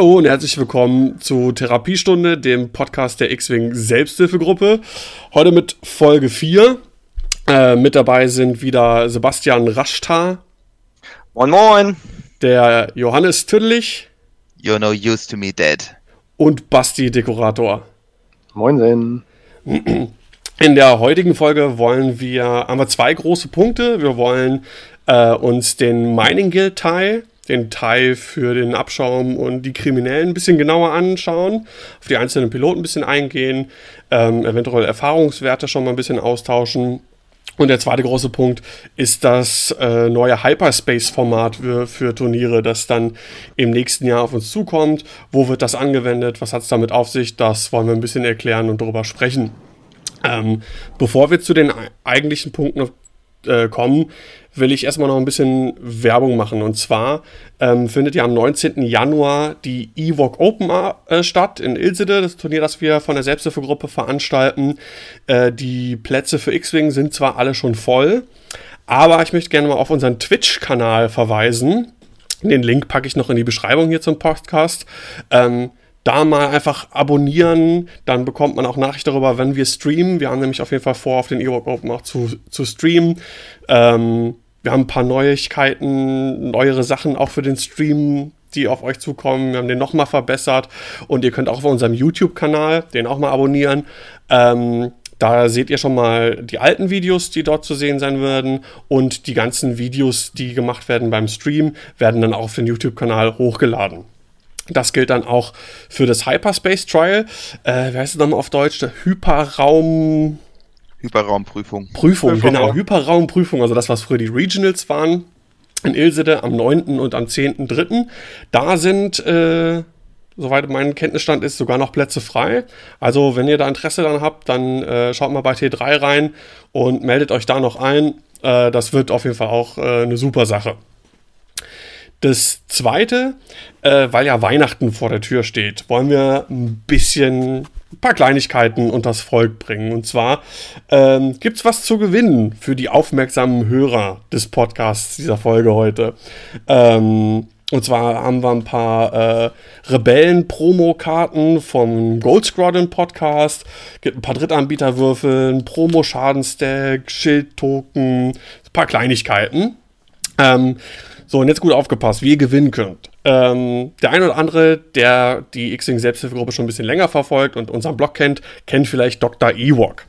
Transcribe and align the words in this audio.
Hallo 0.00 0.16
und 0.16 0.24
herzlich 0.24 0.56
willkommen 0.56 1.20
zu 1.20 1.52
Therapiestunde, 1.52 2.38
dem 2.38 2.70
Podcast 2.70 3.20
der 3.20 3.30
X-Wing 3.32 3.74
Selbsthilfegruppe. 3.74 4.80
Heute 5.34 5.52
mit 5.52 5.76
Folge 5.82 6.30
4. 6.30 6.78
Äh, 7.46 7.76
mit 7.76 7.94
dabei 7.94 8.26
sind 8.26 8.62
wieder 8.62 9.10
Sebastian 9.10 9.68
Raschtar. 9.68 10.42
Moin 11.34 11.50
Moin. 11.50 11.96
Der 12.40 12.90
Johannes 12.94 13.44
Tüdlich. 13.44 14.08
You're 14.64 14.78
no 14.78 14.92
use 14.92 15.28
to 15.28 15.36
me 15.36 15.52
dead. 15.52 15.94
Und 16.38 16.70
Basti 16.70 17.10
Dekorator. 17.10 17.82
Moin 18.54 19.22
In 19.66 20.74
der 20.76 20.98
heutigen 20.98 21.34
Folge 21.34 21.76
wollen 21.76 22.20
wir, 22.20 22.44
haben 22.44 22.78
wir 22.78 22.88
zwei 22.88 23.12
große 23.12 23.48
Punkte. 23.48 24.00
Wir 24.00 24.16
wollen 24.16 24.64
äh, 25.04 25.34
uns 25.34 25.76
den 25.76 26.14
Mining 26.14 26.50
Guild 26.50 26.76
Teil, 26.76 27.24
den 27.50 27.70
Teil 27.70 28.16
für 28.16 28.54
den 28.54 28.74
Abschaum 28.74 29.36
und 29.36 29.62
die 29.62 29.72
Kriminellen 29.72 30.28
ein 30.28 30.34
bisschen 30.34 30.56
genauer 30.56 30.92
anschauen, 30.92 31.66
auf 32.00 32.08
die 32.08 32.16
einzelnen 32.16 32.48
Piloten 32.48 32.80
ein 32.80 32.82
bisschen 32.82 33.04
eingehen, 33.04 33.70
ähm, 34.10 34.46
eventuell 34.46 34.84
Erfahrungswerte 34.84 35.68
schon 35.68 35.84
mal 35.84 35.90
ein 35.90 35.96
bisschen 35.96 36.18
austauschen. 36.18 37.00
Und 37.56 37.68
der 37.68 37.78
zweite 37.78 38.02
große 38.02 38.30
Punkt 38.30 38.62
ist 38.96 39.24
das 39.24 39.74
äh, 39.78 40.08
neue 40.08 40.42
Hyperspace-Format 40.42 41.56
für, 41.56 41.86
für, 41.86 42.14
Turniere, 42.14 42.62
das 42.62 42.86
dann 42.86 43.16
im 43.56 43.70
nächsten 43.70 44.06
Jahr 44.06 44.22
auf 44.22 44.32
uns 44.32 44.50
zukommt. 44.50 45.04
Wo 45.30 45.48
wird 45.48 45.60
das 45.60 45.74
angewendet? 45.74 46.40
Was 46.40 46.54
hat 46.54 46.62
es 46.62 46.68
damit 46.68 46.90
auf 46.92 47.10
sich? 47.10 47.36
Das 47.36 47.72
wollen 47.72 47.86
wir 47.86 47.94
ein 47.94 48.00
bisschen 48.00 48.24
erklären 48.24 48.70
und 48.70 48.80
darüber 48.80 49.04
sprechen. 49.04 49.50
Ähm, 50.24 50.62
bevor 50.96 51.30
wir 51.30 51.40
zu 51.40 51.52
den 51.52 51.72
eigentlichen 52.04 52.52
Punkten 52.52 52.80
äh, 53.46 53.68
kommen, 53.68 54.10
will 54.54 54.72
ich 54.72 54.84
erstmal 54.84 55.08
noch 55.08 55.16
ein 55.16 55.24
bisschen 55.24 55.74
Werbung 55.80 56.36
machen. 56.36 56.62
Und 56.62 56.76
zwar 56.76 57.22
ähm, 57.60 57.88
findet 57.88 58.14
ja 58.14 58.24
am 58.24 58.34
19. 58.34 58.82
Januar 58.82 59.56
die 59.64 59.90
Ewok 59.96 60.40
Open 60.40 60.70
äh, 61.06 61.22
statt 61.22 61.60
in 61.60 61.76
Ilsede, 61.76 62.20
das 62.20 62.36
Turnier, 62.36 62.60
das 62.60 62.80
wir 62.80 63.00
von 63.00 63.14
der 63.14 63.24
Selbsthilfegruppe 63.24 63.88
veranstalten. 63.88 64.78
Äh, 65.26 65.52
die 65.52 65.96
Plätze 65.96 66.38
für 66.38 66.52
X-Wing 66.52 66.90
sind 66.90 67.14
zwar 67.14 67.36
alle 67.36 67.54
schon 67.54 67.74
voll, 67.74 68.24
aber 68.86 69.22
ich 69.22 69.32
möchte 69.32 69.50
gerne 69.50 69.68
mal 69.68 69.74
auf 69.74 69.90
unseren 69.90 70.18
Twitch-Kanal 70.18 71.08
verweisen. 71.08 71.92
Den 72.42 72.62
Link 72.62 72.88
packe 72.88 73.06
ich 73.06 73.16
noch 73.16 73.30
in 73.30 73.36
die 73.36 73.44
Beschreibung 73.44 73.88
hier 73.88 74.00
zum 74.00 74.18
Podcast. 74.18 74.86
Ähm, 75.30 75.70
da 76.04 76.24
mal 76.24 76.48
einfach 76.48 76.88
abonnieren, 76.92 77.88
dann 78.04 78.24
bekommt 78.24 78.56
man 78.56 78.66
auch 78.66 78.76
Nachricht 78.76 79.06
darüber, 79.06 79.38
wenn 79.38 79.56
wir 79.56 79.66
streamen. 79.66 80.20
Wir 80.20 80.30
haben 80.30 80.40
nämlich 80.40 80.62
auf 80.62 80.70
jeden 80.70 80.82
Fall 80.82 80.94
vor, 80.94 81.18
auf 81.18 81.28
den 81.28 81.40
Ewok 81.40 81.66
Open 81.66 81.90
auch 81.90 82.02
zu, 82.02 82.30
zu 82.48 82.64
streamen. 82.64 83.20
Ähm, 83.68 84.34
wir 84.62 84.72
haben 84.72 84.82
ein 84.82 84.86
paar 84.86 85.02
Neuigkeiten, 85.02 86.50
neuere 86.50 86.84
Sachen 86.84 87.16
auch 87.16 87.30
für 87.30 87.42
den 87.42 87.56
Stream, 87.56 88.32
die 88.54 88.68
auf 88.68 88.82
euch 88.82 88.98
zukommen. 88.98 89.52
Wir 89.52 89.58
haben 89.58 89.68
den 89.68 89.78
nochmal 89.78 90.06
verbessert 90.06 90.68
und 91.06 91.24
ihr 91.24 91.30
könnt 91.30 91.48
auch 91.48 91.58
auf 91.58 91.64
unserem 91.64 91.94
YouTube-Kanal 91.94 92.84
den 92.92 93.06
auch 93.06 93.18
mal 93.18 93.30
abonnieren. 93.30 93.86
Ähm, 94.28 94.92
da 95.18 95.50
seht 95.50 95.68
ihr 95.68 95.76
schon 95.76 95.94
mal 95.94 96.36
die 96.36 96.58
alten 96.58 96.88
Videos, 96.88 97.30
die 97.30 97.42
dort 97.42 97.64
zu 97.64 97.74
sehen 97.74 97.98
sein 97.98 98.22
werden. 98.22 98.64
Und 98.88 99.26
die 99.26 99.34
ganzen 99.34 99.76
Videos, 99.76 100.32
die 100.32 100.54
gemacht 100.54 100.88
werden 100.88 101.10
beim 101.10 101.28
Stream, 101.28 101.74
werden 101.98 102.22
dann 102.22 102.32
auch 102.32 102.44
auf 102.44 102.54
den 102.54 102.66
YouTube-Kanal 102.66 103.36
hochgeladen. 103.36 104.04
Das 104.70 104.92
gilt 104.92 105.10
dann 105.10 105.24
auch 105.24 105.52
für 105.88 106.06
das 106.06 106.26
Hyperspace 106.26 106.86
Trial. 106.86 107.26
Äh, 107.64 107.92
wie 107.92 107.98
heißt 107.98 108.14
es 108.14 108.18
nochmal 108.18 108.38
auf 108.38 108.50
Deutsch? 108.50 108.84
Hyperraum. 109.04 110.38
Hyperraumprüfung. 110.98 111.88
Prüfung, 111.92 112.32
Prüfung 112.32 112.52
genau. 112.52 112.74
Hyperraumprüfung, 112.74 113.62
also 113.62 113.74
das, 113.74 113.88
was 113.88 114.02
früher 114.02 114.18
die 114.18 114.26
Regionals 114.26 114.88
waren. 114.88 115.24
In 115.82 115.94
Ilsede 115.94 116.42
am 116.42 116.54
9. 116.54 117.00
und 117.00 117.14
am 117.14 117.24
10.3. 117.24 118.06
Da 118.50 118.76
sind, 118.76 119.18
äh, 119.20 119.82
soweit 120.36 120.68
mein 120.68 120.94
Kenntnisstand 120.94 121.42
ist, 121.42 121.56
sogar 121.56 121.78
noch 121.78 121.90
Plätze 121.92 122.20
frei. 122.20 122.64
Also, 123.00 123.34
wenn 123.34 123.48
ihr 123.48 123.56
da 123.56 123.66
Interesse 123.66 124.02
daran 124.02 124.20
habt, 124.20 124.48
dann 124.50 124.82
äh, 124.82 125.14
schaut 125.14 125.32
mal 125.32 125.40
bei 125.40 125.52
T3 125.52 126.02
rein 126.02 126.34
und 126.72 127.02
meldet 127.02 127.32
euch 127.32 127.46
da 127.46 127.60
noch 127.60 127.76
ein. 127.76 128.14
Äh, 128.42 128.70
das 128.70 128.92
wird 128.92 129.10
auf 129.10 129.24
jeden 129.24 129.36
Fall 129.36 129.48
auch 129.48 129.78
äh, 129.78 130.02
eine 130.02 130.18
super 130.18 130.44
Sache. 130.44 130.76
Das 132.20 132.66
zweite, 132.68 133.34
äh, 133.80 134.08
weil 134.10 134.26
ja 134.26 134.42
Weihnachten 134.42 134.92
vor 134.92 135.08
der 135.08 135.22
Tür 135.22 135.42
steht, 135.42 135.88
wollen 135.88 136.10
wir 136.10 136.46
ein 136.50 136.82
bisschen 136.86 137.66
ein 137.92 137.98
paar 138.00 138.14
Kleinigkeiten 138.14 138.90
unters 138.90 139.20
Volk 139.20 139.58
bringen. 139.58 139.92
Und 139.92 140.06
zwar 140.06 140.42
ähm, 140.90 141.40
gibt 141.40 141.56
es 141.56 141.64
was 141.64 141.82
zu 141.82 141.98
gewinnen 141.98 142.54
für 142.60 142.76
die 142.76 142.88
aufmerksamen 142.88 143.68
Hörer 143.68 144.20
des 144.32 144.48
Podcasts 144.48 145.16
dieser 145.16 145.38
Folge 145.38 145.74
heute. 145.74 146.14
Ähm, 146.66 147.48
und 147.72 147.84
zwar 147.84 148.22
haben 148.22 148.42
wir 148.42 148.50
ein 148.50 148.64
paar 148.64 149.12
äh, 149.12 149.50
Rebellen-Promo-Karten 149.86 151.60
vom 151.60 152.18
Gold 152.20 152.44
Squadron 152.44 152.90
Podcast, 152.90 153.64
gibt 154.00 154.18
ein 154.18 154.22
paar 154.22 154.34
Drittanbieterwürfel, 154.34 155.54
ein 155.54 155.64
Promo-Schadenstack, 155.64 157.10
Schildtoken, 157.10 158.30
ein 158.30 158.72
paar 158.72 158.86
Kleinigkeiten. 158.86 159.76
Ähm, 160.38 160.76
so, 161.30 161.38
und 161.38 161.46
jetzt 161.46 161.60
gut 161.60 161.72
aufgepasst, 161.72 162.22
wie 162.22 162.30
ihr 162.30 162.36
gewinnen 162.36 162.72
könnt. 162.72 163.08
Ähm, 163.22 163.92
der 164.02 164.10
ein 164.10 164.20
oder 164.24 164.36
andere, 164.36 164.78
der 164.78 165.44
die 165.54 165.72
X-Wing 165.74 166.00
Selbsthilfegruppe 166.00 166.50
schon 166.50 166.64
ein 166.64 166.66
bisschen 166.66 166.84
länger 166.84 167.06
verfolgt 167.06 167.56
und 167.56 167.70
unseren 167.70 167.96
Blog 167.96 168.14
kennt, 168.14 168.42
kennt 168.66 168.88
vielleicht 168.88 169.22
Dr. 169.22 169.52
Ewok. 169.52 170.06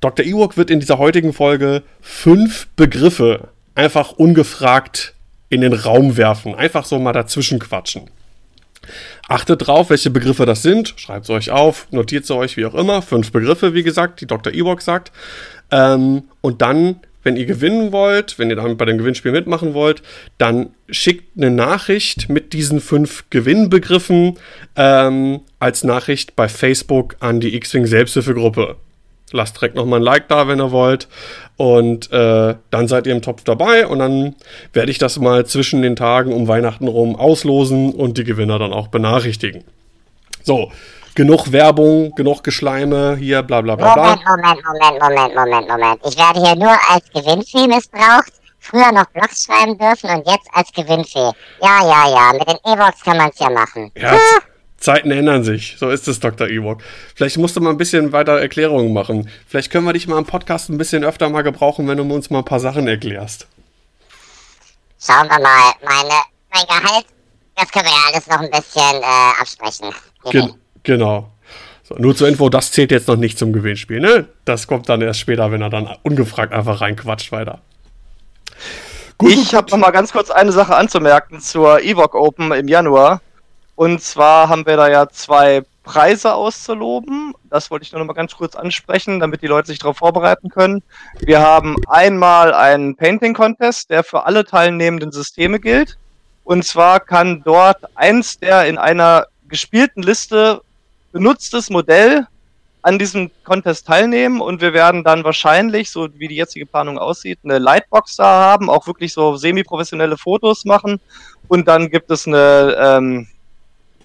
Dr. 0.00 0.24
Ewok 0.24 0.56
wird 0.56 0.70
in 0.70 0.80
dieser 0.80 0.96
heutigen 0.96 1.34
Folge 1.34 1.82
fünf 2.00 2.68
Begriffe 2.74 3.48
einfach 3.74 4.12
ungefragt 4.12 5.12
in 5.50 5.60
den 5.60 5.74
Raum 5.74 6.16
werfen. 6.16 6.54
Einfach 6.54 6.86
so 6.86 6.98
mal 6.98 7.12
dazwischen 7.12 7.58
quatschen. 7.58 8.08
Achtet 9.28 9.66
drauf, 9.66 9.90
welche 9.90 10.08
Begriffe 10.08 10.46
das 10.46 10.62
sind. 10.62 10.94
Schreibt 10.96 11.26
sie 11.26 11.34
euch 11.34 11.50
auf, 11.50 11.86
notiert 11.90 12.24
sie 12.24 12.34
euch, 12.34 12.56
wie 12.56 12.64
auch 12.64 12.74
immer. 12.74 13.02
Fünf 13.02 13.30
Begriffe, 13.30 13.74
wie 13.74 13.82
gesagt, 13.82 14.22
die 14.22 14.26
Dr. 14.26 14.54
Ewok 14.54 14.80
sagt. 14.80 15.12
Ähm, 15.70 16.22
und 16.40 16.62
dann 16.62 17.00
wenn 17.26 17.36
ihr 17.36 17.44
gewinnen 17.44 17.90
wollt, 17.90 18.38
wenn 18.38 18.50
ihr 18.50 18.56
damit 18.56 18.78
bei 18.78 18.84
dem 18.84 18.98
Gewinnspiel 18.98 19.32
mitmachen 19.32 19.74
wollt, 19.74 20.00
dann 20.38 20.70
schickt 20.88 21.36
eine 21.36 21.50
Nachricht 21.50 22.28
mit 22.28 22.52
diesen 22.52 22.80
fünf 22.80 23.24
Gewinnbegriffen 23.30 24.38
ähm, 24.76 25.40
als 25.58 25.82
Nachricht 25.82 26.36
bei 26.36 26.48
Facebook 26.48 27.16
an 27.18 27.40
die 27.40 27.56
X-Wing 27.56 27.86
Selbsthilfegruppe. 27.86 28.76
Lasst 29.32 29.56
direkt 29.56 29.74
nochmal 29.74 29.98
ein 29.98 30.04
Like 30.04 30.28
da, 30.28 30.46
wenn 30.46 30.60
ihr 30.60 30.70
wollt. 30.70 31.08
Und 31.56 32.12
äh, 32.12 32.54
dann 32.70 32.86
seid 32.86 33.08
ihr 33.08 33.12
im 33.12 33.22
Topf 33.22 33.42
dabei. 33.42 33.88
Und 33.88 33.98
dann 33.98 34.36
werde 34.72 34.92
ich 34.92 34.98
das 34.98 35.18
mal 35.18 35.44
zwischen 35.46 35.82
den 35.82 35.96
Tagen 35.96 36.32
um 36.32 36.46
Weihnachten 36.46 36.86
rum 36.86 37.16
auslosen 37.16 37.92
und 37.92 38.18
die 38.18 38.24
Gewinner 38.24 38.60
dann 38.60 38.72
auch 38.72 38.86
benachrichtigen. 38.86 39.64
So, 40.44 40.70
genug 41.16 41.50
Werbung, 41.50 42.14
genug 42.14 42.44
Geschleime, 42.44 43.16
hier 43.16 43.42
bla 43.42 43.60
bla 43.62 43.74
bla. 43.74 43.96
Moment, 43.96 44.22
Moment, 44.24 44.62
Moment, 44.64 45.02
Moment, 45.02 45.34
Moment, 45.34 45.68
Moment. 45.68 46.00
Ich 46.04 46.16
werde 46.16 46.40
hier 46.40 46.54
nur 46.54 46.76
als 46.88 47.04
Gewinnfee 47.12 47.66
missbraucht, 47.66 48.32
früher 48.60 48.92
noch 48.92 49.06
Blogs 49.06 49.44
schreiben 49.44 49.76
dürfen 49.76 50.10
und 50.10 50.28
jetzt 50.28 50.48
als 50.52 50.70
Gewinnfee. 50.72 51.32
Ja, 51.60 51.80
ja, 51.82 52.08
ja, 52.08 52.32
mit 52.34 52.48
den 52.48 52.58
E-Box 52.72 53.02
kann 53.02 53.16
man 53.16 53.30
es 53.30 53.38
ja 53.40 53.50
machen. 53.50 53.90
Ja, 53.96 54.12
ah. 54.12 54.42
Zeiten 54.78 55.10
ändern 55.10 55.42
sich. 55.42 55.76
So 55.78 55.88
ist 55.88 56.06
es, 56.06 56.20
Dr. 56.20 56.48
Ewok. 56.48 56.82
Vielleicht 57.14 57.38
musst 57.38 57.56
du 57.56 57.60
mal 57.60 57.70
ein 57.70 57.78
bisschen 57.78 58.12
weiter 58.12 58.38
Erklärungen 58.38 58.92
machen. 58.92 59.28
Vielleicht 59.48 59.72
können 59.72 59.86
wir 59.86 59.94
dich 59.94 60.06
mal 60.06 60.18
im 60.18 60.26
Podcast 60.26 60.68
ein 60.68 60.76
bisschen 60.78 61.02
öfter 61.02 61.28
mal 61.30 61.42
gebrauchen, 61.42 61.88
wenn 61.88 61.96
du 61.96 62.14
uns 62.14 62.28
mal 62.28 62.38
ein 62.38 62.44
paar 62.44 62.60
Sachen 62.60 62.86
erklärst. 62.86 63.48
Schauen 65.00 65.28
wir 65.28 65.40
mal. 65.40 65.72
Meine, 65.82 66.20
mein 66.52 66.66
Gehalt, 66.66 67.06
das 67.56 67.70
können 67.72 67.86
wir 67.86 67.92
ja 67.92 68.12
alles 68.12 68.26
noch 68.26 68.40
ein 68.40 68.50
bisschen 68.50 69.02
äh, 69.02 69.40
absprechen. 69.40 69.94
Gen 70.30 70.54
Genau. 70.86 71.32
So, 71.82 71.96
nur 71.98 72.14
zur 72.14 72.28
Info, 72.28 72.48
das 72.48 72.70
zählt 72.70 72.92
jetzt 72.92 73.08
noch 73.08 73.16
nicht 73.16 73.38
zum 73.38 73.52
Gewinnspiel, 73.52 73.98
ne? 73.98 74.26
Das 74.44 74.68
kommt 74.68 74.88
dann 74.88 75.02
erst 75.02 75.18
später, 75.18 75.50
wenn 75.50 75.60
er 75.60 75.68
dann 75.68 75.88
ungefragt 76.04 76.52
einfach 76.52 76.80
reinquatscht 76.80 77.32
weiter. 77.32 77.58
Gut, 79.18 79.32
ich 79.32 79.52
habe 79.54 79.68
noch 79.70 79.78
mal 79.78 79.90
ganz 79.90 80.12
kurz 80.12 80.30
eine 80.30 80.52
Sache 80.52 80.76
anzumerken 80.76 81.40
zur 81.40 81.82
Evoc 81.82 82.14
Open 82.14 82.52
im 82.52 82.68
Januar. 82.68 83.20
Und 83.74 84.00
zwar 84.00 84.48
haben 84.48 84.64
wir 84.64 84.76
da 84.76 84.88
ja 84.88 85.08
zwei 85.08 85.62
Preise 85.82 86.34
auszuloben. 86.34 87.34
Das 87.50 87.70
wollte 87.72 87.84
ich 87.84 87.92
nur 87.92 87.98
noch 87.98 88.06
mal 88.06 88.12
ganz 88.12 88.36
kurz 88.36 88.54
ansprechen, 88.54 89.18
damit 89.18 89.42
die 89.42 89.48
Leute 89.48 89.66
sich 89.66 89.80
darauf 89.80 89.96
vorbereiten 89.96 90.50
können. 90.50 90.84
Wir 91.18 91.40
haben 91.40 91.74
einmal 91.88 92.54
einen 92.54 92.94
Painting 92.94 93.34
Contest, 93.34 93.90
der 93.90 94.04
für 94.04 94.24
alle 94.24 94.44
teilnehmenden 94.44 95.10
Systeme 95.10 95.58
gilt. 95.58 95.98
Und 96.44 96.64
zwar 96.64 97.00
kann 97.00 97.42
dort 97.44 97.78
eins 97.96 98.38
der 98.38 98.66
in 98.66 98.78
einer 98.78 99.26
gespielten 99.48 100.02
Liste 100.02 100.60
benutztes 101.16 101.70
Modell 101.70 102.26
an 102.82 102.98
diesem 102.98 103.30
Contest 103.42 103.86
teilnehmen 103.86 104.42
und 104.42 104.60
wir 104.60 104.74
werden 104.74 105.02
dann 105.02 105.24
wahrscheinlich, 105.24 105.90
so 105.90 106.08
wie 106.18 106.28
die 106.28 106.36
jetzige 106.36 106.66
Planung 106.66 106.98
aussieht, 106.98 107.38
eine 107.42 107.58
Lightbox 107.58 108.16
da 108.16 108.24
haben, 108.24 108.68
auch 108.68 108.86
wirklich 108.86 109.14
so 109.14 109.34
semi-professionelle 109.34 110.18
Fotos 110.18 110.66
machen. 110.66 111.00
Und 111.48 111.66
dann 111.68 111.88
gibt 111.90 112.10
es 112.10 112.26
eine 112.26 112.76
ähm, 112.78 113.28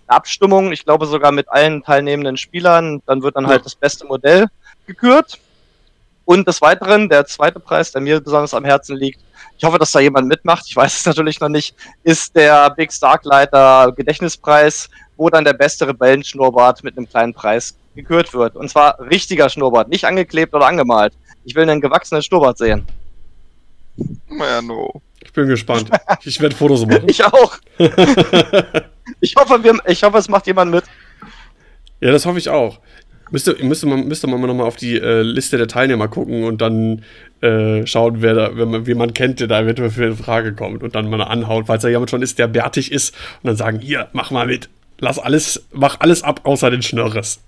Abstimmung, 0.08 0.72
ich 0.72 0.86
glaube 0.86 1.06
sogar 1.06 1.34
mit 1.34 1.52
allen 1.52 1.84
teilnehmenden 1.84 2.38
Spielern, 2.38 3.02
dann 3.06 3.22
wird 3.22 3.36
dann 3.36 3.48
halt 3.48 3.66
das 3.66 3.76
beste 3.76 4.06
Modell 4.06 4.48
gekürt. 4.88 5.38
Und 6.24 6.48
des 6.48 6.62
Weiteren, 6.62 7.10
der 7.10 7.26
zweite 7.26 7.60
Preis, 7.60 7.92
der 7.92 8.00
mir 8.00 8.22
besonders 8.22 8.54
am 8.54 8.64
Herzen 8.64 8.96
liegt, 8.96 9.20
ich 9.58 9.66
hoffe, 9.66 9.80
dass 9.80 9.92
da 9.92 10.00
jemand 10.00 10.30
mitmacht, 10.30 10.64
ich 10.68 10.76
weiß 10.78 11.02
es 11.02 11.06
natürlich 11.06 11.42
noch 11.42 11.50
nicht, 11.50 11.76
ist 12.04 12.36
der 12.38 12.70
Big 12.70 12.94
Starkleiter 12.94 13.92
Gedächtnispreis, 13.92 14.90
wo 15.22 15.30
dann 15.30 15.46
der 15.46 15.54
beste 15.54 15.88
Rebellenschnurrbart 15.88 16.84
mit 16.84 16.98
einem 16.98 17.08
kleinen 17.08 17.32
Preis 17.36 17.78
gekürt 17.96 18.34
wird. 18.34 18.56
Und 18.56 18.70
zwar 18.70 19.00
richtiger 19.00 19.50
Schnurrbart, 19.50 19.88
nicht 19.88 20.04
angeklebt 20.04 20.52
oder 20.56 20.66
angemalt. 20.66 21.14
Ich 21.46 21.54
will 21.54 21.70
einen 21.70 21.80
gewachsenen 21.80 22.24
Schnurrbart 22.24 22.58
sehen. 22.58 22.88
Ja, 23.98 24.64
no. 24.64 25.00
Ich 25.24 25.32
bin 25.32 25.48
gespannt. 25.48 25.92
Ich 26.24 26.42
werde 26.42 26.56
Fotos 26.56 26.88
machen. 26.88 27.04
ich 27.08 27.24
auch. 27.24 27.56
ich, 29.22 29.36
hoffe, 29.36 29.64
wir, 29.64 29.78
ich 29.86 30.02
hoffe, 30.02 30.18
es 30.18 30.28
macht 30.28 30.48
jemand 30.48 30.72
mit. 30.72 30.86
Ja, 32.00 32.12
das 32.12 32.26
hoffe 32.26 32.40
ich 32.40 32.50
auch. 32.50 32.80
Müsste, 33.30 33.56
müsste, 33.64 33.86
man, 33.86 34.08
müsste 34.08 34.26
man 34.26 34.42
nochmal 34.42 34.66
auf 34.66 34.76
die 34.76 34.96
äh, 34.96 35.22
Liste 35.22 35.58
der 35.58 35.68
Teilnehmer 35.68 36.08
gucken 36.08 36.46
und 36.46 36.62
dann 36.62 37.06
äh, 37.42 37.86
schauen, 37.86 38.24
wer 38.24 38.34
da, 38.34 38.52
wer 38.56 38.66
man, 38.66 38.88
wie 38.88 38.96
man 38.96 39.14
kennt, 39.14 39.40
der 39.40 39.48
da 39.48 39.62
eventuell 39.62 39.92
für 39.92 40.06
eine 40.06 40.16
Frage 40.16 40.54
kommt 40.54 40.82
und 40.82 40.96
dann 40.96 41.10
mal 41.12 41.22
anhauen, 41.22 41.66
falls 41.66 41.84
da 41.84 41.90
jemand 41.90 42.10
schon 42.10 42.24
ist, 42.24 42.40
der 42.40 42.48
bärtig 42.48 42.92
ist 42.92 43.14
und 43.44 43.48
dann 43.48 43.56
sagen, 43.56 43.80
hier, 43.80 44.10
mach 44.14 44.32
mal 44.32 44.48
mit. 44.48 44.70
Lass 45.02 45.18
alles, 45.18 45.66
mach 45.74 46.00
alles 46.00 46.24
ab, 46.24 46.42
außer 46.44 46.70
den 46.70 46.84
Schnörres. 46.84 47.42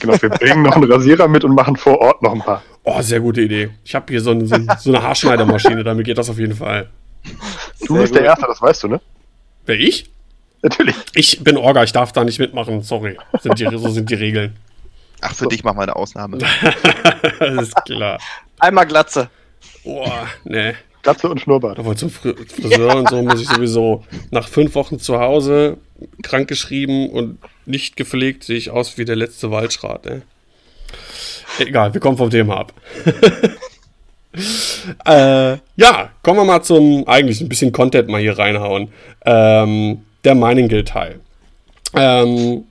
Genau, 0.00 0.20
wir 0.20 0.30
bringen 0.30 0.62
noch 0.62 0.74
einen 0.74 0.90
Rasierer 0.90 1.28
mit 1.28 1.44
und 1.44 1.54
machen 1.54 1.76
vor 1.76 1.98
Ort 1.98 2.22
noch 2.22 2.32
ein 2.32 2.40
paar. 2.40 2.62
Oh, 2.82 3.00
sehr 3.02 3.20
gute 3.20 3.42
Idee. 3.42 3.70
Ich 3.84 3.94
habe 3.94 4.06
hier 4.10 4.22
so, 4.22 4.30
ein, 4.30 4.46
so, 4.46 4.56
so, 4.78 4.90
eine 4.90 5.02
Haarschneidermaschine, 5.02 5.84
damit 5.84 6.06
geht 6.06 6.16
das 6.16 6.30
auf 6.30 6.38
jeden 6.38 6.56
Fall. 6.56 6.88
Du 7.86 7.96
bist 7.96 8.14
der 8.14 8.24
Erste, 8.24 8.46
das 8.46 8.62
weißt 8.62 8.84
du, 8.84 8.88
ne? 8.88 9.00
Wer 9.66 9.78
ich? 9.78 10.10
Natürlich. 10.62 10.96
Ich 11.14 11.44
bin 11.44 11.58
Orga, 11.58 11.84
ich 11.84 11.92
darf 11.92 12.12
da 12.12 12.24
nicht 12.24 12.38
mitmachen, 12.38 12.82
sorry. 12.82 13.18
Sind 13.42 13.58
die, 13.58 13.64
so 13.64 13.90
sind 13.90 14.08
die 14.08 14.14
Regeln. 14.14 14.56
Ach, 15.20 15.34
für 15.34 15.44
so. 15.44 15.50
dich 15.50 15.64
machen 15.64 15.76
wir 15.76 15.82
eine 15.82 15.96
Ausnahme. 15.96 16.38
das 17.38 17.68
ist 17.68 17.84
klar. 17.84 18.18
Einmal 18.58 18.86
Glatze. 18.86 19.28
Boah, 19.84 20.26
ne. 20.44 20.74
Glatze 21.02 21.28
und 21.28 21.40
Schnurrbart. 21.40 21.78
Aber 21.78 21.94
zum 21.96 22.10
Friseur 22.10 22.96
und 22.96 23.08
so 23.08 23.22
muss 23.22 23.40
ich 23.40 23.48
sowieso 23.48 24.04
nach 24.30 24.48
fünf 24.48 24.74
Wochen 24.74 24.98
zu 24.98 25.18
Hause 25.18 25.76
krankgeschrieben 26.22 27.10
und 27.10 27.38
nicht 27.66 27.96
gepflegt, 27.96 28.44
sehe 28.44 28.56
ich 28.56 28.70
aus 28.70 28.98
wie 28.98 29.04
der 29.04 29.16
letzte 29.16 29.50
Waldschrat. 29.50 30.04
Ne? 30.04 30.22
Egal, 31.58 31.92
wir 31.94 32.00
kommen 32.00 32.16
vom 32.16 32.30
Thema 32.30 32.58
ab. 32.58 32.72
äh, 35.04 35.58
ja, 35.76 36.10
kommen 36.22 36.38
wir 36.38 36.44
mal 36.44 36.62
zum 36.62 37.06
eigentlich 37.06 37.40
ein 37.40 37.48
bisschen 37.48 37.72
Content 37.72 38.08
mal 38.08 38.20
hier 38.20 38.38
reinhauen. 38.38 38.88
Ähm, 39.24 40.02
der 40.24 40.34
Mining 40.34 40.68
Guild 40.68 40.88
Teil. 40.88 41.20
Ähm, 41.94 42.64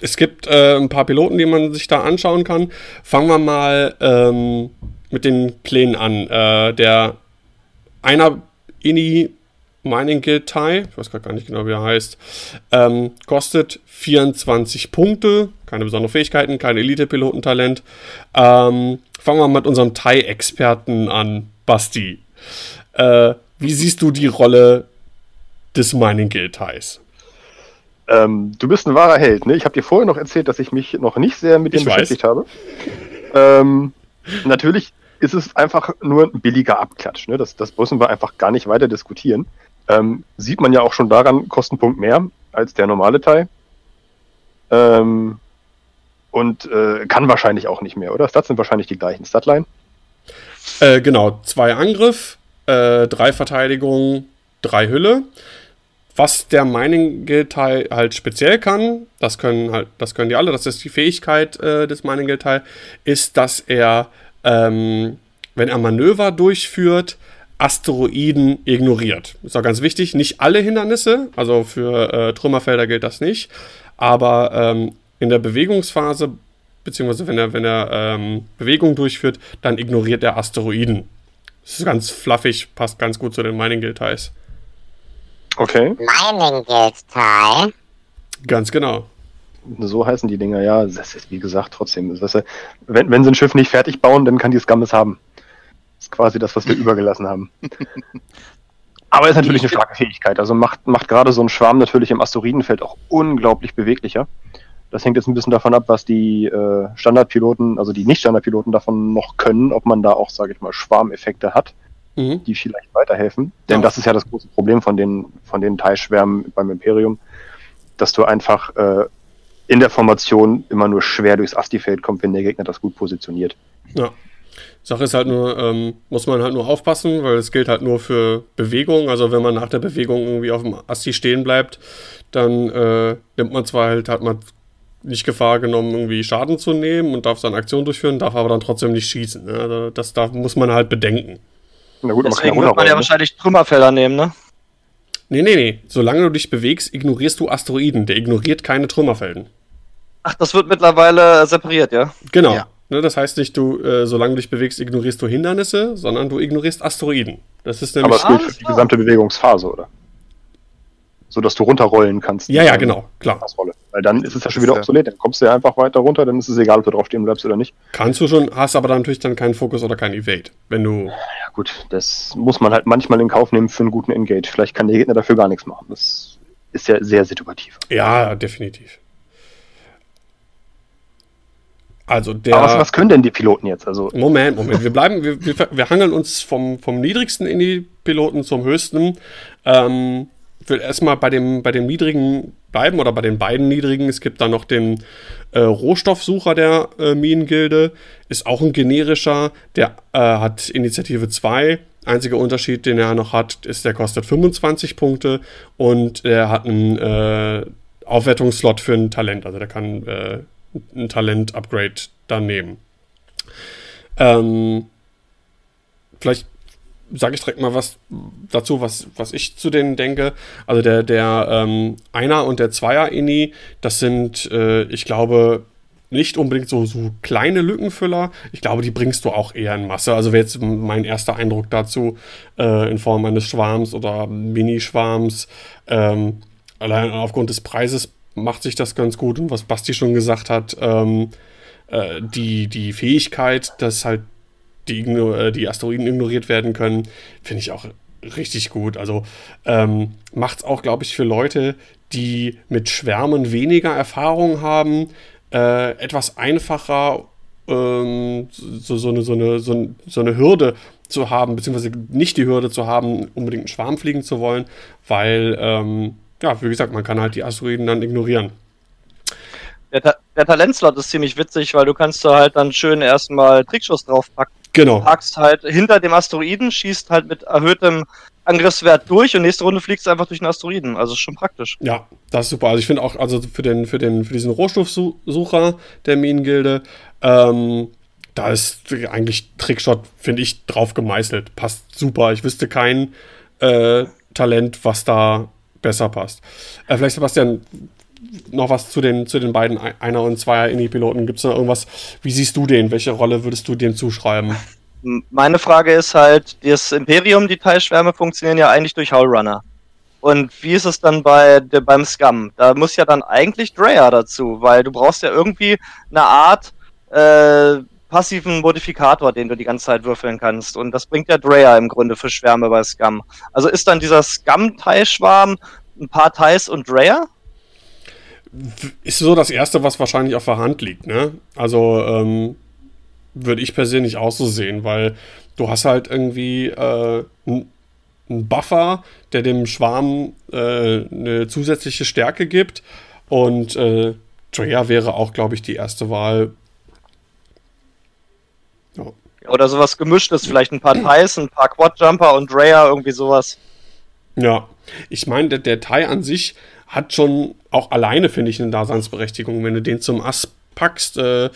es 0.00 0.16
gibt 0.16 0.46
äh, 0.46 0.76
ein 0.76 0.88
paar 0.88 1.04
Piloten, 1.04 1.38
die 1.38 1.46
man 1.46 1.72
sich 1.72 1.86
da 1.86 2.02
anschauen 2.02 2.44
kann. 2.44 2.70
Fangen 3.02 3.28
wir 3.28 3.38
mal 3.38 3.94
ähm, 4.00 4.70
mit 5.10 5.24
den 5.24 5.58
Plänen 5.62 5.96
an. 5.96 6.28
Äh, 6.28 6.74
der 6.74 7.16
einer 8.02 8.42
Ini 8.82 9.30
Mining 9.82 10.20
Guild 10.20 10.46
Tai, 10.46 10.86
ich 10.90 10.98
weiß 10.98 11.10
gerade 11.10 11.24
gar 11.24 11.32
nicht 11.32 11.46
genau, 11.46 11.66
wie 11.66 11.72
er 11.72 11.82
heißt, 11.82 12.18
ähm, 12.72 13.12
kostet 13.26 13.80
24 13.86 14.90
Punkte, 14.90 15.50
keine 15.66 15.84
besonderen 15.84 16.10
Fähigkeiten, 16.10 16.58
kein 16.58 16.76
Elite-Pilotentalent. 16.76 17.82
Ähm, 18.34 18.98
fangen 19.18 19.38
wir 19.38 19.48
mit 19.48 19.66
unserem 19.66 19.94
Tai-Experten 19.94 21.08
an, 21.08 21.48
Basti. 21.64 22.20
Äh, 22.94 23.34
wie 23.58 23.72
siehst 23.72 24.02
du 24.02 24.10
die 24.10 24.26
Rolle 24.26 24.88
des 25.76 25.92
Mining 25.92 26.28
Guild 26.28 26.54
Tais? 26.54 27.00
Ähm, 28.08 28.52
du 28.58 28.68
bist 28.68 28.86
ein 28.86 28.94
wahrer 28.94 29.18
Held, 29.18 29.46
ne? 29.46 29.54
Ich 29.54 29.64
habe 29.64 29.74
dir 29.74 29.82
vorher 29.82 30.06
noch 30.06 30.16
erzählt, 30.16 30.48
dass 30.48 30.58
ich 30.58 30.72
mich 30.72 30.94
noch 30.94 31.16
nicht 31.18 31.36
sehr 31.36 31.58
mit 31.58 31.74
dem 31.74 31.84
beschäftigt 31.84 32.24
habe. 32.24 32.46
Ähm, 33.34 33.92
natürlich 34.44 34.92
ist 35.20 35.34
es 35.34 35.54
einfach 35.56 35.90
nur 36.00 36.30
ein 36.32 36.40
billiger 36.40 36.80
Abklatsch. 36.80 37.28
Ne? 37.28 37.36
Das, 37.36 37.56
das 37.56 37.76
müssen 37.76 38.00
wir 38.00 38.08
einfach 38.08 38.38
gar 38.38 38.50
nicht 38.50 38.66
weiter 38.66 38.88
diskutieren. 38.88 39.46
Ähm, 39.88 40.24
sieht 40.36 40.60
man 40.60 40.72
ja 40.72 40.82
auch 40.82 40.92
schon 40.92 41.08
daran, 41.08 41.48
Kostenpunkt 41.48 41.98
mehr 41.98 42.26
als 42.52 42.74
der 42.74 42.86
normale 42.86 43.20
Teil. 43.20 43.48
Ähm, 44.70 45.38
und 46.30 46.66
äh, 46.66 47.06
kann 47.06 47.28
wahrscheinlich 47.28 47.68
auch 47.68 47.80
nicht 47.80 47.96
mehr, 47.96 48.14
oder? 48.14 48.28
Stats 48.28 48.48
sind 48.48 48.58
wahrscheinlich 48.58 48.86
die 48.86 48.98
gleichen. 48.98 49.24
Statline? 49.24 49.64
Äh, 50.80 51.00
genau, 51.00 51.40
zwei 51.42 51.74
Angriff, 51.74 52.36
äh, 52.66 53.08
drei 53.08 53.32
Verteidigung, 53.32 54.26
drei 54.62 54.88
Hülle. 54.88 55.22
Was 56.16 56.48
der 56.48 56.64
Mining 56.64 57.26
Guild 57.26 57.50
Teil 57.50 57.88
halt 57.92 58.12
speziell 58.12 58.58
kann, 58.58 59.06
das 59.20 59.38
können 59.38 59.70
halt, 59.70 59.86
das 59.98 60.14
können 60.14 60.28
die 60.28 60.34
alle, 60.34 60.50
das 60.50 60.66
ist 60.66 60.82
die 60.82 60.88
Fähigkeit 60.88 61.58
äh, 61.60 61.86
des 61.86 62.02
Mining 62.02 62.26
Guild 62.26 62.42
Teil, 62.42 62.62
ist, 63.04 63.36
dass 63.36 63.60
er, 63.60 64.08
ähm, 64.42 65.18
wenn 65.54 65.68
er 65.68 65.78
Manöver 65.78 66.32
durchführt, 66.32 67.16
Asteroiden 67.58 68.60
ignoriert. 68.64 69.36
Ist 69.42 69.56
auch 69.56 69.62
ganz 69.62 69.82
wichtig, 69.82 70.14
nicht 70.14 70.40
alle 70.40 70.60
Hindernisse, 70.60 71.28
also 71.36 71.64
für 71.64 72.12
äh, 72.12 72.32
Trümmerfelder 72.32 72.86
gilt 72.86 73.02
das 73.02 73.20
nicht, 73.20 73.50
aber 73.96 74.52
ähm, 74.54 74.92
in 75.18 75.28
der 75.28 75.40
Bewegungsphase, 75.40 76.30
beziehungsweise 76.84 77.26
wenn 77.26 77.38
er, 77.38 77.52
wenn 77.52 77.64
er 77.64 77.88
ähm, 77.92 78.44
Bewegung 78.58 78.94
durchführt, 78.94 79.38
dann 79.60 79.76
ignoriert 79.78 80.22
er 80.22 80.36
Asteroiden. 80.36 81.08
Das 81.62 81.80
ist 81.80 81.84
ganz 81.84 82.10
fluffig, 82.10 82.68
passt 82.74 82.98
ganz 82.98 83.18
gut 83.18 83.34
zu 83.34 83.42
den 83.42 83.56
Mining 83.56 83.80
Guild 83.80 83.98
Teils. 83.98 84.30
Okay. 85.56 85.96
Mining 85.98 86.64
Guild 86.64 86.94
Teil. 87.12 87.72
Ganz 88.46 88.70
genau. 88.70 89.06
So 89.80 90.06
heißen 90.06 90.28
die 90.28 90.38
Dinger, 90.38 90.62
ja. 90.62 90.86
Das 90.86 91.14
ist, 91.14 91.30
wie 91.30 91.38
gesagt, 91.38 91.74
trotzdem. 91.74 92.18
Das 92.18 92.34
ist, 92.34 92.44
wenn, 92.86 93.10
wenn 93.10 93.24
sie 93.24 93.30
ein 93.30 93.34
Schiff 93.34 93.54
nicht 93.54 93.70
fertig 93.70 94.00
bauen, 94.00 94.24
dann 94.24 94.38
kann 94.38 94.50
die 94.50 94.58
Skammes 94.58 94.92
haben. 94.92 95.18
Ist 96.08 96.12
quasi 96.12 96.38
das, 96.38 96.56
was 96.56 96.66
wir 96.66 96.76
übergelassen 96.76 97.26
haben. 97.26 97.50
Aber 99.10 99.28
ist 99.28 99.36
natürlich 99.36 99.62
eine 99.62 99.68
starke 99.68 99.94
Fähigkeit. 99.94 100.38
Also 100.38 100.54
macht, 100.54 100.86
macht 100.86 101.08
gerade 101.08 101.32
so 101.32 101.42
ein 101.42 101.48
Schwarm 101.48 101.78
natürlich 101.78 102.10
im 102.10 102.20
Asteroidenfeld 102.20 102.82
auch 102.82 102.96
unglaublich 103.08 103.74
beweglicher. 103.74 104.28
Das 104.90 105.04
hängt 105.04 105.16
jetzt 105.16 105.28
ein 105.28 105.34
bisschen 105.34 105.50
davon 105.50 105.74
ab, 105.74 105.84
was 105.86 106.04
die 106.04 106.46
äh, 106.46 106.88
Standardpiloten, 106.94 107.78
also 107.78 107.92
die 107.92 108.04
Nicht-Standardpiloten 108.04 108.72
davon 108.72 109.12
noch 109.12 109.36
können, 109.36 109.72
ob 109.72 109.86
man 109.86 110.02
da 110.02 110.12
auch, 110.12 110.30
sage 110.30 110.52
ich 110.52 110.60
mal, 110.60 110.72
Schwarmeffekte 110.72 111.54
hat 111.54 111.74
mhm. 112.18 112.44
die 112.44 112.54
vielleicht 112.54 112.92
weiterhelfen. 112.92 113.52
Denn 113.68 113.76
ja. 113.76 113.82
das 113.82 113.96
ist 113.96 114.04
ja 114.04 114.12
das 114.12 114.28
große 114.28 114.48
Problem 114.48 114.82
von 114.82 114.96
den, 114.96 115.26
von 115.44 115.60
den 115.60 115.78
Teilschwärmen 115.78 116.52
beim 116.54 116.70
Imperium, 116.70 117.18
dass 117.96 118.12
du 118.12 118.24
einfach 118.24 118.74
äh, 118.76 119.04
in 119.68 119.80
der 119.80 119.90
Formation 119.90 120.64
immer 120.68 120.88
nur 120.88 121.02
schwer 121.02 121.36
durchs 121.36 121.54
Asti-Feld 121.54 122.02
kommt, 122.02 122.22
wenn 122.22 122.32
der 122.32 122.42
Gegner 122.42 122.64
das 122.64 122.80
gut 122.80 122.96
positioniert. 122.96 123.56
Ja. 123.94 124.10
Sache 124.82 125.04
ist 125.04 125.14
halt 125.14 125.26
nur, 125.26 125.58
ähm, 125.58 125.94
muss 126.08 126.26
man 126.26 126.42
halt 126.42 126.54
nur 126.54 126.66
aufpassen, 126.66 127.22
weil 127.22 127.36
es 127.36 127.52
gilt 127.52 127.68
halt 127.68 127.82
nur 127.82 128.00
für 128.00 128.44
Bewegung. 128.56 129.10
Also 129.10 129.30
wenn 129.32 129.42
man 129.42 129.54
nach 129.54 129.68
der 129.68 129.78
Bewegung 129.78 130.26
irgendwie 130.26 130.50
auf 130.50 130.62
dem 130.62 130.76
Asti 130.86 131.12
stehen 131.12 131.44
bleibt, 131.44 131.78
dann 132.30 132.70
äh, 132.70 133.16
nimmt 133.36 133.52
man 133.52 133.64
zwar 133.64 133.88
halt, 133.88 134.08
hat 134.08 134.22
man 134.22 134.38
nicht 135.02 135.24
Gefahr 135.24 135.60
genommen, 135.60 135.92
irgendwie 135.92 136.24
Schaden 136.24 136.58
zu 136.58 136.72
nehmen 136.72 137.14
und 137.14 137.26
darf 137.26 137.38
seine 137.38 137.56
Aktion 137.56 137.84
durchführen, 137.84 138.18
darf 138.18 138.34
aber 138.34 138.48
dann 138.48 138.60
trotzdem 138.60 138.92
nicht 138.92 139.08
schießen. 139.08 139.44
Ne? 139.44 139.52
Also 139.52 139.90
das 139.90 140.12
darf, 140.12 140.32
muss 140.32 140.56
man 140.56 140.72
halt 140.72 140.88
bedenken. 140.88 141.38
Na 142.02 142.12
gut, 142.12 142.26
Deswegen 142.26 142.60
wird 142.60 142.76
man 142.76 142.86
ja 142.86 142.92
ne? 142.92 142.96
wahrscheinlich 142.96 143.36
Trümmerfelder 143.36 143.90
nehmen, 143.90 144.16
ne? 144.16 144.32
Nee, 145.28 145.42
nee, 145.42 145.56
nee. 145.56 145.80
Solange 145.88 146.22
du 146.22 146.30
dich 146.30 146.48
bewegst, 146.48 146.94
ignorierst 146.94 147.38
du 147.40 147.48
Asteroiden. 147.48 148.06
Der 148.06 148.16
ignoriert 148.16 148.64
keine 148.64 148.88
Trümmerfelden. 148.88 149.46
Ach, 150.22 150.34
das 150.34 150.54
wird 150.54 150.68
mittlerweile 150.68 151.46
separiert, 151.46 151.92
ja? 151.92 152.14
Genau. 152.32 152.54
Ja. 152.54 152.66
Ne, 152.90 153.02
das 153.02 153.16
heißt 153.16 153.36
nicht, 153.36 153.56
du, 153.56 153.82
äh, 153.82 154.06
solange 154.06 154.34
du 154.34 154.36
dich 154.36 154.48
bewegst, 154.48 154.80
ignorierst 154.80 155.20
du 155.20 155.28
Hindernisse, 155.28 155.96
sondern 155.96 156.28
du 156.28 156.38
ignorierst 156.38 156.82
Asteroiden. 156.82 157.38
Das 157.64 157.82
ist 157.82 157.94
nämlich. 157.94 158.24
Aber 158.24 158.34
es 158.34 158.40
gilt 158.40 158.52
für 158.52 158.58
die 158.60 158.64
gesamte 158.64 158.96
Bewegungsphase, 158.96 159.70
oder? 159.70 159.88
So 161.28 161.42
dass 161.42 161.54
du 161.54 161.64
runterrollen 161.64 162.22
kannst. 162.22 162.48
Ja, 162.48 162.62
ja, 162.62 162.76
genau, 162.76 163.04
klar. 163.18 163.38
Weil 163.90 164.00
dann 164.00 164.24
ist 164.24 164.34
es 164.34 164.44
ja 164.44 164.50
schon 164.50 164.62
wieder 164.62 164.74
obsolet. 164.74 165.06
Dann 165.06 165.18
kommst 165.18 165.42
du 165.42 165.44
ja 165.44 165.54
einfach 165.54 165.76
weiter 165.76 166.00
runter, 166.00 166.24
dann 166.24 166.38
ist 166.38 166.48
es 166.48 166.56
egal, 166.56 166.78
ob 166.78 166.84
du 166.86 166.90
drauf 166.90 167.06
stehen 167.06 167.24
bleibst 167.24 167.44
oder 167.44 167.56
nicht. 167.56 167.74
Kannst 167.92 168.22
du 168.22 168.28
schon, 168.28 168.50
hast 168.54 168.74
aber 168.74 168.88
dann 168.88 168.98
natürlich 168.98 169.18
dann 169.18 169.36
keinen 169.36 169.52
Fokus 169.52 169.82
oder 169.82 169.94
kein 169.94 170.14
Evade. 170.14 170.50
Wenn 170.70 170.84
du. 170.84 171.04
Ja, 171.08 171.12
gut, 171.52 171.84
das 171.90 172.32
muss 172.34 172.60
man 172.60 172.72
halt 172.72 172.86
manchmal 172.86 173.20
in 173.20 173.28
Kauf 173.28 173.52
nehmen 173.52 173.68
für 173.68 173.82
einen 173.82 173.90
guten 173.90 174.12
Engage. 174.12 174.48
Vielleicht 174.50 174.74
kann 174.74 174.88
der 174.88 174.96
Gegner 174.96 175.12
dafür 175.12 175.36
gar 175.36 175.48
nichts 175.48 175.66
machen. 175.66 175.86
Das 175.90 176.38
ist 176.72 176.88
ja 176.88 176.96
sehr 177.04 177.26
situativ. 177.26 177.78
Ja, 177.90 178.34
definitiv. 178.34 178.98
Also 182.08 182.34
der. 182.34 182.56
Aber 182.56 182.66
was, 182.66 182.78
was, 182.78 182.92
können 182.92 183.08
denn 183.10 183.22
die 183.22 183.30
Piloten 183.30 183.66
jetzt? 183.66 183.86
Also 183.86 184.10
Moment, 184.14 184.56
Moment. 184.56 184.82
Wir 184.82 184.92
bleiben, 184.92 185.22
wir, 185.22 185.44
wir, 185.44 185.68
wir 185.70 185.90
hangeln 185.90 186.12
uns 186.12 186.42
vom, 186.42 186.78
vom 186.78 187.00
niedrigsten 187.00 187.46
in 187.46 187.58
die 187.58 187.86
Piloten 188.04 188.42
zum 188.42 188.64
höchsten. 188.64 189.16
Ähm, 189.64 190.28
ich 190.60 190.68
will 190.70 190.80
erstmal 190.80 191.16
bei 191.16 191.30
dem, 191.30 191.62
bei 191.62 191.72
dem 191.72 191.86
niedrigen 191.86 192.52
bleiben 192.72 193.00
oder 193.00 193.12
bei 193.12 193.22
den 193.22 193.38
beiden 193.38 193.68
niedrigen. 193.68 194.08
Es 194.08 194.20
gibt 194.20 194.40
da 194.40 194.48
noch 194.48 194.64
den 194.64 195.02
äh, 195.52 195.60
Rohstoffsucher 195.60 196.54
der 196.54 196.88
äh, 196.98 197.14
Minengilde. 197.14 197.92
Ist 198.28 198.46
auch 198.46 198.60
ein 198.60 198.72
generischer. 198.72 199.52
Der 199.76 199.96
äh, 200.12 200.18
hat 200.18 200.68
Initiative 200.68 201.28
2. 201.28 201.78
Einziger 202.04 202.38
Unterschied, 202.38 202.86
den 202.86 202.98
er 202.98 203.14
noch 203.14 203.32
hat, 203.32 203.66
ist, 203.66 203.84
der 203.84 203.92
kostet 203.92 204.24
25 204.24 204.96
Punkte 204.96 205.40
und 205.76 206.24
er 206.24 206.48
hat 206.48 206.64
einen 206.64 206.96
äh, 206.96 207.66
Aufwertungsslot 208.06 208.80
für 208.80 208.94
ein 208.94 209.10
Talent. 209.10 209.44
Also 209.44 209.58
der 209.58 209.68
kann 209.68 210.06
äh, 210.06 210.38
ein 210.94 211.08
Talent-Upgrade 211.08 211.94
dann 212.26 212.46
nehmen. 212.46 212.78
Ähm, 214.16 214.86
vielleicht 216.20 216.46
sage 217.12 217.34
ich 217.34 217.40
direkt 217.40 217.60
mal 217.60 217.74
was 217.74 217.96
dazu, 218.50 218.80
was, 218.80 219.06
was 219.16 219.32
ich 219.32 219.56
zu 219.56 219.70
denen 219.70 219.96
denke. 219.96 220.34
Also 220.66 220.82
der, 220.82 221.02
der 221.02 221.48
ähm, 221.50 221.96
Einer- 222.12 222.44
und 222.44 222.60
der 222.60 222.70
Zweier-Ini, 222.70 223.54
das 223.80 223.98
sind, 223.98 224.50
äh, 224.50 224.82
ich 224.84 225.04
glaube, 225.04 225.64
nicht 226.10 226.38
unbedingt 226.38 226.68
so, 226.68 226.86
so 226.86 227.12
kleine 227.22 227.60
Lückenfüller. 227.60 228.30
Ich 228.52 228.60
glaube, 228.60 228.82
die 228.82 228.90
bringst 228.90 229.24
du 229.24 229.30
auch 229.30 229.54
eher 229.54 229.74
in 229.74 229.86
Masse. 229.86 230.14
Also 230.14 230.32
wäre 230.32 230.42
jetzt 230.42 230.60
mein 230.60 231.04
erster 231.04 231.36
Eindruck 231.36 231.68
dazu 231.70 232.16
äh, 232.58 232.90
in 232.90 232.98
Form 232.98 233.24
eines 233.24 233.44
Schwarms 233.44 233.94
oder 233.94 234.26
Mini-Schwarms. 234.26 235.48
Ähm, 235.86 236.38
allein 236.78 237.10
aufgrund 237.10 237.50
des 237.50 237.60
Preises 237.60 238.10
macht 238.42 238.62
sich 238.62 238.74
das 238.74 238.94
ganz 238.94 239.18
gut. 239.18 239.38
Und 239.38 239.50
was 239.50 239.62
Basti 239.62 239.94
schon 239.94 240.14
gesagt 240.14 240.50
hat, 240.50 240.76
ähm, 240.80 241.30
äh, 241.88 242.20
die, 242.22 242.68
die 242.68 242.92
Fähigkeit, 242.92 243.72
dass 243.78 244.04
halt 244.04 244.22
die, 244.88 245.00
äh, 245.00 245.52
die 245.52 245.68
Asteroiden 245.68 246.06
ignoriert 246.06 246.48
werden 246.48 246.72
können, 246.72 247.08
finde 247.42 247.60
ich 247.60 247.70
auch 247.70 247.86
richtig 248.22 248.70
gut. 248.70 248.96
Also 248.96 249.24
ähm, 249.64 250.12
macht 250.34 250.58
es 250.58 250.64
auch, 250.64 250.82
glaube 250.82 251.04
ich, 251.04 251.14
für 251.14 251.24
Leute, 251.24 251.76
die 252.12 252.58
mit 252.68 252.88
Schwärmen 252.88 253.52
weniger 253.52 253.94
Erfahrung 253.94 254.60
haben, 254.60 255.08
äh, 255.52 255.92
etwas 255.98 256.36
einfacher 256.36 257.24
ähm, 257.68 258.48
so, 258.50 258.96
so, 258.96 259.10
eine, 259.10 259.22
so, 259.22 259.32
eine, 259.34 259.60
so, 259.60 259.88
so 260.06 260.20
eine 260.20 260.36
Hürde 260.36 260.74
zu 261.08 261.30
haben, 261.30 261.56
beziehungsweise 261.56 261.92
nicht 262.08 262.36
die 262.36 262.46
Hürde 262.46 262.70
zu 262.70 262.86
haben, 262.86 263.28
unbedingt 263.34 263.62
einen 263.62 263.68
Schwarm 263.68 263.98
fliegen 263.98 264.22
zu 264.22 264.40
wollen, 264.40 264.64
weil, 265.06 265.56
ähm, 265.60 266.16
ja, 266.42 266.60
wie 266.62 266.68
gesagt, 266.68 266.92
man 266.92 267.04
kann 267.04 267.20
halt 267.20 267.34
die 267.34 267.44
Asteroiden 267.44 267.86
dann 267.86 268.02
ignorieren. 268.02 268.52
Der, 269.92 270.02
Ta 270.02 270.16
der 270.36 270.44
Talentslot 270.44 270.96
ist 270.98 271.10
ziemlich 271.10 271.36
witzig, 271.36 271.74
weil 271.74 271.86
du 271.86 271.94
kannst 271.94 272.24
da 272.24 272.36
halt 272.36 272.56
dann 272.56 272.72
schön 272.72 273.00
erstmal 273.00 273.64
Trickschuss 273.64 274.04
draufpacken. 274.04 274.54
Genau. 274.72 275.00
Packst 275.00 275.36
halt 275.36 275.62
hinter 275.62 275.98
dem 275.98 276.12
Asteroiden, 276.12 276.70
schießt 276.70 277.10
halt 277.10 277.26
mit 277.26 277.42
erhöhtem 277.42 278.04
Angriffswert 278.44 279.10
durch 279.10 279.34
und 279.34 279.42
nächste 279.42 279.64
Runde 279.64 279.80
fliegst 279.80 280.06
du 280.06 280.10
einfach 280.10 280.26
durch 280.26 280.40
den 280.40 280.46
Asteroiden. 280.46 280.96
Also 280.96 281.14
ist 281.14 281.18
schon 281.18 281.34
praktisch. 281.34 281.76
Ja, 281.80 282.06
das 282.30 282.46
ist 282.46 282.50
super. 282.50 282.68
Also 282.68 282.78
ich 282.78 282.86
finde 282.86 283.02
auch, 283.02 283.16
also 283.16 283.40
für 283.42 283.62
den, 283.62 283.86
für 283.86 283.98
den, 283.98 284.24
für 284.24 284.32
diesen 284.32 284.50
Rohstoffsucher 284.50 285.74
der 286.06 286.16
Minengilde, 286.16 286.82
ähm, 287.22 287.88
da 288.34 288.50
ist 288.50 288.82
eigentlich 289.10 289.50
Trickshot, 289.58 290.04
finde 290.16 290.42
ich, 290.42 290.64
drauf 290.66 290.94
gemeißelt. 290.94 291.56
Passt 291.56 291.98
super. 291.98 292.32
Ich 292.32 292.44
wüsste 292.44 292.68
kein 292.68 293.14
äh, 293.58 294.04
Talent, 294.34 294.84
was 294.84 295.04
da 295.04 295.48
besser 295.82 296.08
passt. 296.08 296.40
Äh, 296.86 296.96
vielleicht, 296.96 297.14
Sebastian, 297.14 297.60
noch 298.50 298.70
was 298.70 298.90
zu 298.90 299.00
den, 299.00 299.26
zu 299.26 299.38
den 299.38 299.52
beiden 299.52 299.78
Einer- 299.78 300.22
und 300.22 300.38
Zweier-Indie-Piloten. 300.38 301.26
Gibt 301.26 301.38
es 301.38 301.44
noch 301.44 301.54
irgendwas? 301.54 301.86
Wie 302.22 302.30
siehst 302.30 302.56
du 302.56 302.66
den? 302.66 302.90
Welche 302.90 303.12
Rolle 303.12 303.44
würdest 303.44 303.68
du 303.68 303.74
dem 303.74 303.94
zuschreiben? 303.94 304.56
Meine 305.30 305.58
Frage 305.58 305.92
ist 305.92 306.14
halt, 306.14 306.56
das 306.64 306.92
Imperium, 306.92 307.46
die 307.46 307.56
Teilschwärme 307.56 308.12
funktionieren 308.12 308.58
ja 308.58 308.68
eigentlich 308.68 308.94
durch 308.94 309.12
Howlrunner. 309.12 309.62
Und 310.20 310.50
wie 310.62 310.72
ist 310.72 310.84
es 310.84 311.00
dann 311.00 311.22
bei 311.22 311.60
beim 311.60 312.04
Scum? 312.04 312.50
Da 312.56 312.74
muss 312.74 312.96
ja 312.96 313.04
dann 313.04 313.22
eigentlich 313.22 313.72
Dreyer 313.74 314.10
dazu, 314.10 314.60
weil 314.60 314.82
du 314.82 314.90
brauchst 314.90 315.22
ja 315.22 315.30
irgendwie 315.30 315.78
eine 316.10 316.22
Art 316.22 316.72
äh, 317.10 317.82
passiven 318.08 318.60
Modifikator, 318.60 319.32
den 319.32 319.48
du 319.48 319.56
die 319.56 319.64
ganze 319.64 319.86
Zeit 319.86 320.04
würfeln 320.04 320.38
kannst. 320.38 320.76
Und 320.76 320.92
das 320.92 321.06
bringt 321.06 321.28
ja 321.28 321.38
Dreyer 321.38 321.76
im 321.76 321.88
Grunde 321.88 322.16
für 322.16 322.30
Schwärme 322.30 322.68
bei 322.68 322.82
Scum. 322.82 323.22
Also 323.52 323.68
ist 323.68 323.86
dann 323.86 324.00
dieser 324.00 324.22
Scum-Teilschwarm 324.22 325.56
ein 326.00 326.08
paar 326.08 326.32
Teils 326.32 326.68
und 326.68 326.88
Dreyer? 326.88 327.28
Ist 329.02 329.18
so 329.18 329.34
das 329.34 329.50
Erste, 329.50 329.82
was 329.82 330.00
wahrscheinlich 330.00 330.34
auf 330.34 330.46
der 330.46 330.56
Hand 330.56 330.80
liegt, 330.80 331.06
ne? 331.06 331.32
Also, 331.54 332.02
ähm, 332.06 332.56
würde 333.34 333.62
ich 333.62 333.74
persönlich 333.74 334.16
auch 334.16 334.32
so 334.32 334.46
sehen, 334.46 334.84
weil 334.84 335.16
du 335.56 335.68
hast 335.68 335.84
halt 335.84 336.08
irgendwie 336.08 336.66
äh, 336.66 337.24
einen 337.46 337.68
Buffer, 338.48 339.04
der 339.32 339.42
dem 339.42 339.66
Schwarm 339.66 340.32
äh, 340.52 340.56
eine 340.56 341.46
zusätzliche 341.48 342.04
Stärke 342.04 342.46
gibt. 342.46 342.82
Und 343.28 343.76
äh, 343.76 344.14
Drea 344.52 344.88
wäre 344.88 345.14
auch, 345.14 345.32
glaube 345.32 345.54
ich, 345.54 345.62
die 345.62 345.74
erste 345.74 346.10
Wahl. 346.10 346.52
Oder 349.48 349.68
sowas 349.68 349.96
gemischtes, 349.96 350.46
vielleicht 350.46 350.72
ein 350.72 350.80
paar 350.80 350.94
Thais, 350.94 351.38
ein 351.38 351.48
paar 351.48 351.68
Quadjumper 351.68 352.34
und 352.34 352.52
Drea, 352.52 352.86
irgendwie 352.88 353.12
sowas. 353.12 353.58
Ja, 354.36 354.68
ich 355.08 355.26
meine, 355.26 355.48
der, 355.48 355.58
der 355.58 355.80
Thai 355.80 356.06
an 356.06 356.22
sich 356.22 356.54
hat 356.86 357.12
schon 357.12 357.54
auch 357.70 357.90
alleine, 357.90 358.28
finde 358.28 358.50
ich, 358.50 358.60
eine 358.60 358.70
Daseinsberechtigung. 358.70 359.62
Wenn 359.64 359.74
du 359.74 359.82
den 359.82 360.00
zum 360.00 360.20
Ass 360.20 360.48
packst, 360.74 361.18
äh, 361.18 361.50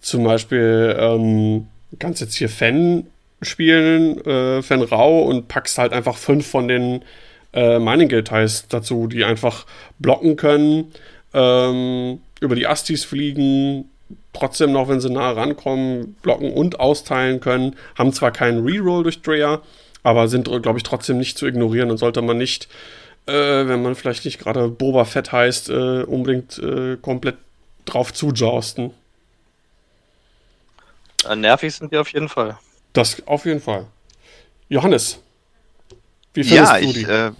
zum 0.00 0.24
Beispiel 0.24 0.96
ähm, 0.98 1.68
kannst 1.98 2.20
jetzt 2.20 2.34
hier 2.34 2.48
Fan 2.48 3.06
spielen, 3.40 4.24
äh, 4.24 4.62
Fan 4.62 4.82
Rau 4.82 5.22
und 5.22 5.48
packst 5.48 5.78
halt 5.78 5.92
einfach 5.92 6.16
fünf 6.16 6.46
von 6.46 6.68
den 6.68 7.02
äh, 7.52 7.78
Mining 7.78 8.08
Details 8.08 8.66
dazu, 8.68 9.06
die 9.06 9.24
einfach 9.24 9.64
blocken 9.98 10.36
können, 10.36 10.92
ähm, 11.32 12.20
über 12.40 12.54
die 12.54 12.66
Astis 12.66 13.04
fliegen, 13.04 13.90
trotzdem 14.38 14.72
noch, 14.72 14.88
wenn 14.88 15.00
sie 15.00 15.10
nah 15.10 15.30
rankommen, 15.30 16.14
blocken 16.22 16.52
und 16.52 16.80
austeilen 16.80 17.40
können, 17.40 17.76
haben 17.96 18.12
zwar 18.12 18.30
keinen 18.30 18.64
Reroll 18.64 19.02
durch 19.02 19.22
Dreyer, 19.22 19.62
aber 20.02 20.28
sind, 20.28 20.46
glaube 20.62 20.78
ich, 20.78 20.82
trotzdem 20.82 21.18
nicht 21.18 21.38
zu 21.38 21.46
ignorieren 21.46 21.90
und 21.90 21.98
sollte 21.98 22.22
man 22.22 22.38
nicht, 22.38 22.68
äh, 23.26 23.32
wenn 23.32 23.82
man 23.82 23.94
vielleicht 23.94 24.24
nicht 24.24 24.38
gerade 24.38 24.68
Boba 24.68 25.04
Fett 25.04 25.32
heißt, 25.32 25.70
äh, 25.70 26.02
unbedingt 26.02 26.58
äh, 26.58 26.96
komplett 26.96 27.36
drauf 27.84 28.12
zujausten. 28.12 28.92
Äh, 31.28 31.36
nervig 31.36 31.74
sind 31.74 31.92
die 31.92 31.98
auf 31.98 32.12
jeden 32.12 32.28
Fall. 32.28 32.58
Das 32.92 33.26
auf 33.26 33.44
jeden 33.44 33.60
Fall. 33.60 33.86
Johannes, 34.68 35.20
wie 36.34 36.44
findest 36.44 36.72
ja, 36.72 36.80
du 36.80 36.92
die? 36.92 37.02
Ja, 37.02 37.28
äh, 37.28 37.32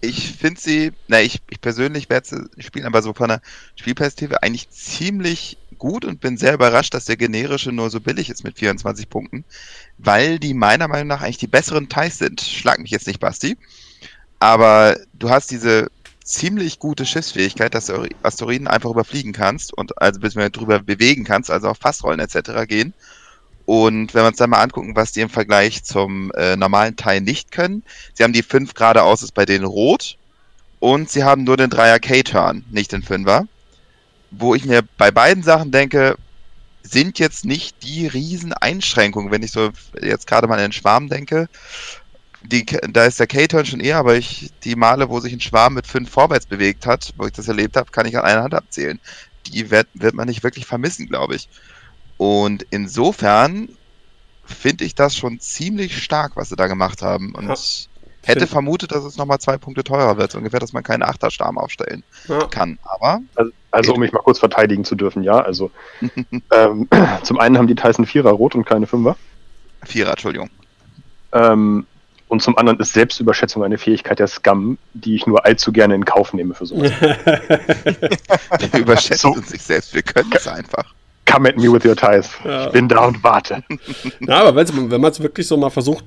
ich 0.00 0.32
finde 0.32 0.60
sie, 0.60 0.92
na, 1.08 1.20
ich, 1.20 1.40
ich 1.50 1.60
persönlich 1.60 2.08
werde 2.08 2.26
sie 2.26 2.62
spielen, 2.62 2.86
aber 2.86 3.02
so 3.02 3.12
von 3.12 3.28
der 3.28 3.40
Spielperspektive 3.76 4.42
eigentlich 4.42 4.70
ziemlich 4.70 5.57
gut 5.78 6.04
und 6.04 6.20
bin 6.20 6.36
sehr 6.36 6.54
überrascht, 6.54 6.94
dass 6.94 7.06
der 7.06 7.16
generische 7.16 7.72
nur 7.72 7.90
so 7.90 8.00
billig 8.00 8.30
ist 8.30 8.44
mit 8.44 8.58
24 8.58 9.08
Punkten, 9.08 9.44
weil 9.98 10.38
die 10.38 10.54
meiner 10.54 10.88
Meinung 10.88 11.08
nach 11.08 11.22
eigentlich 11.22 11.38
die 11.38 11.46
besseren 11.46 11.88
Teils 11.88 12.18
sind. 12.18 12.40
Schlag 12.40 12.78
mich 12.78 12.90
jetzt 12.90 13.06
nicht, 13.06 13.20
Basti. 13.20 13.56
Aber 14.40 14.96
du 15.14 15.30
hast 15.30 15.50
diese 15.50 15.88
ziemlich 16.22 16.78
gute 16.78 17.06
Schiffsfähigkeit, 17.06 17.74
dass 17.74 17.86
du 17.86 18.06
Asteroiden 18.22 18.68
einfach 18.68 18.90
überfliegen 18.90 19.32
kannst 19.32 19.72
und 19.72 20.00
also 20.00 20.20
bis 20.20 20.34
du 20.34 20.50
drüber 20.50 20.78
bewegen 20.80 21.24
kannst, 21.24 21.50
also 21.50 21.68
auf 21.68 21.78
Fassrollen 21.78 22.20
etc. 22.20 22.66
gehen. 22.68 22.92
Und 23.64 24.14
wenn 24.14 24.22
wir 24.22 24.28
uns 24.28 24.36
dann 24.36 24.50
mal 24.50 24.62
angucken, 24.62 24.96
was 24.96 25.12
die 25.12 25.20
im 25.20 25.30
Vergleich 25.30 25.84
zum 25.84 26.30
äh, 26.32 26.56
normalen 26.56 26.96
Teil 26.96 27.20
nicht 27.20 27.50
können, 27.52 27.82
sie 28.14 28.24
haben 28.24 28.32
die 28.32 28.42
5 28.42 28.74
geradeaus 28.74 29.22
ist 29.22 29.32
bei 29.34 29.44
denen 29.44 29.64
rot 29.64 30.16
und 30.80 31.10
sie 31.10 31.24
haben 31.24 31.44
nur 31.44 31.56
den 31.56 31.70
3er 31.70 31.98
K-Turn, 31.98 32.64
nicht 32.70 32.92
den 32.92 33.02
5er. 33.02 33.46
Wo 34.30 34.54
ich 34.54 34.64
mir 34.64 34.82
bei 34.96 35.10
beiden 35.10 35.42
Sachen 35.42 35.70
denke, 35.70 36.16
sind 36.82 37.18
jetzt 37.18 37.44
nicht 37.44 37.82
die 37.82 38.06
riesen 38.06 38.52
Einschränkungen, 38.52 39.30
wenn 39.30 39.42
ich 39.42 39.52
so 39.52 39.70
jetzt 40.00 40.26
gerade 40.26 40.46
mal 40.46 40.56
in 40.56 40.62
den 40.62 40.72
Schwarm 40.72 41.08
denke. 41.08 41.48
Die, 42.42 42.64
da 42.64 43.04
ist 43.04 43.18
der 43.18 43.26
K-Turn 43.26 43.66
schon 43.66 43.80
eher, 43.80 43.98
aber 43.98 44.16
ich, 44.16 44.52
die 44.62 44.76
Male, 44.76 45.08
wo 45.08 45.18
sich 45.20 45.32
ein 45.32 45.40
Schwarm 45.40 45.74
mit 45.74 45.86
5 45.86 46.08
vorwärts 46.08 46.46
bewegt 46.46 46.86
hat, 46.86 47.12
wo 47.16 47.26
ich 47.26 47.32
das 47.32 47.48
erlebt 47.48 47.76
habe, 47.76 47.90
kann 47.90 48.06
ich 48.06 48.16
an 48.16 48.24
einer 48.24 48.44
Hand 48.44 48.54
abzählen. 48.54 49.00
Die 49.48 49.70
wird, 49.70 49.88
wird 49.94 50.14
man 50.14 50.28
nicht 50.28 50.44
wirklich 50.44 50.66
vermissen, 50.66 51.08
glaube 51.08 51.34
ich. 51.34 51.48
Und 52.16 52.64
insofern 52.70 53.68
finde 54.44 54.84
ich 54.84 54.94
das 54.94 55.16
schon 55.16 55.40
ziemlich 55.40 56.02
stark, 56.02 56.36
was 56.36 56.48
sie 56.48 56.56
da 56.56 56.68
gemacht 56.68 57.02
haben. 57.02 57.34
Und 57.34 57.48
ja, 57.48 57.56
hätte 58.28 58.46
vermutet, 58.46 58.92
dass 58.92 59.04
es 59.04 59.16
nochmal 59.16 59.38
zwei 59.38 59.58
Punkte 59.58 59.84
teurer 59.84 60.16
wird, 60.18 60.32
so 60.32 60.38
ungefähr, 60.38 60.60
dass 60.60 60.72
man 60.72 60.82
keinen 60.82 61.02
Achterstarm 61.02 61.58
aufstellen 61.58 62.04
ja. 62.28 62.46
kann. 62.46 62.78
Aber. 62.84 63.20
Also, 63.34 63.52
also, 63.70 63.94
um 63.94 64.00
mich 64.00 64.12
mal 64.12 64.20
kurz 64.20 64.38
verteidigen 64.38 64.84
zu 64.84 64.94
dürfen, 64.94 65.22
ja. 65.22 65.40
Also 65.40 65.70
ähm, 66.52 66.88
zum 67.22 67.38
einen 67.38 67.58
haben 67.58 67.66
die 67.66 67.74
Tyson 67.74 68.06
Vierer 68.06 68.30
rot 68.30 68.54
und 68.54 68.64
keine 68.64 68.86
Fünfer. 68.86 69.16
Vierer, 69.84 70.10
Entschuldigung. 70.10 70.50
Ähm, 71.32 71.86
und 72.28 72.42
zum 72.42 72.58
anderen 72.58 72.78
ist 72.78 72.92
Selbstüberschätzung 72.92 73.64
eine 73.64 73.78
Fähigkeit 73.78 74.18
der 74.18 74.28
Scum, 74.28 74.76
die 74.92 75.14
ich 75.14 75.26
nur 75.26 75.46
allzu 75.46 75.72
gerne 75.72 75.94
in 75.94 76.04
Kauf 76.04 76.34
nehme 76.34 76.54
für 76.54 76.66
sowas. 76.66 76.92
Wir 77.00 78.80
überschätzen 78.80 79.32
so. 79.34 79.40
sich 79.40 79.62
selbst, 79.62 79.94
wir 79.94 80.02
können 80.02 80.30
es 80.34 80.46
einfach. 80.46 80.94
Come 81.24 81.48
at 81.48 81.56
me 81.56 81.72
with 81.72 81.84
your 81.84 81.96
ties. 81.96 82.30
Ja. 82.44 82.66
Ich 82.66 82.72
bin 82.72 82.88
da 82.88 83.06
und 83.06 83.22
warte. 83.22 83.62
Ja, 84.20 84.42
aber 84.42 84.56
wenn 84.56 85.00
man 85.00 85.10
es 85.10 85.20
wirklich 85.20 85.46
so 85.46 85.56
mal 85.56 85.70
versucht, 85.70 86.04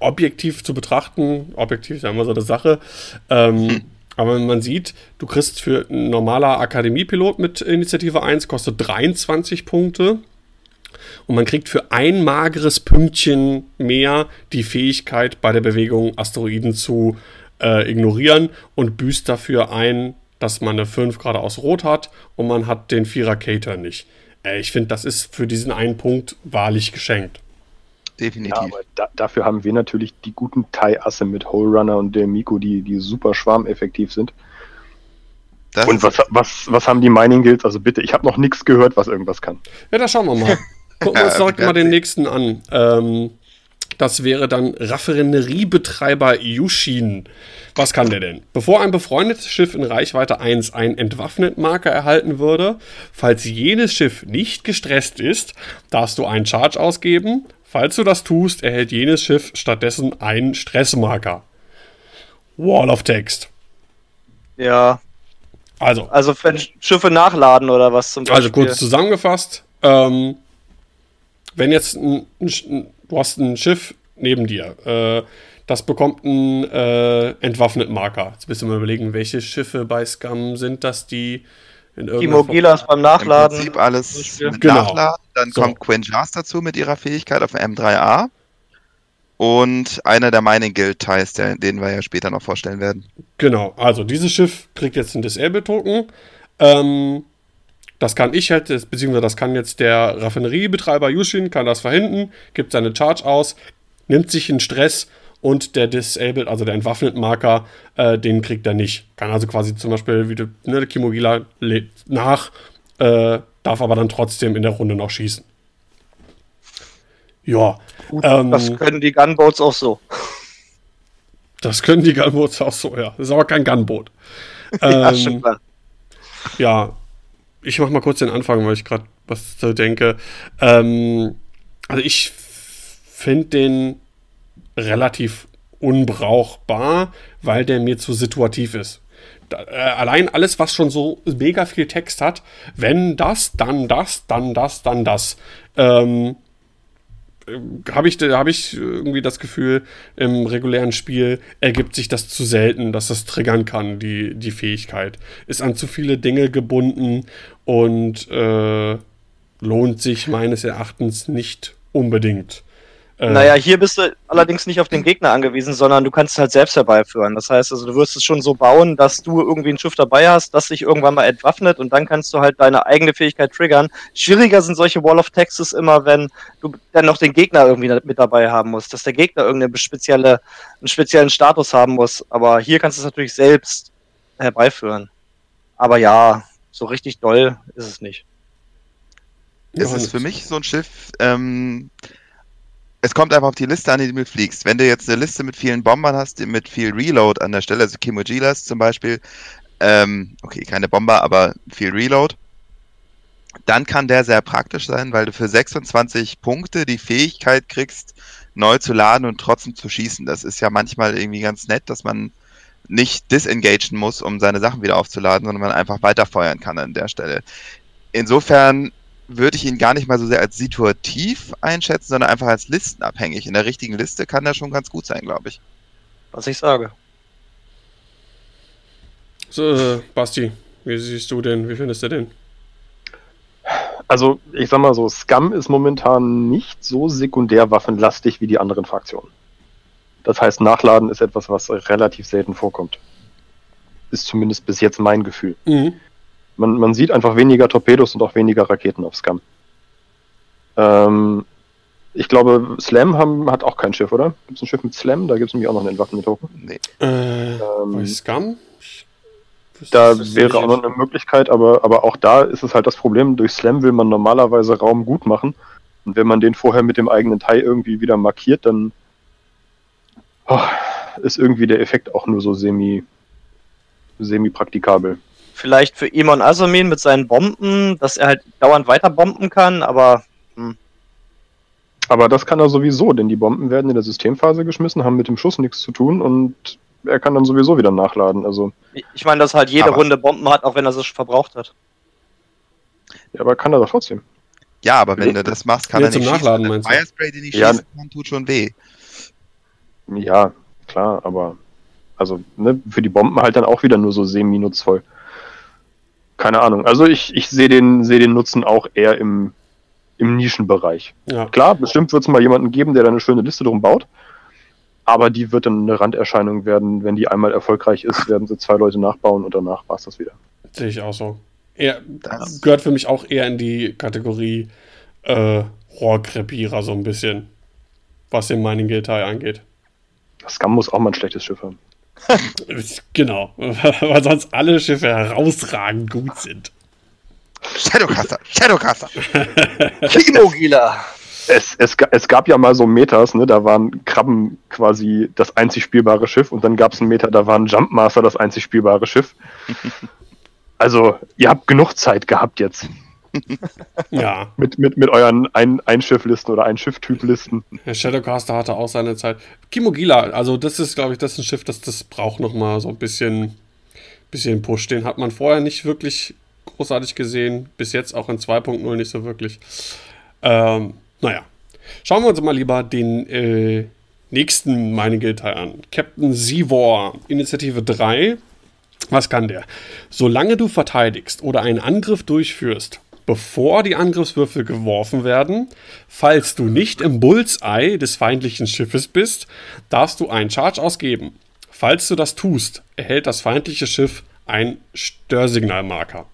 objektiv 0.00 0.64
zu 0.64 0.74
betrachten, 0.74 1.52
objektiv 1.56 1.96
ist 1.96 2.02
ja 2.02 2.10
immer 2.10 2.24
so 2.24 2.32
eine 2.32 2.42
Sache, 2.42 2.80
ähm, 3.28 3.68
hm. 3.68 3.80
aber 4.16 4.38
man 4.38 4.62
sieht, 4.62 4.94
du 5.18 5.26
kriegst 5.26 5.60
für 5.60 5.86
ein 5.88 6.10
normaler 6.10 6.58
Akademiepilot 6.60 7.38
mit 7.38 7.60
Initiative 7.60 8.22
1, 8.22 8.48
kostet 8.48 8.74
23 8.78 9.64
Punkte. 9.64 10.18
Und 11.26 11.36
man 11.36 11.44
kriegt 11.44 11.68
für 11.68 11.92
ein 11.92 12.24
mageres 12.24 12.80
Pünktchen 12.80 13.64
mehr 13.78 14.26
die 14.52 14.64
Fähigkeit, 14.64 15.40
bei 15.40 15.52
der 15.52 15.60
Bewegung 15.60 16.18
Asteroiden 16.18 16.74
zu 16.74 17.16
äh, 17.62 17.88
ignorieren 17.90 18.50
und 18.74 18.96
büßt 18.96 19.28
dafür 19.28 19.72
ein, 19.72 20.14
dass 20.38 20.60
man 20.60 20.76
eine 20.76 20.86
5 20.86 21.18
gerade 21.18 21.38
aus 21.38 21.58
Rot 21.58 21.84
hat 21.84 22.10
und 22.36 22.48
man 22.48 22.66
hat 22.66 22.90
den 22.90 23.06
4er 23.06 23.36
Cater 23.36 23.76
nicht. 23.76 24.06
Äh, 24.44 24.60
ich 24.60 24.72
finde, 24.72 24.88
das 24.88 25.04
ist 25.04 25.34
für 25.34 25.46
diesen 25.46 25.70
einen 25.70 25.96
Punkt 25.96 26.36
wahrlich 26.44 26.92
geschenkt. 26.92 27.40
Definitiv. 28.20 28.54
Ja, 28.54 28.62
aber 28.62 28.80
da, 28.94 29.08
dafür 29.14 29.44
haben 29.44 29.64
wir 29.64 29.72
natürlich 29.72 30.14
die 30.24 30.32
guten 30.32 30.66
Thai-Asse 30.72 31.24
mit 31.24 31.46
Hole 31.46 31.78
Runner 31.78 31.96
und 31.96 32.14
der 32.14 32.26
Miko, 32.26 32.58
die, 32.58 32.82
die 32.82 33.00
super 33.00 33.34
schwarmeffektiv 33.34 34.12
sind. 34.12 34.32
Das 35.72 35.86
und 35.86 36.02
was, 36.02 36.18
was, 36.28 36.66
was 36.68 36.88
haben 36.88 37.00
die 37.00 37.10
Mining 37.10 37.42
Guilds? 37.42 37.64
Also 37.64 37.80
bitte, 37.80 38.02
ich 38.02 38.12
habe 38.12 38.26
noch 38.26 38.36
nichts 38.36 38.64
gehört, 38.64 38.96
was 38.96 39.06
irgendwas 39.08 39.40
kann. 39.40 39.58
Ja, 39.90 39.98
da 39.98 40.08
schauen 40.08 40.26
wir 40.26 40.34
mal. 40.34 40.58
Gucken 41.00 41.18
wir 41.18 41.26
uns 41.26 41.36
direkt 41.36 41.60
mal 41.60 41.72
den 41.72 41.88
nächsten 41.88 42.26
an. 42.26 42.62
Ähm, 42.70 43.30
das 43.96 44.24
wäre 44.24 44.48
dann 44.48 44.74
Raffineriebetreiber 44.78 46.40
Yushin. 46.40 47.24
Was 47.74 47.92
kann 47.92 48.10
der 48.10 48.20
denn? 48.20 48.42
Bevor 48.52 48.80
ein 48.80 48.90
befreundetes 48.90 49.46
Schiff 49.46 49.74
in 49.74 49.84
Reichweite 49.84 50.40
1 50.40 50.72
ein 50.74 50.96
Entwaffnet-Marker 50.96 51.90
erhalten 51.90 52.38
würde, 52.38 52.78
falls 53.12 53.44
jenes 53.44 53.92
Schiff 53.92 54.24
nicht 54.24 54.64
gestresst 54.64 55.20
ist, 55.20 55.54
darfst 55.90 56.18
du 56.18 56.26
einen 56.26 56.46
Charge 56.46 56.80
ausgeben. 56.80 57.46
Falls 57.70 57.94
du 57.94 58.02
das 58.02 58.24
tust, 58.24 58.64
erhält 58.64 58.90
jenes 58.90 59.22
Schiff 59.22 59.52
stattdessen 59.54 60.20
einen 60.20 60.56
Stressmarker. 60.56 61.44
Wall 62.56 62.90
of 62.90 63.04
Text. 63.04 63.48
Ja. 64.56 65.00
Also. 65.78 66.08
Also 66.10 66.34
wenn 66.42 66.58
Schiffe 66.80 67.12
nachladen 67.12 67.70
oder 67.70 67.92
was 67.92 68.12
zum 68.12 68.24
Beispiel. 68.24 68.36
Also 68.36 68.50
kurz 68.50 68.76
zusammengefasst, 68.76 69.62
ähm, 69.82 70.34
wenn 71.54 71.70
jetzt 71.70 71.94
ein, 71.94 72.26
ein, 72.40 72.86
du 73.08 73.18
hast 73.18 73.38
ein 73.38 73.56
Schiff 73.56 73.94
neben 74.16 74.48
dir, 74.48 74.74
äh, 74.84 75.22
das 75.68 75.84
bekommt 75.84 76.24
einen 76.24 76.64
äh, 76.64 77.30
entwaffneten 77.40 77.94
Marker. 77.94 78.32
Jetzt 78.32 78.48
müssen 78.48 78.66
wir 78.66 78.72
mal 78.72 78.78
überlegen, 78.78 79.12
welche 79.12 79.40
Schiffe 79.40 79.84
bei 79.84 80.04
Scum 80.04 80.56
sind 80.56 80.82
das, 80.82 81.06
die 81.06 81.44
in 81.94 82.08
Kimogilas 82.18 82.84
beim 82.84 83.00
Nachladen. 83.00 83.58
Im 83.58 83.62
Prinzip 83.62 83.80
alles 83.80 84.40
genau. 84.58 84.74
Nachladen. 84.74 85.19
Dann 85.34 85.52
so. 85.52 85.62
kommt 85.62 85.80
Quen 85.80 86.02
Jars 86.02 86.32
dazu 86.32 86.60
mit 86.60 86.76
ihrer 86.76 86.96
Fähigkeit 86.96 87.42
auf 87.42 87.52
dem 87.52 87.74
M3A. 87.74 88.28
Und 89.36 90.04
einer 90.04 90.30
der 90.30 90.42
Mining 90.42 90.74
Guild 90.74 90.98
Ties, 90.98 91.32
den 91.32 91.80
wir 91.80 91.90
ja 91.90 92.02
später 92.02 92.30
noch 92.30 92.42
vorstellen 92.42 92.78
werden. 92.78 93.06
Genau, 93.38 93.72
also 93.78 94.04
dieses 94.04 94.30
Schiff 94.32 94.68
kriegt 94.74 94.96
jetzt 94.96 95.14
einen 95.14 95.22
Disable-Token. 95.22 96.08
Ähm, 96.58 97.24
das 97.98 98.14
kann 98.14 98.34
ich 98.34 98.50
halt, 98.50 98.68
beziehungsweise 98.90 99.22
das 99.22 99.36
kann 99.36 99.54
jetzt 99.54 99.80
der 99.80 100.20
Raffineriebetreiber 100.20 101.08
Yushin, 101.08 101.50
kann 101.50 101.66
das 101.66 101.80
verhindern, 101.80 102.32
gibt 102.52 102.72
seine 102.72 102.94
Charge 102.94 103.24
aus, 103.24 103.56
nimmt 104.08 104.30
sich 104.30 104.50
einen 104.50 104.60
Stress 104.60 105.06
und 105.42 105.76
der 105.76 105.86
Disabled, 105.86 106.48
also 106.48 106.64
der 106.64 106.74
entwaffnete 106.74 107.18
Marker, 107.18 107.66
äh, 107.96 108.18
den 108.18 108.42
kriegt 108.42 108.66
er 108.66 108.74
nicht. 108.74 109.06
Kann 109.16 109.30
also 109.30 109.46
quasi 109.46 109.74
zum 109.74 109.90
Beispiel, 109.90 110.28
wie 110.28 110.34
du, 110.34 110.44
ne, 110.64 110.80
der 110.80 110.86
Kimogila 110.86 111.46
lädt 111.60 111.90
nach, 112.06 112.52
äh, 112.98 113.38
darf 113.62 113.80
aber 113.80 113.94
dann 113.94 114.08
trotzdem 114.08 114.56
in 114.56 114.62
der 114.62 114.72
Runde 114.72 114.94
noch 114.94 115.10
schießen. 115.10 115.44
Ja. 117.44 117.78
Gut, 118.08 118.24
ähm, 118.24 118.50
das 118.50 118.76
können 118.76 119.00
die 119.00 119.12
Gunboats 119.12 119.60
auch 119.60 119.72
so. 119.72 120.00
Das 121.60 121.82
können 121.82 122.02
die 122.02 122.14
Gunboats 122.14 122.60
auch 122.60 122.72
so, 122.72 122.96
ja. 122.96 123.14
Das 123.16 123.28
ist 123.28 123.30
aber 123.32 123.44
kein 123.44 123.64
Gunboat. 123.64 124.10
ja, 124.80 125.12
ähm, 125.12 125.42
ja, 126.58 126.96
ich 127.62 127.78
mach 127.78 127.90
mal 127.90 128.00
kurz 128.00 128.20
den 128.20 128.30
Anfang, 128.30 128.64
weil 128.64 128.74
ich 128.74 128.84
gerade 128.84 129.04
was 129.26 129.58
so 129.58 129.72
denke. 129.72 130.16
Ähm, 130.60 131.36
also 131.88 132.02
ich 132.02 132.30
finde 132.30 133.46
den 133.46 134.00
relativ 134.76 135.46
unbrauchbar, 135.78 137.12
weil 137.42 137.64
der 137.64 137.80
mir 137.80 137.98
zu 137.98 138.12
situativ 138.12 138.74
ist. 138.74 139.00
Äh, 139.52 139.74
allein 139.74 140.28
alles, 140.28 140.58
was 140.58 140.74
schon 140.74 140.90
so 140.90 141.20
mega 141.24 141.66
viel 141.66 141.86
Text 141.86 142.20
hat, 142.20 142.42
wenn 142.76 143.16
das, 143.16 143.52
dann 143.52 143.88
das, 143.88 144.26
dann 144.26 144.54
das, 144.54 144.82
dann 144.82 145.04
das. 145.04 145.36
Ähm, 145.76 146.36
habe 147.90 148.08
ich, 148.08 148.18
hab 148.20 148.46
ich 148.46 148.76
irgendwie 148.76 149.22
das 149.22 149.40
Gefühl, 149.40 149.82
im 150.16 150.46
regulären 150.46 150.92
Spiel 150.92 151.40
ergibt 151.60 151.94
sich 151.94 152.08
das 152.08 152.28
zu 152.28 152.44
selten, 152.44 152.92
dass 152.92 153.08
das 153.08 153.24
triggern 153.24 153.64
kann, 153.64 153.98
die, 153.98 154.34
die 154.34 154.50
Fähigkeit. 154.50 155.18
Ist 155.46 155.62
an 155.62 155.74
zu 155.74 155.86
viele 155.86 156.18
Dinge 156.18 156.50
gebunden 156.50 157.26
und 157.64 158.30
äh, 158.30 158.98
lohnt 159.60 160.02
sich 160.02 160.28
meines 160.28 160.64
Erachtens 160.64 161.28
nicht 161.28 161.74
unbedingt. 161.92 162.62
Äh, 163.20 163.28
naja, 163.28 163.52
hier 163.52 163.78
bist 163.78 163.98
du 163.98 164.16
allerdings 164.28 164.66
nicht 164.66 164.80
auf 164.80 164.88
den 164.88 165.02
Gegner 165.02 165.32
angewiesen, 165.32 165.74
sondern 165.74 166.04
du 166.04 166.10
kannst 166.10 166.32
es 166.32 166.38
halt 166.38 166.52
selbst 166.52 166.74
herbeiführen. 166.74 167.34
Das 167.34 167.50
heißt 167.50 167.70
also, 167.70 167.84
du 167.84 167.94
wirst 167.94 168.16
es 168.16 168.24
schon 168.24 168.40
so 168.40 168.54
bauen, 168.54 168.96
dass 168.96 169.18
du 169.18 169.42
irgendwie 169.42 169.68
ein 169.68 169.78
Schiff 169.78 169.94
dabei 169.94 170.30
hast, 170.30 170.54
das 170.54 170.68
sich 170.68 170.80
irgendwann 170.80 171.12
mal 171.12 171.24
entwaffnet 171.24 171.78
und 171.78 171.92
dann 171.92 172.06
kannst 172.06 172.32
du 172.32 172.40
halt 172.40 172.58
deine 172.58 172.86
eigene 172.86 173.12
Fähigkeit 173.12 173.52
triggern. 173.52 173.88
Schwieriger 174.14 174.62
sind 174.62 174.74
solche 174.74 175.04
Wall 175.04 175.18
of 175.18 175.28
Texas 175.28 175.74
immer, 175.74 176.06
wenn 176.06 176.28
du 176.62 176.72
dann 176.92 177.04
noch 177.04 177.18
den 177.18 177.34
Gegner 177.34 177.66
irgendwie 177.66 177.90
mit 178.04 178.18
dabei 178.18 178.50
haben 178.50 178.70
musst, 178.70 178.94
dass 178.94 179.02
der 179.02 179.12
Gegner 179.12 179.44
irgendeine 179.44 179.76
spezielle, 179.76 180.40
einen 180.80 180.88
speziellen 180.88 181.28
Status 181.28 181.74
haben 181.74 181.96
muss. 181.96 182.24
Aber 182.30 182.58
hier 182.60 182.78
kannst 182.78 182.96
du 182.96 183.02
es 183.02 183.04
natürlich 183.04 183.34
selbst 183.34 183.92
herbeiführen. 184.38 185.10
Aber 185.76 185.98
ja, 185.98 186.44
so 186.70 186.86
richtig 186.86 187.18
doll 187.18 187.58
ist 187.74 187.86
es 187.86 188.00
nicht. 188.00 188.24
Es 189.74 189.92
ist 189.92 190.10
für 190.10 190.20
mich 190.20 190.46
so 190.46 190.56
ein 190.56 190.64
Schiff, 190.64 191.10
ähm, 191.18 191.90
es 193.02 193.14
kommt 193.14 193.32
einfach 193.32 193.48
auf 193.48 193.54
die 193.54 193.66
Liste 193.66 193.92
an, 193.92 194.00
die 194.00 194.08
du 194.08 194.14
mitfliegst. 194.14 194.64
Wenn 194.64 194.78
du 194.78 194.86
jetzt 194.86 195.08
eine 195.08 195.20
Liste 195.20 195.42
mit 195.42 195.56
vielen 195.56 195.82
Bombern 195.82 196.14
hast, 196.14 196.40
mit 196.40 196.68
viel 196.68 196.92
Reload 196.92 197.40
an 197.42 197.52
der 197.52 197.62
Stelle, 197.62 197.82
also 197.82 197.96
Kimojilas 197.98 198.64
zum 198.64 198.78
Beispiel, 198.78 199.20
ähm, 199.80 200.36
okay, 200.42 200.64
keine 200.64 200.88
Bomber, 200.88 201.22
aber 201.22 201.54
viel 201.70 201.90
Reload, 201.90 202.34
dann 203.64 203.86
kann 203.86 204.06
der 204.06 204.24
sehr 204.24 204.42
praktisch 204.42 204.86
sein, 204.86 205.12
weil 205.12 205.26
du 205.26 205.32
für 205.32 205.48
26 205.48 206.40
Punkte 206.40 206.84
die 206.84 206.98
Fähigkeit 206.98 207.68
kriegst, 207.68 208.14
neu 208.54 208.78
zu 208.78 208.92
laden 208.92 209.24
und 209.24 209.40
trotzdem 209.40 209.74
zu 209.74 209.88
schießen. 209.88 210.26
Das 210.26 210.44
ist 210.44 210.60
ja 210.60 210.70
manchmal 210.70 211.18
irgendwie 211.18 211.40
ganz 211.40 211.66
nett, 211.68 211.84
dass 211.86 212.04
man 212.04 212.30
nicht 212.88 213.30
disengagen 213.30 213.96
muss, 213.96 214.20
um 214.20 214.40
seine 214.40 214.60
Sachen 214.60 214.82
wieder 214.82 214.96
aufzuladen, 214.96 215.46
sondern 215.46 215.62
man 215.62 215.72
einfach 215.72 216.02
weiterfeuern 216.02 216.60
kann 216.60 216.78
an 216.78 216.92
der 216.92 217.08
Stelle. 217.08 217.42
Insofern 218.12 218.92
würde 219.36 219.56
ich 219.56 219.64
ihn 219.64 219.78
gar 219.78 219.94
nicht 219.94 220.08
mal 220.08 220.18
so 220.18 220.26
sehr 220.26 220.40
als 220.40 220.56
situativ 220.56 221.54
einschätzen, 221.60 222.08
sondern 222.08 222.30
einfach 222.30 222.48
als 222.48 222.68
listenabhängig. 222.68 223.46
In 223.46 223.54
der 223.54 223.64
richtigen 223.64 223.96
Liste 223.96 224.26
kann 224.26 224.44
er 224.44 224.54
schon 224.54 224.70
ganz 224.70 224.90
gut 224.90 225.06
sein, 225.06 225.20
glaube 225.20 225.48
ich. 225.48 225.60
Was 226.32 226.46
ich 226.46 226.58
sage. 226.58 226.90
So, 229.48 229.74
äh, 229.74 230.00
Basti, 230.14 230.52
wie 230.84 230.98
siehst 230.98 231.30
du 231.30 231.40
denn? 231.40 231.68
Wie 231.68 231.76
findest 231.76 232.02
du 232.02 232.08
den? 232.08 232.30
Also, 234.08 234.40
ich 234.52 234.68
sag 234.68 234.78
mal 234.80 234.94
so, 234.94 235.08
Scum 235.08 235.52
ist 235.52 235.68
momentan 235.68 236.50
nicht 236.50 236.84
so 236.84 237.08
sekundärwaffenlastig 237.08 238.40
wie 238.40 238.48
die 238.48 238.58
anderen 238.58 238.84
Fraktionen. 238.84 239.30
Das 240.24 240.40
heißt, 240.40 240.60
Nachladen 240.60 241.08
ist 241.08 241.20
etwas, 241.20 241.48
was 241.48 241.70
relativ 241.70 242.26
selten 242.26 242.54
vorkommt. 242.54 242.98
Ist 244.10 244.26
zumindest 244.26 244.66
bis 244.66 244.80
jetzt 244.80 244.98
mein 244.98 245.22
Gefühl. 245.22 245.56
Mhm. 245.64 245.94
Man, 246.60 246.74
man 246.74 246.92
sieht 246.92 247.10
einfach 247.10 247.36
weniger 247.36 247.70
Torpedos 247.70 248.14
und 248.14 248.20
auch 248.20 248.34
weniger 248.34 248.68
Raketen 248.68 249.02
auf 249.02 249.16
Scum. 249.16 249.40
Ähm, 250.76 251.46
ich 252.12 252.28
glaube, 252.28 252.76
Slam 252.78 253.16
haben, 253.16 253.50
hat 253.50 253.64
auch 253.64 253.78
kein 253.78 253.94
Schiff, 253.94 254.12
oder? 254.12 254.34
Gibt 254.46 254.58
es 254.58 254.62
ein 254.62 254.66
Schiff 254.66 254.84
mit 254.84 254.92
Slam? 254.92 255.26
Da 255.26 255.38
gibt 255.38 255.48
es 255.48 255.54
nämlich 255.54 255.68
auch 255.68 255.72
noch 255.72 255.80
einen 255.80 255.88
entwaffneten 255.88 256.22
Token. 256.22 256.50
Nee. 256.54 256.78
Äh, 257.00 257.54
ähm, 257.54 257.92
bei 257.92 258.04
Scum? 258.04 258.58
Da 259.90 260.18
wäre 260.18 260.58
auch 260.58 260.66
noch 260.66 260.82
eine 260.82 260.94
Möglichkeit, 260.94 261.48
aber, 261.48 261.82
aber 261.82 262.04
auch 262.04 262.18
da 262.18 262.42
ist 262.42 262.62
es 262.62 262.74
halt 262.74 262.86
das 262.86 262.96
Problem, 262.96 263.36
durch 263.36 263.52
Slam 263.52 263.82
will 263.82 263.92
man 263.92 264.10
normalerweise 264.10 264.78
Raum 264.78 265.06
gut 265.06 265.24
machen. 265.24 265.54
Und 266.04 266.16
wenn 266.16 266.26
man 266.26 266.42
den 266.42 266.52
vorher 266.52 266.82
mit 266.82 266.98
dem 266.98 267.08
eigenen 267.08 267.40
Teil 267.40 267.60
irgendwie 267.60 268.02
wieder 268.02 268.18
markiert, 268.18 268.66
dann 268.66 268.92
oh, 270.46 270.60
ist 271.22 271.38
irgendwie 271.38 271.66
der 271.66 271.80
Effekt 271.80 272.14
auch 272.14 272.26
nur 272.26 272.42
so 272.42 272.52
semi, 272.52 273.02
semi 274.18 274.50
praktikabel 274.50 275.16
vielleicht 275.60 275.96
für 275.96 276.08
Imon 276.08 276.42
Azumin 276.42 276.88
mit 276.88 277.00
seinen 277.00 277.28
Bomben, 277.28 277.98
dass 277.98 278.16
er 278.16 278.28
halt 278.28 278.42
dauernd 278.58 278.88
weiter 278.88 279.10
bomben 279.10 279.50
kann, 279.50 279.82
aber. 279.82 280.24
Hm. 280.56 280.76
Aber 282.08 282.28
das 282.28 282.46
kann 282.46 282.58
er 282.58 282.68
sowieso, 282.68 283.12
denn 283.12 283.28
die 283.28 283.36
Bomben 283.36 283.70
werden 283.70 283.88
in 283.88 283.94
der 283.94 284.02
Systemphase 284.02 284.64
geschmissen, 284.64 285.04
haben 285.04 285.16
mit 285.16 285.28
dem 285.28 285.36
Schuss 285.36 285.58
nichts 285.58 285.80
zu 285.80 285.92
tun 285.92 286.20
und 286.20 286.78
er 287.04 287.20
kann 287.20 287.34
dann 287.34 287.44
sowieso 287.44 287.78
wieder 287.78 287.92
nachladen. 287.92 288.44
Also. 288.44 288.72
Ich 289.14 289.24
meine, 289.24 289.38
dass 289.38 289.54
halt 289.54 289.70
jede 289.70 289.88
aber 289.88 289.96
Runde 289.96 290.16
Bomben 290.16 290.48
hat, 290.48 290.64
auch 290.64 290.74
wenn 290.74 290.86
er 290.86 290.92
sie 290.92 291.04
verbraucht 291.04 291.54
hat. 291.54 291.72
Ja, 293.32 293.40
aber 293.40 293.54
kann 293.54 293.72
er 293.72 293.78
doch 293.78 293.90
trotzdem. 293.90 294.22
Ja, 294.82 295.00
aber 295.00 295.16
wenn 295.18 295.34
du 295.34 295.44
das 295.44 295.64
machst, 295.64 295.88
kann 295.88 296.00
ja, 296.00 296.08
er 296.08 296.18
nicht 296.18 296.30
Nachladen, 296.30 296.66
schießen. 296.66 296.82
Firespray, 296.82 297.30
den 297.30 297.44
ich 297.44 297.54
ja. 297.54 297.68
schießen 297.68 297.86
kann, 297.96 298.10
tut 298.10 298.26
schon 298.26 298.48
weh. 298.48 298.70
Ja, 300.08 300.52
klar, 300.86 301.20
aber 301.24 301.56
also 302.16 302.40
ne, 302.56 302.80
für 302.90 303.02
die 303.02 303.08
Bomben 303.08 303.40
halt 303.40 303.56
dann 303.56 303.64
auch 303.64 303.82
wieder 303.82 303.96
nur 303.96 304.12
so 304.12 304.24
semi-nutzvoll 304.24 305.02
keine 306.40 306.60
Ahnung. 306.60 306.86
Also 306.86 307.06
ich, 307.06 307.34
ich 307.36 307.48
sehe 307.48 307.68
den, 307.68 308.02
seh 308.02 308.18
den 308.18 308.32
Nutzen 308.32 308.64
auch 308.64 308.88
eher 308.94 309.18
im, 309.18 309.52
im 310.18 310.36
Nischenbereich. 310.36 311.14
Ja. 311.26 311.46
Klar, 311.46 311.76
bestimmt 311.76 312.12
wird 312.12 312.24
es 312.24 312.28
mal 312.28 312.42
jemanden 312.42 312.72
geben, 312.72 312.94
der 312.94 313.04
da 313.04 313.10
eine 313.10 313.20
schöne 313.20 313.42
Liste 313.42 313.62
drum 313.62 313.80
baut. 313.80 314.06
Aber 315.04 315.30
die 315.30 315.52
wird 315.52 315.66
dann 315.66 315.82
eine 315.82 316.00
Randerscheinung 316.00 316.64
werden. 316.64 317.04
Wenn 317.04 317.16
die 317.16 317.28
einmal 317.28 317.52
erfolgreich 317.52 318.04
ist, 318.04 318.28
werden 318.28 318.46
sie 318.46 318.56
zwei 318.56 318.74
Leute 318.74 318.98
nachbauen 318.98 319.44
und 319.44 319.54
danach 319.54 319.84
war 319.86 319.96
es 319.96 320.04
das 320.04 320.18
wieder. 320.18 320.32
Sehe 320.72 320.88
ich 320.88 321.00
auch 321.00 321.12
so. 321.12 321.36
eher, 321.74 322.00
gehört 322.62 322.80
für 322.80 322.90
mich 322.90 323.06
auch 323.06 323.24
eher 323.28 323.46
in 323.46 323.58
die 323.58 323.94
Kategorie 323.94 324.68
äh, 325.22 325.64
Rohrkrepierer 326.00 326.82
so 326.82 326.92
ein 326.92 327.02
bisschen, 327.02 327.48
was 328.30 328.48
den 328.48 328.62
Mining 328.62 328.88
Guild 328.88 329.08
angeht. 329.08 329.62
Scum 330.48 330.74
muss 330.74 330.88
auch 330.90 330.98
mal 331.00 331.10
ein 331.10 331.14
schlechtes 331.14 331.44
Schiff 331.44 331.62
haben. 331.62 331.78
Genau, 333.12 333.52
weil 333.56 334.22
sonst 334.22 334.52
alle 334.52 334.78
Schiffe 334.80 335.08
herausragend 335.08 336.10
gut 336.10 336.38
sind. 336.38 336.72
Shadowcaster, 337.76 338.38
Shadowcaster. 338.44 339.08
Kimogila. 340.08 341.04
Es, 341.48 341.74
es, 341.78 341.96
es 342.10 342.28
gab 342.28 342.48
ja 342.48 342.58
mal 342.58 342.74
so 342.74 342.86
Metas, 342.86 343.34
ne? 343.34 343.44
da 343.44 343.64
waren 343.64 344.04
Krabben 344.04 344.58
quasi 344.68 345.30
das 345.34 345.56
einzig 345.56 345.82
spielbare 345.82 346.28
Schiff 346.28 346.52
und 346.52 346.62
dann 346.62 346.76
gab 346.76 346.92
es 346.92 347.00
einen 347.00 347.08
Meta, 347.08 347.28
da 347.28 347.46
waren 347.46 347.66
Jumpmaster 347.66 348.22
das 348.22 348.36
einzig 348.36 348.62
spielbare 348.64 349.06
Schiff. 349.06 349.34
Also, 350.78 351.18
ihr 351.36 351.50
habt 351.50 351.66
genug 351.66 351.92
Zeit 351.92 352.26
gehabt 352.26 352.58
jetzt. 352.58 352.88
Ja. 354.10 354.52
Mit, 354.56 354.78
mit, 354.78 354.96
mit 354.96 355.08
euren 355.08 355.46
ein, 355.54 355.80
Einschifflisten 355.80 356.52
oder 356.52 356.64
Einschifftyplisten. 356.64 357.64
Der 357.86 357.94
Shadowcaster 357.94 358.54
hatte 358.54 358.74
auch 358.74 358.88
seine 358.88 359.16
Zeit. 359.16 359.38
Kimogila, 359.70 360.20
also 360.30 360.56
das 360.56 360.78
ist, 360.80 360.94
glaube 360.94 361.12
ich, 361.12 361.18
das 361.18 361.32
ist 361.32 361.38
ein 361.38 361.44
Schiff, 361.44 361.64
das, 361.64 361.80
das 361.80 362.04
braucht 362.04 362.40
noch 362.40 362.52
mal 362.52 362.80
so 362.80 362.88
ein 362.88 362.96
bisschen, 362.96 363.56
bisschen 364.30 364.62
Push. 364.62 364.88
Den 364.88 365.04
hat 365.04 365.18
man 365.18 365.30
vorher 365.30 365.60
nicht 365.60 365.84
wirklich 365.84 366.34
großartig 366.76 367.14
gesehen. 367.14 367.68
Bis 367.76 367.92
jetzt 367.92 368.14
auch 368.14 368.28
in 368.28 368.38
2.0 368.38 368.96
nicht 368.96 369.10
so 369.10 369.24
wirklich. 369.24 369.60
Ähm, 370.42 370.94
naja. 371.20 371.44
Schauen 372.04 372.22
wir 372.22 372.30
uns 372.30 372.40
mal 372.40 372.54
lieber 372.54 372.82
den 372.82 373.28
äh, 373.28 373.84
nächsten 374.30 374.94
Mining-Teil 374.94 375.54
an. 375.54 375.74
Captain 375.90 376.34
Zivor, 376.34 377.18
Initiative 377.28 377.82
3. 377.82 378.36
Was 379.10 379.28
kann 379.28 379.48
der? 379.48 379.64
Solange 380.08 380.56
du 380.56 380.68
verteidigst 380.68 381.42
oder 381.42 381.62
einen 381.62 381.80
Angriff 381.80 382.22
durchführst, 382.22 383.00
bevor 383.30 383.84
die 383.84 383.94
Angriffswürfel 383.94 384.64
geworfen 384.64 385.22
werden, 385.22 385.68
falls 386.08 386.56
du 386.56 386.64
nicht 386.64 387.00
im 387.00 387.20
Bullseye 387.20 387.96
des 387.96 388.16
feindlichen 388.16 388.66
Schiffes 388.66 389.06
bist, 389.06 389.46
darfst 389.88 390.18
du 390.18 390.28
einen 390.28 390.50
Charge 390.50 390.82
ausgeben. 390.82 391.38
Falls 391.70 392.08
du 392.08 392.16
das 392.16 392.34
tust, 392.34 392.82
erhält 392.96 393.28
das 393.28 393.40
feindliche 393.40 393.86
Schiff 393.86 394.24
ein 394.46 394.78
Störsignalmarker. 394.94 396.26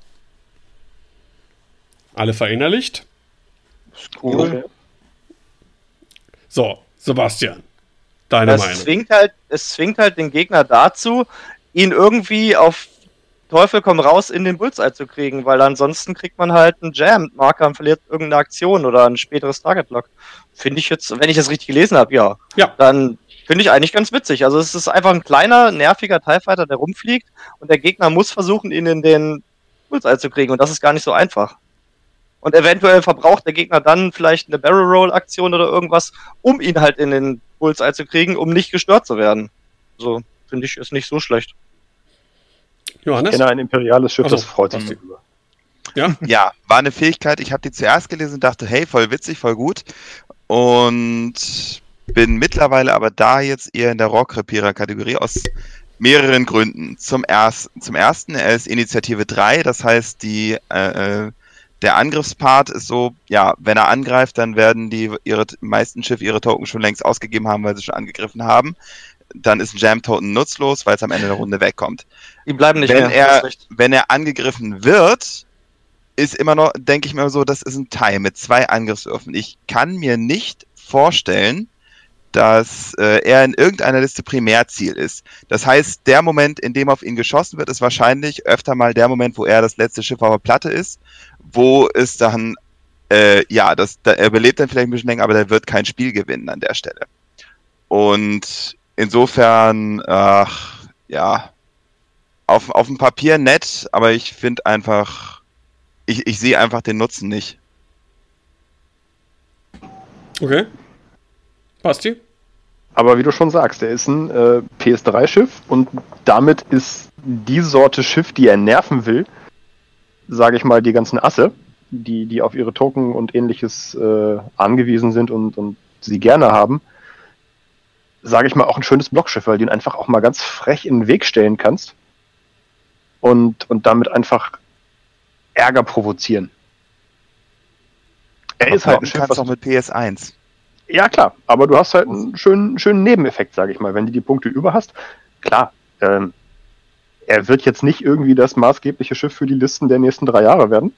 Alle 2.14 2.32
verinnerlicht? 2.32 3.04
Cool. 4.22 4.64
So, 6.48 6.78
Sebastian, 6.96 7.62
deine 8.30 8.52
das 8.52 8.62
Meinung. 8.62 8.76
Zwingt 8.80 9.10
halt, 9.10 9.32
es 9.50 9.68
zwingt 9.68 9.98
halt 9.98 10.16
den 10.16 10.30
Gegner 10.30 10.64
dazu, 10.64 11.26
ihn 11.74 11.92
irgendwie 11.92 12.56
auf 12.56 12.88
Teufel 13.48 13.80
komm 13.80 14.00
raus 14.00 14.30
in 14.30 14.44
den 14.44 14.58
Bullseye 14.58 14.92
zu 14.92 15.06
kriegen, 15.06 15.44
weil 15.44 15.60
ansonsten 15.60 16.14
kriegt 16.14 16.36
man 16.38 16.52
halt 16.52 16.76
einen 16.82 16.92
Jam-Marker 16.92 17.68
und 17.68 17.76
verliert 17.76 18.00
irgendeine 18.10 18.40
Aktion 18.40 18.84
oder 18.84 19.06
ein 19.06 19.16
späteres 19.16 19.62
Target-Lock. 19.62 20.08
Finde 20.52 20.80
ich 20.80 20.88
jetzt, 20.88 21.10
wenn 21.18 21.30
ich 21.30 21.36
das 21.36 21.50
richtig 21.50 21.68
gelesen 21.68 21.96
habe, 21.96 22.14
ja. 22.14 22.36
Ja. 22.56 22.74
Dann 22.76 23.18
finde 23.46 23.62
ich 23.62 23.70
eigentlich 23.70 23.92
ganz 23.92 24.12
witzig. 24.12 24.44
Also 24.44 24.58
es 24.58 24.74
ist 24.74 24.88
einfach 24.88 25.10
ein 25.10 25.22
kleiner, 25.22 25.70
nerviger 25.70 26.20
TIE 26.20 26.40
Fighter, 26.40 26.66
der 26.66 26.76
rumfliegt 26.76 27.28
und 27.60 27.70
der 27.70 27.78
Gegner 27.78 28.10
muss 28.10 28.32
versuchen, 28.32 28.72
ihn 28.72 28.86
in 28.86 29.02
den 29.02 29.44
Bullseye 29.88 30.18
zu 30.18 30.30
kriegen 30.30 30.50
und 30.50 30.60
das 30.60 30.70
ist 30.70 30.80
gar 30.80 30.92
nicht 30.92 31.04
so 31.04 31.12
einfach. 31.12 31.56
Und 32.40 32.54
eventuell 32.54 33.02
verbraucht 33.02 33.46
der 33.46 33.52
Gegner 33.52 33.80
dann 33.80 34.12
vielleicht 34.12 34.48
eine 34.48 34.58
Barrel 34.58 34.84
Roll 34.84 35.12
Aktion 35.12 35.54
oder 35.54 35.66
irgendwas, 35.66 36.12
um 36.42 36.60
ihn 36.60 36.80
halt 36.80 36.98
in 36.98 37.10
den 37.10 37.40
Bullseye 37.58 37.92
zu 37.92 38.04
kriegen, 38.06 38.36
um 38.36 38.50
nicht 38.50 38.72
gestört 38.72 39.06
zu 39.06 39.16
werden. 39.16 39.50
So, 39.98 40.20
finde 40.48 40.66
ich, 40.66 40.76
ist 40.76 40.92
nicht 40.92 41.08
so 41.08 41.20
schlecht. 41.20 41.54
Johannes? 43.06 43.32
Ich 43.32 43.38
kenne 43.38 43.50
ein 43.50 43.58
imperiales 43.58 44.12
Schiff, 44.12 44.24
also, 44.24 44.36
das 44.36 44.44
freut 44.44 44.72
sich 44.72 44.84
darüber. 44.84 45.20
Ja? 45.94 46.14
ja, 46.26 46.52
war 46.68 46.78
eine 46.78 46.92
Fähigkeit. 46.92 47.40
Ich 47.40 47.52
habe 47.52 47.62
die 47.62 47.70
zuerst 47.70 48.08
gelesen 48.08 48.34
und 48.34 48.44
dachte, 48.44 48.66
hey, 48.66 48.84
voll 48.86 49.10
witzig, 49.10 49.38
voll 49.38 49.54
gut. 49.54 49.82
Und 50.46 51.34
bin 52.06 52.36
mittlerweile 52.36 52.92
aber 52.92 53.10
da 53.10 53.40
jetzt 53.40 53.74
eher 53.74 53.92
in 53.92 53.98
der 53.98 54.08
Rock-Repierer-Kategorie 54.08 55.16
aus 55.16 55.42
mehreren 55.98 56.44
Gründen. 56.44 56.98
Zum, 56.98 57.24
erst, 57.26 57.70
zum 57.80 57.94
ersten, 57.94 58.34
er 58.34 58.54
ist 58.54 58.66
Initiative 58.66 59.24
3, 59.24 59.62
das 59.62 59.82
heißt, 59.82 60.22
die 60.22 60.58
äh, 60.70 61.24
äh 61.26 61.32
der 61.82 61.96
Angriffspart 61.96 62.70
ist 62.70 62.86
so, 62.86 63.14
ja, 63.28 63.54
wenn 63.58 63.76
er 63.76 63.88
angreift, 63.88 64.38
dann 64.38 64.56
werden 64.56 64.88
die 64.88 65.10
ihre 65.24 65.44
meisten 65.60 66.02
Schiffe 66.02 66.24
ihre 66.24 66.40
Token 66.40 66.66
schon 66.66 66.80
längst 66.80 67.04
ausgegeben 67.04 67.48
haben, 67.48 67.64
weil 67.64 67.76
sie 67.76 67.82
schon 67.82 67.94
angegriffen 67.94 68.42
haben. 68.44 68.76
Dann 69.34 69.60
ist 69.60 69.74
ein 69.74 69.78
Jam-Token 69.78 70.32
nutzlos, 70.32 70.86
weil 70.86 70.96
es 70.96 71.02
am 71.02 71.10
Ende 71.10 71.26
der 71.26 71.36
Runde 71.36 71.60
wegkommt. 71.60 72.06
Die 72.46 72.52
bleiben 72.52 72.80
nicht 72.80 72.92
wenn 72.92 73.08
mehr. 73.08 73.42
Er, 73.42 73.50
wenn 73.70 73.92
er 73.92 74.10
angegriffen 74.10 74.84
wird, 74.84 75.46
ist 76.16 76.34
immer 76.34 76.54
noch, 76.54 76.72
denke 76.78 77.08
ich 77.08 77.14
mir 77.14 77.28
so, 77.28 77.44
das 77.44 77.62
ist 77.62 77.76
ein 77.76 77.90
Teil 77.90 78.20
mit 78.20 78.36
zwei 78.36 78.68
Angriffswürfen. 78.68 79.34
Ich 79.34 79.58
kann 79.68 79.96
mir 79.96 80.16
nicht 80.16 80.66
vorstellen, 80.74 81.68
dass 82.32 82.92
äh, 82.98 83.22
er 83.24 83.44
in 83.44 83.54
irgendeiner 83.54 84.00
Liste 84.00 84.22
Primärziel 84.22 84.92
ist. 84.92 85.24
Das 85.48 85.64
heißt, 85.64 86.02
der 86.06 86.22
Moment, 86.22 86.60
in 86.60 86.74
dem 86.74 86.88
auf 86.88 87.02
ihn 87.02 87.16
geschossen 87.16 87.58
wird, 87.58 87.70
ist 87.70 87.80
wahrscheinlich 87.80 88.46
öfter 88.46 88.74
mal 88.74 88.94
der 88.94 89.08
Moment, 89.08 89.38
wo 89.38 89.46
er 89.46 89.62
das 89.62 89.76
letzte 89.78 90.02
Schiff 90.02 90.20
auf 90.20 90.32
der 90.32 90.38
Platte 90.38 90.70
ist 90.70 91.00
wo 91.52 91.88
es 91.94 92.16
dann, 92.16 92.54
äh, 93.10 93.44
ja, 93.48 93.74
das, 93.74 94.00
da, 94.02 94.12
er 94.12 94.26
überlebt 94.26 94.60
dann 94.60 94.68
vielleicht 94.68 94.88
ein 94.88 94.90
bisschen 94.90 95.08
länger, 95.08 95.24
aber 95.24 95.34
der 95.34 95.50
wird 95.50 95.66
kein 95.66 95.84
Spiel 95.84 96.12
gewinnen 96.12 96.48
an 96.48 96.60
der 96.60 96.74
Stelle. 96.74 97.00
Und 97.88 98.76
insofern, 98.96 100.02
ach, 100.06 100.86
ja, 101.08 101.50
auf, 102.46 102.70
auf 102.70 102.86
dem 102.86 102.98
Papier 102.98 103.38
nett, 103.38 103.88
aber 103.92 104.12
ich 104.12 104.32
finde 104.32 104.64
einfach, 104.66 105.42
ich, 106.06 106.26
ich 106.26 106.38
sehe 106.38 106.58
einfach 106.58 106.82
den 106.82 106.96
Nutzen 106.96 107.28
nicht. 107.28 107.58
Okay. 110.40 110.66
Basti? 111.82 112.16
Aber 112.94 113.18
wie 113.18 113.22
du 113.22 113.30
schon 113.30 113.50
sagst, 113.50 113.82
er 113.82 113.90
ist 113.90 114.08
ein 114.08 114.30
äh, 114.30 114.62
PS3-Schiff 114.80 115.62
und 115.68 115.88
damit 116.24 116.62
ist 116.70 117.10
die 117.18 117.60
Sorte 117.60 118.02
Schiff, 118.02 118.32
die 118.32 118.48
er 118.48 118.56
nerven 118.56 119.04
will, 119.04 119.26
sage 120.28 120.56
ich 120.56 120.64
mal, 120.64 120.80
die 120.80 120.92
ganzen 120.92 121.18
Asse, 121.18 121.52
die, 121.90 122.26
die 122.26 122.40
auf 122.40 122.54
ihre 122.54 122.72
Token 122.72 123.12
und 123.12 123.34
ähnliches 123.34 123.94
äh, 123.94 124.38
angewiesen 124.56 125.12
sind 125.12 125.30
und, 125.30 125.58
und 125.58 125.76
sie 126.00 126.18
gerne 126.18 126.52
haben, 126.52 126.80
sage 128.22 128.48
ich 128.48 128.54
mal, 128.54 128.64
auch 128.64 128.76
ein 128.76 128.82
schönes 128.82 129.10
Blockschiff, 129.10 129.46
weil 129.46 129.58
du 129.58 129.64
ihn 129.64 129.68
einfach 129.68 129.94
auch 129.94 130.08
mal 130.08 130.20
ganz 130.20 130.42
frech 130.42 130.86
in 130.86 131.00
den 131.00 131.06
Weg 131.06 131.24
stellen 131.24 131.56
kannst 131.56 131.94
und, 133.20 133.68
und 133.70 133.86
damit 133.86 134.10
einfach 134.10 134.52
Ärger 135.54 135.82
provozieren. 135.82 136.50
Er 138.58 138.72
ist 138.72 138.86
halt 138.86 139.00
ein 139.02 139.06
Schiff, 139.06 139.28
was 139.28 139.38
auch 139.38 139.46
mit 139.46 139.62
PS1. 139.62 140.32
Ja, 140.88 141.08
klar, 141.08 141.34
aber 141.46 141.66
du 141.66 141.76
hast 141.76 141.94
halt 141.94 142.08
einen 142.08 142.36
schönen, 142.36 142.78
schönen 142.78 143.02
Nebeneffekt, 143.02 143.54
sage 143.54 143.72
ich 143.72 143.80
mal. 143.80 143.94
Wenn 143.94 144.06
du 144.06 144.12
die 144.12 144.20
Punkte 144.20 144.48
über 144.48 144.72
hast, 144.72 144.94
klar, 145.40 145.72
ähm, 146.00 146.32
er 147.26 147.48
wird 147.48 147.62
jetzt 147.62 147.82
nicht 147.82 148.02
irgendwie 148.02 148.34
das 148.34 148.56
maßgebliche 148.56 149.14
Schiff 149.14 149.34
für 149.34 149.46
die 149.46 149.54
Listen 149.54 149.88
der 149.88 149.98
nächsten 149.98 150.26
drei 150.26 150.42
Jahre 150.42 150.70
werden. 150.70 150.94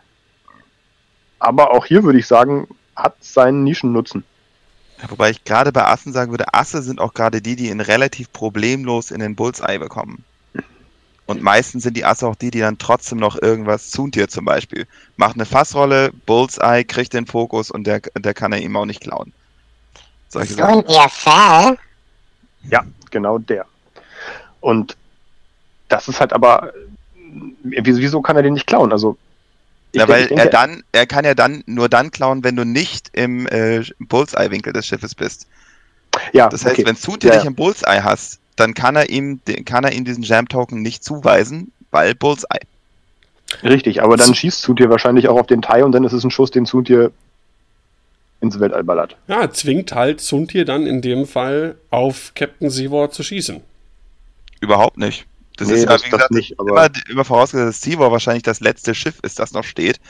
Aber 1.38 1.72
auch 1.72 1.86
hier 1.86 2.02
würde 2.04 2.18
ich 2.18 2.26
sagen, 2.26 2.68
hat 2.94 3.16
seinen 3.20 3.64
Nischennutzen. 3.64 4.24
Ja, 5.00 5.10
wobei 5.10 5.30
ich 5.30 5.44
gerade 5.44 5.72
bei 5.72 5.84
Assen 5.84 6.12
sagen 6.12 6.30
würde, 6.30 6.54
Asse 6.54 6.82
sind 6.82 7.00
auch 7.00 7.14
gerade 7.14 7.40
die, 7.40 7.56
die 7.56 7.68
ihn 7.68 7.80
relativ 7.80 8.32
problemlos 8.32 9.10
in 9.10 9.20
den 9.20 9.36
Bullseye 9.36 9.78
bekommen. 9.78 10.24
Und 11.26 11.42
meistens 11.42 11.82
sind 11.82 11.94
die 11.96 12.06
Asse 12.06 12.26
auch 12.26 12.36
die, 12.36 12.50
die 12.50 12.60
dann 12.60 12.78
trotzdem 12.78 13.18
noch 13.18 13.40
irgendwas 13.40 13.90
Zuntier 13.90 14.28
zum 14.28 14.46
Beispiel. 14.46 14.86
Macht 15.18 15.34
eine 15.34 15.44
Fassrolle, 15.44 16.10
Bullseye, 16.24 16.84
kriegt 16.84 17.12
den 17.12 17.26
Fokus 17.26 17.70
und 17.70 17.86
der, 17.86 18.00
der 18.18 18.32
kann 18.32 18.52
er 18.52 18.60
ihm 18.60 18.74
auch 18.76 18.86
nicht 18.86 19.02
klauen. 19.02 19.32
Solche 20.28 20.56
Zuntier 20.56 21.08
Ja, 22.70 22.82
genau 23.10 23.38
der. 23.38 23.66
Und 24.60 24.96
das 25.88 26.08
ist 26.08 26.18
halt 26.18 26.32
aber, 26.32 26.72
wieso 27.62 28.22
kann 28.22 28.36
er 28.36 28.42
den 28.42 28.54
nicht 28.54 28.66
klauen? 28.66 28.90
Also 28.90 29.18
ja, 29.98 30.08
weil 30.08 30.26
denke, 30.26 30.42
er 30.42 30.50
dann, 30.50 30.82
er 30.92 31.06
kann 31.06 31.24
ja 31.24 31.34
dann 31.34 31.62
nur 31.66 31.88
dann 31.88 32.10
klauen, 32.10 32.44
wenn 32.44 32.56
du 32.56 32.64
nicht 32.64 33.10
im 33.12 33.46
äh, 33.46 33.82
Bullseye-Winkel 33.98 34.72
des 34.72 34.86
Schiffes 34.86 35.14
bist. 35.14 35.46
Ja. 36.32 36.48
Das 36.48 36.64
heißt, 36.64 36.78
okay. 36.78 36.86
wenn 36.86 36.96
du 36.96 37.26
ja, 37.26 37.36
dich 37.36 37.44
im 37.44 37.54
Bullseye 37.54 38.02
hast, 38.02 38.40
dann 38.56 38.74
kann 38.74 38.96
er 38.96 39.08
ihm, 39.08 39.40
kann 39.64 39.84
er 39.84 39.92
ihm 39.92 40.04
diesen 40.04 40.22
Jam-Token 40.22 40.82
nicht 40.82 41.04
zuweisen, 41.04 41.72
weil 41.90 42.14
Bullseye. 42.14 42.60
Richtig, 43.62 44.02
aber 44.02 44.16
dann 44.16 44.34
schießt 44.34 44.60
Zuntier 44.60 44.90
wahrscheinlich 44.90 45.28
auch 45.28 45.38
auf 45.38 45.46
den 45.46 45.62
Tai 45.62 45.84
und 45.84 45.92
dann 45.92 46.04
ist 46.04 46.12
es 46.12 46.24
ein 46.24 46.30
Schuss, 46.30 46.50
den 46.50 46.66
Zuntier 46.66 47.12
ins 48.40 48.60
Weltall 48.60 48.84
ballert. 48.84 49.16
Ja, 49.26 49.50
zwingt 49.50 49.92
halt 49.94 50.20
Zuntier 50.20 50.64
dann 50.64 50.86
in 50.86 51.00
dem 51.00 51.26
Fall 51.26 51.76
auf 51.90 52.32
Captain 52.34 52.70
Sivor 52.70 53.10
zu 53.10 53.22
schießen. 53.22 53.60
Überhaupt 54.60 54.98
nicht. 54.98 55.26
Das 55.58 55.68
nee, 55.68 55.74
ist 55.74 55.84
ja, 55.84 55.90
das, 55.90 56.04
wie 56.04 56.10
gesagt, 56.10 56.30
nicht, 56.30 56.54
immer, 56.58 56.88
immer 57.10 57.24
vorausgesetzt, 57.24 57.68
dass 57.68 57.82
Sivor 57.82 58.12
wahrscheinlich 58.12 58.44
das 58.44 58.60
letzte 58.60 58.94
Schiff 58.94 59.18
ist, 59.22 59.40
das 59.40 59.52
noch 59.52 59.64
steht. 59.64 60.00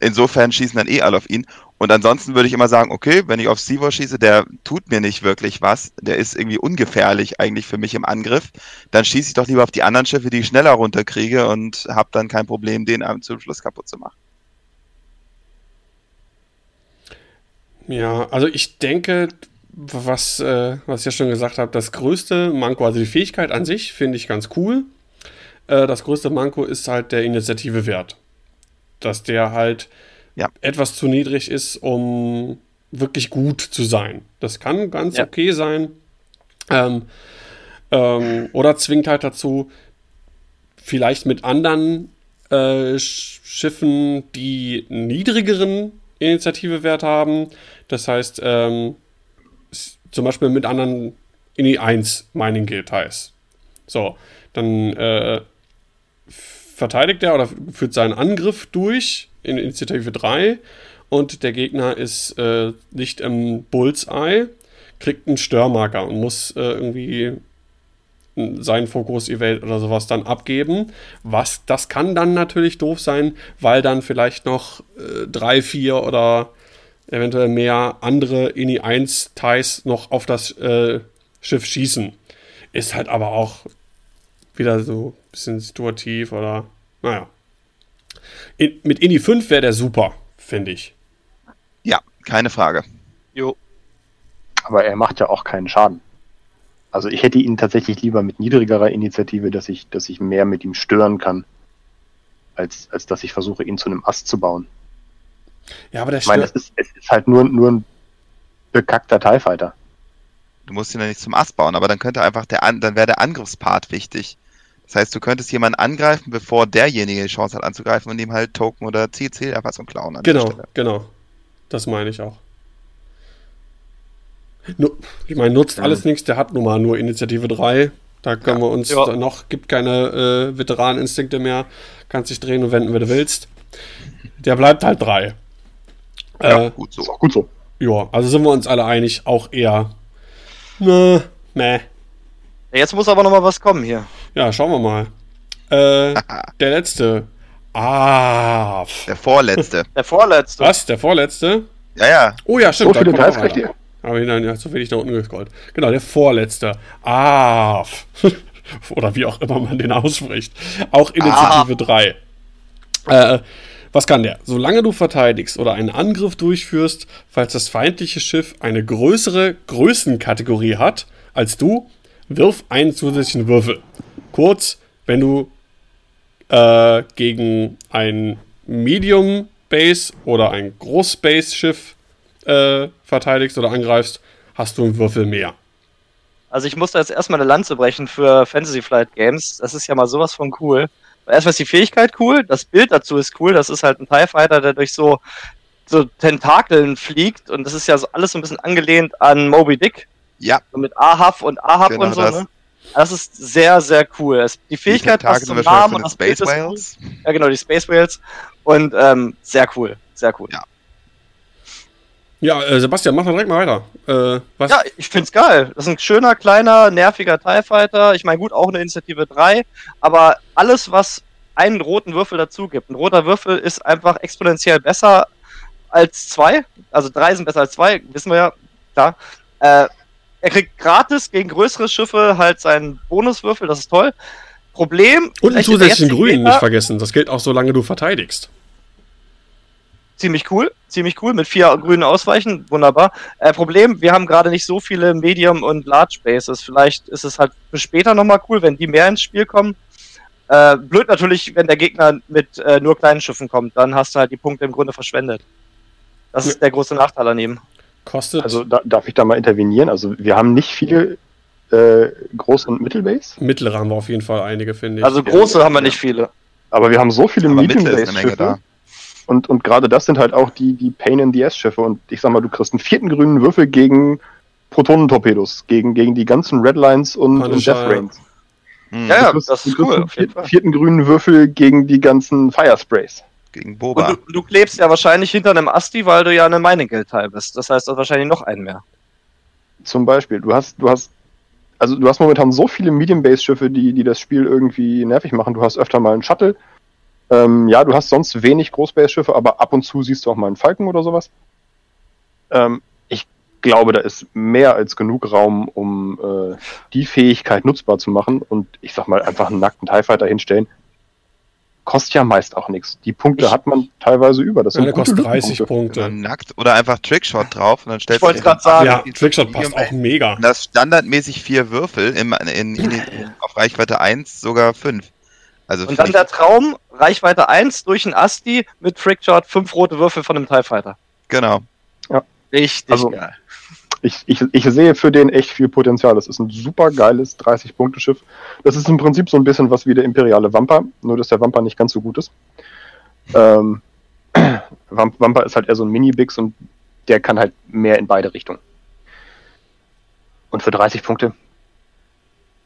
Insofern 0.00 0.50
schießen 0.50 0.76
dann 0.76 0.88
eh 0.88 1.00
alle 1.00 1.16
auf 1.16 1.30
ihn. 1.30 1.46
Und 1.78 1.92
ansonsten 1.92 2.34
würde 2.34 2.48
ich 2.48 2.52
immer 2.52 2.66
sagen, 2.66 2.90
okay, 2.90 3.22
wenn 3.26 3.38
ich 3.38 3.46
auf 3.46 3.60
Sivor 3.60 3.92
schieße, 3.92 4.18
der 4.18 4.44
tut 4.64 4.90
mir 4.90 5.00
nicht 5.00 5.22
wirklich 5.22 5.62
was, 5.62 5.92
der 6.00 6.16
ist 6.16 6.34
irgendwie 6.34 6.58
ungefährlich 6.58 7.40
eigentlich 7.40 7.66
für 7.66 7.78
mich 7.78 7.94
im 7.94 8.04
Angriff, 8.04 8.50
dann 8.90 9.04
schieße 9.04 9.28
ich 9.28 9.34
doch 9.34 9.46
lieber 9.46 9.62
auf 9.62 9.70
die 9.70 9.84
anderen 9.84 10.06
Schiffe, 10.06 10.30
die 10.30 10.40
ich 10.40 10.48
schneller 10.48 10.72
runterkriege 10.72 11.46
und 11.46 11.86
habe 11.88 12.08
dann 12.10 12.26
kein 12.26 12.46
Problem, 12.46 12.84
den 12.84 13.04
zum 13.22 13.38
Schluss 13.38 13.62
kaputt 13.62 13.88
zu 13.88 13.98
machen. 13.98 14.16
Ja, 17.86 18.28
also 18.30 18.48
ich 18.48 18.78
denke, 18.78 19.28
was, 19.72 20.40
äh, 20.40 20.76
was 20.86 21.00
ich 21.00 21.06
ja 21.06 21.12
schon 21.12 21.28
gesagt 21.28 21.58
habe, 21.58 21.72
das 21.72 21.92
größte 21.92 22.52
Manko, 22.52 22.84
also 22.84 22.98
die 22.98 23.06
Fähigkeit 23.06 23.50
an 23.50 23.64
sich, 23.64 23.92
finde 23.92 24.16
ich 24.16 24.28
ganz 24.28 24.50
cool. 24.56 24.84
Äh, 25.66 25.86
das 25.86 26.04
größte 26.04 26.30
Manko 26.30 26.64
ist 26.64 26.86
halt 26.88 27.12
der 27.12 27.24
Initiative-Wert. 27.24 28.16
Dass 29.00 29.22
der 29.22 29.52
halt 29.52 29.88
ja. 30.36 30.48
etwas 30.60 30.94
zu 30.94 31.08
niedrig 31.08 31.50
ist, 31.50 31.76
um 31.76 32.58
wirklich 32.90 33.30
gut 33.30 33.60
zu 33.60 33.84
sein. 33.84 34.22
Das 34.40 34.60
kann 34.60 34.90
ganz 34.90 35.16
ja. 35.16 35.24
okay 35.24 35.52
sein. 35.52 35.90
Ähm, 36.70 37.02
ähm, 37.90 38.50
oder 38.52 38.76
zwingt 38.76 39.06
halt 39.06 39.24
dazu, 39.24 39.70
vielleicht 40.76 41.24
mit 41.24 41.44
anderen 41.44 42.10
äh, 42.50 42.98
Schiffen, 42.98 44.24
die 44.34 44.86
niedrigeren 44.90 45.92
Initiativewert 46.18 47.02
haben. 47.02 47.48
Das 47.88 48.08
heißt, 48.08 48.40
ähm, 48.44 48.96
zum 50.12 50.24
Beispiel 50.24 50.48
mit 50.48 50.64
anderen 50.64 51.16
INI 51.56 51.78
1 51.78 52.30
Mining 52.32 52.66
Details. 52.66 53.32
So, 53.86 54.16
dann 54.52 54.92
äh, 54.92 55.40
verteidigt 56.28 57.22
er 57.22 57.34
oder 57.34 57.48
führt 57.72 57.92
seinen 57.92 58.12
Angriff 58.12 58.66
durch 58.66 59.28
in 59.42 59.58
Initiative 59.58 60.12
3 60.12 60.58
und 61.08 61.42
der 61.42 61.52
Gegner 61.52 61.96
ist 61.96 62.38
äh, 62.38 62.72
nicht 62.90 63.20
im 63.20 63.64
Bullseye, 63.64 64.48
kriegt 64.98 65.26
einen 65.26 65.36
Störmarker 65.36 66.06
und 66.06 66.20
muss 66.20 66.52
äh, 66.52 66.60
irgendwie 66.60 67.32
seinen 68.34 68.86
Fokus 68.86 69.28
Evade 69.28 69.60
oder 69.60 69.78
sowas 69.78 70.06
dann 70.06 70.22
abgeben. 70.22 70.92
Was, 71.22 71.66
das 71.66 71.90
kann 71.90 72.14
dann 72.14 72.32
natürlich 72.32 72.78
doof 72.78 72.98
sein, 72.98 73.36
weil 73.60 73.82
dann 73.82 74.00
vielleicht 74.00 74.46
noch 74.46 74.80
äh, 74.96 75.26
drei, 75.30 75.60
vier 75.60 76.02
oder 76.02 76.48
eventuell 77.12 77.48
mehr 77.48 77.98
andere 78.00 78.48
INI 78.50 78.80
1 78.80 79.32
Ties 79.34 79.84
noch 79.84 80.10
auf 80.10 80.26
das 80.26 80.52
äh, 80.52 81.00
Schiff 81.40 81.64
schießen. 81.64 82.12
Ist 82.72 82.94
halt 82.94 83.08
aber 83.08 83.28
auch 83.28 83.66
wieder 84.54 84.80
so 84.80 85.14
ein 85.16 85.30
bisschen 85.30 85.60
situativ 85.60 86.32
oder 86.32 86.64
naja. 87.02 87.28
In, 88.56 88.80
mit 88.82 89.00
INI 89.00 89.18
5 89.18 89.50
wäre 89.50 89.60
der 89.60 89.72
super, 89.72 90.14
finde 90.36 90.70
ich. 90.70 90.94
Ja, 91.82 92.00
keine 92.24 92.50
Frage. 92.50 92.84
Jo. 93.34 93.56
Aber 94.64 94.84
er 94.84 94.96
macht 94.96 95.20
ja 95.20 95.28
auch 95.28 95.44
keinen 95.44 95.68
Schaden. 95.68 96.00
Also 96.90 97.08
ich 97.08 97.22
hätte 97.22 97.38
ihn 97.38 97.56
tatsächlich 97.56 98.02
lieber 98.02 98.22
mit 98.22 98.38
niedrigerer 98.38 98.90
Initiative, 98.90 99.50
dass 99.50 99.68
ich, 99.68 99.88
dass 99.88 100.08
ich 100.08 100.20
mehr 100.20 100.44
mit 100.44 100.64
ihm 100.64 100.74
stören 100.74 101.18
kann, 101.18 101.44
als, 102.54 102.88
als 102.90 103.06
dass 103.06 103.24
ich 103.24 103.32
versuche, 103.32 103.64
ihn 103.64 103.78
zu 103.78 103.86
einem 103.86 104.04
Ast 104.04 104.28
zu 104.28 104.38
bauen. 104.38 104.66
Ja, 105.92 106.02
aber 106.02 106.12
der 106.12 106.20
Ich 106.20 106.26
meine, 106.26 106.44
es 106.44 106.52
ist, 106.52 106.72
es 106.76 106.88
ist 106.92 107.10
halt 107.10 107.28
nur, 107.28 107.44
nur 107.44 107.70
ein 107.70 107.84
bekackter 108.72 109.20
TIE 109.20 109.40
Fighter. 109.40 109.74
Du 110.66 110.74
musst 110.74 110.94
ihn 110.94 111.00
ja 111.00 111.06
nicht 111.06 111.20
zum 111.20 111.34
Ast 111.34 111.56
bauen, 111.56 111.74
aber 111.74 111.88
dann 111.88 111.98
könnte 111.98 112.22
einfach 112.22 112.46
der, 112.46 112.60
dann 112.60 112.96
wäre 112.96 113.06
der 113.06 113.20
Angriffspart 113.20 113.90
wichtig. 113.90 114.36
Das 114.86 114.96
heißt, 114.96 115.14
du 115.14 115.20
könntest 115.20 115.50
jemanden 115.52 115.76
angreifen, 115.76 116.30
bevor 116.30 116.66
derjenige 116.66 117.22
die 117.22 117.28
Chance 117.28 117.56
hat 117.56 117.64
anzugreifen 117.64 118.10
und 118.10 118.20
ihm 118.20 118.32
halt 118.32 118.54
Token 118.54 118.86
oder 118.86 119.10
CC 119.10 119.54
einfach 119.54 119.72
zum 119.72 119.86
Klauen 119.86 120.16
an 120.16 120.22
Genau, 120.22 120.52
genau. 120.74 121.06
Das 121.68 121.86
meine 121.86 122.10
ich 122.10 122.20
auch. 122.20 122.36
Ich 125.26 125.36
meine, 125.36 125.52
nutzt 125.52 125.80
alles 125.80 126.04
nichts, 126.04 126.24
der 126.24 126.36
hat 126.36 126.52
nun 126.52 126.64
mal 126.64 126.78
nur 126.78 126.98
Initiative 126.98 127.48
3. 127.48 127.90
Da 128.20 128.36
können 128.36 128.58
ja, 128.58 128.64
wir 128.64 128.70
uns 128.70 128.90
ja. 128.90 129.16
noch, 129.16 129.48
gibt 129.48 129.68
keine 129.68 130.52
äh, 130.52 130.58
Veteraneninstinkte 130.58 131.40
mehr, 131.40 131.66
kannst 132.08 132.30
dich 132.30 132.38
drehen 132.38 132.62
und 132.62 132.70
wenden, 132.70 132.94
wie 132.94 132.98
du 133.00 133.08
willst. 133.08 133.48
Der 134.38 134.54
bleibt 134.54 134.84
halt 134.84 135.02
3. 135.02 135.34
Ja, 136.42 136.66
äh, 136.66 136.70
gut 136.70 136.92
so. 136.92 137.02
Ist 137.02 137.08
auch 137.08 137.18
gut 137.18 137.32
so. 137.32 137.48
Ja, 137.78 138.08
also 138.12 138.28
sind 138.28 138.42
wir 138.42 138.50
uns 138.50 138.66
alle 138.66 138.84
einig, 138.84 139.22
auch 139.24 139.48
eher. 139.52 139.90
Ne, 140.78 141.22
meh. 141.54 141.80
Jetzt 142.72 142.94
muss 142.94 143.08
aber 143.08 143.22
noch 143.22 143.30
mal 143.30 143.42
was 143.42 143.60
kommen 143.60 143.84
hier. 143.84 144.04
Ja, 144.34 144.52
schauen 144.52 144.70
wir 144.70 144.78
mal. 144.78 145.06
Äh, 145.70 146.14
der 146.60 146.70
letzte. 146.70 147.26
Ah. 147.72 148.84
Der 149.06 149.16
vorletzte. 149.16 149.84
der 149.96 150.04
vorletzte. 150.04 150.64
Was? 150.64 150.86
Der 150.86 150.98
vorletzte? 150.98 151.62
Ja, 151.96 152.08
ja. 152.08 152.36
Oh 152.44 152.58
ja, 152.58 152.72
stimmt. 152.72 152.94
So 152.94 153.00
viele 153.00 153.12
Details 153.12 153.36
kriegt 153.36 153.56
ihr? 153.56 153.74
Aber 154.02 154.20
ich 154.20 154.26
dann 154.26 154.42
ja 154.42 154.56
so 154.56 154.72
wenig 154.72 154.88
da 154.88 154.96
unten 154.96 155.12
gescrollt. 155.12 155.48
Genau, 155.74 155.90
der 155.90 156.00
vorletzte. 156.00 156.72
Ah. 157.02 157.84
Oder 158.90 159.14
wie 159.14 159.26
auch 159.26 159.40
immer 159.40 159.60
man 159.60 159.78
den 159.78 159.92
ausspricht. 159.92 160.52
Auch 160.90 161.10
Initiative 161.10 161.76
ah. 161.88 162.14
3. 163.04 163.34
Äh, 163.34 163.38
was 163.92 164.06
kann 164.06 164.22
der? 164.22 164.38
Solange 164.44 164.82
du 164.82 164.92
verteidigst 164.92 165.58
oder 165.58 165.74
einen 165.74 165.90
Angriff 165.90 166.36
durchführst, 166.36 167.06
falls 167.30 167.52
das 167.52 167.68
feindliche 167.68 168.20
Schiff 168.20 168.54
eine 168.60 168.84
größere 168.84 169.56
Größenkategorie 169.66 170.76
hat 170.76 171.06
als 171.34 171.56
du, 171.56 171.90
wirf 172.28 172.64
einen 172.68 172.94
zusätzlichen 172.94 173.48
Würfel. 173.48 173.80
Kurz, 174.32 174.78
wenn 175.06 175.20
du 175.20 175.50
äh, 176.48 177.02
gegen 177.16 177.78
ein 177.90 178.38
Medium 178.66 179.48
Base 179.68 180.12
oder 180.24 180.50
ein 180.50 180.74
Groß 180.78 181.16
Base 181.16 181.54
Schiff 181.54 181.94
äh, 182.44 182.88
verteidigst 183.04 183.58
oder 183.58 183.70
angreifst, 183.70 184.20
hast 184.54 184.78
du 184.78 184.84
einen 184.84 184.96
Würfel 184.96 185.26
mehr. 185.26 185.54
Also 186.50 186.66
ich 186.66 186.76
muss 186.76 186.92
da 186.92 186.98
jetzt 186.98 187.10
erstmal 187.10 187.40
eine 187.40 187.48
Lanze 187.48 187.76
brechen 187.76 188.06
für 188.06 188.44
Fantasy 188.44 188.82
Flight 188.82 189.14
Games. 189.14 189.56
Das 189.56 189.72
ist 189.72 189.86
ja 189.86 189.94
mal 189.94 190.06
sowas 190.06 190.34
von 190.34 190.52
cool. 190.60 190.88
Erstmal 191.26 191.50
ist 191.50 191.58
die 191.58 191.66
Fähigkeit 191.66 192.12
cool, 192.18 192.44
das 192.44 192.64
Bild 192.64 192.92
dazu 192.92 193.16
ist 193.16 193.38
cool. 193.40 193.52
Das 193.52 193.70
ist 193.70 193.82
halt 193.82 194.00
ein 194.00 194.08
TIE 194.08 194.26
Fighter, 194.26 194.60
der 194.60 194.72
durch 194.72 194.92
so, 194.92 195.20
so 195.86 196.04
Tentakeln 196.04 196.96
fliegt 196.96 197.50
und 197.50 197.64
das 197.64 197.74
ist 197.74 197.86
ja 197.86 197.96
so 197.98 198.08
alles 198.12 198.32
so 198.32 198.38
ein 198.38 198.42
bisschen 198.42 198.60
angelehnt 198.60 199.20
an 199.20 199.48
Moby 199.48 199.76
Dick. 199.76 200.08
Ja. 200.38 200.60
So 200.72 200.78
mit 200.78 200.96
Ahab 200.96 201.42
und 201.42 201.62
Ahab 201.62 201.90
genau 201.90 202.06
und 202.06 202.14
so. 202.14 202.22
Das. 202.22 202.34
Ne? 202.34 202.48
Das 202.94 203.12
ist 203.12 203.36
sehr, 203.36 203.80
sehr 203.80 204.06
cool. 204.18 204.44
Die 204.68 204.76
Fähigkeit 204.76 205.22
passt 205.22 205.46
zum 205.46 205.60
Namen 205.60 205.94
und 205.94 206.02
das 206.02 206.12
Space 206.12 206.38
Bild 206.38 206.50
Whales. 206.50 206.98
Cool. 207.00 207.10
Ja, 207.24 207.32
genau, 207.32 207.48
die 207.48 207.56
Space 207.56 207.88
Whales. 207.88 208.20
Und 208.64 208.94
ähm, 208.96 209.36
sehr 209.42 209.66
cool. 209.76 209.96
Sehr 210.14 210.38
cool. 210.38 210.48
Ja. 210.52 210.62
Ja, 212.40 212.60
äh, 212.60 212.80
Sebastian, 212.80 213.14
mach 213.14 213.24
doch 213.24 213.30
direkt 213.30 213.48
mal 213.48 213.64
weiter. 213.64 213.84
Äh, 214.08 214.40
was? 214.58 214.68
Ja, 214.68 214.82
ich 214.96 215.08
find's 215.08 215.30
geil. 215.30 215.70
Das 215.76 215.86
ist 215.86 215.92
ein 215.92 215.98
schöner, 215.98 216.34
kleiner, 216.34 216.90
nerviger 216.90 217.38
TIE 217.38 217.62
Fighter. 217.62 218.16
Ich 218.16 218.24
meine, 218.24 218.38
gut, 218.38 218.52
auch 218.52 218.66
eine 218.66 218.80
Initiative 218.80 219.28
3, 219.28 219.62
aber 220.00 220.38
alles, 220.54 220.90
was 220.90 221.22
einen 221.54 221.80
roten 221.80 222.14
Würfel 222.14 222.38
dazu 222.38 222.68
gibt. 222.68 222.90
Ein 222.90 222.94
roter 222.94 223.24
Würfel 223.26 223.58
ist 223.58 223.84
einfach 223.84 224.16
exponentiell 224.20 224.80
besser 224.80 225.26
als 225.88 226.28
zwei. 226.28 226.64
Also 226.90 227.08
drei 227.08 227.34
sind 227.34 227.44
besser 227.44 227.60
als 227.60 227.72
zwei, 227.72 228.02
wissen 228.12 228.30
wir 228.30 228.36
ja, 228.36 228.52
klar. 228.94 229.16
Äh, 229.60 229.88
er 230.40 230.50
kriegt 230.50 230.76
gratis 230.78 231.30
gegen 231.30 231.48
größere 231.48 231.88
Schiffe 231.88 232.36
halt 232.38 232.60
seinen 232.60 232.98
Bonuswürfel, 233.08 233.68
das 233.68 233.80
ist 233.80 233.88
toll. 233.88 234.12
Problem. 234.72 235.30
Und 235.42 235.54
einen 235.54 235.64
zusätzlichen 235.64 236.16
Grünen 236.16 236.44
nicht 236.44 236.58
vergessen. 236.58 236.98
Das 236.98 237.12
gilt 237.12 237.28
auch, 237.28 237.40
solange 237.40 237.72
du 237.72 237.82
verteidigst 237.82 238.50
ziemlich 240.22 240.50
cool, 240.52 240.70
ziemlich 240.86 241.20
cool, 241.20 241.34
mit 241.34 241.48
vier 241.48 241.76
grünen 241.76 242.04
Ausweichen, 242.04 242.64
wunderbar. 242.70 243.12
Äh, 243.38 243.52
Problem, 243.52 244.00
wir 244.00 244.12
haben 244.12 244.26
gerade 244.26 244.50
nicht 244.50 244.64
so 244.64 244.78
viele 244.78 245.14
Medium- 245.14 245.64
und 245.64 245.84
Large 245.84 246.20
Bases. 246.22 246.62
Vielleicht 246.62 247.08
ist 247.08 247.24
es 247.24 247.40
halt 247.40 247.52
für 247.70 247.78
später 247.78 248.14
nochmal 248.14 248.40
cool, 248.48 248.62
wenn 248.62 248.76
die 248.76 248.86
mehr 248.86 249.08
ins 249.08 249.20
Spiel 249.20 249.44
kommen. 249.44 249.74
Äh, 250.52 250.76
blöd 250.76 251.08
natürlich, 251.08 251.56
wenn 251.56 251.66
der 251.66 251.78
Gegner 251.78 252.20
mit 252.28 252.58
äh, 252.58 252.78
nur 252.78 252.94
kleinen 252.94 253.22
Schiffen 253.22 253.48
kommt, 253.48 253.74
dann 253.74 253.94
hast 253.94 254.14
du 254.14 254.18
halt 254.18 254.30
die 254.32 254.36
Punkte 254.36 254.66
im 254.66 254.72
Grunde 254.72 254.92
verschwendet. 254.92 255.40
Das 256.30 256.46
ist 256.46 256.60
der 256.60 256.70
große 256.70 256.94
Nachteil 256.94 257.24
daneben. 257.24 257.58
Kostet. 258.04 258.42
Also 258.44 258.62
da, 258.62 258.82
darf 258.84 259.08
ich 259.08 259.14
da 259.14 259.24
mal 259.24 259.38
intervenieren? 259.38 259.88
Also 259.88 260.14
wir 260.18 260.36
haben 260.36 260.52
nicht 260.52 260.68
viele 260.68 261.16
äh, 261.70 262.08
Groß- 262.36 262.66
und 262.66 262.82
Mittelbase. 262.82 263.42
Mittlere 263.42 263.78
haben 263.78 263.88
wir 263.88 263.94
auf 263.94 264.10
jeden 264.10 264.20
Fall 264.20 264.42
einige, 264.42 264.74
finde 264.74 264.98
ich. 264.98 265.04
Also 265.06 265.22
große 265.22 265.58
ja, 265.58 265.64
haben 265.64 265.72
wir 265.72 265.80
nicht 265.80 265.96
viele. 265.96 266.28
Aber 266.68 266.90
wir 266.90 266.98
haben 266.98 267.10
so 267.10 267.28
viele 267.28 267.48
Medium-Base-Schiffe. 267.48 268.58
Und, 269.24 269.48
und 269.48 269.64
gerade 269.64 269.88
das 269.88 270.04
sind 270.04 270.18
halt 270.18 270.34
auch 270.34 270.50
die, 270.50 270.74
die 270.74 270.90
Pain 270.90 271.18
in 271.18 271.32
the 271.32 271.46
Ass-Schiffe. 271.46 271.80
Und 271.80 271.98
ich 272.10 272.20
sag 272.20 272.30
mal, 272.30 272.42
du 272.42 272.50
kriegst 272.50 272.74
einen 272.74 272.80
vierten 272.80 273.08
grünen 273.08 273.40
Würfel 273.40 273.66
gegen 273.68 274.20
Protonentorpedos, 274.68 275.64
gegen, 275.66 275.94
gegen 275.94 276.14
die 276.14 276.26
ganzen 276.26 276.60
Redlines 276.60 277.16
und, 277.16 277.40
und 277.40 277.66
Death 277.66 277.88
Rains. 277.88 278.20
Mhm. 278.92 279.08
Ja, 279.08 279.22
ja, 279.22 279.32
das 279.32 279.66
ist 279.66 279.78
cool. 279.78 280.06
Vierten, 280.06 280.44
vierten 280.44 280.70
grünen 280.70 281.06
Würfel 281.06 281.48
gegen 281.48 281.86
die 281.86 282.00
ganzen 282.00 282.52
Firesprays. 282.52 283.24
Gegen 283.52 283.78
Boba. 283.78 284.08
Und 284.08 284.20
du, 284.26 284.32
du 284.32 284.42
klebst 284.42 284.78
ja 284.78 284.88
wahrscheinlich 284.88 285.30
hinter 285.30 285.50
einem 285.50 285.68
Asti, 285.68 286.04
weil 286.04 286.24
du 286.24 286.34
ja 286.34 286.44
eine 286.44 286.58
Mining-Geldteil 286.58 287.30
bist. 287.30 287.56
Das 287.56 287.70
heißt, 287.70 287.86
du 287.86 287.92
hast 287.92 287.96
wahrscheinlich 287.96 288.28
noch 288.28 288.42
einen 288.42 288.62
mehr. 288.62 288.82
Zum 289.84 290.04
Beispiel. 290.04 290.40
Du 290.40 290.52
hast, 290.52 290.76
du 290.78 290.90
hast, 290.90 291.10
also 291.78 291.96
du 291.96 292.06
hast 292.06 292.20
momentan 292.20 292.52
so 292.52 292.68
viele 292.68 292.90
Medium-Base-Schiffe, 292.90 293.70
die, 293.70 293.94
die 293.94 294.04
das 294.04 294.20
Spiel 294.20 294.44
irgendwie 294.44 295.04
nervig 295.06 295.32
machen. 295.32 295.54
Du 295.54 295.62
hast 295.62 295.78
öfter 295.78 295.98
mal 295.98 296.12
einen 296.12 296.22
Shuttle, 296.22 296.54
ähm, 297.32 297.66
ja, 297.68 297.82
du 297.82 297.94
hast 297.94 298.10
sonst 298.10 298.42
wenig 298.42 298.72
Großbase-Schiffe, 298.72 299.34
aber 299.34 299.58
ab 299.58 299.72
und 299.72 299.82
zu 299.82 300.02
siehst 300.02 300.26
du 300.26 300.30
auch 300.30 300.36
mal 300.36 300.48
einen 300.48 300.56
Falken 300.56 300.86
oder 300.86 301.02
sowas. 301.02 301.30
Ähm, 302.50 302.82
glaube, 303.62 303.92
da 303.92 304.00
ist 304.00 304.26
mehr 304.34 304.74
als 304.74 304.96
genug 304.96 305.30
Raum, 305.32 305.68
um 305.68 306.18
äh, 306.22 306.56
die 306.92 307.06
Fähigkeit 307.06 307.64
nutzbar 307.64 307.98
zu 307.98 308.10
machen 308.10 308.42
und 308.48 308.66
ich 308.80 308.92
sag 308.92 309.08
mal 309.08 309.22
einfach 309.22 309.48
einen 309.48 309.60
nackten 309.60 309.88
TIE 309.88 310.02
Fighter 310.02 310.26
hinstellen. 310.26 310.66
Kostet 311.84 312.14
ja 312.14 312.22
meist 312.22 312.56
auch 312.56 312.68
nichts. 312.68 312.98
Die 313.04 313.12
Punkte 313.12 313.46
ich, 313.46 313.50
hat 313.50 313.66
man 313.66 313.88
teilweise 313.98 314.42
über. 314.42 314.62
Das 314.62 314.74
sind 314.74 314.84
ja, 314.84 314.92
kostet 314.92 315.24
30 315.24 315.66
Punkte. 315.66 316.08
Nackt 316.10 316.56
oder 316.56 316.74
einfach 316.74 317.00
Trickshot 317.00 317.46
drauf 317.50 317.86
und 317.86 317.90
dann 317.90 317.98
stellt 317.98 318.18
Ich 318.18 318.22
wollte 318.22 318.40
gerade 318.40 318.60
sagen, 318.60 318.86
ja, 318.86 319.02
Trickshot 319.12 319.50
passt 319.50 319.74
auch 319.74 319.90
mega. 319.90 320.36
Das 320.40 320.64
standardmäßig 320.64 321.42
vier 321.42 321.70
Würfel, 321.70 322.16
in, 322.16 322.32
in, 322.32 322.76
in, 322.76 323.02
auf 323.40 323.56
Reichweite 323.56 324.00
1 324.00 324.40
sogar 324.40 324.74
5. 324.74 325.04
Also 325.66 325.88
und 325.88 325.98
dann 325.98 326.12
der 326.12 326.26
Traum, 326.26 326.76
Reichweite 326.92 327.48
1 327.48 327.82
durch 327.84 328.06
ein 328.06 328.14
Asti 328.14 328.64
mit 328.78 328.96
Trickshot, 328.96 329.46
5 329.46 329.74
rote 329.74 329.98
Würfel 329.98 330.22
von 330.22 330.36
einem 330.36 330.46
TIE 330.46 330.62
Fighter. 330.62 330.96
Genau. 331.28 331.62
Ja. 332.10 332.22
Richtig 332.52 332.92
also, 332.92 333.10
geil. 333.10 333.34
Ich, 334.04 334.22
ich, 334.26 334.44
ich 334.50 334.64
sehe 334.64 334.96
für 334.96 335.12
den 335.12 335.28
echt 335.28 335.50
viel 335.50 335.68
Potenzial. 335.68 336.16
Das 336.16 336.26
ist 336.26 336.40
ein 336.40 336.50
super 336.50 336.90
geiles 336.90 337.38
30-Punkte-Schiff. 337.38 338.18
Das 338.64 338.74
ist 338.74 338.88
im 338.88 338.96
Prinzip 338.96 339.30
so 339.30 339.36
ein 339.36 339.44
bisschen 339.44 339.70
was 339.70 339.86
wie 339.86 339.94
der 339.94 340.04
imperiale 340.04 340.52
Wampa, 340.52 340.84
nur 341.02 341.16
dass 341.16 341.28
der 341.28 341.40
Wampa 341.40 341.60
nicht 341.60 341.76
ganz 341.76 341.92
so 341.92 342.00
gut 342.00 342.18
ist. 342.18 342.32
Ähm, 343.32 343.80
Wampa 344.90 345.42
ist 345.42 345.54
halt 345.54 345.68
eher 345.68 345.76
so 345.76 345.84
ein 345.84 345.90
Mini-Bix 345.90 346.36
und 346.38 346.54
der 347.06 347.20
kann 347.20 347.38
halt 347.38 347.52
mehr 347.68 347.98
in 347.98 348.08
beide 348.08 348.34
Richtungen. 348.34 348.58
Und 350.50 350.62
für 350.62 350.72
30 350.72 351.02
Punkte. 351.02 351.32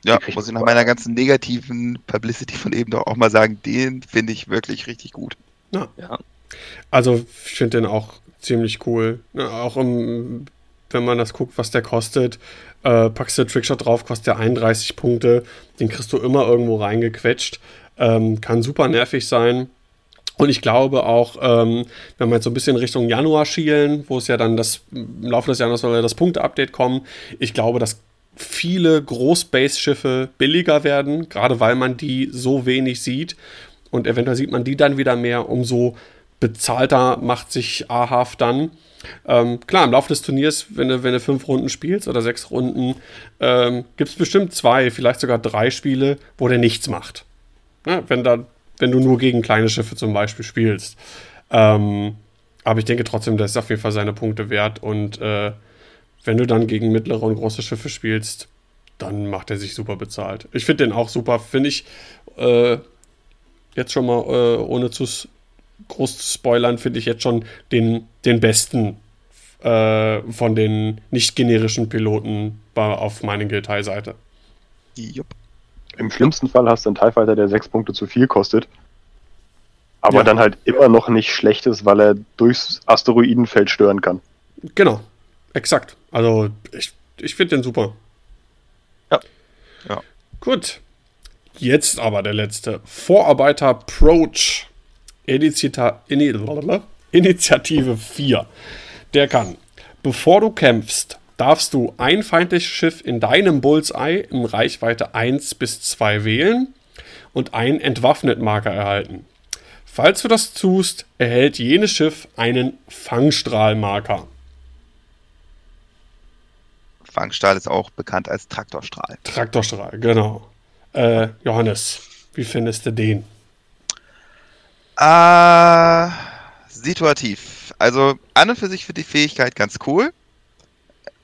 Ja, 0.04 0.18
muss 0.34 0.46
ich 0.46 0.54
nach 0.54 0.62
meiner 0.62 0.84
ganzen 0.84 1.14
negativen 1.14 1.98
Publicity 2.06 2.56
von 2.56 2.72
eben 2.72 2.90
doch 2.90 3.06
auch 3.06 3.16
mal 3.16 3.30
sagen, 3.30 3.60
den 3.66 4.02
finde 4.02 4.32
ich 4.32 4.48
wirklich 4.48 4.86
richtig 4.86 5.12
gut. 5.12 5.36
Ja. 5.72 5.88
ja. 5.96 6.18
Also 6.90 7.26
ich 7.44 7.54
finde 7.54 7.78
den 7.78 7.86
auch 7.86 8.14
ziemlich 8.40 8.86
cool. 8.86 9.20
Auch 9.36 9.76
im 9.76 10.46
wenn 10.96 11.04
man 11.04 11.18
das 11.18 11.32
guckt, 11.32 11.56
was 11.56 11.70
der 11.70 11.82
kostet. 11.82 12.38
Äh, 12.82 13.10
packst 13.10 13.38
du 13.38 13.44
Trickshot 13.44 13.84
drauf, 13.84 14.04
kostet 14.04 14.28
der 14.28 14.38
31 14.38 14.96
Punkte. 14.96 15.44
Den 15.78 15.88
kriegst 15.88 16.12
du 16.12 16.18
immer 16.18 16.46
irgendwo 16.46 16.76
reingequetscht. 16.76 17.60
Ähm, 17.98 18.40
kann 18.40 18.62
super 18.62 18.88
nervig 18.88 19.26
sein. 19.26 19.70
Und 20.38 20.50
ich 20.50 20.60
glaube 20.60 21.04
auch, 21.04 21.36
ähm, 21.40 21.86
wenn 22.18 22.28
wir 22.28 22.36
jetzt 22.36 22.44
so 22.44 22.50
ein 22.50 22.54
bisschen 22.54 22.76
Richtung 22.76 23.08
Januar 23.08 23.46
schielen, 23.46 24.04
wo 24.08 24.18
es 24.18 24.26
ja 24.26 24.36
dann 24.36 24.56
das, 24.56 24.82
im 24.92 25.22
Laufe 25.22 25.50
des 25.50 25.58
Januars 25.58 25.80
soll 25.80 25.94
ja 25.94 26.02
das 26.02 26.14
Punkte-Update 26.14 26.72
kommen, 26.72 27.06
ich 27.38 27.54
glaube, 27.54 27.78
dass 27.78 28.00
viele 28.36 29.02
Großbase-Schiffe 29.02 30.28
billiger 30.36 30.84
werden, 30.84 31.30
gerade 31.30 31.58
weil 31.58 31.74
man 31.74 31.96
die 31.96 32.28
so 32.30 32.66
wenig 32.66 33.00
sieht. 33.00 33.34
Und 33.90 34.06
eventuell 34.06 34.36
sieht 34.36 34.50
man 34.50 34.64
die 34.64 34.76
dann 34.76 34.98
wieder 34.98 35.16
mehr, 35.16 35.48
umso 35.48 35.96
bezahlter 36.40 37.18
macht 37.18 37.52
sich 37.52 37.90
Ahaf 37.90 38.36
dann. 38.36 38.70
Ähm, 39.26 39.60
klar, 39.66 39.84
im 39.84 39.92
Laufe 39.92 40.08
des 40.08 40.22
Turniers, 40.22 40.66
wenn 40.70 40.88
du, 40.88 41.02
wenn 41.02 41.12
du 41.12 41.20
fünf 41.20 41.46
Runden 41.48 41.68
spielst 41.68 42.08
oder 42.08 42.22
sechs 42.22 42.50
Runden, 42.50 42.96
ähm, 43.40 43.84
gibt 43.96 44.10
es 44.10 44.16
bestimmt 44.16 44.52
zwei, 44.52 44.90
vielleicht 44.90 45.20
sogar 45.20 45.38
drei 45.38 45.70
Spiele, 45.70 46.18
wo 46.38 46.48
der 46.48 46.58
nichts 46.58 46.88
macht. 46.88 47.24
Ja, 47.86 48.02
wenn, 48.08 48.24
da, 48.24 48.44
wenn 48.78 48.90
du 48.90 49.00
nur 49.00 49.18
gegen 49.18 49.42
kleine 49.42 49.68
Schiffe 49.68 49.96
zum 49.96 50.12
Beispiel 50.12 50.44
spielst. 50.44 50.96
Ähm, 51.50 52.16
aber 52.64 52.80
ich 52.80 52.84
denke 52.84 53.04
trotzdem, 53.04 53.36
das 53.36 53.52
ist 53.52 53.56
auf 53.56 53.70
jeden 53.70 53.80
Fall 53.80 53.92
seine 53.92 54.12
Punkte 54.12 54.50
wert. 54.50 54.82
Und 54.82 55.20
äh, 55.20 55.52
wenn 56.24 56.36
du 56.36 56.46
dann 56.46 56.66
gegen 56.66 56.90
mittlere 56.90 57.22
und 57.22 57.36
große 57.36 57.62
Schiffe 57.62 57.88
spielst, 57.88 58.48
dann 58.98 59.28
macht 59.28 59.50
er 59.50 59.56
sich 59.56 59.74
super 59.74 59.96
bezahlt. 59.96 60.48
Ich 60.52 60.64
finde 60.64 60.84
den 60.84 60.92
auch 60.92 61.08
super. 61.08 61.38
Finde 61.38 61.68
ich 61.68 61.84
äh, 62.36 62.78
jetzt 63.76 63.92
schon 63.92 64.06
mal, 64.06 64.24
äh, 64.24 64.56
ohne 64.56 64.90
zu 64.90 65.06
groß 65.88 66.18
zu 66.18 66.32
spoilern, 66.38 66.78
finde 66.78 66.98
ich 66.98 67.04
jetzt 67.04 67.22
schon 67.22 67.44
den, 67.72 68.06
den 68.24 68.40
besten 68.40 68.96
äh, 69.60 70.20
von 70.32 70.54
den 70.54 71.00
nicht 71.10 71.36
generischen 71.36 71.88
Piloten 71.88 72.60
auf 72.74 73.22
meiner 73.22 73.46
Guild-Seite. 73.46 74.14
Jupp. 74.96 75.26
Im 75.98 76.10
schlimmsten 76.10 76.48
Fall 76.48 76.68
hast 76.68 76.84
du 76.84 76.90
einen 76.90 76.96
TIE 76.96 77.12
Fighter, 77.12 77.34
der 77.34 77.48
sechs 77.48 77.68
Punkte 77.68 77.92
zu 77.92 78.06
viel 78.06 78.26
kostet, 78.26 78.68
aber 80.02 80.18
ja. 80.18 80.24
dann 80.24 80.38
halt 80.38 80.58
immer 80.64 80.88
noch 80.88 81.08
nicht 81.08 81.32
schlecht 81.32 81.66
ist, 81.66 81.84
weil 81.84 82.00
er 82.00 82.14
durchs 82.36 82.80
Asteroidenfeld 82.86 83.70
stören 83.70 84.02
kann. 84.02 84.20
Genau, 84.74 85.00
exakt. 85.54 85.96
Also 86.10 86.50
ich, 86.72 86.92
ich 87.18 87.34
finde 87.34 87.56
den 87.56 87.62
super. 87.62 87.94
Ja. 89.10 89.20
ja. 89.88 90.02
Gut. 90.40 90.80
Jetzt 91.58 91.98
aber 91.98 92.22
der 92.22 92.34
letzte. 92.34 92.80
Vorarbeiter 92.84 93.74
Approach. 95.26 96.82
Initiative 97.12 97.96
4. 97.96 98.46
Der 99.14 99.28
kann, 99.28 99.56
bevor 100.02 100.40
du 100.40 100.50
kämpfst, 100.50 101.18
darfst 101.36 101.74
du 101.74 101.94
ein 101.98 102.22
feindliches 102.22 102.70
Schiff 102.70 103.00
in 103.04 103.20
deinem 103.20 103.60
Bullseye 103.60 104.20
in 104.20 104.44
Reichweite 104.44 105.14
1 105.14 105.54
bis 105.54 105.80
2 105.82 106.24
wählen 106.24 106.74
und 107.32 107.54
einen 107.54 107.80
Entwaffnet-Marker 107.80 108.70
erhalten. 108.70 109.24
Falls 109.84 110.22
du 110.22 110.28
das 110.28 110.52
tust, 110.52 111.06
erhält 111.18 111.58
jenes 111.58 111.90
Schiff 111.90 112.28
einen 112.36 112.78
Fangstrahlmarker. 112.88 114.28
Fangstrahl 117.04 117.56
ist 117.56 117.66
auch 117.66 117.88
bekannt 117.90 118.28
als 118.28 118.48
Traktorstrahl. 118.48 119.16
Traktorstrahl, 119.24 119.98
genau. 119.98 120.46
Äh, 120.92 121.28
Johannes, 121.44 122.02
wie 122.34 122.44
findest 122.44 122.84
du 122.84 122.92
den? 122.92 123.24
Äh, 124.98 126.08
situativ. 126.68 127.74
Also 127.78 128.18
an 128.34 128.50
und 128.50 128.58
für 128.58 128.68
sich 128.68 128.86
für 128.86 128.94
die 128.94 129.04
Fähigkeit 129.04 129.54
ganz 129.54 129.76
cool. 129.86 130.12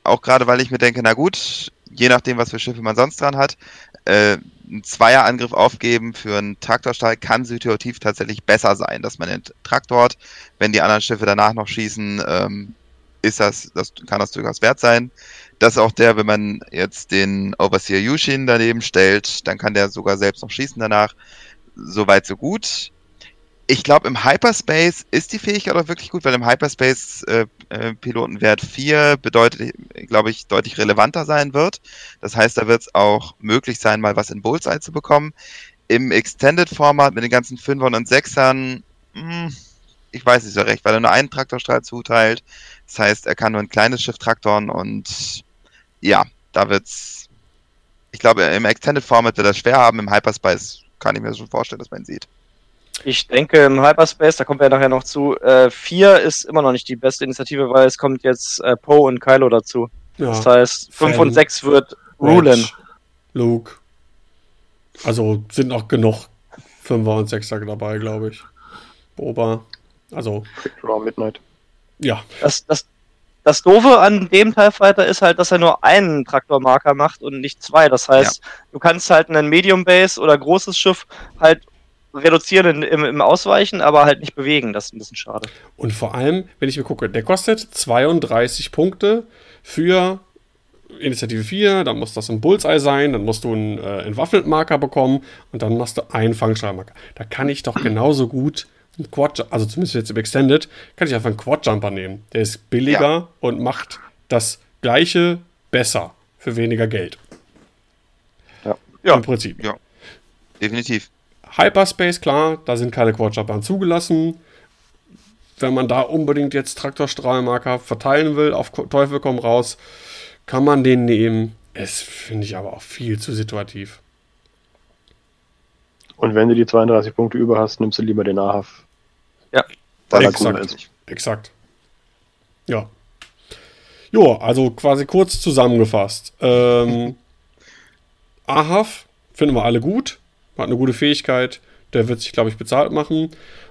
Auch 0.04 0.20
gerade, 0.20 0.46
weil 0.46 0.61
ich 0.61 0.70
mir 0.70 0.78
denke, 0.78 1.00
na 1.02 1.14
gut, 1.14 1.70
je 1.90 2.08
nachdem, 2.08 2.37
was 2.37 2.50
für 2.50 2.58
Schiffe 2.58 2.82
man 2.82 2.96
sonst 2.96 3.20
dran 3.20 3.37
hat, 3.37 3.56
äh, 4.04 4.37
ein 4.68 4.82
Zweierangriff 4.85 5.52
aufgeben 5.52 6.12
für 6.14 6.38
einen 6.38 6.58
Traktorstahl 6.61 7.16
kann 7.16 7.44
situativ 7.44 7.98
tatsächlich 7.98 8.42
besser 8.42 8.74
sein, 8.76 9.02
dass 9.02 9.18
man 9.18 9.28
den 9.28 9.42
Traktor 9.62 10.04
hat. 10.04 10.18
Wenn 10.58 10.72
die 10.72 10.80
anderen 10.82 11.02
Schiffe 11.02 11.26
danach 11.26 11.54
noch 11.54 11.68
schießen, 11.68 12.22
ähm, 12.26 12.74
ist 13.22 13.40
das, 13.40 13.70
das 13.74 13.92
kann 14.06 14.18
das 14.18 14.32
durchaus 14.32 14.62
wert 14.62 14.80
sein. 14.80 15.11
Das 15.58 15.74
ist 15.74 15.78
auch 15.78 15.92
der, 15.92 16.16
wenn 16.16 16.26
man 16.26 16.61
jetzt 16.72 17.12
den 17.12 17.54
Overseer 17.58 18.00
Yushin 18.00 18.46
daneben 18.46 18.82
stellt, 18.82 19.46
dann 19.46 19.58
kann 19.58 19.74
der 19.74 19.90
sogar 19.90 20.18
selbst 20.18 20.42
noch 20.42 20.50
schießen 20.50 20.80
danach. 20.80 21.14
Soweit 21.76 22.26
so 22.26 22.37
gut 22.37 22.91
ich 23.72 23.85
glaube, 23.85 24.06
im 24.06 24.22
Hyperspace 24.22 25.06
ist 25.12 25.32
die 25.32 25.38
Fähigkeit 25.38 25.74
auch 25.74 25.88
wirklich 25.88 26.11
gut, 26.11 26.26
weil 26.26 26.35
im 26.35 26.46
Hyperspace 26.46 27.22
äh, 27.22 27.46
äh, 27.70 27.94
Pilotenwert 27.94 28.61
4 28.61 29.16
bedeutet, 29.16 29.72
glaube 30.08 30.28
ich, 30.28 30.46
deutlich 30.46 30.76
relevanter 30.76 31.24
sein 31.24 31.54
wird. 31.54 31.80
Das 32.20 32.37
heißt, 32.37 32.58
da 32.58 32.66
wird 32.66 32.82
es 32.82 32.94
auch 32.94 33.35
möglich 33.38 33.78
sein, 33.78 34.02
mal 34.02 34.14
was 34.14 34.28
in 34.28 34.42
Bullseye 34.42 34.80
zu 34.80 34.92
bekommen. 34.92 35.32
Im 35.88 36.12
Extended-Format 36.12 37.14
mit 37.14 37.24
den 37.24 37.30
ganzen 37.30 37.56
Fünfern 37.56 37.94
und 37.94 38.06
Sechsern, 38.06 38.82
mh, 39.14 39.44
hm, 39.46 39.56
ich 40.11 40.26
weiß 40.26 40.44
nicht 40.44 40.52
so 40.52 40.61
recht, 40.61 40.85
weil 40.85 40.92
er 40.92 41.00
nur 41.00 41.11
einen 41.11 41.30
Traktorstrahl 41.30 41.80
zuteilt. 41.80 42.44
Das 42.87 42.98
heißt, 42.98 43.26
er 43.26 43.35
kann 43.35 43.52
nur 43.52 43.62
ein 43.62 43.70
kleines 43.70 44.02
Schiff 44.02 44.18
traktoren 44.18 44.68
und 44.68 45.44
ja, 46.02 46.26
da 46.52 46.68
wird's. 46.68 47.30
Ich 48.11 48.20
glaube, 48.20 48.42
im 48.42 48.66
Extended-Format 48.66 49.38
wird 49.38 49.46
er 49.46 49.54
schwer 49.54 49.78
haben, 49.78 49.98
im 49.98 50.12
Hyperspace 50.12 50.82
kann 50.98 51.16
ich 51.16 51.22
mir 51.22 51.35
schon 51.35 51.48
vorstellen, 51.48 51.78
dass 51.78 51.90
man 51.90 52.02
ihn 52.02 52.04
sieht. 52.04 52.28
Ich 53.05 53.26
denke 53.26 53.64
im 53.64 53.85
Hyperspace, 53.85 54.37
da 54.37 54.44
kommen 54.44 54.61
wir 54.61 54.66
ja 54.66 54.70
nachher 54.70 54.88
noch 54.88 55.02
zu, 55.02 55.37
4 55.40 56.14
äh, 56.14 56.26
ist 56.26 56.44
immer 56.44 56.62
noch 56.62 56.72
nicht 56.72 56.88
die 56.88 56.96
beste 56.96 57.24
Initiative, 57.24 57.70
weil 57.70 57.87
es 57.87 57.98
kommt 57.98 58.23
jetzt 58.23 58.60
äh, 58.60 58.77
Poe 58.77 59.08
und 59.08 59.21
Kylo 59.21 59.48
dazu. 59.48 59.88
Ja. 60.19 60.27
Das 60.27 60.46
heißt, 60.46 60.94
5 60.94 61.19
und 61.19 61.33
6 61.33 61.64
wird 61.64 61.96
rulen. 62.21 62.69
Luke. 63.33 63.73
Also 65.04 65.42
sind 65.50 65.69
noch 65.69 65.88
genug 65.88 66.27
5er 66.87 67.19
und 67.19 67.29
6er 67.31 67.64
dabei, 67.64 67.98
glaube 67.98 68.31
ich. 68.31 68.44
Boba. 69.16 69.64
Also. 70.12 70.44
Raw 70.83 71.02
Midnight. 71.02 71.40
Ja. 71.98 72.23
Das, 72.40 72.64
das, 72.66 72.87
das 73.44 73.62
Doofe 73.62 73.98
an 73.98 74.29
dem 74.29 74.54
TIE 74.54 74.71
Fighter 74.71 75.06
ist 75.06 75.23
halt, 75.23 75.38
dass 75.38 75.50
er 75.50 75.58
nur 75.58 75.83
einen 75.83 76.25
Traktormarker 76.25 76.94
macht 76.94 77.23
und 77.23 77.40
nicht 77.40 77.62
zwei. 77.62 77.88
Das 77.88 78.08
heißt, 78.08 78.42
ja. 78.42 78.50
du 78.73 78.79
kannst 78.79 79.10
halt 79.10 79.29
einen 79.31 79.48
Medium 79.48 79.85
Base 79.85 80.21
oder 80.21 80.37
großes 80.37 80.77
Schiff 80.77 81.06
halt 81.40 81.62
reduzieren 82.15 82.83
im, 82.83 83.04
im 83.04 83.21
Ausweichen, 83.21 83.81
aber 83.81 84.04
halt 84.04 84.21
nicht 84.21 84.35
bewegen. 84.35 84.73
Das 84.73 84.87
ist 84.87 84.94
ein 84.94 84.98
bisschen 84.98 85.17
schade. 85.17 85.48
Und 85.77 85.92
vor 85.92 86.15
allem, 86.15 86.44
wenn 86.58 86.69
ich 86.69 86.77
mir 86.77 86.85
gucke, 86.85 87.08
der 87.08 87.23
kostet 87.23 87.60
32 87.60 88.73
Punkte 88.73 89.25
für 89.63 90.21
Initiative 91.00 91.42
4, 91.42 91.85
dann 91.85 91.98
muss 91.98 92.15
das 92.15 92.29
ein 92.29 92.40
Bullseye 92.40 92.79
sein, 92.79 93.13
dann 93.13 93.25
musst 93.25 93.44
du 93.44 93.52
einen 93.52 93.79
äh, 93.79 94.02
Entwaffnet-Marker 94.02 94.79
bekommen 94.79 95.25
und 95.52 95.63
dann 95.63 95.77
machst 95.77 95.98
du 95.98 96.02
einen 96.13 96.35
Fangstrahlmarker. 96.35 96.94
Da 97.15 97.25
kann 97.25 97.48
ich 97.48 97.63
doch 97.63 97.75
genauso 97.75 98.29
gut 98.29 98.67
einen 98.98 99.10
Quad, 99.10 99.46
also 99.50 99.65
zumindest 99.65 99.94
jetzt 99.94 100.10
im 100.10 100.17
Extended, 100.17 100.69
kann 100.96 101.08
ich 101.08 101.15
einfach 101.15 101.29
einen 101.29 101.38
Quad-Jumper 101.38 101.90
nehmen. 101.90 102.25
Der 102.33 102.42
ist 102.42 102.69
billiger 102.69 103.00
ja. 103.00 103.29
und 103.40 103.60
macht 103.60 104.00
das 104.29 104.58
gleiche 104.83 105.38
besser 105.71 106.15
für 106.38 106.56
weniger 106.56 106.87
Geld. 106.87 107.17
Ja. 108.65 108.77
ja. 109.02 109.15
Im 109.15 109.23
Prinzip. 109.23 109.63
Ja. 109.65 109.77
Definitiv. 110.60 111.08
Hyperspace, 111.57 112.21
kar, 112.21 112.59
da 112.65 112.77
sind 112.77 112.92
keine 112.92 113.13
Quadjumpern 113.13 113.63
zugelassen. 113.63 114.38
wenn 115.59 115.75
man 115.75 115.87
da 115.87 116.00
unbedingt 116.00 116.55
jetzt 116.55 116.77
Traktorstrahlmarker 116.79 117.79
verteilen 117.79 118.35
will, 118.37 118.53
auf 118.53 118.71
Teufel 118.71 119.21
komm 119.21 119.38
raus, 119.38 119.77
kann 120.46 120.65
man 120.65 120.83
den 120.83 121.05
nehmen. 121.05 121.55
Es 121.73 122.03
finde 122.03 122.44
ich 122.44 122.57
aber 122.57 122.73
auch 122.73 122.83
viel 122.83 123.21
zu 123.21 123.33
situativ. 123.33 124.00
Und 126.17 126.35
wenn 126.35 126.48
du 126.48 126.55
die 126.55 126.67
32 126.67 127.15
Punkte 127.15 127.38
über 127.38 127.59
hast, 127.59 127.81
nimmst 127.81 127.98
du 127.98 128.03
lieber 128.03 128.25
den 128.25 128.38
Ahaf. 128.38 128.83
Ja, 129.53 129.65
weil 130.11 130.25
exakt. 130.25 130.90
Exakt. 131.07 131.50
Ja. 132.67 132.88
Jo, 134.11 134.35
also 134.35 134.71
quasi 134.71 135.07
kurz 135.07 135.40
zusammengefasst. 135.40 136.33
Ähm, 136.40 137.17
Ahaf 138.46 139.07
finden 139.33 139.55
wir 139.55 139.65
alle 139.65 139.81
gut, 139.81 140.19
hat 140.59 140.67
eine 140.67 140.77
gute 140.77 140.92
Fähigkeit, 140.92 141.61
der 141.92 142.09
wird 142.09 142.21
sich, 142.21 142.33
glaube 142.33 142.50
ich, 142.50 142.57
bezahlt 142.57 142.92
machen. 142.92 143.31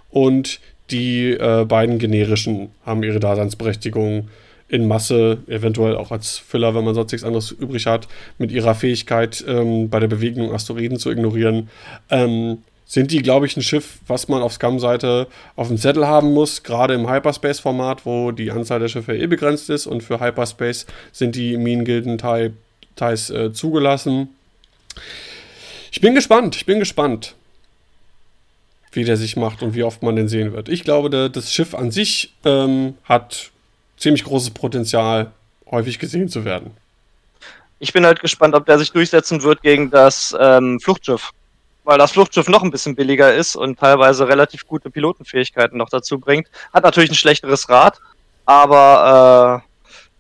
Und 0.10 0.60
die 0.90 1.32
äh, 1.32 1.66
beiden 1.66 2.00
generischen 2.00 2.70
haben 2.86 3.04
ihre 3.04 3.20
Daseinsberechtigung 3.20 4.28
in 4.68 4.88
Masse, 4.88 5.40
eventuell 5.48 5.96
auch 5.98 6.12
als 6.12 6.38
Filler, 6.38 6.74
wenn 6.74 6.86
man 6.86 6.96
sonst 6.96 7.12
nichts 7.12 7.26
anderes 7.26 7.52
übrig 7.52 7.86
hat, 7.88 8.08
mit 8.38 8.52
ihrer 8.52 8.74
Fähigkeit 8.74 9.44
ähm, 9.48 9.90
bei 9.90 10.00
der 10.00 10.08
Bewegung 10.08 10.54
Asteroiden 10.54 10.98
zu 10.98 11.12
ignorieren. 11.12 11.70
Ähm, 12.10 12.60
sind 12.86 13.12
die, 13.12 13.22
glaube 13.22 13.46
ich, 13.46 13.56
ein 13.56 13.64
Schiff, 13.64 14.00
was 14.08 14.28
man 14.28 14.42
auf 14.42 14.54
Scum-Seite 14.54 15.28
auf 15.56 15.70
dem 15.70 15.78
Zettel 15.78 16.08
haben 16.08 16.34
muss, 16.34 16.64
gerade 16.64 16.94
im 16.94 17.10
Hyperspace-Format, 17.10 18.06
wo 18.06 18.32
die 18.32 18.52
Anzahl 18.52 18.80
der 18.80 18.90
Schiffe 18.90 19.16
eh 19.16 19.28
begrenzt 19.28 19.70
ist 19.70 19.88
und 19.88 20.04
für 20.04 20.20
Hyperspace 20.20 20.86
sind 21.14 21.36
die 21.36 21.56
Minengilden-Ties 21.56 23.30
äh, 23.30 23.54
zugelassen. 23.54 24.30
Ich 25.92 26.00
bin 26.00 26.16
gespannt, 26.16 26.56
ich 26.56 26.66
bin 26.66 26.80
gespannt, 26.80 27.36
wie 28.94 29.04
der 29.04 29.18
sich 29.18 29.36
macht 29.36 29.62
und 29.62 29.76
wie 29.76 29.84
oft 29.84 30.02
man 30.02 30.16
den 30.16 30.30
sehen 30.30 30.54
wird. 30.54 30.70
Ich 30.70 30.84
glaube, 30.84 31.10
der, 31.10 31.30
das 31.30 31.54
Schiff 31.54 31.76
an 31.76 31.92
sich 31.92 32.34
ähm, 32.46 32.98
hat 33.04 33.52
ziemlich 33.98 34.24
großes 34.24 34.52
Potenzial, 34.52 35.32
häufig 35.70 36.00
gesehen 36.00 36.30
zu 36.30 36.46
werden. 36.46 36.72
Ich 37.80 37.94
bin 37.94 38.06
halt 38.06 38.22
gespannt, 38.22 38.56
ob 38.56 38.66
der 38.66 38.80
sich 38.80 38.92
durchsetzen 38.92 39.44
wird 39.44 39.62
gegen 39.62 39.92
das 39.92 40.36
ähm, 40.40 40.80
Fluchtschiff. 40.80 41.32
Weil 41.84 41.98
das 41.98 42.12
Fluchtschiff 42.12 42.48
noch 42.48 42.64
ein 42.64 42.72
bisschen 42.72 42.96
billiger 42.96 43.34
ist 43.34 43.56
und 43.56 43.80
teilweise 43.80 44.28
relativ 44.28 44.68
gute 44.68 44.90
Pilotenfähigkeiten 44.90 45.78
noch 45.78 45.90
dazu 45.90 46.20
bringt. 46.20 46.48
Hat 46.74 46.84
natürlich 46.84 47.10
ein 47.10 47.16
schlechteres 47.16 47.68
Rad, 47.70 48.00
aber 48.46 49.64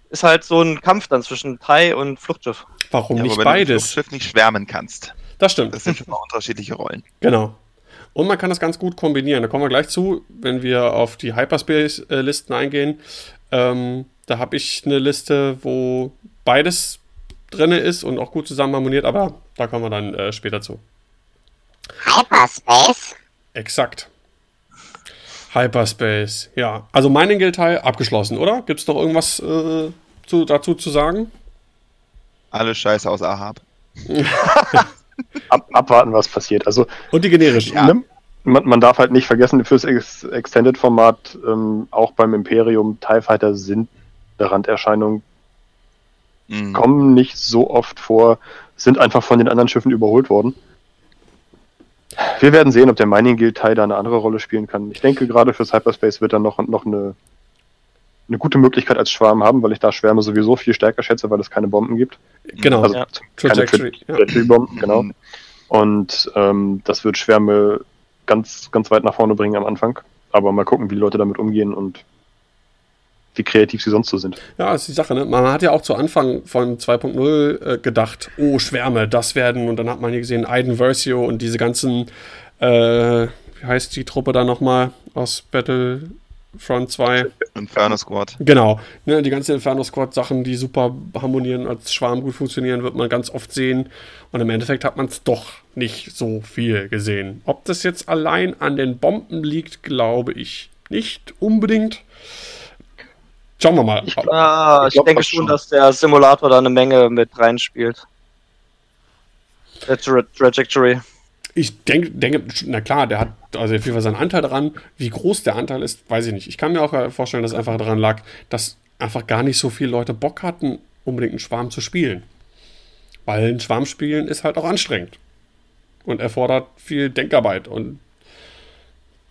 äh, 0.09 0.13
ist 0.13 0.23
halt 0.23 0.43
so 0.43 0.61
ein 0.61 0.81
Kampf 0.81 1.07
dann 1.07 1.21
zwischen 1.21 1.59
Thai 1.59 1.95
und 1.95 2.19
Fluchtschiff. 2.19 2.65
Warum 2.89 3.17
ja, 3.17 3.23
nicht 3.23 3.37
wenn 3.37 3.43
beides? 3.43 3.67
Wenn 3.69 3.75
du 3.75 3.81
Fluchtschiff 3.81 4.11
nicht 4.11 4.29
schwärmen 4.29 4.65
kannst. 4.65 5.13
Das 5.41 5.53
stimmt. 5.53 5.73
Das 5.73 5.83
sind 5.83 5.97
schon 5.97 6.05
mal 6.07 6.17
unterschiedliche 6.17 6.75
Rollen. 6.75 7.01
Genau. 7.19 7.55
Und 8.13 8.27
man 8.27 8.37
kann 8.37 8.51
das 8.51 8.59
ganz 8.59 8.77
gut 8.77 8.95
kombinieren. 8.95 9.41
Da 9.41 9.49
kommen 9.49 9.63
wir 9.63 9.69
gleich 9.69 9.87
zu, 9.87 10.23
wenn 10.29 10.61
wir 10.61 10.93
auf 10.93 11.17
die 11.17 11.33
Hyperspace-Listen 11.33 12.53
eingehen. 12.53 12.99
Ähm, 13.51 14.05
da 14.27 14.37
habe 14.37 14.55
ich 14.55 14.83
eine 14.85 14.99
Liste, 14.99 15.57
wo 15.63 16.11
beides 16.45 16.99
drin 17.49 17.71
ist 17.71 18.03
und 18.03 18.19
auch 18.19 18.31
gut 18.31 18.47
zusammen 18.47 18.75
harmoniert, 18.75 19.03
aber 19.03 19.33
da 19.57 19.65
kommen 19.65 19.83
wir 19.83 19.89
dann 19.89 20.13
äh, 20.13 20.31
später 20.31 20.61
zu. 20.61 20.77
Hyperspace? 22.05 23.15
Exakt. 23.55 24.09
Hyperspace, 25.53 26.51
ja. 26.55 26.87
Also 26.91 27.09
Mining-Teil 27.09 27.79
abgeschlossen, 27.79 28.37
oder? 28.37 28.61
Gibt 28.61 28.79
es 28.79 28.85
noch 28.85 28.95
irgendwas 28.95 29.39
äh, 29.39 29.91
zu, 30.27 30.45
dazu 30.45 30.75
zu 30.75 30.91
sagen? 30.91 31.31
Alle 32.51 32.75
Scheiße 32.75 33.09
aus 33.09 33.23
Ahab. 33.23 33.59
Ab, 35.49 35.67
abwarten, 35.73 36.13
was 36.13 36.27
passiert. 36.27 36.67
Also, 36.67 36.87
und 37.11 37.23
die 37.23 37.29
generischen. 37.29 37.75
Ja. 37.75 37.85
Ne? 37.93 38.03
man, 38.43 38.65
man, 38.65 38.81
darf 38.81 38.97
halt 38.97 39.11
nicht 39.11 39.27
vergessen, 39.27 39.63
fürs 39.65 39.83
Ex 39.83 40.23
Extended-Format, 40.23 41.37
ähm, 41.47 41.87
auch 41.91 42.11
beim 42.13 42.33
Imperium, 42.33 42.97
TIE 42.99 43.21
Fighter 43.21 43.55
sind 43.55 43.87
Randerscheinungen, 44.39 45.21
mhm. 46.47 46.73
kommen 46.73 47.13
nicht 47.13 47.37
so 47.37 47.69
oft 47.69 47.99
vor, 47.99 48.39
sind 48.75 48.97
einfach 48.97 49.23
von 49.23 49.37
den 49.37 49.47
anderen 49.47 49.67
Schiffen 49.67 49.91
überholt 49.91 50.29
worden. 50.29 50.55
Wir 52.39 52.51
werden 52.51 52.71
sehen, 52.71 52.89
ob 52.89 52.95
der 52.95 53.05
Mining 53.05 53.37
Guild 53.37 53.55
TIE 53.61 53.75
da 53.75 53.83
eine 53.83 53.95
andere 53.95 54.17
Rolle 54.17 54.39
spielen 54.39 54.67
kann. 54.67 54.91
Ich 54.91 55.01
denke, 55.01 55.27
gerade 55.27 55.53
fürs 55.53 55.73
Hyperspace 55.73 56.21
wird 56.21 56.33
er 56.33 56.39
noch, 56.39 56.57
noch 56.67 56.85
eine, 56.85 57.15
eine 58.31 58.37
gute 58.37 58.57
Möglichkeit 58.57 58.97
als 58.97 59.11
Schwarm 59.11 59.43
haben, 59.43 59.61
weil 59.61 59.73
ich 59.73 59.79
da 59.79 59.91
Schwärme 59.91 60.21
sowieso 60.21 60.55
viel 60.55 60.73
stärker 60.73 61.03
schätze, 61.03 61.29
weil 61.29 61.41
es 61.41 61.49
keine 61.49 61.67
Bomben 61.67 61.97
gibt. 61.97 62.17
Genau. 62.45 62.81
Also 62.81 62.95
ja. 62.95 63.05
keine 63.35 63.65
Trajectory-Bomben, 63.65 64.75
ja. 64.75 64.81
genau. 64.81 65.03
Und 65.67 66.31
ähm, 66.35 66.81
das 66.85 67.03
wird 67.03 67.17
Schwärme 67.17 67.81
ganz, 68.25 68.71
ganz 68.71 68.89
weit 68.89 69.03
nach 69.03 69.15
vorne 69.15 69.35
bringen 69.35 69.57
am 69.57 69.65
Anfang. 69.65 69.99
Aber 70.31 70.53
mal 70.53 70.63
gucken, 70.63 70.89
wie 70.89 70.95
die 70.95 71.01
Leute 71.01 71.17
damit 71.17 71.39
umgehen 71.39 71.73
und 71.73 72.05
wie 73.35 73.43
kreativ 73.43 73.83
sie 73.83 73.89
sonst 73.89 74.09
so 74.09 74.17
sind. 74.17 74.41
Ja, 74.57 74.71
das 74.71 74.83
ist 74.83 74.87
die 74.87 74.93
Sache. 74.93 75.13
Ne? 75.13 75.25
Man 75.25 75.45
hat 75.47 75.61
ja 75.61 75.71
auch 75.71 75.81
zu 75.81 75.95
Anfang 75.95 76.43
von 76.45 76.77
2.0 76.77 77.61
äh, 77.61 77.77
gedacht, 77.79 78.31
oh, 78.37 78.59
Schwärme, 78.59 79.09
das 79.09 79.35
werden. 79.35 79.67
Und 79.67 79.75
dann 79.75 79.89
hat 79.89 79.99
man 79.99 80.11
hier 80.11 80.21
gesehen, 80.21 80.45
Aiden 80.45 80.77
Versio 80.77 81.25
und 81.25 81.41
diese 81.41 81.57
ganzen, 81.57 82.07
äh, 82.59 83.27
wie 83.27 83.65
heißt 83.65 83.93
die 83.95 84.05
Truppe 84.05 84.31
da 84.31 84.45
nochmal 84.45 84.91
aus 85.13 85.43
Battlefront 86.51 86.91
2? 86.91 87.25
Inferno 87.55 87.97
Squad. 87.97 88.35
Genau. 88.39 88.79
Ne, 89.05 89.21
die 89.21 89.29
ganzen 89.29 89.55
Inferno 89.55 89.83
Squad-Sachen, 89.83 90.43
die 90.43 90.55
super 90.55 90.93
harmonieren, 91.19 91.67
als 91.67 91.93
Schwarm 91.93 92.21
gut 92.21 92.35
funktionieren, 92.35 92.83
wird 92.83 92.95
man 92.95 93.09
ganz 93.09 93.29
oft 93.29 93.53
sehen. 93.53 93.89
Und 94.31 94.41
im 94.41 94.49
Endeffekt 94.49 94.83
hat 94.83 94.97
man 94.97 95.05
es 95.05 95.23
doch 95.23 95.53
nicht 95.75 96.15
so 96.15 96.41
viel 96.41 96.89
gesehen. 96.89 97.41
Ob 97.45 97.63
das 97.65 97.83
jetzt 97.83 98.09
allein 98.09 98.59
an 98.59 98.75
den 98.75 98.97
Bomben 98.97 99.43
liegt, 99.43 99.83
glaube 99.83 100.33
ich 100.33 100.69
nicht 100.89 101.33
unbedingt. 101.39 102.01
Schauen 103.61 103.75
wir 103.75 103.83
mal. 103.83 104.03
Ich, 104.05 104.17
ah, 104.17 104.87
ich, 104.87 104.95
ich 104.95 105.03
denke 105.03 105.23
schon, 105.23 105.47
dass 105.47 105.67
der 105.69 105.93
Simulator 105.93 106.49
da 106.49 106.57
eine 106.57 106.69
Menge 106.69 107.09
mit 107.09 107.29
reinspielt. 107.37 108.05
Der 109.87 109.97
Tra 109.97 110.21
Trajectory. 110.37 110.99
Ich 111.53 111.83
denke, 111.83 112.11
denke, 112.11 112.43
na 112.65 112.79
klar, 112.81 113.07
der 113.07 113.19
hat 113.19 113.29
also 113.55 113.75
auf 113.75 113.85
jeden 113.85 113.93
Fall 113.93 114.01
seinen 114.01 114.15
Anteil 114.15 114.41
daran. 114.41 114.71
Wie 114.97 115.09
groß 115.09 115.43
der 115.43 115.55
Anteil 115.55 115.83
ist, 115.83 116.09
weiß 116.09 116.27
ich 116.27 116.33
nicht. 116.33 116.47
Ich 116.47 116.57
kann 116.57 116.71
mir 116.71 116.81
auch 116.81 117.11
vorstellen, 117.11 117.43
dass 117.43 117.51
es 117.51 117.57
einfach 117.57 117.77
daran 117.77 117.97
lag, 117.97 118.21
dass 118.49 118.77
einfach 118.99 119.27
gar 119.27 119.43
nicht 119.43 119.57
so 119.57 119.69
viele 119.69 119.91
Leute 119.91 120.13
Bock 120.13 120.43
hatten, 120.43 120.79
unbedingt 121.03 121.33
einen 121.33 121.39
Schwarm 121.39 121.71
zu 121.71 121.81
spielen. 121.81 122.23
Weil 123.25 123.53
ein 123.53 123.59
Schwarm 123.59 123.85
spielen 123.85 124.27
ist 124.27 124.43
halt 124.43 124.57
auch 124.57 124.63
anstrengend. 124.63 125.17
Und 126.05 126.21
erfordert 126.21 126.67
viel 126.77 127.09
Denkarbeit 127.09 127.67
und 127.67 127.99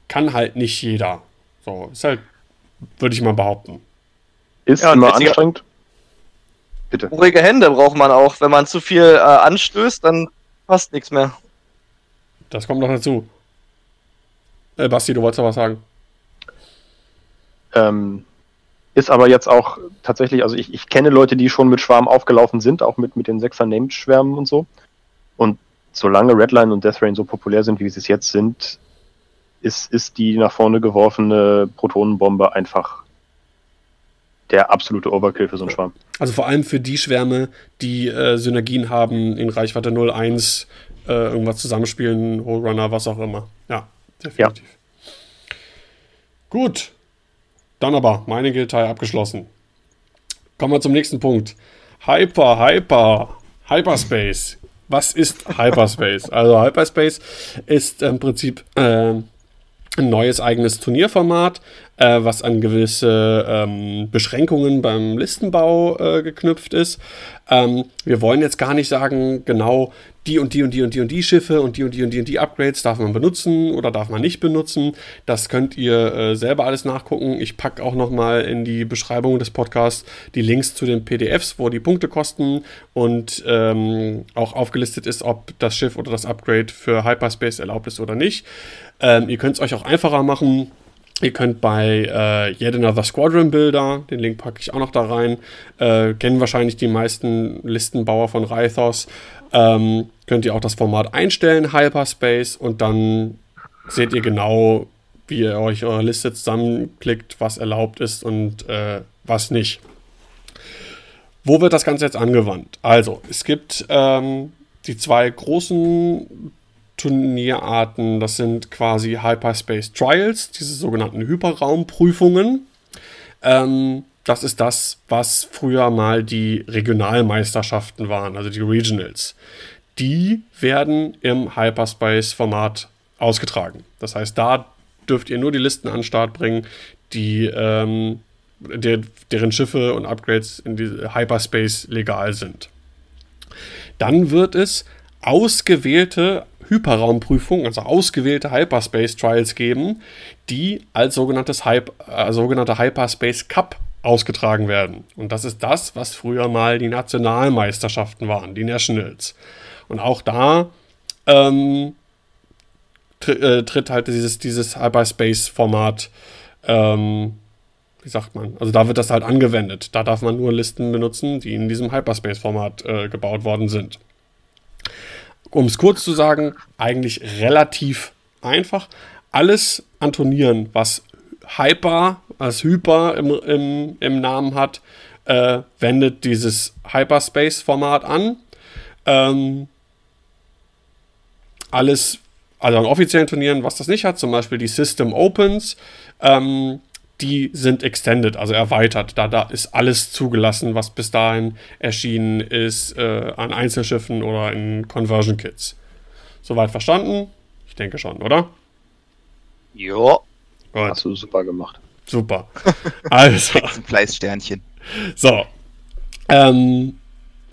kann 0.08 0.32
halt 0.32 0.56
nicht 0.56 0.82
jeder. 0.82 1.22
So, 1.64 1.88
ist 1.92 2.04
halt, 2.04 2.20
würde 2.98 3.14
ich 3.14 3.22
mal 3.22 3.32
behaupten. 3.32 3.80
Ist 4.66 4.82
ja, 4.82 4.92
immer 4.92 5.14
anstrengend. 5.14 5.64
Bitte. 6.90 7.06
Ruhige 7.08 7.42
Hände 7.42 7.70
braucht 7.70 7.96
man 7.96 8.10
auch. 8.10 8.40
Wenn 8.40 8.50
man 8.50 8.66
zu 8.66 8.80
viel 8.80 9.02
äh, 9.02 9.18
anstößt, 9.18 10.04
dann 10.04 10.28
passt 10.66 10.92
nichts 10.92 11.10
mehr. 11.10 11.32
Das 12.50 12.66
kommt 12.66 12.80
noch 12.80 12.88
dazu. 12.88 13.26
Äh, 14.76 14.88
Basti, 14.88 15.14
du 15.14 15.22
wolltest 15.22 15.38
noch 15.38 15.46
was 15.46 15.54
sagen. 15.54 15.82
Ähm, 17.74 18.24
ist 18.94 19.10
aber 19.10 19.28
jetzt 19.28 19.48
auch 19.48 19.78
tatsächlich, 20.02 20.42
also 20.42 20.56
ich, 20.56 20.74
ich 20.74 20.88
kenne 20.88 21.10
Leute, 21.10 21.36
die 21.36 21.48
schon 21.48 21.68
mit 21.68 21.80
Schwarm 21.80 22.08
aufgelaufen 22.08 22.60
sind, 22.60 22.82
auch 22.82 22.96
mit, 22.96 23.16
mit 23.16 23.28
den 23.28 23.38
Sechser 23.38 23.66
Named 23.66 23.94
Schwärmen 23.94 24.36
und 24.36 24.46
so. 24.46 24.66
Und 25.36 25.58
solange 25.92 26.36
Redline 26.36 26.72
und 26.72 26.84
Death 26.84 27.00
Rain 27.00 27.14
so 27.14 27.24
populär 27.24 27.62
sind, 27.62 27.78
wie 27.80 27.88
sie 27.88 28.00
es 28.00 28.08
jetzt 28.08 28.32
sind, 28.32 28.78
ist, 29.62 29.92
ist 29.92 30.18
die 30.18 30.36
nach 30.36 30.52
vorne 30.52 30.80
geworfene 30.80 31.68
Protonenbombe 31.76 32.54
einfach 32.54 33.04
der 34.50 34.72
absolute 34.72 35.12
Overkill 35.12 35.48
für 35.48 35.56
so 35.56 35.64
einen 35.64 35.70
Schwarm. 35.70 35.92
Also 36.18 36.32
vor 36.32 36.46
allem 36.46 36.64
für 36.64 36.80
die 36.80 36.98
Schwärme, 36.98 37.48
die 37.80 38.08
äh, 38.08 38.36
Synergien 38.36 38.88
haben 38.88 39.36
in 39.36 39.48
Reichweite 39.48 39.90
0,1, 39.90 40.66
äh, 41.10 41.32
irgendwas 41.32 41.56
zusammenspielen, 41.56 42.40
Runner, 42.40 42.90
was 42.90 43.08
auch 43.08 43.18
immer. 43.18 43.48
Ja, 43.68 43.88
definitiv. 44.22 44.64
Ja. 44.64 45.56
Gut. 46.48 46.92
Dann 47.80 47.94
aber, 47.94 48.22
meine 48.26 48.52
Guild-Teil 48.52 48.86
abgeschlossen. 48.86 49.46
Kommen 50.58 50.74
wir 50.74 50.80
zum 50.80 50.92
nächsten 50.92 51.18
Punkt. 51.18 51.56
Hyper, 52.06 52.58
Hyper, 52.58 53.36
Hyperspace. 53.66 54.58
Was 54.88 55.12
ist 55.12 55.48
Hyperspace? 55.58 56.28
also 56.30 56.62
Hyperspace 56.62 57.20
ist 57.66 58.02
im 58.02 58.18
Prinzip 58.18 58.62
äh, 58.74 59.14
ein 59.96 60.08
neues 60.10 60.40
eigenes 60.40 60.78
Turnierformat, 60.80 61.60
äh, 61.96 62.18
was 62.20 62.42
an 62.42 62.60
gewisse 62.60 63.44
ähm, 63.48 64.10
Beschränkungen 64.10 64.82
beim 64.82 65.18
Listenbau 65.18 65.98
äh, 65.98 66.22
geknüpft 66.22 66.74
ist. 66.74 67.00
Ähm, 67.48 67.84
wir 68.04 68.20
wollen 68.20 68.40
jetzt 68.40 68.58
gar 68.58 68.74
nicht 68.74 68.88
sagen, 68.88 69.44
genau 69.44 69.92
die 70.26 70.38
und 70.38 70.52
die 70.52 70.62
und 70.62 70.74
die 70.74 70.82
und 70.82 70.94
die 70.94 71.00
und 71.00 71.10
die 71.10 71.22
Schiffe 71.22 71.60
und 71.62 71.76
die 71.76 71.84
und 71.84 71.94
die 71.94 72.02
und 72.02 72.10
die 72.10 72.18
und 72.18 72.28
die 72.28 72.38
Upgrades 72.38 72.82
darf 72.82 72.98
man 72.98 73.12
benutzen 73.12 73.72
oder 73.72 73.90
darf 73.90 74.10
man 74.10 74.20
nicht 74.20 74.40
benutzen. 74.40 74.92
Das 75.24 75.48
könnt 75.48 75.78
ihr 75.78 76.14
äh, 76.14 76.36
selber 76.36 76.66
alles 76.66 76.84
nachgucken. 76.84 77.40
Ich 77.40 77.56
packe 77.56 77.82
auch 77.82 77.94
nochmal 77.94 78.42
in 78.42 78.64
die 78.64 78.84
Beschreibung 78.84 79.38
des 79.38 79.50
Podcasts 79.50 80.04
die 80.34 80.42
Links 80.42 80.74
zu 80.74 80.84
den 80.84 81.04
PDFs, 81.04 81.58
wo 81.58 81.70
die 81.70 81.80
Punkte 81.80 82.08
kosten 82.08 82.64
und 82.92 83.42
ähm, 83.46 84.24
auch 84.34 84.52
aufgelistet 84.52 85.06
ist, 85.06 85.22
ob 85.22 85.58
das 85.58 85.74
Schiff 85.74 85.96
oder 85.96 86.10
das 86.10 86.26
Upgrade 86.26 86.72
für 86.72 87.04
Hyperspace 87.04 87.58
erlaubt 87.58 87.86
ist 87.86 87.98
oder 87.98 88.14
nicht. 88.14 88.44
Ähm, 89.00 89.30
ihr 89.30 89.38
könnt 89.38 89.56
es 89.56 89.60
euch 89.60 89.72
auch 89.72 89.84
einfacher 89.84 90.22
machen 90.22 90.70
Ihr 91.22 91.32
könnt 91.32 91.60
bei 91.60 92.08
äh, 92.10 92.52
Yet 92.52 92.76
Another 92.76 93.02
Squadron 93.02 93.50
Builder, 93.50 94.02
den 94.10 94.20
Link 94.20 94.38
packe 94.38 94.60
ich 94.60 94.72
auch 94.72 94.78
noch 94.78 94.90
da 94.90 95.02
rein, 95.02 95.36
äh, 95.78 96.14
kennen 96.14 96.40
wahrscheinlich 96.40 96.76
die 96.76 96.88
meisten 96.88 97.60
Listenbauer 97.62 98.28
von 98.28 98.44
Rythos, 98.44 99.06
ähm, 99.52 100.06
könnt 100.26 100.44
ihr 100.46 100.54
auch 100.54 100.60
das 100.60 100.74
Format 100.74 101.12
einstellen, 101.12 101.72
Hyperspace, 101.72 102.56
und 102.56 102.80
dann 102.80 103.38
seht 103.88 104.14
ihr 104.14 104.22
genau, 104.22 104.86
wie 105.28 105.40
ihr 105.40 105.58
euch 105.58 105.84
eure 105.84 106.02
Liste 106.02 106.32
zusammenklickt, 106.32 107.36
was 107.38 107.58
erlaubt 107.58 108.00
ist 108.00 108.24
und 108.24 108.68
äh, 108.68 109.02
was 109.24 109.50
nicht. 109.50 109.80
Wo 111.44 111.60
wird 111.60 111.72
das 111.72 111.84
Ganze 111.84 112.04
jetzt 112.04 112.16
angewandt? 112.16 112.78
Also, 112.82 113.20
es 113.28 113.44
gibt 113.44 113.84
ähm, 113.88 114.52
die 114.86 114.96
zwei 114.96 115.28
großen 115.28 116.52
Turnierarten, 117.00 118.20
das 118.20 118.36
sind 118.36 118.70
quasi 118.70 119.18
Hyperspace 119.22 119.92
Trials, 119.92 120.50
diese 120.50 120.74
sogenannten 120.74 121.26
Hyperraumprüfungen. 121.26 122.66
Ähm, 123.42 124.04
das 124.24 124.44
ist 124.44 124.60
das, 124.60 124.98
was 125.08 125.48
früher 125.50 125.88
mal 125.90 126.22
die 126.22 126.62
Regionalmeisterschaften 126.68 128.10
waren, 128.10 128.36
also 128.36 128.50
die 128.50 128.60
Regionals. 128.60 129.34
Die 129.98 130.42
werden 130.60 131.16
im 131.22 131.56
Hyperspace-Format 131.56 132.88
ausgetragen. 133.18 133.84
Das 133.98 134.14
heißt, 134.14 134.36
da 134.36 134.66
dürft 135.08 135.30
ihr 135.30 135.38
nur 135.38 135.52
die 135.52 135.58
Listen 135.58 135.88
an 135.88 135.94
den 135.94 136.02
Start 136.02 136.34
bringen, 136.34 136.66
die, 137.14 137.46
ähm, 137.46 138.20
der, 138.60 139.00
deren 139.32 139.52
Schiffe 139.52 139.94
und 139.94 140.04
Upgrades 140.04 140.58
in 140.58 140.76
die 140.76 140.84
Hyperspace 141.14 141.86
legal 141.88 142.34
sind. 142.34 142.68
Dann 143.96 144.30
wird 144.30 144.54
es 144.54 144.84
ausgewählte 145.22 146.44
Hyperraumprüfungen, 146.70 147.66
also 147.66 147.82
ausgewählte 147.82 148.50
Hyperspace 148.50 149.16
Trials 149.16 149.54
geben, 149.54 150.00
die 150.48 150.82
als 150.92 151.16
sogenanntes 151.16 151.64
Hype, 151.64 151.92
äh, 152.08 152.32
sogenannter 152.32 152.78
Hyperspace 152.78 153.48
Cup 153.48 153.76
ausgetragen 154.02 154.68
werden. 154.68 155.04
Und 155.16 155.32
das 155.32 155.44
ist 155.44 155.62
das, 155.62 155.94
was 155.96 156.14
früher 156.14 156.48
mal 156.48 156.78
die 156.78 156.88
Nationalmeisterschaften 156.88 158.28
waren, 158.28 158.54
die 158.54 158.64
Nationals. 158.64 159.34
Und 159.88 159.98
auch 159.98 160.22
da 160.22 160.70
ähm, 161.26 161.94
tr 163.18 163.32
äh, 163.32 163.62
tritt 163.64 163.90
halt 163.90 164.06
dieses, 164.06 164.38
dieses 164.38 164.76
Hyperspace-Format, 164.76 166.08
ähm, 166.66 167.34
wie 168.02 168.08
sagt 168.08 168.34
man, 168.34 168.56
also 168.58 168.72
da 168.72 168.86
wird 168.86 168.96
das 168.96 169.10
halt 169.10 169.24
angewendet. 169.24 169.94
Da 169.94 170.04
darf 170.04 170.22
man 170.22 170.36
nur 170.36 170.52
Listen 170.52 170.92
benutzen, 170.92 171.40
die 171.40 171.54
in 171.54 171.68
diesem 171.68 171.92
Hyperspace-Format 171.92 172.84
äh, 172.86 173.08
gebaut 173.08 173.44
worden 173.44 173.68
sind 173.68 173.98
um 175.50 175.66
es 175.66 175.78
kurz 175.78 176.04
zu 176.04 176.12
sagen, 176.12 176.54
eigentlich 176.78 177.20
relativ 177.40 178.12
einfach. 178.42 178.88
Alles 179.32 179.82
an 179.98 180.12
Turnieren, 180.12 180.70
was 180.72 181.02
Hyper, 181.56 182.20
als 182.38 182.62
Hyper 182.62 183.16
im, 183.16 183.30
im, 183.30 183.96
im 184.00 184.20
Namen 184.20 184.54
hat, 184.54 184.80
äh, 185.24 185.60
wendet 185.78 186.24
dieses 186.24 186.74
Hyperspace-Format 186.84 188.04
an. 188.04 188.36
Ähm, 189.06 189.68
alles, 191.70 192.18
also 192.58 192.78
an 192.78 192.86
offiziellen 192.86 193.26
Turnieren, 193.26 193.62
was 193.62 193.76
das 193.76 193.88
nicht 193.88 194.04
hat, 194.04 194.18
zum 194.18 194.32
Beispiel 194.32 194.58
die 194.58 194.68
System 194.68 195.12
Opens, 195.12 195.76
ähm, 196.20 196.80
die 197.20 197.50
sind 197.52 197.82
extended, 197.82 198.36
also 198.36 198.54
erweitert. 198.54 199.16
Da, 199.16 199.28
da 199.28 199.42
ist 199.42 199.74
alles 199.74 200.12
zugelassen, 200.12 200.74
was 200.74 200.90
bis 200.90 201.10
dahin 201.10 201.56
erschienen 201.78 202.40
ist 202.40 202.96
äh, 202.96 203.32
an 203.36 203.52
Einzelschiffen 203.52 204.22
oder 204.22 204.52
in 204.52 204.88
Conversion 204.88 205.36
Kits. 205.36 205.76
Soweit 206.42 206.70
verstanden? 206.70 207.30
Ich 207.68 207.74
denke 207.74 207.98
schon, 207.98 208.18
oder? 208.22 208.48
Ja. 209.74 210.18
Hast 210.74 211.04
du 211.04 211.14
super 211.14 211.44
gemacht. 211.44 211.78
Super. 212.06 212.48
Also. 213.10 213.60
ein 213.60 213.84
Fleißsternchen. 213.84 214.62
So. 215.14 215.44
Ähm, 216.28 216.98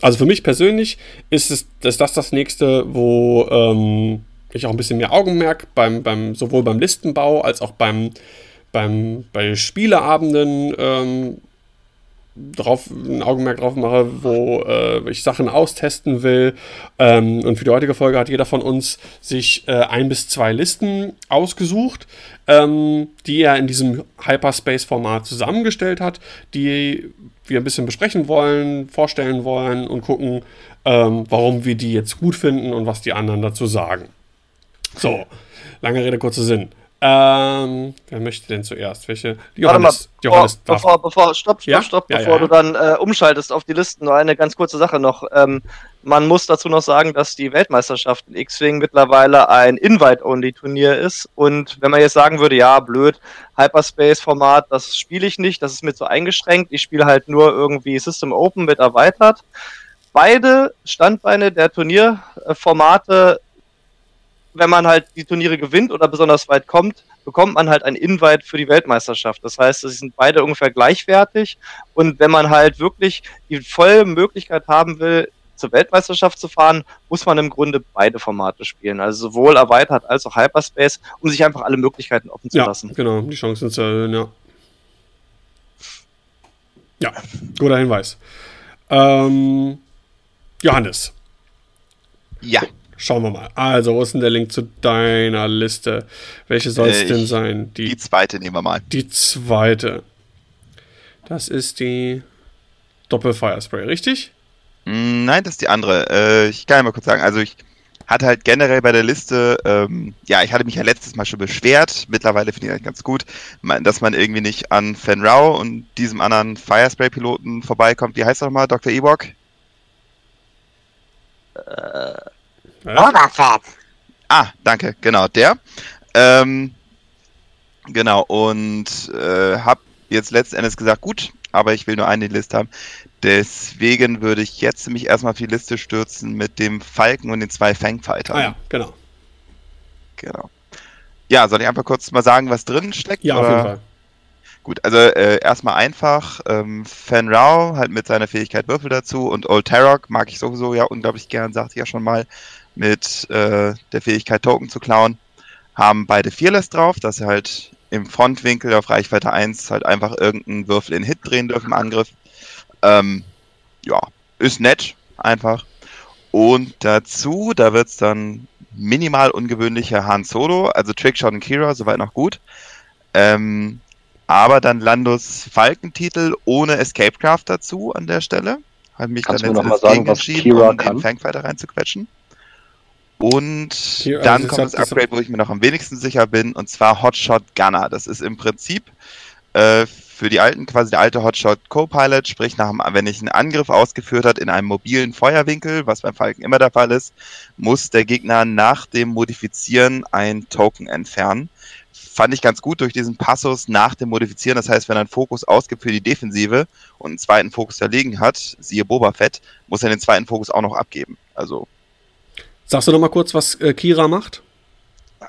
also 0.01 0.17
für 0.19 0.25
mich 0.25 0.43
persönlich 0.43 0.97
ist, 1.29 1.51
es, 1.51 1.67
ist 1.81 2.01
das 2.01 2.13
das 2.13 2.31
nächste, 2.31 2.93
wo 2.93 3.47
ähm, 3.49 4.23
ich 4.51 4.65
auch 4.65 4.71
ein 4.71 4.77
bisschen 4.77 4.97
mehr 4.97 5.11
Augenmerk 5.11 5.67
beim, 5.75 6.03
beim 6.03 6.35
sowohl 6.35 6.63
beim 6.63 6.79
Listenbau 6.79 7.41
als 7.41 7.61
auch 7.61 7.71
beim 7.71 8.11
beim, 8.71 9.25
bei 9.33 9.55
Spieleabenden 9.55 10.73
ähm, 10.77 11.37
drauf, 12.55 12.89
ein 12.89 13.23
Augenmerk 13.23 13.57
drauf 13.57 13.75
mache, 13.75 14.23
wo 14.23 14.63
äh, 14.67 15.09
ich 15.09 15.23
Sachen 15.23 15.49
austesten 15.49 16.23
will. 16.23 16.53
Ähm, 16.99 17.43
und 17.43 17.57
für 17.57 17.65
die 17.65 17.71
heutige 17.71 17.93
Folge 17.93 18.19
hat 18.19 18.29
jeder 18.29 18.45
von 18.45 18.61
uns 18.61 18.99
sich 19.21 19.67
äh, 19.67 19.71
ein 19.71 20.09
bis 20.09 20.27
zwei 20.27 20.51
Listen 20.51 21.13
ausgesucht, 21.29 22.07
ähm, 22.47 23.07
die 23.25 23.41
er 23.41 23.57
in 23.57 23.67
diesem 23.67 24.03
Hyperspace-Format 24.23 25.25
zusammengestellt 25.25 25.99
hat, 25.99 26.19
die 26.53 27.11
wir 27.45 27.59
ein 27.59 27.63
bisschen 27.63 27.85
besprechen 27.85 28.27
wollen, 28.27 28.89
vorstellen 28.89 29.43
wollen 29.43 29.87
und 29.87 30.01
gucken, 30.01 30.41
ähm, 30.85 31.25
warum 31.29 31.65
wir 31.65 31.75
die 31.75 31.93
jetzt 31.93 32.19
gut 32.19 32.35
finden 32.35 32.73
und 32.73 32.85
was 32.85 33.01
die 33.01 33.13
anderen 33.13 33.41
dazu 33.41 33.67
sagen. 33.67 34.09
So, 34.95 35.25
lange 35.81 36.03
Rede, 36.03 36.17
kurzer 36.17 36.43
Sinn. 36.43 36.69
Ähm, 36.99 37.93
wer 38.09 38.19
möchte 38.19 38.47
denn 38.47 38.63
zuerst? 38.63 39.07
Welche? 39.07 39.37
Johannes, 39.55 40.09
mal, 40.23 40.29
Johannes 40.29 40.55
bevor, 40.57 40.99
bevor, 40.99 41.35
stopp, 41.35 41.61
stopp, 41.61 41.71
ja? 41.71 41.81
stopp, 41.83 42.09
ja, 42.09 42.17
bevor 42.17 42.33
ja, 42.33 42.39
du 42.39 42.47
dann 42.47 42.73
äh, 42.75 42.97
umschaltest 42.99 43.51
auf 43.51 43.63
die 43.65 43.73
Listen, 43.73 44.05
nur 44.05 44.15
eine 44.15 44.35
ganz 44.35 44.55
kurze 44.55 44.79
Sache 44.79 44.99
noch. 44.99 45.23
Ähm, 45.31 45.61
man 46.01 46.27
muss 46.27 46.47
dazu 46.47 46.69
noch 46.69 46.81
sagen, 46.81 47.13
dass 47.13 47.35
die 47.35 47.53
Weltmeisterschaft 47.53 48.27
in 48.27 48.35
X-Wing 48.35 48.79
mittlerweile 48.79 49.49
ein 49.49 49.77
Invite-Only-Turnier 49.77 50.97
ist. 50.97 51.29
Und 51.35 51.77
wenn 51.81 51.91
man 51.91 51.99
jetzt 51.99 52.13
sagen 52.13 52.39
würde, 52.39 52.55
ja, 52.55 52.79
blöd, 52.79 53.19
Hyperspace-Format, 53.57 54.65
das 54.71 54.95
spiele 54.97 55.27
ich 55.27 55.37
nicht, 55.37 55.61
das 55.61 55.73
ist 55.73 55.83
mir 55.83 55.93
zu 55.93 56.05
eingeschränkt, 56.05 56.71
ich 56.71 56.81
spiele 56.81 57.05
halt 57.05 57.27
nur 57.27 57.51
irgendwie 57.51 57.99
System 57.99 58.31
Open 58.31 58.65
mit 58.65 58.79
erweitert. 58.79 59.41
Beide 60.13 60.73
Standbeine 60.83 61.51
der 61.51 61.71
Turnierformate 61.71 63.39
wenn 64.57 64.69
man 64.69 64.87
halt 64.87 65.07
die 65.15 65.25
Turniere 65.25 65.57
gewinnt 65.57 65.91
oder 65.91 66.07
besonders 66.07 66.47
weit 66.47 66.67
kommt, 66.67 67.03
bekommt 67.25 67.55
man 67.55 67.69
halt 67.69 67.83
ein 67.83 67.95
Invite 67.95 68.45
für 68.45 68.57
die 68.57 68.67
Weltmeisterschaft. 68.67 69.43
Das 69.43 69.57
heißt, 69.57 69.81
sie 69.81 69.89
sind 69.89 70.15
beide 70.15 70.43
ungefähr 70.43 70.71
gleichwertig. 70.71 71.57
Und 71.93 72.19
wenn 72.19 72.31
man 72.31 72.49
halt 72.49 72.79
wirklich 72.79 73.23
die 73.49 73.59
volle 73.59 74.05
Möglichkeit 74.05 74.67
haben 74.67 74.99
will, 74.99 75.29
zur 75.57 75.71
Weltmeisterschaft 75.71 76.39
zu 76.39 76.47
fahren, 76.47 76.83
muss 77.09 77.25
man 77.25 77.37
im 77.37 77.49
Grunde 77.49 77.83
beide 77.93 78.19
Formate 78.19 78.63
spielen. 78.63 78.99
Also 78.99 79.29
sowohl 79.29 79.57
erweitert 79.57 80.09
als 80.09 80.25
auch 80.25 80.35
Hyperspace, 80.35 80.99
um 81.19 81.29
sich 81.29 81.43
einfach 81.43 81.61
alle 81.61 81.77
Möglichkeiten 81.77 82.29
offen 82.29 82.49
zu 82.49 82.57
ja, 82.57 82.65
lassen. 82.65 82.93
Genau, 82.93 83.21
die 83.21 83.35
Chancen 83.35 83.69
zu 83.69 83.81
erhöhen, 83.81 84.13
ja. 84.13 84.29
Ja, 86.99 87.13
guter 87.59 87.77
Hinweis. 87.77 88.17
Ähm, 88.89 89.79
Johannes. 90.61 91.13
Ja. 92.41 92.61
Schauen 92.97 93.21
wir 93.21 93.29
mal. 93.29 93.49
Also, 93.53 93.93
wo 93.93 94.01
ist 94.01 94.13
denn 94.13 94.21
der 94.21 94.31
Link 94.31 94.51
zu 94.51 94.63
deiner 94.81 95.47
Liste? 95.47 96.07
Welche 96.47 96.71
soll 96.71 96.89
es 96.89 97.03
äh, 97.03 97.07
denn 97.07 97.27
sein? 97.27 97.71
Die, 97.75 97.89
die 97.89 97.97
zweite 97.97 98.39
nehmen 98.39 98.55
wir 98.55 98.63
mal. 98.63 98.81
Die 98.91 99.07
zweite. 99.07 100.03
Das 101.27 101.47
ist 101.47 101.79
die 101.79 102.23
Doppel-Firespray, 103.09 103.85
richtig? 103.85 104.31
Mm, 104.85 105.25
nein, 105.25 105.43
das 105.43 105.53
ist 105.53 105.61
die 105.61 105.69
andere. 105.69 106.07
Äh, 106.09 106.49
ich 106.49 106.65
kann 106.65 106.77
ja 106.77 106.83
mal 106.83 106.91
kurz 106.91 107.05
sagen, 107.05 107.21
also 107.21 107.39
ich 107.39 107.55
hatte 108.07 108.25
halt 108.25 108.45
generell 108.45 108.81
bei 108.81 108.93
der 108.93 109.03
Liste, 109.03 109.57
ähm, 109.65 110.15
ja, 110.25 110.41
ich 110.41 110.53
hatte 110.53 110.63
mich 110.63 110.75
ja 110.75 110.83
letztes 110.83 111.15
Mal 111.15 111.25
schon 111.25 111.39
beschwert, 111.39 112.05
mittlerweile 112.07 112.53
finde 112.53 112.67
ich 112.67 112.71
eigentlich 112.71 112.85
ganz 112.85 113.03
gut, 113.03 113.25
dass 113.81 113.99
man 114.01 114.13
irgendwie 114.13 114.41
nicht 114.41 114.71
an 114.71 114.95
Fan 114.95 115.25
Rao 115.25 115.59
und 115.59 115.85
diesem 115.97 116.21
anderen 116.21 116.55
Firespray-Piloten 116.55 117.63
vorbeikommt. 117.63 118.15
Wie 118.15 118.23
heißt 118.23 118.41
er 118.41 118.45
nochmal, 118.45 118.67
Dr. 118.67 118.93
Ewok? 118.93 119.25
Äh, 121.55 122.13
Boba 122.95 123.27
Fett. 123.29 123.61
Ah, 124.29 124.47
danke, 124.63 124.95
genau, 125.01 125.27
der. 125.27 125.57
Ähm, 126.13 126.73
genau, 127.85 128.21
und 128.21 129.11
äh, 129.13 129.59
habe 129.59 129.81
jetzt 130.09 130.31
letzten 130.31 130.57
Endes 130.57 130.77
gesagt, 130.77 131.01
gut, 131.01 131.31
aber 131.51 131.73
ich 131.73 131.87
will 131.87 131.95
nur 131.95 132.07
eine 132.07 132.27
Liste 132.27 132.57
haben. 132.57 132.69
Deswegen 133.23 134.21
würde 134.21 134.41
ich 134.41 134.61
jetzt 134.61 134.89
mich 134.89 135.07
erstmal 135.07 135.31
auf 135.31 135.37
die 135.37 135.47
Liste 135.47 135.77
stürzen 135.77 136.33
mit 136.33 136.59
dem 136.59 136.81
Falken 136.81 137.31
und 137.31 137.39
den 137.39 137.49
zwei 137.49 137.73
Fangfightern. 137.73 138.37
Ah 138.37 138.41
ja, 138.41 138.55
genau. 138.69 138.93
Genau. 140.17 140.49
Ja, 141.29 141.47
soll 141.47 141.61
ich 141.61 141.67
einfach 141.67 141.83
kurz 141.83 142.11
mal 142.11 142.23
sagen, 142.23 142.49
was 142.49 142.65
drin 142.65 142.93
steckt? 142.93 143.23
Ja, 143.23 143.37
oder? 143.37 143.47
auf 143.47 143.51
jeden 143.51 143.63
Fall. 143.63 143.79
Gut, 144.63 144.83
also 144.83 144.97
äh, 144.97 145.39
erstmal 145.41 145.75
einfach. 145.75 146.41
Ähm, 146.45 146.85
Fan 146.85 147.33
Rao 147.33 147.77
halt 147.77 147.89
mit 147.89 148.05
seiner 148.05 148.27
Fähigkeit 148.27 148.67
Würfel 148.67 148.89
dazu 148.89 149.29
und 149.29 149.49
Old 149.49 149.65
Tarok 149.65 150.09
mag 150.09 150.29
ich 150.29 150.39
sowieso 150.39 150.73
ja 150.73 150.83
unglaublich 150.83 151.29
gern, 151.29 151.53
sagte 151.53 151.71
ich 151.73 151.77
ja 151.77 151.85
schon 151.85 152.03
mal 152.03 152.25
mit 152.77 153.29
äh, 153.29 153.73
der 153.91 154.01
Fähigkeit 154.01 154.41
Token 154.43 154.69
zu 154.69 154.79
klauen, 154.79 155.17
haben 155.75 156.07
beide 156.07 156.31
Fearless 156.31 156.69
drauf, 156.69 156.99
dass 156.99 157.17
sie 157.17 157.25
halt 157.25 157.71
im 157.89 158.05
Frontwinkel 158.05 158.73
auf 158.73 158.89
Reichweite 158.89 159.31
1 159.31 159.71
halt 159.71 159.85
einfach 159.85 160.17
irgendeinen 160.17 160.67
Würfel 160.67 160.95
in 160.95 161.03
Hit 161.03 161.19
drehen 161.23 161.47
dürfen 161.47 161.67
im 161.67 161.73
Angriff. 161.73 162.09
Ähm, 162.81 163.23
ja, 163.85 163.99
ist 164.39 164.59
nett, 164.59 164.95
einfach. 165.17 165.65
Und 166.31 166.75
dazu, 166.79 167.53
da 167.55 167.73
wird 167.73 167.87
es 167.87 167.97
dann 167.97 168.47
minimal 168.75 169.31
ungewöhnlicher 169.31 170.05
Han 170.05 170.23
Solo, 170.23 170.67
also 170.67 170.93
Trickshot 170.93 171.33
und 171.33 171.39
Kira, 171.39 171.73
soweit 171.73 171.97
noch 171.97 172.13
gut. 172.13 172.39
Ähm, 173.13 173.79
aber 174.27 174.59
dann 174.59 174.81
Landos 174.81 175.47
Falkentitel 175.51 176.33
ohne 176.45 176.77
Escape 176.77 177.17
Craft 177.17 177.43
dazu 177.45 177.93
an 177.93 178.07
der 178.07 178.21
Stelle. 178.21 178.57
Habe 178.95 179.13
mich 179.13 179.23
Kannst 179.23 179.45
dann 179.45 179.55
sagen, 179.55 180.07
was 180.07 180.19
Kira 180.19 180.69
um 180.69 180.77
kann? 180.77 180.97
den 180.97 181.01
Fangfighter 181.01 181.43
reinzuquetschen. 181.43 182.07
Und 183.17 183.69
Kira, 184.01 184.21
dann 184.21 184.43
das 184.43 184.51
kommt 184.51 184.65
das 184.65 184.75
Upgrade, 184.75 185.11
wo 185.11 185.19
ich 185.19 185.29
mir 185.29 185.37
noch 185.37 185.49
am 185.49 185.61
wenigsten 185.63 185.97
sicher 185.97 186.27
bin, 186.27 186.53
und 186.53 186.69
zwar 186.69 187.01
Hotshot 187.01 187.43
Gunner. 187.55 187.89
Das 187.89 188.05
ist 188.07 188.21
im 188.21 188.37
Prinzip 188.37 188.83
äh, 189.53 189.85
für 189.87 190.29
die 190.29 190.39
alten, 190.39 190.65
quasi 190.65 190.91
der 190.91 190.99
alte 190.99 191.23
Hotshot 191.23 191.59
Co-Pilot, 191.69 192.27
sprich 192.27 192.57
nach, 192.57 192.69
dem- 192.69 192.81
wenn 192.91 193.07
ich 193.07 193.19
einen 193.19 193.29
Angriff 193.29 193.69
ausgeführt 193.69 194.25
hat 194.25 194.37
in 194.39 194.49
einem 194.49 194.67
mobilen 194.67 195.13
Feuerwinkel, 195.13 195.87
was 195.87 196.01
beim 196.01 196.13
Falken 196.13 196.43
immer 196.43 196.59
der 196.59 196.71
Fall 196.71 196.91
ist, 196.91 197.13
muss 197.57 197.89
der 197.89 198.05
Gegner 198.05 198.45
nach 198.45 198.85
dem 198.85 199.09
Modifizieren 199.09 200.03
ein 200.11 200.47
Token 200.49 200.87
entfernen. 200.87 201.49
Fand 201.93 202.33
ich 202.33 202.41
ganz 202.41 202.61
gut 202.61 202.81
durch 202.81 202.93
diesen 202.93 203.15
Passus 203.15 203.67
nach 203.67 203.93
dem 203.93 204.09
Modifizieren. 204.09 204.55
Das 204.55 204.69
heißt, 204.69 204.89
wenn 204.89 204.97
er 204.97 205.01
einen 205.01 205.09
Fokus 205.09 205.43
ausgibt 205.43 205.83
für 205.83 205.91
die 205.91 206.01
Defensive 206.01 206.67
und 206.97 207.11
einen 207.11 207.19
zweiten 207.19 207.51
Fokus 207.51 207.77
verlegen 207.77 208.19
hat, 208.19 208.57
siehe 208.59 208.85
Boba 208.85 209.11
Fett, 209.11 209.39
muss 209.67 209.83
er 209.83 209.89
den 209.89 209.99
zweiten 209.99 210.25
Fokus 210.25 210.49
auch 210.49 210.61
noch 210.61 210.75
abgeben. 210.75 211.15
Also 211.35 211.67
Sagst 212.67 212.87
du 212.87 212.91
noch 212.91 212.99
mal 212.99 213.07
kurz, 213.07 213.33
was 213.33 213.55
äh, 213.55 213.73
Kira 213.73 214.09
macht? 214.09 214.43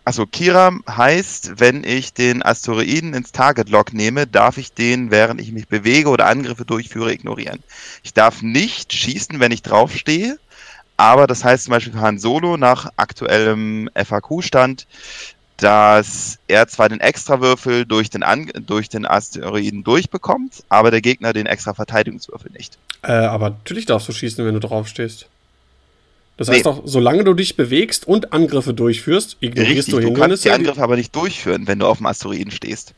Also 0.04 0.26
Kira 0.26 0.72
heißt, 0.88 1.60
wenn 1.60 1.84
ich 1.84 2.12
den 2.12 2.42
Asteroiden 2.42 3.14
ins 3.14 3.30
Target 3.30 3.68
Lock 3.68 3.92
nehme, 3.92 4.26
darf 4.26 4.58
ich 4.58 4.72
den, 4.72 5.10
während 5.12 5.40
ich 5.40 5.52
mich 5.52 5.68
bewege 5.68 6.08
oder 6.08 6.26
Angriffe 6.26 6.64
durchführe, 6.64 7.12
ignorieren. 7.12 7.60
Ich 8.02 8.12
darf 8.12 8.42
nicht 8.42 8.92
schießen, 8.92 9.38
wenn 9.38 9.52
ich 9.52 9.62
draufstehe, 9.62 10.38
aber 10.96 11.28
das 11.28 11.44
heißt 11.44 11.64
zum 11.64 11.70
Beispiel 11.70 11.92
für 11.92 12.00
Han 12.00 12.18
Solo 12.18 12.56
nach 12.56 12.90
aktuellem 12.96 13.88
FAQ-Stand, 13.94 14.86
dass 15.58 16.38
er 16.48 16.66
zwar 16.66 16.88
den 16.88 17.00
Extrawürfel 17.00 17.86
durch 17.86 18.10
den, 18.10 18.24
An 18.24 18.50
durch 18.66 18.88
den 18.88 19.06
Asteroiden 19.06 19.84
durchbekommt, 19.84 20.64
aber 20.68 20.90
der 20.90 21.00
Gegner 21.00 21.32
den 21.32 21.46
extra 21.46 21.72
Verteidigungswürfel 21.72 22.50
nicht. 22.50 22.78
Äh, 23.02 23.12
aber 23.12 23.50
natürlich 23.50 23.86
darfst 23.86 24.08
du 24.08 24.12
schießen, 24.12 24.44
wenn 24.44 24.54
du 24.54 24.60
draufstehst. 24.60 25.28
Das 26.38 26.48
heißt 26.48 26.58
Nee. 26.58 26.62
doch, 26.62 26.82
solange 26.86 27.24
du 27.24 27.34
dich 27.34 27.56
bewegst 27.56 28.06
und 28.08 28.32
Angriffe 28.32 28.72
durchführst, 28.72 29.36
ignorierst 29.40 29.88
Richtig, 29.88 29.94
du 29.94 30.00
du 30.00 30.06
kannst 30.06 30.14
Hindernisse. 30.14 30.42
die 30.44 30.50
Angriffe 30.54 30.82
aber 30.82 30.96
nicht 30.96 31.14
durchführen, 31.14 31.66
wenn 31.66 31.78
du 31.80 31.86
auf 31.86 31.98
dem 31.98 32.06
Asteroiden 32.06 32.50
stehst. 32.52 32.94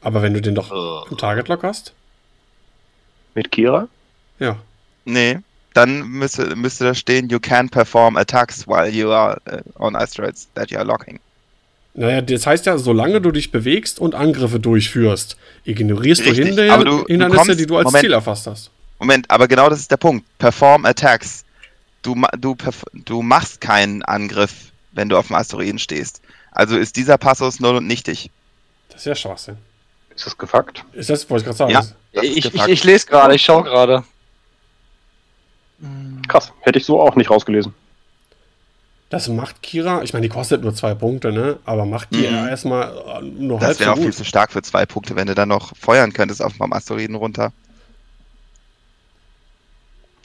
aber 0.00 0.22
wenn 0.22 0.34
du 0.34 0.40
den 0.40 0.54
doch 0.54 0.70
Äh. 0.70 1.10
im 1.10 1.16
Target 1.18 1.48
Lock 1.48 1.62
hast? 1.64 1.92
Mit 3.34 3.50
Kira? 3.50 3.88
Ja. 4.38 4.56
Nee, 5.04 5.38
dann 5.74 6.06
müsste, 6.08 6.54
müsste 6.56 6.84
da 6.84 6.94
stehen, 6.94 7.28
you 7.28 7.38
can 7.40 7.68
perform 7.68 8.16
attacks 8.16 8.66
while 8.66 8.88
you 8.88 9.10
are 9.10 9.38
uh, 9.50 9.58
on 9.82 9.96
asteroids 9.96 10.48
that 10.54 10.70
you 10.70 10.78
are 10.78 10.86
locking. 10.86 11.18
Naja, 11.94 12.20
das 12.20 12.46
heißt 12.46 12.66
ja, 12.66 12.78
solange 12.78 13.20
du 13.20 13.30
dich 13.30 13.50
bewegst 13.52 13.98
und 13.98 14.14
Angriffe 14.14 14.60
durchführst, 14.60 15.36
ignorierst 15.64 16.22
Richtig, 16.22 16.36
du 16.38 16.44
Hinder 16.46 16.72
aber 16.72 16.84
du- 16.84 16.90
du 17.02 17.06
Hindernisse, 17.06 17.36
kommst- 17.44 17.60
die 17.60 17.66
du 17.66 17.76
als 17.76 17.84
Moment. 17.84 18.02
Ziel 18.02 18.12
erfasst 18.12 18.46
hast. 18.46 18.70
Moment, 18.98 19.30
aber 19.30 19.46
genau 19.48 19.68
das 19.68 19.80
ist 19.80 19.90
der 19.90 19.96
Punkt. 19.98 20.26
Perform 20.38 20.84
attacks. 20.86 21.44
Du, 22.02 22.14
du, 22.38 22.56
du 22.94 23.22
machst 23.22 23.60
keinen 23.60 24.02
Angriff, 24.04 24.72
wenn 24.92 25.08
du 25.08 25.16
auf 25.18 25.26
dem 25.26 25.36
Asteroiden 25.36 25.78
stehst. 25.78 26.20
Also 26.52 26.76
ist 26.78 26.96
dieser 26.96 27.18
Passus 27.18 27.60
null 27.60 27.76
und 27.76 27.86
nichtig. 27.86 28.30
Das 28.88 29.00
ist 29.00 29.06
ja 29.06 29.14
Schwachsinn. 29.14 29.58
Ist 30.14 30.24
das 30.24 30.38
gefuckt? 30.38 30.84
Ist 30.92 31.10
das, 31.10 31.28
wollte 31.28 31.42
ich 31.42 31.44
gerade 31.46 31.58
sagen. 31.58 31.70
Ja. 31.72 31.80
Das- 31.80 31.94
Das 32.12 32.24
ist 32.24 32.36
Ich, 32.36 32.54
ich, 32.54 32.66
ich 32.68 32.84
lese 32.84 33.06
gerade, 33.06 33.34
ich 33.34 33.42
schaue 33.42 33.64
gerade. 33.64 34.04
Krass, 36.28 36.52
hätte 36.62 36.78
ich 36.78 36.86
so 36.86 37.00
auch 37.00 37.16
nicht 37.16 37.28
rausgelesen. 37.30 37.74
Das 39.10 39.28
macht 39.28 39.62
Kira, 39.62 40.02
ich 40.02 40.12
meine, 40.14 40.22
die 40.26 40.28
kostet 40.32 40.62
nur 40.62 40.74
zwei 40.74 40.94
Punkte, 40.94 41.30
ne? 41.30 41.58
Aber 41.64 41.84
macht 41.84 42.12
die 42.12 42.26
Mhm. 42.26 42.48
erstmal 42.48 42.88
äh, 42.88 43.22
nur 43.22 43.60
halb 43.60 43.70
Das 43.70 43.80
wäre 43.80 43.90
so 43.94 44.00
auch 44.00 44.02
viel 44.02 44.12
zu 44.14 44.24
stark 44.24 44.50
für 44.52 44.62
zwei 44.62 44.84
Punkte, 44.86 45.14
wenn 45.14 45.26
du 45.28 45.34
dann 45.34 45.48
noch 45.50 45.76
feuern 45.76 46.12
könntest 46.12 46.42
auf 46.42 46.54
dem 46.56 46.72
Asteroiden 46.72 47.14
runter. 47.14 47.52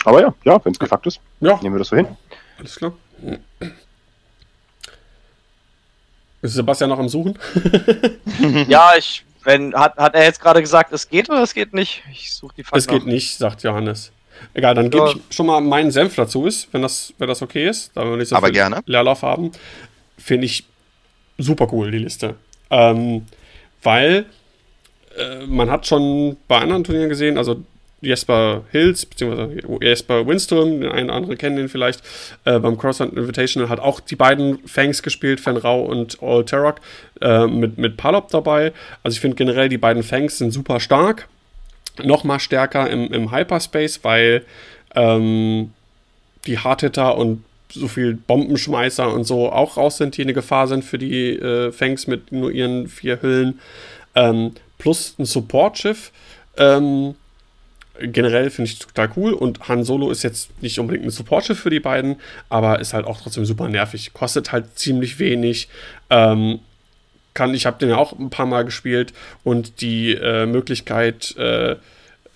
Aber 0.06 0.22
ja, 0.22 0.34
ja, 0.43 0.64
wenn 0.66 0.72
es 0.74 0.80
gefuckt 0.80 1.08
ist, 1.08 1.20
Ja, 1.39 1.60
nehmen 1.62 1.76
wir 1.76 1.80
das 1.80 1.89
so 1.89 1.95
hin. 1.95 2.08
alles 2.58 2.76
klar. 2.76 2.93
Ist 6.41 6.54
Sebastian 6.54 6.89
noch 6.89 6.99
am 6.99 7.10
Suchen? 7.10 7.38
Ja, 8.68 8.91
ich, 8.97 9.24
wenn, 9.43 9.74
hat, 9.76 9.95
hat 9.97 10.16
er 10.16 10.24
jetzt 10.24 10.39
gerade 10.41 10.62
gesagt, 10.62 10.91
es 10.93 11.08
geht 11.08 11.30
oder 11.30 11.43
es 11.43 11.54
geht 11.54 11.74
nicht? 11.74 12.02
Ich 12.12 12.34
suche 12.34 12.56
die 12.58 12.64
Es 12.72 12.88
geht 12.88 13.06
nicht, 13.06 13.38
sagt 13.38 13.64
Johannes. 13.64 14.12
Egal, 14.56 14.74
dann 14.74 14.89
gebe 14.89 15.08
ich 15.10 15.36
schon 15.36 15.45
mal 15.45 15.62
meinen 15.62 15.91
Senf 15.91 16.16
dazu, 16.16 16.47
ist, 16.47 16.68
wenn 16.74 16.82
das, 16.82 17.14
wenn 17.20 17.28
das 17.28 17.43
okay 17.43 17.68
ist, 17.70 17.91
da 17.95 18.04
wir 18.04 18.18
nicht 18.18 18.30
so 18.30 18.36
Aber 18.36 18.47
viel 18.47 18.56
gerne. 18.56 18.82
Leerlauf 18.88 19.22
haben. 19.22 19.52
Finde 20.18 20.45
ich 20.45 20.66
super 21.38 21.68
cool, 21.72 21.91
die 21.91 21.99
Liste. 21.99 22.36
Ähm, 22.72 23.28
weil 23.84 24.26
äh, 25.16 25.45
man 25.45 25.70
hat 25.70 25.86
schon 25.86 26.38
bei 26.47 26.58
anderen 26.58 26.84
Turnieren 26.84 27.10
gesehen, 27.10 27.38
also 27.38 27.62
Jesper 28.02 28.64
Hills, 28.72 29.06
beziehungsweise 29.06 29.60
Jesper 29.80 30.26
Winstrom, 30.28 30.82
den 30.82 30.91
einen 30.91 31.10
oder 31.10 31.18
anderen 31.18 31.38
kennen 31.38 31.56
den 31.56 31.70
vielleicht, 31.70 32.02
äh, 32.45 32.60
beim 32.60 32.78
Crosshunt 32.78 33.14
Invitational 33.14 33.70
hat 33.70 33.80
auch 33.80 33.99
die 33.99 34.16
beiden 34.16 34.60
Fangs 34.68 35.04
gespielt, 35.04 35.39
Fenrau 35.39 35.84
und 35.84 36.22
All 36.22 36.43
Terrock, 36.43 36.78
äh, 37.22 37.45
mit, 37.45 37.78
mit 37.78 37.97
Palop 37.97 38.30
dabei. 38.30 38.74
Also 39.04 39.16
ich 39.16 39.22
finde 39.22 39.36
generell, 39.36 39.70
die 39.70 39.78
beiden 39.78 40.04
Fangs 40.04 40.39
sind 40.39 40.52
super 40.52 40.80
stark. 40.80 41.28
Noch 42.04 42.24
mal 42.24 42.39
stärker 42.39 42.89
im, 42.89 43.12
im 43.14 43.32
Hyperspace, 43.32 44.04
weil 44.04 44.43
ähm, 44.95 45.72
die 46.47 46.58
Hardhitter 46.58 47.18
und 47.18 47.43
so 47.74 47.88
viel 47.88 48.16
Bombenschmeißer 48.16 49.14
und 49.14 49.24
so 49.24 49.52
auch 49.52 49.78
raus 49.78 49.97
sind, 49.97 50.18
die 50.18 50.24
eine 50.24 50.34
Gefahr 50.34 50.68
sind 50.68 50.84
für 50.84 50.97
die 50.97 51.38
äh, 51.38 51.72
Fangs 51.72 52.08
mit 52.08 52.32
nur 52.32 52.52
ihren 52.52 52.88
vier 52.88 53.22
Hüllen. 53.22 53.60
Ähm, 54.16 54.54
plus 54.78 55.16
ein 55.20 55.26
Support-Schiff. 55.26 56.12
Ähm, 56.58 57.16
generell 58.08 58.49
finde 58.49 58.72
ich 58.72 58.80
total 58.80 59.10
cool 59.16 59.34
und 59.34 59.68
Han 59.68 59.84
Solo 59.84 60.12
ist 60.12 60.24
jetzt 60.24 60.62
nicht 60.62 60.80
unbedingt 60.80 61.06
ein 61.06 61.12
Supportschiff 61.12 61.60
für 61.60 61.70
die 61.70 61.80
beiden, 61.80 62.18
aber 62.49 62.80
ist 62.80 62.93
halt 62.93 63.06
auch 63.06 63.22
trotzdem 63.22 63.45
super 63.45 63.68
nervig. 63.68 64.14
Kostet 64.14 64.52
halt 64.52 64.78
ziemlich 64.78 65.20
wenig. 65.20 65.68
Ähm, 66.10 66.60
kann, 67.34 67.54
ich 67.54 67.66
habe 67.66 67.78
den 67.78 67.89
ja 67.89 67.97
auch 67.97 68.18
ein 68.18 68.30
paar 68.30 68.45
Mal 68.45 68.66
gespielt 68.66 69.14
und 69.43 69.82
die 69.82 70.14
äh, 70.14 70.45
Möglichkeit, 70.45 71.36
äh, 71.38 71.78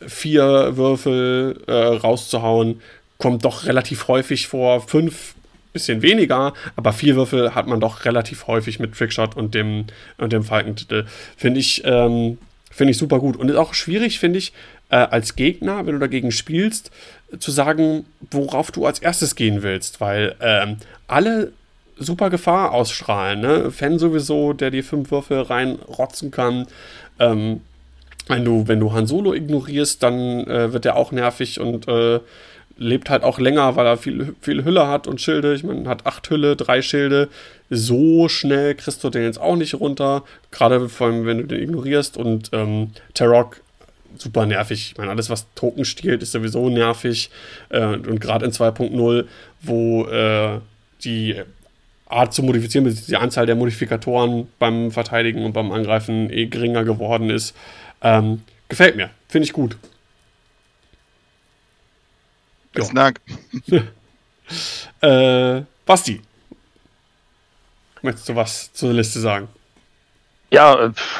vier 0.07 0.77
Würfel 0.77 1.61
äh, 1.67 1.73
rauszuhauen, 1.73 2.81
kommt 3.17 3.45
doch 3.45 3.65
relativ 3.65 4.07
häufig 4.07 4.47
vor. 4.47 4.81
Fünf 4.87 5.35
bisschen 5.75 6.01
weniger, 6.01 6.53
aber 6.77 6.93
vier 6.93 7.15
Würfel 7.17 7.53
hat 7.53 7.67
man 7.67 7.81
doch 7.81 8.05
relativ 8.05 8.47
häufig 8.47 8.79
mit 8.79 8.95
Trickshot 8.95 9.35
und 9.35 9.53
dem, 9.53 9.85
und 10.17 10.31
dem 10.31 10.43
Falkentitel. 10.43 11.05
Finde 11.35 11.59
ich, 11.59 11.83
ähm, 11.85 12.37
finde 12.71 12.91
ich 12.91 12.97
super 12.97 13.19
gut. 13.19 13.35
Und 13.35 13.49
ist 13.49 13.57
auch 13.57 13.73
schwierig, 13.73 14.17
finde 14.19 14.39
ich, 14.39 14.53
äh, 14.89 14.95
als 14.95 15.35
Gegner, 15.35 15.85
wenn 15.85 15.93
du 15.93 15.99
dagegen 15.99 16.31
spielst, 16.31 16.91
zu 17.39 17.51
sagen, 17.51 18.05
worauf 18.31 18.71
du 18.71 18.85
als 18.85 18.99
erstes 18.99 19.35
gehen 19.35 19.63
willst, 19.63 20.01
weil 20.01 20.35
ähm, 20.41 20.77
alle 21.07 21.51
super 21.97 22.29
Gefahr 22.29 22.71
ausstrahlen. 22.71 23.41
Ne? 23.41 23.71
Fan 23.71 23.99
sowieso, 23.99 24.53
der 24.53 24.71
die 24.71 24.83
fünf 24.83 25.11
Würfel 25.11 25.41
reinrotzen 25.41 26.31
kann. 26.31 26.67
Ähm, 27.19 27.61
wenn 28.27 28.43
du, 28.43 28.67
wenn 28.67 28.79
du 28.79 28.91
Han 28.91 29.07
Solo 29.07 29.33
ignorierst, 29.33 30.01
dann 30.01 30.45
äh, 30.47 30.73
wird 30.73 30.85
er 30.85 30.95
auch 30.95 31.11
nervig 31.11 31.59
und 31.59 31.87
äh, 31.87 32.19
lebt 32.77 33.09
halt 33.09 33.23
auch 33.23 33.39
länger, 33.39 33.75
weil 33.75 33.85
er 33.85 33.97
viel, 33.97 34.35
viel 34.41 34.65
Hülle 34.65 34.87
hat 34.87 35.07
und 35.07 35.21
Schilde. 35.21 35.53
Ich 35.53 35.63
meine, 35.63 35.87
hat 35.87 36.05
acht 36.05 36.29
Hülle, 36.29 36.55
drei 36.55 36.81
Schilde. 36.81 37.29
So 37.69 38.27
schnell 38.27 38.75
kriegst 38.75 39.03
du 39.03 39.09
den 39.09 39.23
jetzt 39.23 39.39
auch 39.39 39.55
nicht 39.55 39.75
runter. 39.75 40.23
Gerade 40.51 40.89
vor 40.89 41.07
allem, 41.07 41.25
wenn 41.25 41.37
du 41.37 41.43
den 41.45 41.61
ignorierst. 41.61 42.17
Und 42.17 42.49
ähm, 42.51 42.91
Tarok, 43.13 43.61
super 44.17 44.45
nervig. 44.45 44.91
Ich 44.91 44.97
meine, 44.97 45.11
alles, 45.11 45.29
was 45.29 45.47
Token 45.55 45.85
stiehlt, 45.85 46.23
ist 46.23 46.31
sowieso 46.31 46.69
nervig. 46.69 47.29
Äh, 47.69 47.85
und 47.85 48.19
gerade 48.19 48.45
in 48.45 48.51
2.0, 48.51 49.25
wo 49.61 50.05
äh, 50.05 50.59
die 51.03 51.41
Art 52.07 52.33
zu 52.33 52.43
modifizieren, 52.43 52.95
die 53.07 53.15
Anzahl 53.15 53.45
der 53.45 53.55
Modifikatoren 53.55 54.47
beim 54.59 54.91
Verteidigen 54.91 55.43
und 55.43 55.53
beim 55.53 55.71
Angreifen 55.71 56.29
eh 56.31 56.45
geringer 56.45 56.83
geworden 56.83 57.29
ist. 57.29 57.55
Ähm, 58.01 58.41
gefällt 58.69 58.95
mir. 58.95 59.09
Finde 59.27 59.45
ich 59.45 59.53
gut. 59.53 59.77
Besten 62.73 62.95
Dank. 62.95 63.19
Äh, 65.01 65.63
Basti. 65.87 66.21
Möchtest 68.03 68.29
du 68.29 68.35
was 68.35 68.71
zur 68.73 68.93
Liste 68.93 69.19
sagen? 69.19 69.47
Ja, 70.51 70.85
äh, 70.85 70.91
pff, 70.91 71.19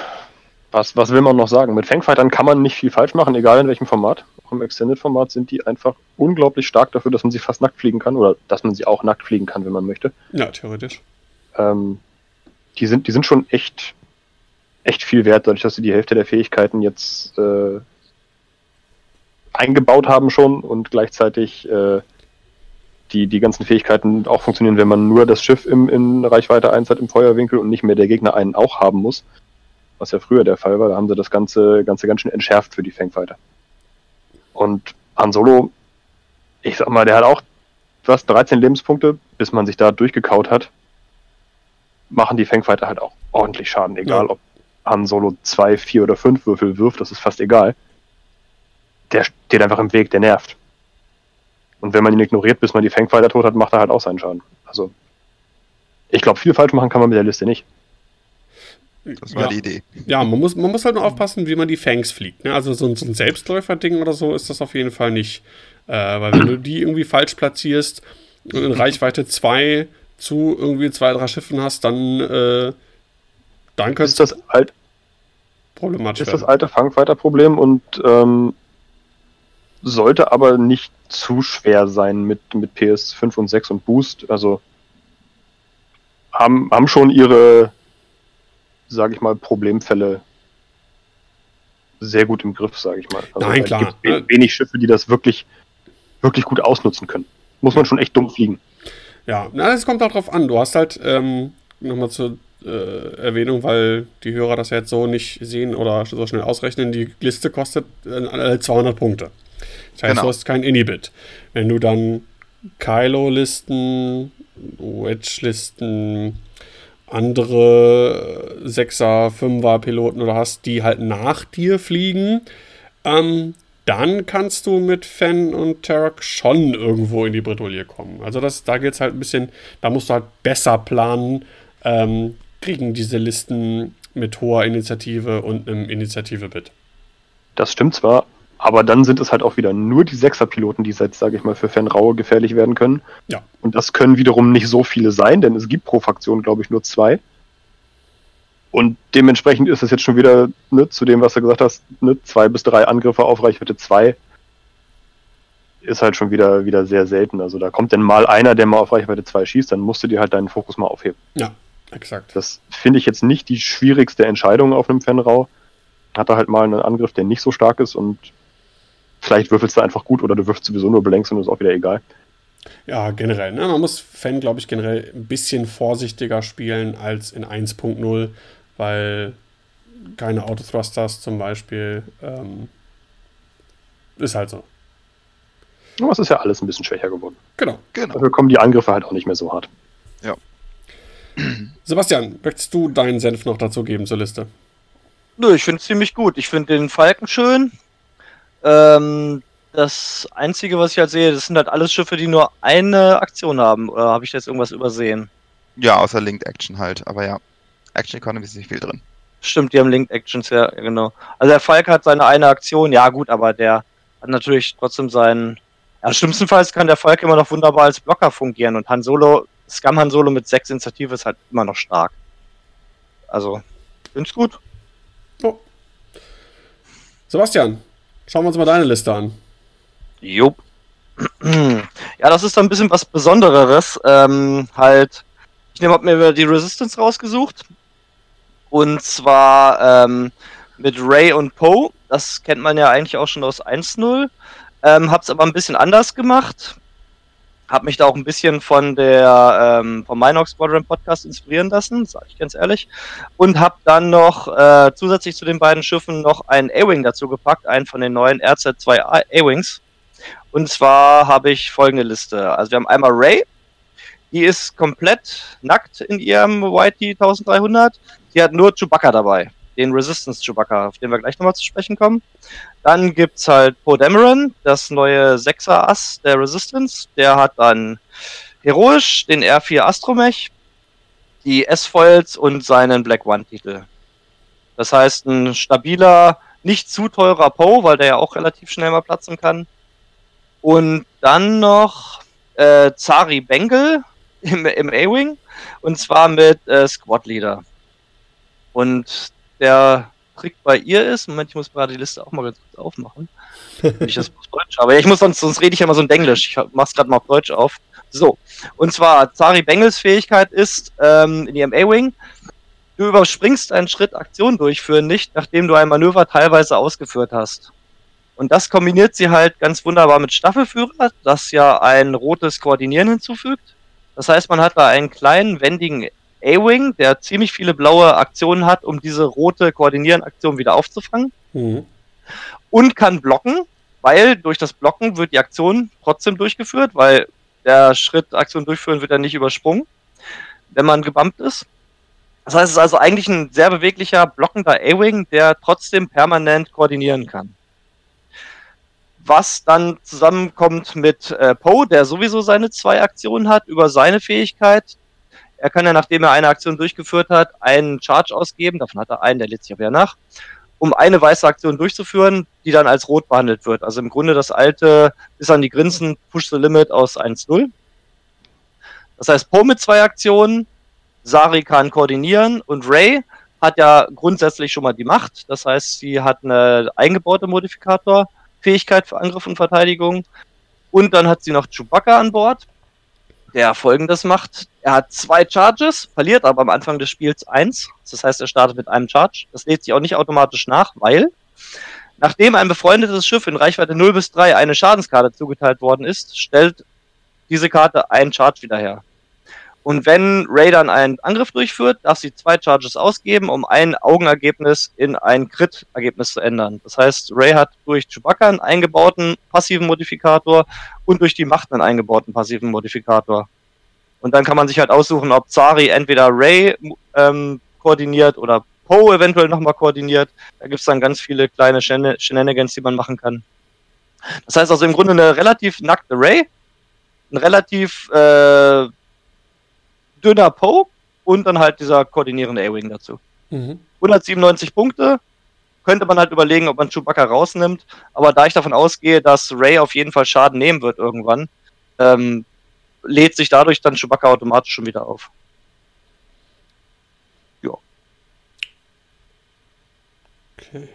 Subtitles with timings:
[0.76, 1.74] was, was will man noch sagen?
[1.74, 4.26] Mit Fangfightern kann man nicht viel falsch machen, egal in welchem Format.
[4.44, 8.00] Auch im Extended-Format sind die einfach unglaublich stark dafür, dass man sie fast nackt fliegen
[8.00, 10.12] kann oder dass man sie auch nackt fliegen kann, wenn man möchte.
[10.34, 11.02] Ja, theoretisch.
[11.58, 12.00] Ähm,
[12.78, 13.96] die, sind, die sind schon echt,
[14.84, 17.80] echt viel wert, dadurch, dass sie die Hälfte der Fähigkeiten jetzt äh,
[19.54, 22.02] eingebaut haben schon und gleichzeitig äh,
[23.14, 26.90] die, die ganzen Fähigkeiten auch funktionieren, wenn man nur das Schiff im, in Reichweite 1
[26.90, 29.24] hat im Feuerwinkel und nicht mehr der Gegner einen auch haben muss.
[29.98, 32.76] Was ja früher der Fall war, da haben sie das Ganze, Ganze ganz schön entschärft
[32.76, 33.38] für die Fangfighter.
[34.54, 35.72] Und Han Solo,
[36.62, 37.42] ich sag mal, der hat auch
[38.06, 40.70] was, 13 Lebenspunkte, bis man sich da durchgekaut hat,
[42.10, 44.32] machen die Fangfighter halt auch ordentlich Schaden, egal ja.
[44.32, 44.40] ob
[44.86, 47.76] Han Solo 2, 4 oder 5 Würfel wirft, das ist fast egal.
[49.12, 50.56] Der steht einfach im Weg, der nervt.
[51.82, 54.02] Und wenn man ihn ignoriert, bis man die Fangfighter tot hat, macht er halt auch
[54.02, 54.42] seinen Schaden.
[54.66, 54.92] Also,
[56.10, 57.66] ich glaube, viel falsch machen kann man mit der Liste nicht.
[59.06, 59.48] Das war ja.
[59.50, 59.84] die Idee.
[60.08, 62.44] Ja, man muss, man muss halt nur aufpassen, wie man die Fangs fliegt.
[62.44, 62.54] Ne?
[62.54, 65.44] Also so ein, so ein Selbstläufer-Ding oder so ist das auf jeden Fall nicht.
[65.88, 68.02] Äh, weil wenn du die irgendwie falsch platzierst,
[68.46, 69.88] in Reichweite 2
[70.18, 72.74] zu irgendwie zwei, drei Schiffen hast, dann, äh,
[73.76, 74.74] dann könnte ist das alt
[75.76, 76.40] problematisch ist werden.
[76.40, 78.54] das alte Fangfighter-Problem und ähm,
[79.82, 84.30] sollte aber nicht zu schwer sein mit, mit PS5 und 6 und Boost.
[84.30, 84.62] Also
[86.32, 87.72] haben, haben schon ihre,
[88.88, 90.22] sage ich mal, Problemfälle
[92.00, 93.24] sehr gut im Griff, sage ich mal.
[93.34, 93.96] Also Nein, klar.
[94.02, 95.46] Gibt wenig Schiffe, die das wirklich,
[96.22, 97.26] wirklich gut ausnutzen können.
[97.62, 98.60] Muss man schon echt dumm fliegen.
[99.26, 100.48] Ja, na, es kommt auch drauf an.
[100.48, 105.08] Du hast halt, ähm, nochmal zur äh, Erwähnung, weil die Hörer das ja jetzt so
[105.08, 109.32] nicht sehen oder so schnell ausrechnen, die Liste kostet äh, 200 Punkte.
[109.94, 110.22] Das heißt, genau.
[110.24, 111.12] du hast kein Inhibit.
[111.54, 112.24] Wenn du dann
[112.80, 114.32] Kylo-Listen,
[114.78, 116.40] Wedge-Listen,
[117.08, 122.42] andere 6er, 5er Piloten oder hast, die halt nach dir fliegen,
[123.04, 123.54] ähm,
[123.86, 128.22] dann kannst du mit Fan und Turk schon irgendwo in die Bredouille kommen.
[128.24, 129.50] Also das, da geht es halt ein bisschen,
[129.82, 131.46] da musst du halt besser planen,
[131.84, 136.72] ähm, kriegen diese Listen mit hoher Initiative und einem Initiative-Bit.
[137.54, 138.26] Das stimmt zwar,
[138.66, 141.54] aber dann sind es halt auch wieder nur die Sechser-Piloten, die jetzt, sage ich mal,
[141.54, 143.04] für Fanraue gefährlich werden können.
[143.28, 143.44] Ja.
[143.62, 146.72] Und das können wiederum nicht so viele sein, denn es gibt pro Fraktion, glaube ich,
[146.72, 147.20] nur zwei.
[148.72, 152.18] Und dementsprechend ist es jetzt schon wieder ne, zu dem, was du gesagt hast, ne,
[152.24, 154.16] zwei bis drei Angriffe auf Reichweite zwei
[155.82, 157.42] ist halt schon wieder, wieder sehr selten.
[157.42, 160.08] Also da kommt denn mal einer, der mal auf Reichweite 2 schießt, dann musst du
[160.08, 161.18] dir halt deinen Fokus mal aufheben.
[161.36, 161.52] Ja,
[161.92, 162.36] exakt.
[162.36, 165.48] Das finde ich jetzt nicht die schwierigste Entscheidung auf einem Fanrau.
[166.18, 168.18] Hat er halt mal einen Angriff, der nicht so stark ist und
[169.26, 171.72] vielleicht würfelst du einfach gut oder du wirfst sowieso nur Blanks und ist auch wieder
[171.72, 172.02] egal.
[172.88, 173.52] Ja, generell.
[173.52, 173.68] Ne?
[173.68, 178.30] Man muss Fan, glaube ich, generell ein bisschen vorsichtiger spielen als in 1.0,
[178.78, 179.34] weil
[180.18, 182.70] keine Autothrusters zum Beispiel ähm,
[184.18, 184.64] ist halt so.
[186.02, 187.36] Aber es ist ja alles ein bisschen schwächer geworden.
[187.58, 187.80] Genau.
[187.94, 188.14] genau.
[188.14, 189.70] Dafür kommen die Angriffe halt auch nicht mehr so hart.
[190.22, 190.36] Ja.
[191.84, 194.48] Sebastian, möchtest du deinen Senf noch dazu geben zur Liste?
[195.38, 196.38] Nö, ich finde es ziemlich gut.
[196.38, 197.72] Ich finde den Falken schön.
[198.66, 203.22] Ähm, das Einzige, was ich halt sehe, das sind halt alles Schiffe, die nur eine
[203.22, 203.90] Aktion haben.
[203.90, 205.30] Oder habe ich jetzt irgendwas übersehen?
[205.76, 207.06] Ja, außer Linked Action halt.
[207.08, 207.38] Aber ja,
[207.94, 209.02] Action Economy ist nicht viel drin.
[209.42, 211.14] Stimmt, die haben Linked Actions, ja, genau.
[211.38, 213.84] Also der Falk hat seine eine Aktion, ja gut, aber der
[214.22, 215.60] hat natürlich trotzdem seinen.
[216.02, 220.00] Ja, schlimmstenfalls kann der Falk immer noch wunderbar als Blocker fungieren und Han Solo, Scam
[220.00, 222.12] Han Solo mit sechs Initiative ist halt immer noch stark.
[223.28, 223.62] Also,
[224.14, 224.58] find's gut.
[225.44, 225.60] Oh.
[227.28, 227.82] Sebastian,
[228.28, 229.34] Schauen wir uns mal deine Liste an.
[230.22, 230.58] Jupp.
[232.18, 234.00] Ja, das ist dann ein bisschen was Besondereres.
[234.04, 235.24] Ähm, halt,
[235.74, 237.66] ich nehme mir die Resistance rausgesucht.
[238.70, 240.32] Und zwar ähm,
[240.78, 241.92] mit Ray und Poe.
[242.10, 244.30] Das kennt man ja eigentlich auch schon aus 1.0.
[244.84, 246.78] Ähm, hab's aber ein bisschen anders gemacht.
[247.68, 252.06] Hab mich da auch ein bisschen von der ähm, vom Minox Squadron Podcast inspirieren lassen,
[252.06, 252.88] sage ich ganz ehrlich.
[253.38, 257.66] Und hab dann noch äh, zusätzlich zu den beiden Schiffen noch einen A-Wing dazu gepackt,
[257.66, 259.82] einen von den neuen RZ2 A-Wings.
[260.52, 262.56] Und zwar habe ich folgende Liste.
[262.58, 263.44] Also wir haben einmal Ray,
[264.32, 268.00] die ist komplett nackt in ihrem YT 1300.
[268.34, 271.96] Sie hat nur Chewbacca dabei, den Resistance Chewbacca, auf den wir gleich nochmal zu sprechen
[271.96, 272.22] kommen.
[272.84, 277.08] Dann gibt's halt Poe Dameron, das neue Sechser Ass der Resistance.
[277.18, 278.00] Der hat dann
[278.64, 280.52] heroisch den R4 Astromech,
[281.44, 283.84] die S-Foils und seinen Black One-Titel.
[284.78, 289.02] Das heißt, ein stabiler, nicht zu teurer Poe, weil der ja auch relativ schnell mal
[289.02, 289.68] platzen kann.
[290.62, 292.22] Und dann noch
[292.56, 294.04] äh, Zari Bengal
[294.42, 295.38] im, im A-Wing.
[295.82, 297.64] Und zwar mit äh, Squad Leader.
[298.74, 302.58] Und der Trick bei ihr ist, Moment, ich muss gerade die Liste auch mal ganz
[302.58, 303.30] kurz aufmachen.
[304.00, 306.08] ich das auf Deutsch, aber ich muss sonst, sonst rede ich ja immer so ein
[306.08, 306.50] Denglisch.
[306.50, 307.78] Ich mach's gerade mal auf Deutsch auf.
[308.10, 308.38] So.
[308.78, 312.14] Und zwar, Zari Bengels Fähigkeit ist, ähm, in ihrem A-Wing,
[312.98, 317.72] du überspringst einen Schritt Aktion durchführen nicht, nachdem du ein Manöver teilweise ausgeführt hast.
[318.36, 323.76] Und das kombiniert sie halt ganz wunderbar mit Staffelführer, das ja ein rotes Koordinieren hinzufügt.
[324.16, 326.08] Das heißt, man hat da einen kleinen, wendigen
[326.46, 331.32] A-Wing, der ziemlich viele blaue Aktionen hat, um diese rote Koordinieren-Aktion wieder aufzufangen.
[331.54, 331.86] Mhm.
[332.70, 333.62] Und kann blocken,
[334.02, 337.28] weil durch das Blocken wird die Aktion trotzdem durchgeführt, weil
[337.64, 339.88] der Schritt Aktion durchführen wird ja nicht übersprungen,
[340.70, 341.66] wenn man gebumpt ist.
[342.46, 347.26] Das heißt, es ist also eigentlich ein sehr beweglicher, blockender A-Wing, der trotzdem permanent koordinieren
[347.26, 347.56] kann.
[349.26, 354.98] Was dann zusammenkommt mit äh, Poe, der sowieso seine zwei Aktionen hat, über seine Fähigkeit.
[355.58, 359.24] Er kann ja, nachdem er eine Aktion durchgeführt hat, einen Charge ausgeben, davon hat er
[359.24, 360.16] einen, der lädt sich aber ja nach,
[360.80, 363.84] um eine weiße Aktion durchzuführen, die dann als rot behandelt wird.
[363.84, 367.70] Also im Grunde das alte bis an die Grenzen Push the Limit aus 1-0.
[369.18, 370.68] Das heißt, Poe mit zwei Aktionen,
[371.24, 373.24] Sari kann koordinieren und Ray
[373.62, 375.50] hat ja grundsätzlich schon mal die Macht.
[375.50, 380.24] Das heißt, sie hat eine eingebaute Modifikatorfähigkeit für Angriff und Verteidigung.
[380.92, 382.68] Und dann hat sie noch Chewbacca an Bord,
[383.54, 384.68] der folgendes macht.
[384.86, 387.90] Er hat zwei Charges, verliert aber am Anfang des Spiels eins.
[388.12, 389.48] Das heißt, er startet mit einem Charge.
[389.52, 391.32] Das lädt sich auch nicht automatisch nach, weil
[392.18, 396.86] nachdem ein befreundetes Schiff in Reichweite 0 bis 3 eine Schadenskarte zugeteilt worden ist, stellt
[397.50, 399.04] diese Karte einen Charge wieder her.
[399.82, 404.92] Und wenn Ray dann einen Angriff durchführt, darf sie zwei Charges ausgeben, um ein Augenergebnis
[404.98, 406.80] in ein Crit-Ergebnis zu ändern.
[406.84, 410.68] Das heißt, Ray hat durch Chewbacca einen eingebauten passiven Modifikator
[411.06, 413.50] und durch die Macht einen eingebauten passiven Modifikator.
[414.26, 416.76] Und dann kann man sich halt aussuchen, ob Zari entweder Ray
[417.14, 420.32] ähm, koordiniert oder Poe eventuell nochmal koordiniert.
[420.60, 423.44] Da gibt's dann ganz viele kleine Shen Shenanigans, die man machen kann.
[424.48, 426.48] Das heißt also im Grunde eine relativ nackte Ray,
[427.32, 428.88] ein relativ äh,
[430.24, 430.90] dünner Pope
[431.24, 433.20] und dann halt dieser koordinierende A-Wing dazu.
[433.52, 433.80] Mhm.
[433.98, 435.20] 197 Punkte.
[435.84, 437.86] Könnte man halt überlegen, ob man Chewbacca rausnimmt.
[438.16, 441.48] Aber da ich davon ausgehe, dass Ray auf jeden Fall Schaden nehmen wird irgendwann,
[442.00, 442.44] ähm,
[443.06, 445.30] lädt sich dadurch dann Chewbacca automatisch schon wieder auf.
[447.62, 447.72] Ja.
[450.58, 450.90] Okay.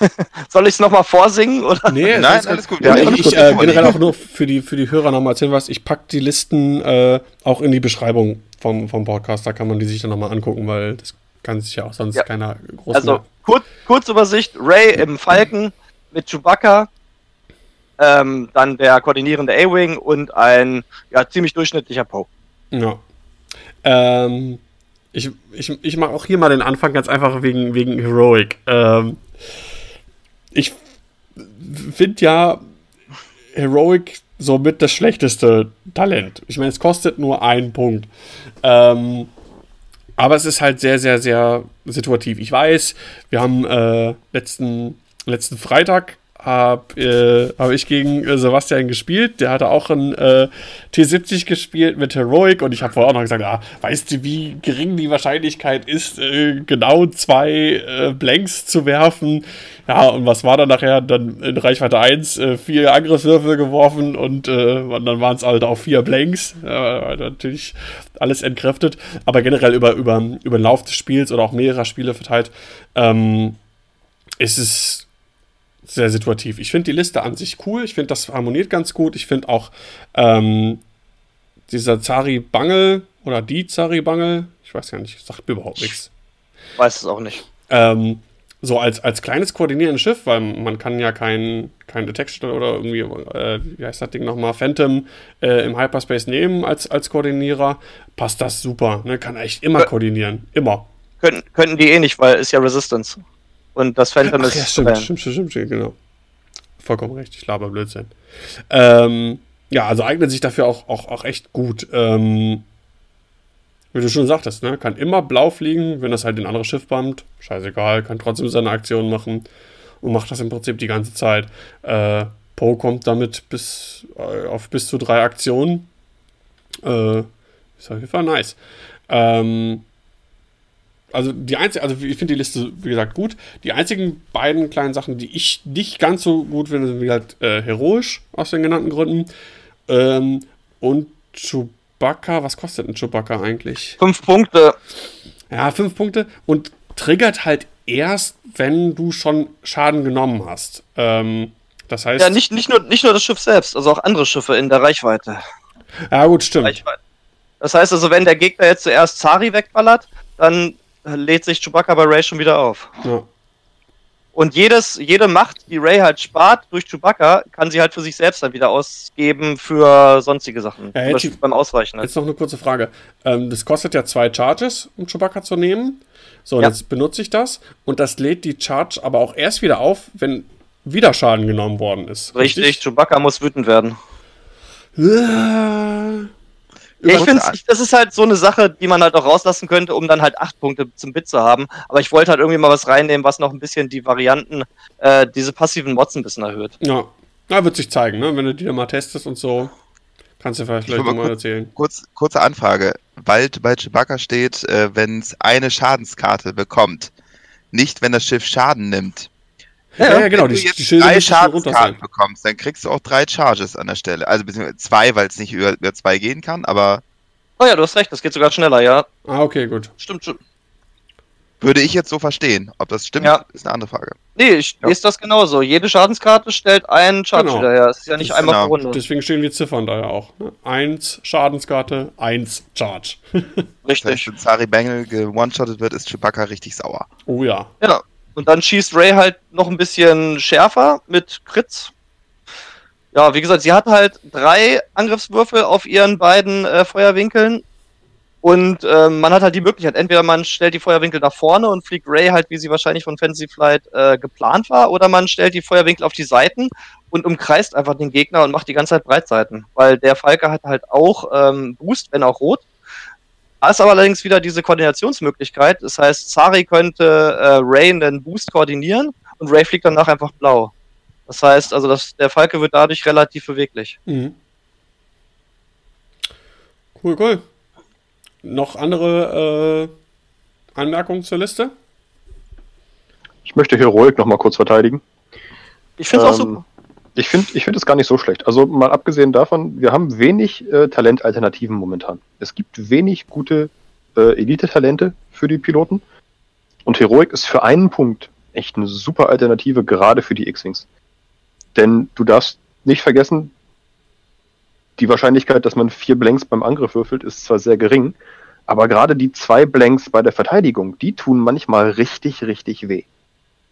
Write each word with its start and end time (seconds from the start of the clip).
Soll 0.48 0.66
ich 0.66 0.74
es 0.74 0.80
nochmal 0.80 1.04
vorsingen? 1.04 1.64
Oder? 1.64 1.90
Nee, 1.92 2.18
Nein, 2.18 2.24
alles, 2.24 2.46
alles 2.46 2.68
gut. 2.68 2.80
Ja, 2.84 2.96
ich, 2.96 3.26
ich 3.26 3.36
äh, 3.36 3.54
generell 3.58 3.86
auch 3.86 3.98
nur 3.98 4.12
für 4.12 4.46
die, 4.46 4.60
für 4.62 4.76
die 4.76 4.90
Hörer 4.90 5.10
nochmal 5.10 5.32
erzählen 5.32 5.52
was. 5.52 5.68
Ich 5.68 5.84
packe 5.84 6.04
die 6.10 6.20
Listen 6.20 6.80
äh, 6.82 7.20
auch 7.44 7.60
in 7.60 7.72
die 7.72 7.80
Beschreibung 7.80 8.42
vom, 8.60 8.88
vom 8.88 9.04
Podcast. 9.04 9.46
Da 9.46 9.52
kann 9.52 9.68
man 9.68 9.78
die 9.78 9.86
sich 9.86 10.00
dann 10.00 10.10
nochmal 10.10 10.32
angucken, 10.32 10.66
weil 10.66 10.96
das 10.96 11.14
kann 11.42 11.60
sich 11.60 11.76
ja 11.76 11.84
auch 11.84 11.92
sonst 11.92 12.16
ja. 12.16 12.22
keiner 12.22 12.56
groß 12.76 12.96
Also, 12.96 13.24
kur 13.42 13.62
Kurzübersicht: 13.86 14.54
Ray 14.58 14.94
im 14.94 15.18
Falken 15.18 15.72
mit 16.10 16.26
Chewbacca, 16.26 16.88
ähm, 17.98 18.48
dann 18.52 18.76
der 18.76 19.00
koordinierende 19.00 19.54
A-Wing 19.54 19.96
und 19.96 20.34
ein 20.34 20.84
ja, 21.10 21.28
ziemlich 21.28 21.54
durchschnittlicher 21.54 22.04
Poe. 22.04 22.26
Ja. 22.70 22.98
Ähm, 23.84 24.58
ich, 25.12 25.30
ich, 25.52 25.78
ich 25.82 25.96
mache 25.96 26.10
auch 26.10 26.26
hier 26.26 26.38
mal 26.38 26.48
den 26.48 26.62
Anfang 26.62 26.92
ganz 26.92 27.08
einfach 27.08 27.42
wegen, 27.42 27.74
wegen 27.74 27.98
Heroic. 27.98 28.58
Ähm, 28.66 29.16
ich 30.50 30.72
finde 31.92 32.24
ja 32.24 32.60
Heroic 33.54 34.20
somit 34.38 34.82
das 34.82 34.92
schlechteste 34.92 35.70
Talent. 35.94 36.42
Ich 36.48 36.58
meine, 36.58 36.70
es 36.70 36.80
kostet 36.80 37.18
nur 37.18 37.42
einen 37.42 37.72
Punkt. 37.72 38.08
Ähm, 38.62 39.28
aber 40.16 40.36
es 40.36 40.44
ist 40.44 40.60
halt 40.60 40.80
sehr, 40.80 40.98
sehr, 40.98 41.20
sehr 41.20 41.64
situativ. 41.84 42.38
Ich 42.38 42.50
weiß, 42.50 42.94
wir 43.30 43.40
haben 43.40 43.64
äh, 43.64 44.14
letzten, 44.32 45.00
letzten 45.26 45.58
Freitag 45.58 46.16
habe 46.44 47.00
äh, 47.00 47.52
hab 47.58 47.70
ich 47.70 47.86
gegen 47.86 48.24
äh, 48.24 48.36
Sebastian 48.36 48.86
gespielt. 48.88 49.40
Der 49.40 49.50
hatte 49.50 49.68
auch 49.68 49.90
ein 49.90 50.14
äh, 50.14 50.48
T70 50.94 51.46
gespielt 51.46 51.96
mit 51.96 52.14
Heroic 52.14 52.62
und 52.62 52.72
ich 52.72 52.82
habe 52.82 52.92
vorher 52.92 53.10
auch 53.10 53.14
noch 53.14 53.22
gesagt, 53.22 53.42
ah, 53.42 53.60
weißt 53.80 54.10
du, 54.10 54.22
wie 54.22 54.56
gering 54.60 54.96
die 54.96 55.10
Wahrscheinlichkeit 55.10 55.88
ist, 55.88 56.18
äh, 56.18 56.60
genau 56.66 57.06
zwei 57.06 57.82
äh, 57.86 58.12
Blanks 58.12 58.66
zu 58.66 58.84
werfen? 58.84 59.44
Ja, 59.88 60.08
und 60.08 60.26
was 60.26 60.44
war 60.44 60.56
dann 60.56 60.68
nachher? 60.68 61.00
Dann 61.00 61.42
in 61.42 61.56
Reichweite 61.56 61.98
1 61.98 62.38
äh, 62.38 62.58
vier 62.58 62.92
Angriffswürfe 62.92 63.56
geworfen 63.56 64.16
und, 64.16 64.48
und 64.48 65.04
dann 65.04 65.20
waren 65.20 65.36
es 65.36 65.42
halt 65.42 65.62
auch 65.62 65.76
vier 65.76 66.02
Blanks. 66.02 66.54
Ja, 66.64 67.14
natürlich 67.16 67.74
alles 68.18 68.42
entkräftet. 68.42 68.96
Aber 69.26 69.42
generell 69.42 69.74
über, 69.74 69.92
über, 69.92 70.22
über 70.42 70.58
den 70.58 70.62
Lauf 70.62 70.82
des 70.82 70.94
Spiels 70.94 71.32
oder 71.32 71.42
auch 71.42 71.52
mehrerer 71.52 71.84
Spiele 71.84 72.14
verteilt, 72.14 72.50
ähm, 72.94 73.56
ist 74.38 74.58
es 74.58 75.03
sehr 75.86 76.10
situativ. 76.10 76.58
Ich 76.58 76.70
finde 76.70 76.86
die 76.86 76.96
Liste 76.96 77.22
an 77.22 77.36
sich 77.36 77.58
cool. 77.66 77.84
Ich 77.84 77.94
finde, 77.94 78.08
das 78.08 78.28
harmoniert 78.28 78.70
ganz 78.70 78.94
gut. 78.94 79.16
Ich 79.16 79.26
finde 79.26 79.48
auch 79.48 79.70
ähm, 80.14 80.78
dieser 81.70 82.00
Zari 82.00 82.40
Bangel 82.40 83.02
oder 83.24 83.42
die 83.42 83.66
Zari 83.66 84.00
Bangel, 84.00 84.46
ich 84.64 84.74
weiß 84.74 84.90
gar 84.90 85.00
nicht, 85.00 85.24
sagt 85.24 85.46
mir 85.48 85.54
überhaupt 85.54 85.80
nichts. 85.80 86.10
Weiß 86.76 86.96
es 86.96 87.06
auch 87.06 87.20
nicht. 87.20 87.44
Ähm, 87.70 88.20
so 88.62 88.78
als, 88.78 89.00
als 89.00 89.22
kleines 89.22 89.54
koordinierendes 89.54 90.00
Schiff, 90.00 90.22
weil 90.24 90.40
man 90.40 90.78
kann 90.78 90.98
ja 90.98 91.12
kein, 91.12 91.70
kein 91.86 92.06
Detection 92.06 92.50
oder 92.50 92.72
irgendwie, 92.74 93.00
äh, 93.00 93.60
wie 93.62 93.84
heißt 93.84 94.00
das 94.00 94.10
Ding 94.10 94.24
nochmal, 94.24 94.54
Phantom 94.54 95.06
äh, 95.42 95.64
im 95.64 95.78
Hyperspace 95.78 96.26
nehmen 96.26 96.64
als, 96.64 96.90
als 96.90 97.10
Koordinierer, 97.10 97.78
passt 98.16 98.40
das 98.40 98.62
super. 98.62 99.02
Ne? 99.04 99.18
Kann 99.18 99.36
echt 99.36 99.62
immer 99.62 99.80
Kön 99.80 99.88
koordinieren. 99.88 100.48
Immer. 100.52 100.86
Können, 101.20 101.42
könnten 101.52 101.76
die 101.76 101.90
eh 101.90 101.98
nicht, 101.98 102.18
weil 102.18 102.36
ist 102.36 102.52
ja 102.52 102.58
Resistance. 102.60 103.20
Und 103.74 103.98
das 103.98 104.12
Phantom 104.12 104.40
Ach, 104.42 104.46
ist. 104.46 104.54
Ja, 104.54 104.64
stimmt, 104.64 104.98
stimmt, 104.98 105.20
stimmt, 105.20 105.50
stimmt, 105.50 105.70
genau. 105.70 105.94
Vollkommen 106.78 107.14
recht, 107.14 107.34
ich 107.34 107.46
laber 107.46 107.70
Blödsinn. 107.70 108.06
Ähm, 108.70 109.38
ja, 109.70 109.86
also 109.86 110.04
eignet 110.04 110.30
sich 110.30 110.40
dafür 110.40 110.66
auch, 110.66 110.88
auch, 110.88 111.08
auch 111.08 111.24
echt 111.24 111.52
gut. 111.52 111.88
Ähm, 111.92 112.62
wie 113.92 114.00
du 114.00 114.08
schon 114.08 114.26
sagtest, 114.26 114.62
ne? 114.62 114.76
kann 114.76 114.96
immer 114.96 115.22
blau 115.22 115.50
fliegen, 115.50 116.02
wenn 116.02 116.10
das 116.10 116.24
halt 116.24 116.38
ein 116.38 116.46
anderes 116.46 116.66
Schiff 116.66 116.86
bammt. 116.86 117.24
Scheißegal, 117.40 118.02
kann 118.02 118.18
trotzdem 118.18 118.48
seine 118.48 118.70
Aktion 118.70 119.08
machen 119.08 119.44
und 120.00 120.12
macht 120.12 120.30
das 120.30 120.40
im 120.40 120.48
Prinzip 120.48 120.78
die 120.78 120.86
ganze 120.86 121.14
Zeit. 121.14 121.46
Äh, 121.82 122.26
Poe 122.56 122.76
kommt 122.76 123.06
damit 123.06 123.48
bis 123.48 124.06
äh, 124.16 124.46
auf 124.46 124.68
bis 124.68 124.88
zu 124.88 124.98
drei 124.98 125.22
Aktionen. 125.22 125.88
Äh, 126.82 127.20
ist 127.78 127.90
auf 127.90 127.98
jeden 127.98 128.08
Fall 128.08 128.24
nice. 128.24 128.56
Ähm, 129.08 129.84
also 131.14 131.32
die 131.32 131.56
einzige, 131.56 131.82
also 131.82 131.94
ich 131.94 132.16
finde 132.18 132.34
die 132.34 132.38
Liste, 132.38 132.72
wie 132.76 132.90
gesagt, 132.90 133.14
gut. 133.14 133.36
Die 133.62 133.72
einzigen 133.72 134.20
beiden 134.32 134.68
kleinen 134.70 134.94
Sachen, 134.94 135.16
die 135.16 135.34
ich 135.34 135.60
nicht 135.64 135.98
ganz 135.98 136.22
so 136.22 136.44
gut 136.44 136.68
finde, 136.68 136.88
sind 136.88 137.00
wie 137.00 137.10
halt 137.10 137.36
äh, 137.40 137.62
heroisch, 137.62 138.22
aus 138.32 138.50
den 138.50 138.62
genannten 138.62 138.90
Gründen. 138.90 139.26
Ähm, 139.88 140.40
und 140.80 141.06
Chewbacca, 141.32 142.42
was 142.42 142.56
kostet 142.56 142.88
ein 142.88 142.94
Chewbacca 142.94 143.40
eigentlich? 143.40 143.96
Fünf 143.98 144.22
Punkte. 144.22 144.74
Ja, 145.50 145.70
fünf 145.70 145.94
Punkte 145.94 146.26
und 146.46 146.72
triggert 146.96 147.44
halt 147.44 147.66
erst, 147.86 148.36
wenn 148.56 148.94
du 148.94 149.12
schon 149.12 149.48
Schaden 149.62 150.04
genommen 150.04 150.44
hast. 150.46 150.82
Ähm, 150.96 151.52
das 151.88 152.06
heißt. 152.06 152.22
Ja, 152.22 152.30
nicht, 152.30 152.50
nicht, 152.50 152.68
nur, 152.68 152.80
nicht 152.80 153.04
nur 153.04 153.12
das 153.12 153.22
Schiff 153.22 153.38
selbst, 153.38 153.76
also 153.76 153.92
auch 153.92 153.98
andere 153.98 154.26
Schiffe 154.26 154.56
in 154.56 154.68
der 154.68 154.82
Reichweite. 154.82 155.38
Ja, 156.10 156.26
gut, 156.26 156.42
stimmt. 156.42 156.66
Reichweite. 156.66 157.00
Das 157.60 157.74
heißt 157.74 157.92
also, 157.92 158.10
wenn 158.10 158.24
der 158.24 158.36
Gegner 158.36 158.66
jetzt 158.66 158.82
zuerst 158.82 159.18
Zari 159.18 159.52
wegballert, 159.52 160.08
dann 160.36 160.74
lädt 161.04 161.44
sich 161.44 161.60
Chewbacca 161.60 161.94
bei 161.94 162.04
Ray 162.04 162.22
schon 162.22 162.38
wieder 162.38 162.58
auf. 162.58 162.90
Ja. 163.04 163.22
Und 164.34 164.56
jedes, 164.56 164.96
jede 164.96 165.28
Macht, 165.28 165.58
die 165.68 165.78
Ray 165.78 165.98
halt 165.98 166.18
spart 166.18 166.66
durch 166.70 166.84
Chewbacca, 166.86 167.44
kann 167.52 167.70
sie 167.70 167.80
halt 167.80 167.94
für 167.94 168.00
sich 168.00 168.16
selbst 168.16 168.42
dann 168.42 168.52
wieder 168.52 168.68
ausgeben 168.68 169.56
für 169.56 170.20
sonstige 170.22 170.60
Sachen. 170.60 170.90
Ja, 170.92 171.08
jetzt, 171.08 171.40
beim 171.40 171.52
Ausweichen. 171.52 171.98
Halt. 171.98 172.08
Jetzt 172.08 172.16
noch 172.16 172.24
eine 172.24 172.34
kurze 172.34 172.58
Frage. 172.58 172.88
Ähm, 173.24 173.48
das 173.48 173.64
kostet 173.64 173.94
ja 173.94 174.04
zwei 174.04 174.32
Charges, 174.32 174.90
um 174.96 175.06
Chewbacca 175.06 175.42
zu 175.42 175.54
nehmen. 175.54 176.00
So, 176.42 176.60
ja. 176.60 176.68
jetzt 176.68 176.88
benutze 176.88 177.22
ich 177.22 177.30
das 177.30 177.60
und 177.84 178.00
das 178.00 178.18
lädt 178.18 178.44
die 178.44 178.56
Charge 178.58 179.00
aber 179.04 179.20
auch 179.20 179.36
erst 179.36 179.62
wieder 179.62 179.78
auf, 179.78 180.10
wenn 180.14 180.44
wieder 180.84 181.14
Schaden 181.14 181.46
genommen 181.46 181.78
worden 181.78 182.08
ist. 182.08 182.34
Richtig, 182.34 182.64
richtig? 182.64 182.82
Chewbacca 182.82 183.20
muss 183.20 183.40
wütend 183.40 183.68
werden. 183.68 183.96
Ja, 187.04 187.18
ich 187.18 187.24
finde, 187.24 187.42
das 187.66 187.80
ist 187.80 187.92
halt 187.92 188.12
so 188.12 188.22
eine 188.22 188.36
Sache, 188.36 188.70
die 188.70 188.86
man 188.86 189.02
halt 189.02 189.14
auch 189.14 189.24
rauslassen 189.24 189.68
könnte, 189.68 189.94
um 189.94 190.08
dann 190.08 190.22
halt 190.22 190.38
acht 190.38 190.58
Punkte 190.58 190.86
zum 190.94 191.12
Bit 191.12 191.28
zu 191.28 191.38
haben. 191.38 191.66
Aber 191.88 192.00
ich 192.00 192.10
wollte 192.12 192.30
halt 192.30 192.40
irgendwie 192.40 192.58
mal 192.58 192.70
was 192.70 192.88
reinnehmen, 192.88 193.24
was 193.24 193.38
noch 193.38 193.52
ein 193.52 193.58
bisschen 193.58 193.88
die 193.88 194.04
Varianten, 194.04 194.62
äh, 194.98 195.26
diese 195.32 195.52
passiven 195.52 195.92
Mods 195.94 196.14
ein 196.16 196.22
bisschen 196.22 196.44
erhöht. 196.44 196.72
Ja, 196.80 197.04
ja 197.48 197.64
wird 197.64 197.76
sich 197.76 197.90
zeigen, 197.90 198.18
ne? 198.18 198.34
Wenn 198.36 198.46
du 198.46 198.54
die 198.54 198.64
dann 198.64 198.74
mal 198.74 198.86
testest 198.86 199.26
und 199.26 199.36
so, 199.36 199.68
kannst 200.38 200.60
du 200.60 200.66
vielleicht, 200.66 200.86
vielleicht 200.86 201.04
mal 201.04 201.28
erzählen. 201.28 201.70
Kurz, 201.74 202.04
kurze 202.14 202.40
Anfrage. 202.40 202.94
Bald 203.22 203.62
bei 203.62 203.76
Chewbacca 203.76 204.18
steht, 204.18 204.64
äh, 204.64 204.94
wenn 204.94 205.20
es 205.20 205.36
eine 205.40 205.70
Schadenskarte 205.70 206.52
bekommt, 206.52 207.12
nicht 207.70 208.02
wenn 208.02 208.12
das 208.12 208.24
Schiff 208.24 208.44
Schaden 208.44 208.88
nimmt. 208.88 209.30
Ja, 209.98 210.06
ja, 210.06 210.20
ja 210.20 210.28
genau. 210.28 210.44
Wenn 210.44 210.54
die, 210.54 210.62
du 210.62 210.66
jetzt 210.66 210.78
die 210.78 210.98
drei 210.98 211.20
Schadenskarten 211.20 212.00
bekommst, 212.00 212.44
dann 212.44 212.56
kriegst 212.56 212.84
du 212.84 212.90
auch 212.90 213.00
drei 213.00 213.24
Charges 213.28 213.76
an 213.76 213.86
der 213.86 213.96
Stelle. 213.96 214.26
Also 214.26 214.44
beziehungsweise 214.44 214.76
zwei, 214.76 215.14
weil 215.14 215.26
es 215.28 215.38
nicht 215.38 215.52
über, 215.52 215.72
über 215.72 215.94
zwei 215.94 216.18
gehen 216.18 216.40
kann, 216.40 216.64
aber. 216.64 217.02
Oh 217.58 217.64
ja, 217.64 217.76
du 217.76 217.82
hast 217.82 217.96
recht, 217.96 218.10
das 218.10 218.22
geht 218.22 218.32
sogar 218.32 218.50
schneller, 218.50 218.80
ja. 218.80 219.06
Ah, 219.26 219.40
okay, 219.40 219.66
gut. 219.66 219.90
Stimmt, 219.96 220.22
stimmt. 220.22 220.40
Würde 221.60 221.80
ich 221.80 221.94
jetzt 221.94 222.10
so 222.10 222.18
verstehen. 222.18 222.70
Ob 222.78 222.88
das 222.90 223.06
stimmt, 223.06 223.24
ja. 223.24 223.44
ist 223.54 223.66
eine 223.66 223.72
andere 223.72 223.88
Frage. 223.88 224.12
Nee, 224.34 224.56
ich 224.56 224.76
ja. 224.82 224.88
ist 224.88 225.02
das 225.04 225.16
genauso. 225.16 225.62
Jede 225.62 225.88
Schadenskarte 225.88 226.52
stellt 226.52 226.88
einen 226.90 227.24
Charge 227.24 227.48
genau. 227.48 227.62
her. 227.62 227.86
Das 227.86 227.98
ist 227.98 228.06
ja 228.06 228.18
nicht 228.18 228.30
das 228.30 228.38
einmal 228.38 228.54
genau. 228.54 228.66
pro 228.66 228.74
Runde. 228.74 228.90
Deswegen 228.90 229.22
stehen 229.22 229.40
die 229.40 229.50
Ziffern 229.50 229.86
da 229.86 230.00
ja 230.00 230.06
auch. 230.06 230.32
Ne? 230.38 230.52
Eins 230.62 231.20
Schadenskarte, 231.22 232.12
eins 232.18 232.64
Charge. 232.74 233.16
Richtig. 233.88 234.26
Wenn 234.26 234.36
Sari 234.36 234.66
Bengel 234.66 235.06
gewone-shottet 235.06 235.80
wird, 235.80 235.94
ist 235.94 236.10
Chewbacca 236.10 236.44
richtig 236.44 236.76
sauer. 236.76 237.06
Oh 237.26 237.44
ja. 237.44 237.66
Ja. 237.80 238.02
Und 238.34 238.48
dann 238.48 238.62
schießt 238.62 238.94
Ray 238.94 239.12
halt 239.12 239.36
noch 239.52 239.68
ein 239.68 239.76
bisschen 239.76 240.40
schärfer 240.40 241.02
mit 241.06 241.42
Crits. 241.44 241.90
Ja, 243.12 243.32
wie 243.32 243.40
gesagt, 243.40 243.62
sie 243.62 243.72
hat 243.72 243.86
halt 243.86 244.18
drei 244.32 244.80
Angriffswürfel 244.94 245.62
auf 245.62 245.86
ihren 245.86 246.18
beiden 246.18 246.64
äh, 246.64 246.84
Feuerwinkeln. 246.84 247.62
Und 248.40 248.84
äh, 248.84 249.08
man 249.08 249.32
hat 249.32 249.40
halt 249.40 249.54
die 249.54 249.62
Möglichkeit, 249.62 249.94
entweder 249.94 250.22
man 250.22 250.44
stellt 250.44 250.74
die 250.74 250.80
Feuerwinkel 250.80 251.18
nach 251.18 251.32
vorne 251.32 251.66
und 251.70 251.86
fliegt 251.86 252.06
Ray 252.06 252.28
halt, 252.28 252.50
wie 252.50 252.58
sie 252.58 252.68
wahrscheinlich 252.68 253.04
von 253.04 253.16
Fantasy 253.16 253.48
Flight 253.48 253.84
äh, 253.94 254.18
geplant 254.18 254.68
war, 254.68 254.90
oder 254.90 255.08
man 255.08 255.28
stellt 255.28 255.54
die 255.54 255.62
Feuerwinkel 255.62 256.04
auf 256.04 256.12
die 256.12 256.24
Seiten 256.24 256.68
und 257.08 257.24
umkreist 257.24 257.74
einfach 257.74 257.94
den 257.94 258.10
Gegner 258.10 258.42
und 258.44 258.50
macht 258.50 258.68
die 258.68 258.74
ganze 258.74 258.96
Zeit 258.96 259.04
Breitseiten. 259.04 259.64
Weil 259.72 259.96
der 259.96 260.14
Falke 260.14 260.50
hat 260.50 260.62
halt 260.64 260.90
auch 260.90 261.30
ähm, 261.32 261.76
Boost, 261.76 262.08
wenn 262.10 262.22
auch 262.22 262.40
rot. 262.40 262.60
Da 263.64 263.70
ist 263.70 263.80
aber 263.80 263.92
allerdings 263.92 264.22
wieder 264.22 264.40
diese 264.40 264.62
Koordinationsmöglichkeit. 264.62 265.82
Das 265.82 265.96
heißt, 265.96 266.28
Sari 266.28 266.66
könnte 266.66 267.02
äh, 267.02 267.60
Ray 267.62 267.88
einen 267.88 268.22
Boost 268.22 268.52
koordinieren 268.52 269.14
und 269.38 269.50
Ray 269.50 269.64
fliegt 269.64 269.86
danach 269.86 270.06
einfach 270.06 270.32
blau. 270.32 270.74
Das 271.26 271.42
heißt, 271.42 271.72
also 271.72 271.88
das, 271.88 272.14
der 272.14 272.28
Falke 272.28 272.60
wird 272.60 272.74
dadurch 272.74 273.06
relativ 273.06 273.46
beweglich. 273.46 273.98
Mhm. 274.04 274.34
Cool, 277.02 277.16
cool. 277.18 277.42
Noch 278.42 278.76
andere 278.76 279.88
äh, 279.88 280.78
Anmerkungen 280.78 281.22
zur 281.22 281.38
Liste? 281.38 281.70
Ich 283.44 283.56
möchte 283.56 283.78
Heroic 283.78 284.18
noch 284.18 284.26
mal 284.26 284.36
kurz 284.36 284.56
verteidigen. 284.56 285.00
Ich 285.96 286.06
finde 286.06 286.26
es 286.26 286.38
ähm, 286.38 286.42
auch 286.42 286.46
super. 286.48 286.64
Ich 287.14 287.28
finde 287.28 287.46
ich 287.54 287.64
finde 287.64 287.76
es 287.76 287.86
gar 287.86 287.96
nicht 287.96 288.08
so 288.08 288.18
schlecht. 288.18 288.46
Also 288.46 288.66
mal 288.66 288.90
abgesehen 288.90 289.32
davon, 289.32 289.80
wir 289.80 289.92
haben 289.92 290.18
wenig 290.18 290.70
äh, 290.72 290.88
Talentalternativen 290.88 291.76
momentan. 291.76 292.20
Es 292.40 292.54
gibt 292.54 292.90
wenig 292.90 293.28
gute 293.28 293.70
äh, 294.16 294.36
Elite-Talente 294.36 295.14
für 295.30 295.46
die 295.46 295.58
Piloten. 295.58 296.02
Und 296.84 296.98
Heroic 296.98 297.32
ist 297.32 297.46
für 297.46 297.62
einen 297.62 297.90
Punkt 297.90 298.30
echt 298.52 298.76
eine 298.76 298.86
super 298.86 299.28
Alternative, 299.28 299.84
gerade 299.84 300.22
für 300.22 300.34
die 300.34 300.48
X-Wings. 300.48 300.86
Denn 301.76 302.08
du 302.14 302.24
darfst 302.24 302.58
nicht 302.84 303.02
vergessen, 303.02 303.50
die 305.00 305.08
Wahrscheinlichkeit, 305.08 305.64
dass 305.64 305.76
man 305.76 305.90
vier 305.90 306.16
Blanks 306.16 306.44
beim 306.44 306.62
Angriff 306.62 306.94
würfelt, 306.94 307.24
ist 307.24 307.44
zwar 307.44 307.58
sehr 307.58 307.76
gering, 307.76 308.14
aber 308.66 308.88
gerade 308.88 309.16
die 309.16 309.32
zwei 309.32 309.66
Blanks 309.66 310.08
bei 310.08 310.22
der 310.22 310.32
Verteidigung, 310.32 310.98
die 310.98 311.14
tun 311.14 311.38
manchmal 311.38 311.90
richtig, 311.90 312.42
richtig 312.44 312.88
weh. 312.88 313.04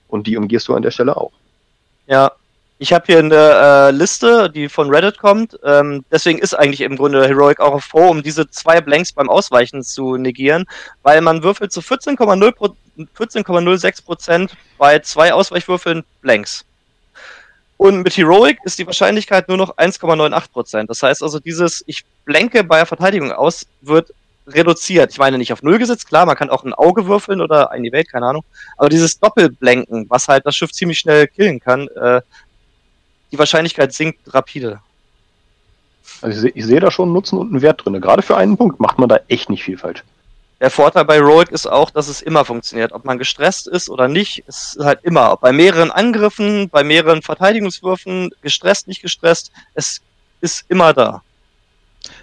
Und 0.09 0.27
die 0.27 0.37
umgehst 0.37 0.69
du 0.69 0.75
an 0.75 0.83
der 0.83 0.91
Stelle 0.91 1.17
auch. 1.17 1.33
Ja, 2.07 2.33
ich 2.83 2.93
habe 2.93 3.05
hier 3.07 3.21
eine 3.21 3.37
äh, 3.37 3.91
Liste, 3.93 4.51
die 4.51 4.69
von 4.69 4.91
Reddit 4.91 5.17
kommt. 5.17 5.57
Ähm, 5.63 6.05
deswegen 6.11 6.41
ist 6.41 6.53
eigentlich 6.53 6.81
im 6.81 6.97
Grunde 6.97 7.29
Heroic 7.29 7.61
auch 7.61 7.81
froh, 7.81 8.09
um 8.09 8.25
diese 8.25 8.51
zwei 8.51 8.81
Blanks 8.81 9.13
beim 9.13 9.31
Ausweichen 9.31 9.85
zu 9.85 10.17
negieren, 10.17 10.65
weil 11.05 11.21
man 11.21 11.45
würfelt 11.45 11.71
zu 11.71 11.79
14,06 11.79 14.05
Prozent 14.05 14.57
bei 14.79 14.99
zwei 14.99 15.33
Ausweichwürfeln 15.33 16.03
Blanks. 16.23 16.65
Und 17.77 18.03
mit 18.03 18.17
Heroic 18.17 18.59
ist 18.65 18.81
die 18.81 18.87
Wahrscheinlichkeit 18.87 19.47
nur 19.47 19.59
noch 19.59 19.77
1,98 19.77 20.51
Prozent. 20.51 20.91
Das 20.91 21.05
heißt 21.05 21.23
also, 21.23 21.39
dieses 21.39 21.85
Ich 21.87 22.05
blenke 22.25 22.65
bei 22.65 22.85
Verteidigung 22.85 23.31
aus 23.31 23.65
wird 23.81 24.13
reduziert. 24.49 25.13
Ich 25.13 25.19
meine 25.19 25.39
nicht 25.39 25.53
auf 25.53 25.63
Null 25.63 25.79
gesetzt, 25.79 26.09
klar, 26.09 26.27
man 26.27 26.35
kann 26.35 26.51
auch 26.51 26.65
ein 26.65 26.75
Auge 26.75 27.07
würfeln 27.07 27.41
oder 27.41 27.71
ein 27.71 27.85
Evade, 27.85 28.07
keine 28.07 28.27
Ahnung. 28.27 28.45
Aber 28.77 28.89
dieses 28.89 29.21
Doppelblenken, 29.21 30.11
was 30.11 30.27
halt 30.27 30.45
das 30.47 30.57
Schiff 30.57 30.73
ziemlich 30.73 30.99
schnell 30.99 31.29
killen 31.29 31.61
kann, 31.61 31.87
äh, 31.87 32.21
die 33.33 33.39
Wahrscheinlichkeit 33.39 33.93
sinkt 33.93 34.33
rapide. 34.33 34.81
Also 36.21 36.37
ich, 36.37 36.41
seh, 36.41 36.53
ich 36.55 36.67
sehe 36.67 36.81
da 36.81 36.91
schon 36.91 37.07
einen 37.07 37.15
Nutzen 37.15 37.39
und 37.39 37.49
einen 37.49 37.63
Wert 37.63 37.85
drin. 37.85 38.01
Gerade 38.01 38.23
für 38.23 38.37
einen 38.37 38.57
Punkt 38.57 38.79
macht 38.79 38.99
man 38.99 39.09
da 39.09 39.19
echt 39.29 39.51
nicht 39.51 39.65
viel 39.65 39.79
falsch. 39.79 40.05
Der 40.61 40.71
Vorteil 40.71 41.05
bei 41.05 41.19
Rogue 41.21 41.51
ist 41.51 41.67
auch, 41.67 41.91
dass 41.91 42.07
es 42.07 42.23
immer 42.23 42.45
funktioniert. 42.45 42.93
Ob 42.93 43.05
man 43.05 43.19
gestresst 43.19 43.67
ist 43.67 43.91
oder 43.91 44.07
nicht, 44.07 44.45
ist 44.47 44.79
halt 44.79 45.01
immer. 45.03 45.37
Bei 45.37 45.51
mehreren 45.51 45.91
Angriffen, 45.91 46.69
bei 46.69 46.85
mehreren 46.85 47.23
Verteidigungswürfen, 47.23 48.31
gestresst, 48.43 48.87
nicht 48.87 49.03
gestresst, 49.03 49.51
es 49.75 50.01
ist 50.41 50.65
immer 50.69 50.93
da. 50.93 51.23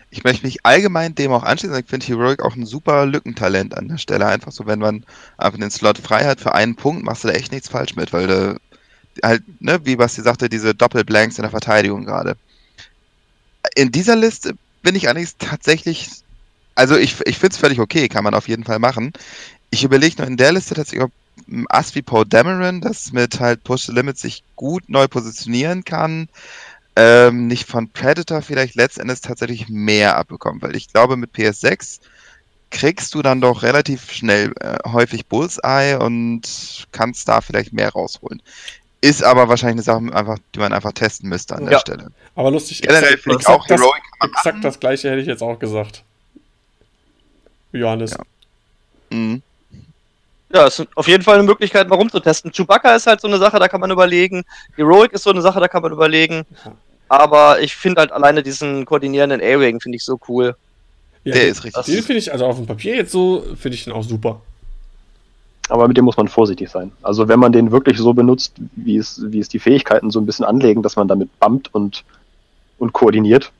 Ich 0.09 0.23
möchte 0.23 0.45
mich 0.45 0.65
allgemein 0.65 1.15
dem 1.15 1.33
auch 1.33 1.43
anschließen. 1.43 1.77
Ich 1.79 1.87
finde 1.87 2.07
Heroic 2.07 2.41
auch 2.41 2.55
ein 2.55 2.65
super 2.65 3.05
Lückentalent 3.05 3.77
an 3.77 3.89
der 3.89 3.97
Stelle. 3.97 4.25
Einfach 4.25 4.51
so, 4.51 4.65
wenn 4.65 4.79
man 4.79 5.05
einfach 5.37 5.59
den 5.59 5.69
Slot 5.69 5.97
frei 5.97 6.25
hat 6.25 6.39
für 6.39 6.53
einen 6.53 6.75
Punkt, 6.75 7.03
machst 7.03 7.23
du 7.23 7.27
da 7.27 7.33
echt 7.33 7.51
nichts 7.51 7.67
falsch 7.67 7.95
mit, 7.95 8.13
weil 8.13 8.27
du 8.27 8.59
halt, 9.23 9.43
ne, 9.61 9.79
wie 9.83 9.95
Basti 9.95 10.21
sagte, 10.21 10.49
diese 10.49 10.75
Doppelblanks 10.75 11.37
in 11.37 11.43
der 11.43 11.51
Verteidigung 11.51 12.05
gerade. 12.05 12.37
In 13.75 13.91
dieser 13.91 14.15
Liste 14.15 14.55
bin 14.81 14.95
ich 14.95 15.07
allerdings 15.07 15.37
tatsächlich, 15.37 16.09
also 16.75 16.97
ich, 16.97 17.15
ich 17.25 17.37
finde 17.37 17.53
es 17.53 17.59
völlig 17.59 17.79
okay, 17.79 18.07
kann 18.07 18.23
man 18.23 18.33
auf 18.33 18.47
jeden 18.47 18.63
Fall 18.63 18.79
machen. 18.79 19.13
Ich 19.69 19.83
überlege 19.83 20.15
nur 20.17 20.27
in 20.27 20.37
der 20.37 20.51
Liste 20.51 20.75
tatsächlich, 20.75 21.03
ob 21.03 21.11
wie 21.93 22.01
Paul 22.01 22.25
Dameron, 22.25 22.81
das 22.81 23.11
mit 23.11 23.39
halt 23.39 23.63
Push 23.63 23.85
the 23.85 23.91
Limit 23.91 24.17
sich 24.17 24.43
gut 24.55 24.89
neu 24.89 25.07
positionieren 25.07 25.83
kann, 25.83 26.27
ähm, 26.95 27.47
nicht 27.47 27.67
von 27.67 27.89
Predator 27.89 28.41
vielleicht 28.41 28.75
letztendlich 28.75 29.21
tatsächlich 29.21 29.69
mehr 29.69 30.17
abbekommt, 30.17 30.61
weil 30.61 30.75
ich 30.75 30.91
glaube, 30.91 31.15
mit 31.17 31.33
PS6 31.33 31.99
kriegst 32.71 33.15
du 33.15 33.21
dann 33.21 33.41
doch 33.41 33.63
relativ 33.63 34.11
schnell 34.11 34.53
äh, 34.59 34.77
häufig 34.87 35.25
Bullseye 35.25 35.97
und 35.97 36.87
kannst 36.91 37.27
da 37.27 37.41
vielleicht 37.41 37.73
mehr 37.73 37.89
rausholen. 37.89 38.41
Ist 39.01 39.23
aber 39.23 39.47
wahrscheinlich 39.47 39.87
eine 39.87 40.03
Sache, 40.03 40.15
einfach, 40.15 40.37
die 40.53 40.59
man 40.59 40.73
einfach 40.73 40.91
testen 40.91 41.29
müsste 41.29 41.55
an 41.55 41.63
der 41.63 41.73
ja. 41.73 41.79
Stelle. 41.79 42.07
Aber 42.35 42.51
lustig, 42.51 42.81
Generell 42.81 43.17
finde 43.17 43.39
ich 43.39 43.47
auch 43.47 43.65
das, 43.65 43.79
Heroic. 43.79 44.01
Exakt 44.21 44.63
das 44.63 44.79
gleiche 44.79 45.09
hätte 45.09 45.21
ich 45.21 45.27
jetzt 45.27 45.41
auch 45.41 45.57
gesagt. 45.57 46.03
Johannes. 47.71 48.11
Ja. 48.11 49.17
Mhm. 49.17 49.41
Ja, 50.51 50.65
ist 50.65 50.85
auf 50.95 51.07
jeden 51.07 51.23
Fall 51.23 51.35
eine 51.35 51.43
Möglichkeit, 51.43 51.87
mal 51.87 51.95
rumzutesten. 51.95 52.51
Chewbacca 52.51 52.95
ist 52.95 53.05
halt 53.05 53.21
so 53.21 53.27
eine 53.27 53.37
Sache, 53.37 53.59
da 53.59 53.67
kann 53.67 53.79
man 53.79 53.91
überlegen. 53.91 54.43
Heroic 54.75 55.13
ist 55.13 55.23
so 55.23 55.29
eine 55.29 55.41
Sache, 55.41 55.59
da 55.59 55.67
kann 55.67 55.83
man 55.83 55.91
überlegen. 55.91 56.45
Aber 57.07 57.61
ich 57.61 57.75
finde 57.75 58.01
halt 58.01 58.11
alleine 58.11 58.43
diesen 58.43 58.83
koordinierenden 58.85 59.41
A-Wing 59.41 59.79
finde 59.79 59.95
ich 59.97 60.03
so 60.03 60.19
cool. 60.27 60.55
Ja, 61.23 61.33
der 61.33 61.49
ist 61.49 61.63
richtig. 61.63 61.85
Den 61.85 62.03
finde 62.03 62.17
ich, 62.17 62.31
also 62.31 62.45
auf 62.45 62.55
dem 62.55 62.65
Papier 62.65 62.95
jetzt 62.95 63.11
so, 63.11 63.45
finde 63.55 63.75
ich 63.75 63.83
den 63.83 63.93
auch 63.93 64.03
super. 64.03 64.41
Aber 65.69 65.87
mit 65.87 65.97
dem 65.97 66.05
muss 66.05 66.17
man 66.17 66.27
vorsichtig 66.27 66.69
sein. 66.69 66.91
Also 67.01 67.27
wenn 67.27 67.39
man 67.39 67.51
den 67.51 67.71
wirklich 67.71 67.97
so 67.97 68.13
benutzt, 68.13 68.55
wie 68.75 68.97
es, 68.97 69.21
wie 69.31 69.39
es 69.39 69.49
die 69.49 69.59
Fähigkeiten 69.59 70.11
so 70.11 70.19
ein 70.19 70.25
bisschen 70.25 70.45
anlegen, 70.45 70.81
dass 70.81 70.95
man 70.95 71.07
damit 71.07 71.29
bumpt 71.39 71.73
und, 71.73 72.03
und 72.79 72.93
koordiniert, 72.93 73.51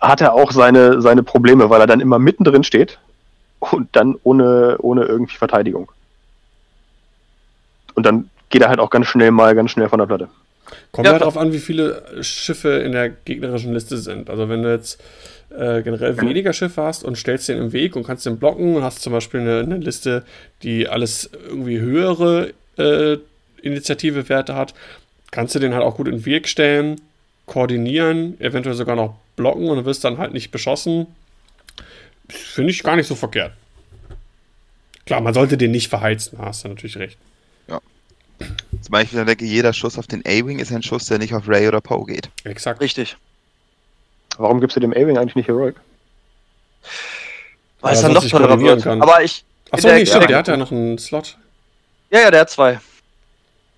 hat 0.00 0.20
er 0.20 0.34
auch 0.34 0.52
seine, 0.52 1.00
seine 1.00 1.22
Probleme, 1.22 1.70
weil 1.70 1.80
er 1.80 1.86
dann 1.86 2.00
immer 2.00 2.18
mittendrin 2.18 2.64
steht 2.64 2.98
und 3.60 3.88
dann 3.92 4.16
ohne, 4.22 4.76
ohne 4.80 5.04
irgendwie 5.04 5.36
Verteidigung. 5.36 5.90
Und 7.94 8.04
dann 8.04 8.30
geht 8.50 8.62
er 8.62 8.68
halt 8.68 8.80
auch 8.80 8.90
ganz 8.90 9.06
schnell 9.06 9.30
mal 9.30 9.54
ganz 9.54 9.70
schnell 9.70 9.88
von 9.88 9.98
der 9.98 10.06
Platte. 10.06 10.28
Kommt 10.92 11.06
ja. 11.06 11.12
halt 11.12 11.22
darauf 11.22 11.36
an, 11.36 11.52
wie 11.52 11.58
viele 11.58 12.22
Schiffe 12.22 12.70
in 12.78 12.92
der 12.92 13.10
gegnerischen 13.10 13.72
Liste 13.72 13.98
sind. 13.98 14.30
Also 14.30 14.48
wenn 14.48 14.62
du 14.62 14.72
jetzt 14.72 15.00
äh, 15.56 15.82
generell 15.82 16.20
weniger 16.20 16.52
Schiffe 16.52 16.82
hast 16.82 17.04
und 17.04 17.16
stellst 17.16 17.48
den 17.48 17.58
im 17.58 17.72
Weg 17.72 17.96
und 17.96 18.04
kannst 18.04 18.26
den 18.26 18.38
blocken 18.38 18.76
und 18.76 18.82
hast 18.82 19.02
zum 19.02 19.12
Beispiel 19.12 19.40
eine, 19.40 19.60
eine 19.60 19.78
Liste, 19.78 20.24
die 20.62 20.88
alles 20.88 21.30
irgendwie 21.32 21.78
höhere 21.78 22.52
äh, 22.76 23.18
Initiative-Werte 23.62 24.54
hat, 24.54 24.74
kannst 25.30 25.54
du 25.54 25.58
den 25.58 25.74
halt 25.74 25.82
auch 25.82 25.96
gut 25.96 26.08
in 26.08 26.16
den 26.16 26.26
Weg 26.26 26.48
stellen, 26.48 27.00
koordinieren, 27.46 28.40
eventuell 28.40 28.74
sogar 28.74 28.96
noch 28.96 29.16
blocken 29.36 29.68
und 29.68 29.78
du 29.78 29.84
wirst 29.84 30.04
dann 30.04 30.18
halt 30.18 30.32
nicht 30.32 30.50
beschossen. 30.50 31.06
Finde 32.28 32.70
ich 32.70 32.82
gar 32.82 32.96
nicht 32.96 33.06
so 33.06 33.14
verkehrt. 33.14 33.52
Klar, 35.06 35.20
man 35.20 35.34
sollte 35.34 35.56
den 35.56 35.70
nicht 35.70 35.88
verheizen, 35.88 36.38
hast 36.38 36.64
du 36.64 36.68
natürlich 36.68 36.96
recht. 36.96 37.18
Ja. 37.68 37.80
Zum 38.38 38.90
Beispiel 38.90 39.24
denke, 39.24 39.44
jeder 39.44 39.72
Schuss 39.72 39.98
auf 39.98 40.06
den 40.06 40.22
A-Wing 40.26 40.58
ist 40.58 40.72
ein 40.72 40.82
Schuss, 40.82 41.06
der 41.06 41.18
nicht 41.18 41.34
auf 41.34 41.48
Ray 41.48 41.68
oder 41.68 41.80
Poe 41.80 42.06
geht. 42.06 42.30
Exakt. 42.44 42.80
Richtig. 42.80 43.16
Warum 44.38 44.60
gibst 44.60 44.76
du 44.76 44.80
dem 44.80 44.92
A-Wing 44.92 45.18
eigentlich 45.18 45.36
nicht 45.36 45.48
Heroic? 45.48 45.76
Weil 47.80 47.94
es 47.94 48.02
dann 48.02 48.12
noch 48.12 48.26
teurer 48.26 48.58
wird. 48.58 48.82
Kann. 48.82 49.02
Aber 49.02 49.22
ich. 49.22 49.44
Achso, 49.70 49.88
nee, 49.88 50.06
stimmt, 50.06 50.30
der 50.30 50.38
hat 50.38 50.48
ja 50.48 50.56
noch 50.56 50.70
einen 50.70 50.98
Slot. 50.98 51.36
Ja, 52.10 52.20
ja, 52.20 52.30
der 52.30 52.40
hat 52.40 52.50
zwei. 52.50 52.80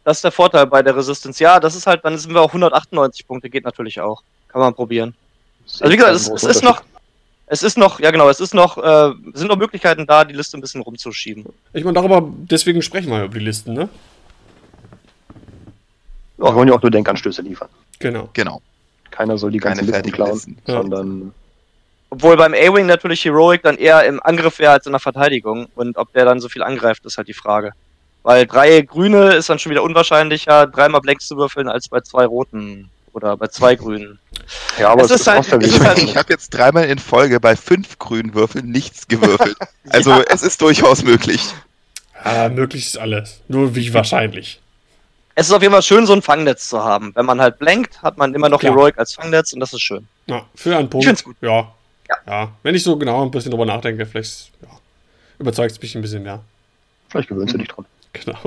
Das 0.04 0.18
ist 0.18 0.24
der 0.24 0.30
Vorteil 0.30 0.66
bei 0.66 0.82
der 0.82 0.94
Resistance. 0.94 1.42
Ja, 1.42 1.58
das 1.58 1.74
ist 1.74 1.86
halt, 1.86 2.04
dann 2.04 2.16
sind 2.16 2.32
wir 2.32 2.40
auf 2.40 2.50
198 2.50 3.26
Punkte, 3.26 3.50
geht 3.50 3.64
natürlich 3.64 4.00
auch. 4.00 4.22
Kann 4.48 4.60
man 4.60 4.74
probieren. 4.74 5.14
Also 5.80 5.92
wie 5.92 5.96
gesagt, 5.96 6.14
es, 6.14 6.28
es 6.28 6.44
ist 6.44 6.62
noch, 6.62 6.82
es 7.46 7.62
ist 7.62 7.76
noch, 7.76 7.98
ja 7.98 8.10
genau, 8.10 8.28
es 8.28 8.38
ist 8.38 8.54
noch, 8.54 8.78
äh, 8.78 9.12
sind 9.34 9.48
noch 9.48 9.56
Möglichkeiten 9.56 10.06
da, 10.06 10.24
die 10.24 10.34
Liste 10.34 10.56
ein 10.56 10.60
bisschen 10.60 10.82
rumzuschieben. 10.82 11.44
Ich 11.72 11.82
meine, 11.82 11.94
darüber, 11.94 12.22
deswegen 12.22 12.82
sprechen 12.82 13.10
wir 13.10 13.24
über 13.24 13.38
die 13.38 13.44
Listen, 13.44 13.72
ne? 13.72 13.88
Wir 16.36 16.54
wollen 16.54 16.68
ja 16.68 16.74
auch 16.74 16.82
nur 16.82 16.90
Denkanstöße 16.90 17.42
liefern. 17.42 17.68
Genau. 17.98 18.28
Genau. 18.32 18.60
Keiner 19.10 19.38
soll 19.38 19.50
die 19.50 19.58
ganze 19.58 19.84
Listen 19.84 20.12
klauen, 20.12 20.32
Listen. 20.32 20.58
sondern 20.66 21.32
obwohl 22.10 22.36
beim 22.36 22.54
A-Wing 22.54 22.86
natürlich 22.86 23.24
Heroic 23.24 23.62
dann 23.62 23.76
eher 23.76 24.04
im 24.04 24.22
Angriff 24.22 24.58
wäre 24.58 24.72
als 24.72 24.86
in 24.86 24.92
der 24.92 25.00
Verteidigung. 25.00 25.66
Und 25.74 25.96
ob 25.96 26.12
der 26.12 26.24
dann 26.24 26.40
so 26.40 26.48
viel 26.48 26.62
angreift, 26.62 27.04
ist 27.04 27.18
halt 27.18 27.28
die 27.28 27.34
Frage. 27.34 27.72
Weil 28.22 28.46
drei 28.46 28.80
Grüne 28.82 29.34
ist 29.34 29.48
dann 29.48 29.58
schon 29.58 29.70
wieder 29.70 29.82
unwahrscheinlicher, 29.82 30.66
dreimal 30.66 31.00
Blanks 31.00 31.26
zu 31.26 31.36
würfeln, 31.36 31.68
als 31.68 31.88
bei 31.88 32.00
zwei 32.00 32.24
Roten. 32.24 32.90
Oder 33.12 33.36
bei 33.36 33.48
zwei 33.48 33.76
Grünen. 33.76 34.18
Ja, 34.78 34.90
aber 34.90 35.02
es, 35.02 35.10
es 35.10 35.22
ist, 35.22 35.26
halt, 35.26 35.62
ich, 35.62 35.80
halt, 35.80 36.02
ich 36.02 36.16
habe 36.16 36.32
jetzt 36.32 36.50
dreimal 36.50 36.84
in 36.84 36.98
Folge 36.98 37.40
bei 37.40 37.56
fünf 37.56 37.98
grünen 37.98 38.34
Würfeln 38.34 38.70
nichts 38.70 39.08
gewürfelt. 39.08 39.56
Also 39.88 40.10
ja. 40.10 40.24
es 40.28 40.42
ist 40.42 40.60
durchaus 40.60 41.04
möglich. 41.04 41.40
Ja, 42.24 42.48
möglich 42.48 42.86
ist 42.86 42.98
alles. 42.98 43.40
Nur 43.46 43.76
wie 43.76 43.94
wahrscheinlich. 43.94 44.60
Es 45.38 45.48
ist 45.48 45.52
auf 45.52 45.60
jeden 45.60 45.72
Fall 45.72 45.82
schön, 45.82 46.06
so 46.06 46.14
ein 46.14 46.22
Fangnetz 46.22 46.66
zu 46.70 46.82
haben. 46.82 47.12
Wenn 47.14 47.26
man 47.26 47.42
halt 47.42 47.58
blankt, 47.58 48.00
hat 48.02 48.16
man 48.16 48.34
immer 48.34 48.48
noch 48.48 48.58
Klar. 48.58 48.72
Heroic 48.72 48.98
als 48.98 49.12
Fangnetz 49.12 49.52
und 49.52 49.60
das 49.60 49.70
ist 49.74 49.82
schön. 49.82 50.08
Ja, 50.26 50.46
für 50.54 50.74
einen 50.74 50.88
Punkt. 50.88 51.04
Ich 51.04 51.08
find's 51.08 51.22
gut. 51.22 51.36
Ja, 51.42 51.74
ja. 52.08 52.16
ja. 52.26 52.52
Wenn 52.62 52.74
ich 52.74 52.82
so 52.82 52.96
genau 52.96 53.22
ein 53.22 53.30
bisschen 53.30 53.50
drüber 53.50 53.66
nachdenke, 53.66 54.06
vielleicht 54.06 54.50
ja, 54.62 54.68
überzeugt 55.38 55.72
es 55.72 55.82
mich 55.82 55.94
ein 55.94 56.00
bisschen 56.00 56.22
mehr. 56.22 56.40
Vielleicht 57.10 57.28
gewöhnst 57.28 57.52
du 57.52 57.58
dich 57.58 57.68
dran. 57.68 57.84
Genau. 58.14 58.38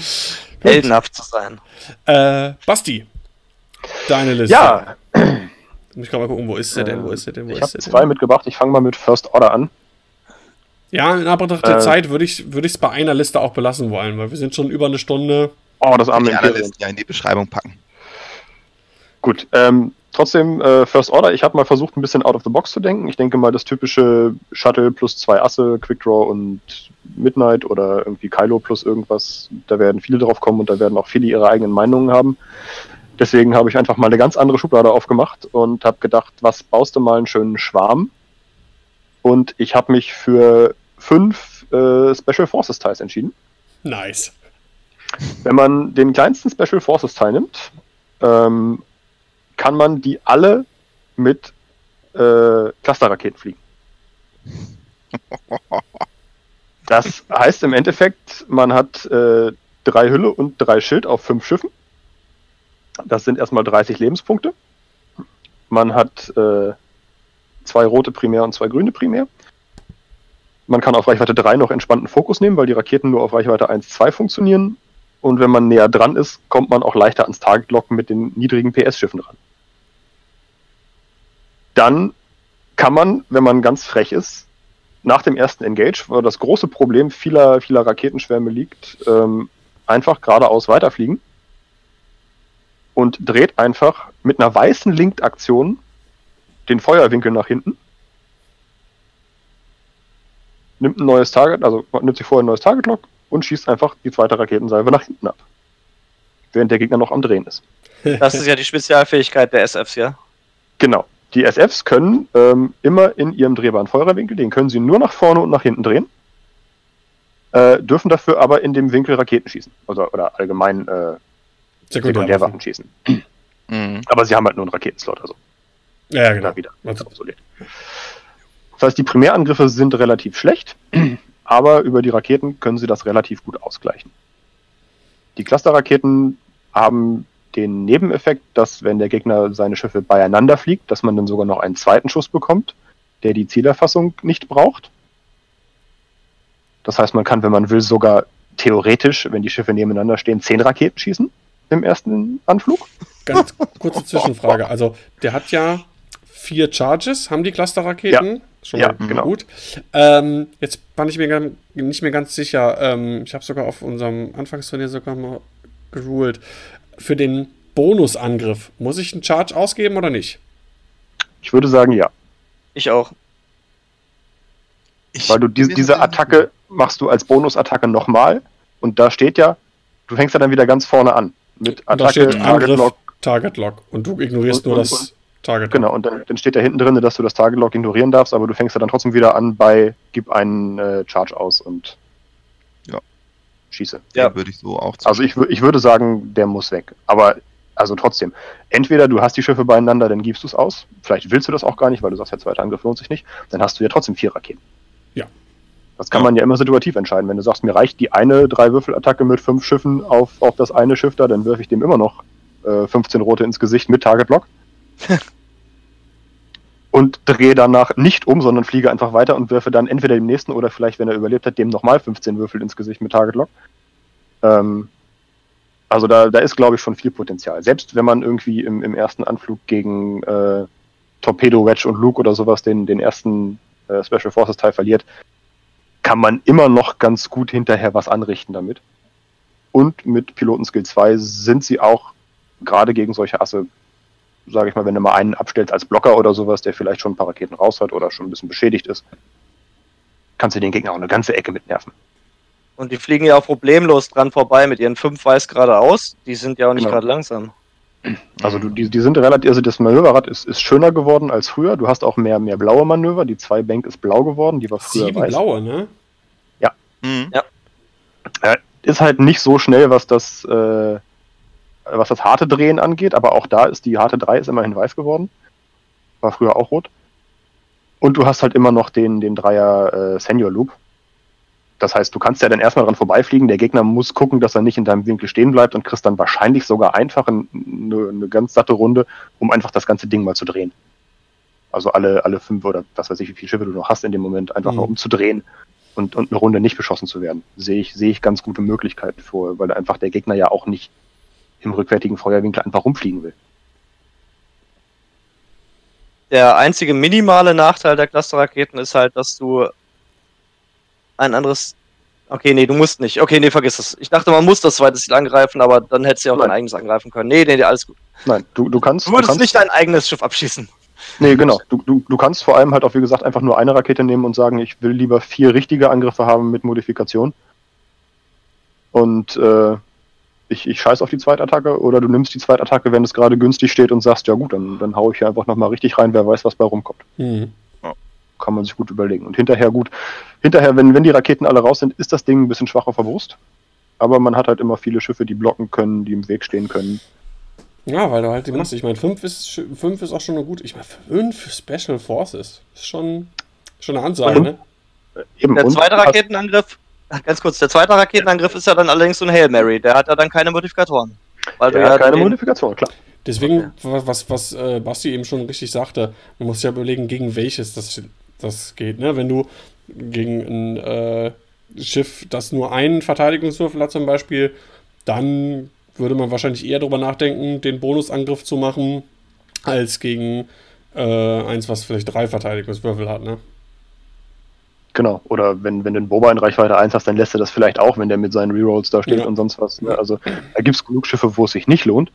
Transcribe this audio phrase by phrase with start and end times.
[0.60, 1.60] Heldenhaft zu sein.
[2.06, 3.06] Äh, Basti,
[4.08, 4.54] deine Liste.
[4.54, 4.96] Ja.
[5.94, 7.04] Ich kann mal gucken, wo ist der denn?
[7.04, 7.48] Wo ist der denn?
[7.48, 8.08] Wo ich habe zwei denn?
[8.08, 8.46] mitgebracht.
[8.46, 9.68] Ich fange mal mit First Order an.
[10.90, 13.90] Ja, in Anbetracht der äh, Zeit würde ich es würd bei einer Liste auch belassen
[13.90, 15.50] wollen, weil wir sind schon über eine Stunde.
[15.84, 17.78] Oh, das arme Die ja in die Beschreibung packen.
[19.20, 22.50] Gut, ähm, Trotzdem, äh, First Order, ich habe mal versucht, ein bisschen out of the
[22.50, 23.08] box zu denken.
[23.08, 26.60] Ich denke mal, das typische Shuttle plus zwei Asse, Quick Draw und
[27.16, 31.06] Midnight oder irgendwie Kylo plus irgendwas, da werden viele drauf kommen und da werden auch
[31.06, 32.36] viele ihre eigenen Meinungen haben.
[33.18, 36.94] Deswegen habe ich einfach mal eine ganz andere Schublade aufgemacht und habe gedacht, was baust
[36.94, 38.10] du mal einen schönen Schwarm?
[39.22, 43.32] Und ich habe mich für fünf äh, Special Forces Teils entschieden.
[43.82, 44.32] Nice.
[45.42, 47.72] Wenn man den kleinsten Special Forces Teil nimmt,
[48.20, 48.82] ähm,
[49.56, 50.64] kann man die alle
[51.16, 51.52] mit
[52.14, 53.58] äh, Clusterraketen fliegen.
[56.86, 59.52] Das heißt im Endeffekt, man hat äh,
[59.84, 61.70] drei Hülle und drei Schild auf fünf Schiffen.
[63.06, 64.52] Das sind erstmal 30 Lebenspunkte.
[65.70, 66.72] Man hat äh,
[67.64, 69.26] zwei rote Primär und zwei grüne Primär.
[70.66, 73.68] Man kann auf Reichweite 3 noch entspannten Fokus nehmen, weil die Raketen nur auf Reichweite
[73.68, 74.76] 1, 2 funktionieren.
[75.22, 78.32] Und wenn man näher dran ist, kommt man auch leichter ans Target locken mit den
[78.34, 79.36] niedrigen PS-Schiffen ran.
[81.74, 82.12] Dann
[82.76, 84.48] kann man, wenn man ganz frech ist,
[85.04, 89.48] nach dem ersten Engage, wo das große Problem vieler, vieler Raketenschwärme liegt, ähm,
[89.86, 91.20] einfach geradeaus weiterfliegen
[92.94, 95.78] und dreht einfach mit einer weißen Linked-Aktion
[96.68, 97.76] den Feuerwinkel nach hinten,
[100.80, 104.10] nimmt ein neues Target, also nimmt sich vorher ein neues Target-Lock und schießt einfach die
[104.10, 105.36] zweite Raketensalve nach hinten ab.
[106.52, 107.62] Während der Gegner noch am Drehen ist.
[108.18, 110.18] Das ist ja die Spezialfähigkeit der SFs, ja?
[110.78, 111.06] Genau.
[111.34, 115.40] Die SFs können ähm, immer in ihrem drehbaren Feuerwinkel, den können sie nur nach vorne
[115.40, 116.06] und nach hinten drehen,
[117.52, 119.72] äh, dürfen dafür aber in dem Winkel Raketen schießen.
[119.86, 121.14] Also, oder allgemein äh,
[121.90, 122.84] Sekundärwaffen schießen.
[123.68, 124.00] Mhm.
[124.06, 125.34] Aber sie haben halt nur einen Raketenslot, also.
[126.10, 126.54] Ja, ja genau.
[126.56, 127.36] Wieder obsolet.
[128.72, 130.76] Das heißt, die Primärangriffe sind relativ schlecht,
[131.52, 134.10] aber über die Raketen können sie das relativ gut ausgleichen.
[135.36, 136.38] Die Clusterraketen
[136.72, 137.26] haben
[137.56, 141.60] den Nebeneffekt, dass wenn der Gegner seine Schiffe beieinander fliegt, dass man dann sogar noch
[141.60, 142.74] einen zweiten Schuss bekommt,
[143.22, 144.90] der die Zielerfassung nicht braucht.
[146.82, 148.24] Das heißt, man kann, wenn man will, sogar
[148.56, 151.30] theoretisch, wenn die Schiffe nebeneinander stehen, zehn Raketen schießen
[151.70, 152.88] im ersten Anflug.
[153.24, 154.66] Ganz kurze Zwischenfrage.
[154.66, 155.80] Also, der hat ja
[156.24, 158.36] vier Charges, haben die Clusterraketen.
[158.36, 158.42] Ja.
[158.62, 159.24] Schon ja, genau.
[159.24, 159.44] gut.
[159.92, 162.78] Ähm, jetzt bin ich mir nicht mehr ganz sicher.
[162.80, 165.40] Ähm, ich habe sogar auf unserem Anfangsturnier sogar mal
[165.90, 166.40] geruled
[166.98, 170.38] für den Bonusangriff, muss ich einen Charge ausgeben oder nicht?
[171.42, 172.10] Ich würde sagen, ja.
[172.74, 173.12] Ich auch.
[175.12, 178.42] Ich Weil du die, diese Attacke machst du als Bonusattacke nochmal
[178.80, 179.56] und da steht ja,
[180.06, 181.34] du fängst ja dann wieder ganz vorne an.
[181.58, 182.96] Mit Attacke, Target Angriff, Lock.
[183.20, 183.82] Target Lock.
[183.90, 185.12] Und du ignorierst und, nur und, das und,
[185.42, 185.72] Target Lock.
[185.72, 188.32] Genau, und dann, dann, steht da hinten drin, dass du das Target Lock ignorieren darfst,
[188.32, 191.96] aber du fängst ja dann trotzdem wieder an bei gib einen äh, Charge aus und
[193.72, 194.00] schieße.
[194.14, 196.94] Ja, würde ich so auch Also ich, ich würde sagen, der muss weg.
[197.06, 197.36] Aber
[197.74, 198.32] also trotzdem,
[198.68, 200.86] entweder du hast die Schiffe beieinander, dann gibst du es aus.
[201.02, 203.10] Vielleicht willst du das auch gar nicht, weil du sagst, der zweite Angriff lohnt sich
[203.10, 203.24] nicht.
[203.50, 204.60] Dann hast du ja trotzdem vier Raketen.
[205.14, 205.26] Ja.
[205.98, 206.24] Das kann ja.
[206.24, 207.28] man ja immer situativ entscheiden.
[207.28, 210.96] Wenn du sagst, mir reicht die eine Drei-Würfel-Attacke mit fünf Schiffen auf, auf das eine
[210.96, 212.22] Schiff da, dann werfe ich dem immer noch
[212.64, 214.46] äh, 15 Rote ins Gesicht mit Target-Lock.
[216.90, 220.52] und drehe danach nicht um, sondern fliege einfach weiter und werfe dann entweder dem nächsten
[220.52, 223.48] oder vielleicht, wenn er überlebt hat, dem nochmal 15 Würfel ins Gesicht mit Target-Lock.
[224.42, 224.88] Ähm,
[225.88, 227.62] also da, da ist, glaube ich, schon viel Potenzial.
[227.62, 230.66] Selbst wenn man irgendwie im, im ersten Anflug gegen äh,
[231.20, 233.58] Torpedo, Wedge und Luke oder sowas den, den ersten
[233.88, 235.04] äh, Special Forces Teil verliert,
[236.02, 238.80] kann man immer noch ganz gut hinterher was anrichten damit.
[239.70, 242.12] Und mit Pilotenskill 2 sind sie auch
[242.62, 243.66] gerade gegen solche Asse,
[244.46, 247.12] sage ich mal, wenn du mal einen abstellst als Blocker oder sowas, der vielleicht schon
[247.12, 249.04] ein paar Raketen raus hat oder schon ein bisschen beschädigt ist,
[250.38, 251.92] kannst du den Gegner auch eine ganze Ecke mitnerven.
[252.76, 256.16] Und die fliegen ja auch problemlos dran vorbei mit ihren fünf Weiß geradeaus.
[256.26, 256.94] Die sind ja auch nicht genau.
[256.94, 257.52] gerade langsam.
[258.42, 261.76] Also du, die, die sind relativ, also das Manöverrad ist, ist schöner geworden als früher.
[261.76, 263.24] Du hast auch mehr, mehr blaue Manöver.
[263.24, 265.28] Die zwei Bank ist blau geworden, die war früher Sieben weiß.
[265.28, 265.86] blaue, ne?
[266.58, 266.72] Ja.
[267.02, 267.30] Mhm.
[267.32, 267.44] ja.
[268.40, 270.98] Äh, ist halt nicht so schnell, was das, äh,
[271.84, 274.96] was das harte Drehen angeht, aber auch da ist die harte 3 ist immerhin weiß
[274.96, 275.30] geworden.
[276.20, 276.90] War früher auch rot.
[277.98, 280.72] Und du hast halt immer noch den, den Dreier äh, Senior Loop,
[281.82, 284.62] das heißt, du kannst ja dann erstmal dran vorbeifliegen, der Gegner muss gucken, dass er
[284.62, 288.54] nicht in deinem Winkel stehen bleibt und kriegst dann wahrscheinlich sogar einfach eine, eine ganz
[288.54, 289.04] satte Runde,
[289.40, 290.70] um einfach das ganze Ding mal zu drehen.
[291.72, 294.12] Also alle, alle fünf oder was weiß ich, wie viele Schiffe du noch hast in
[294.12, 294.76] dem Moment, einfach mhm.
[294.76, 295.42] mal umzudrehen
[295.96, 297.42] und, und eine Runde nicht beschossen zu werden.
[297.56, 300.92] Sehe ich, sehe ich ganz gute Möglichkeiten vor, weil einfach der Gegner ja auch nicht
[301.64, 303.34] im rückwärtigen Feuerwinkel einfach rumfliegen will.
[306.30, 309.66] Der einzige minimale Nachteil der Clusterraketen ist halt, dass du
[311.18, 311.76] ein anderes.
[312.30, 313.20] Okay, nee, du musst nicht.
[313.20, 313.96] Okay, nee, vergiss es.
[314.00, 316.48] Ich dachte, man muss das zweite Ziel angreifen, aber dann hättest du ja auch Nein.
[316.48, 317.28] dein eigenes angreifen können.
[317.28, 317.96] Nee, nee, alles gut.
[318.24, 319.06] Nein, du, du kannst.
[319.06, 320.68] Du würdest du kannst, nicht dein eigenes Schiff abschießen.
[321.18, 321.60] Nee, genau.
[321.68, 324.24] Du, du, du kannst vor allem halt auch, wie gesagt, einfach nur eine Rakete nehmen
[324.24, 327.34] und sagen, ich will lieber vier richtige Angriffe haben mit Modifikation.
[328.92, 329.76] Und äh,
[330.52, 333.72] ich, ich scheiß auf die Zweitattacke oder du nimmst die Zweitattacke, wenn es gerade günstig
[333.72, 336.26] steht und sagst, ja gut, dann, dann hau ich hier einfach nochmal richtig rein, wer
[336.26, 337.00] weiß, was bei rumkommt.
[337.16, 337.52] Mhm
[338.42, 339.24] kann man sich gut überlegen.
[339.24, 339.90] Und hinterher gut,
[340.42, 342.96] hinterher, wenn, wenn die Raketen alle raus sind, ist das Ding ein bisschen schwach auf
[342.96, 343.38] der Brust.
[343.98, 347.00] Aber man hat halt immer viele Schiffe, die blocken können, die im Weg stehen können.
[347.84, 348.76] Ja, weil du halt die Masse.
[348.76, 350.64] Ich meine, 5 ist, fünf ist auch schon eine gute.
[350.64, 353.28] Ich meine, 5 Special Forces ist schon,
[353.80, 354.58] schon eine Ansage, ne?
[355.38, 356.78] Eben, der zweite Raketenangriff,
[357.20, 359.80] ganz kurz, der zweite Raketenangriff ist ja dann allerdings so ein Hail Mary.
[359.80, 361.16] Der hat ja dann keine Modifikatoren.
[361.58, 362.90] Weil der hat ja keine Modifikatoren, klar.
[363.26, 364.02] Deswegen, okay.
[364.04, 368.02] was, was äh, Basti eben schon richtig sagte, man muss ja überlegen, gegen welches das
[368.42, 368.98] das geht.
[368.98, 369.16] Ne?
[369.16, 369.46] Wenn du
[369.88, 371.32] gegen ein äh,
[371.78, 374.52] Schiff, das nur einen Verteidigungswürfel hat zum Beispiel,
[375.04, 379.02] dann würde man wahrscheinlich eher darüber nachdenken, den Bonusangriff zu machen,
[379.62, 380.48] als gegen
[380.94, 383.22] äh, eins, was vielleicht drei Verteidigungswürfel hat.
[383.22, 383.38] Ne?
[384.94, 387.50] Genau, oder wenn, wenn du einen Boba in Reichweite 1 hast, dann lässt er das
[387.50, 389.26] vielleicht auch, wenn der mit seinen Rerolls da steht ja.
[389.26, 389.80] und sonst was.
[389.80, 389.96] Ne?
[389.96, 390.18] Also
[390.54, 392.12] da gibt es genug Schiffe, wo es sich nicht lohnt.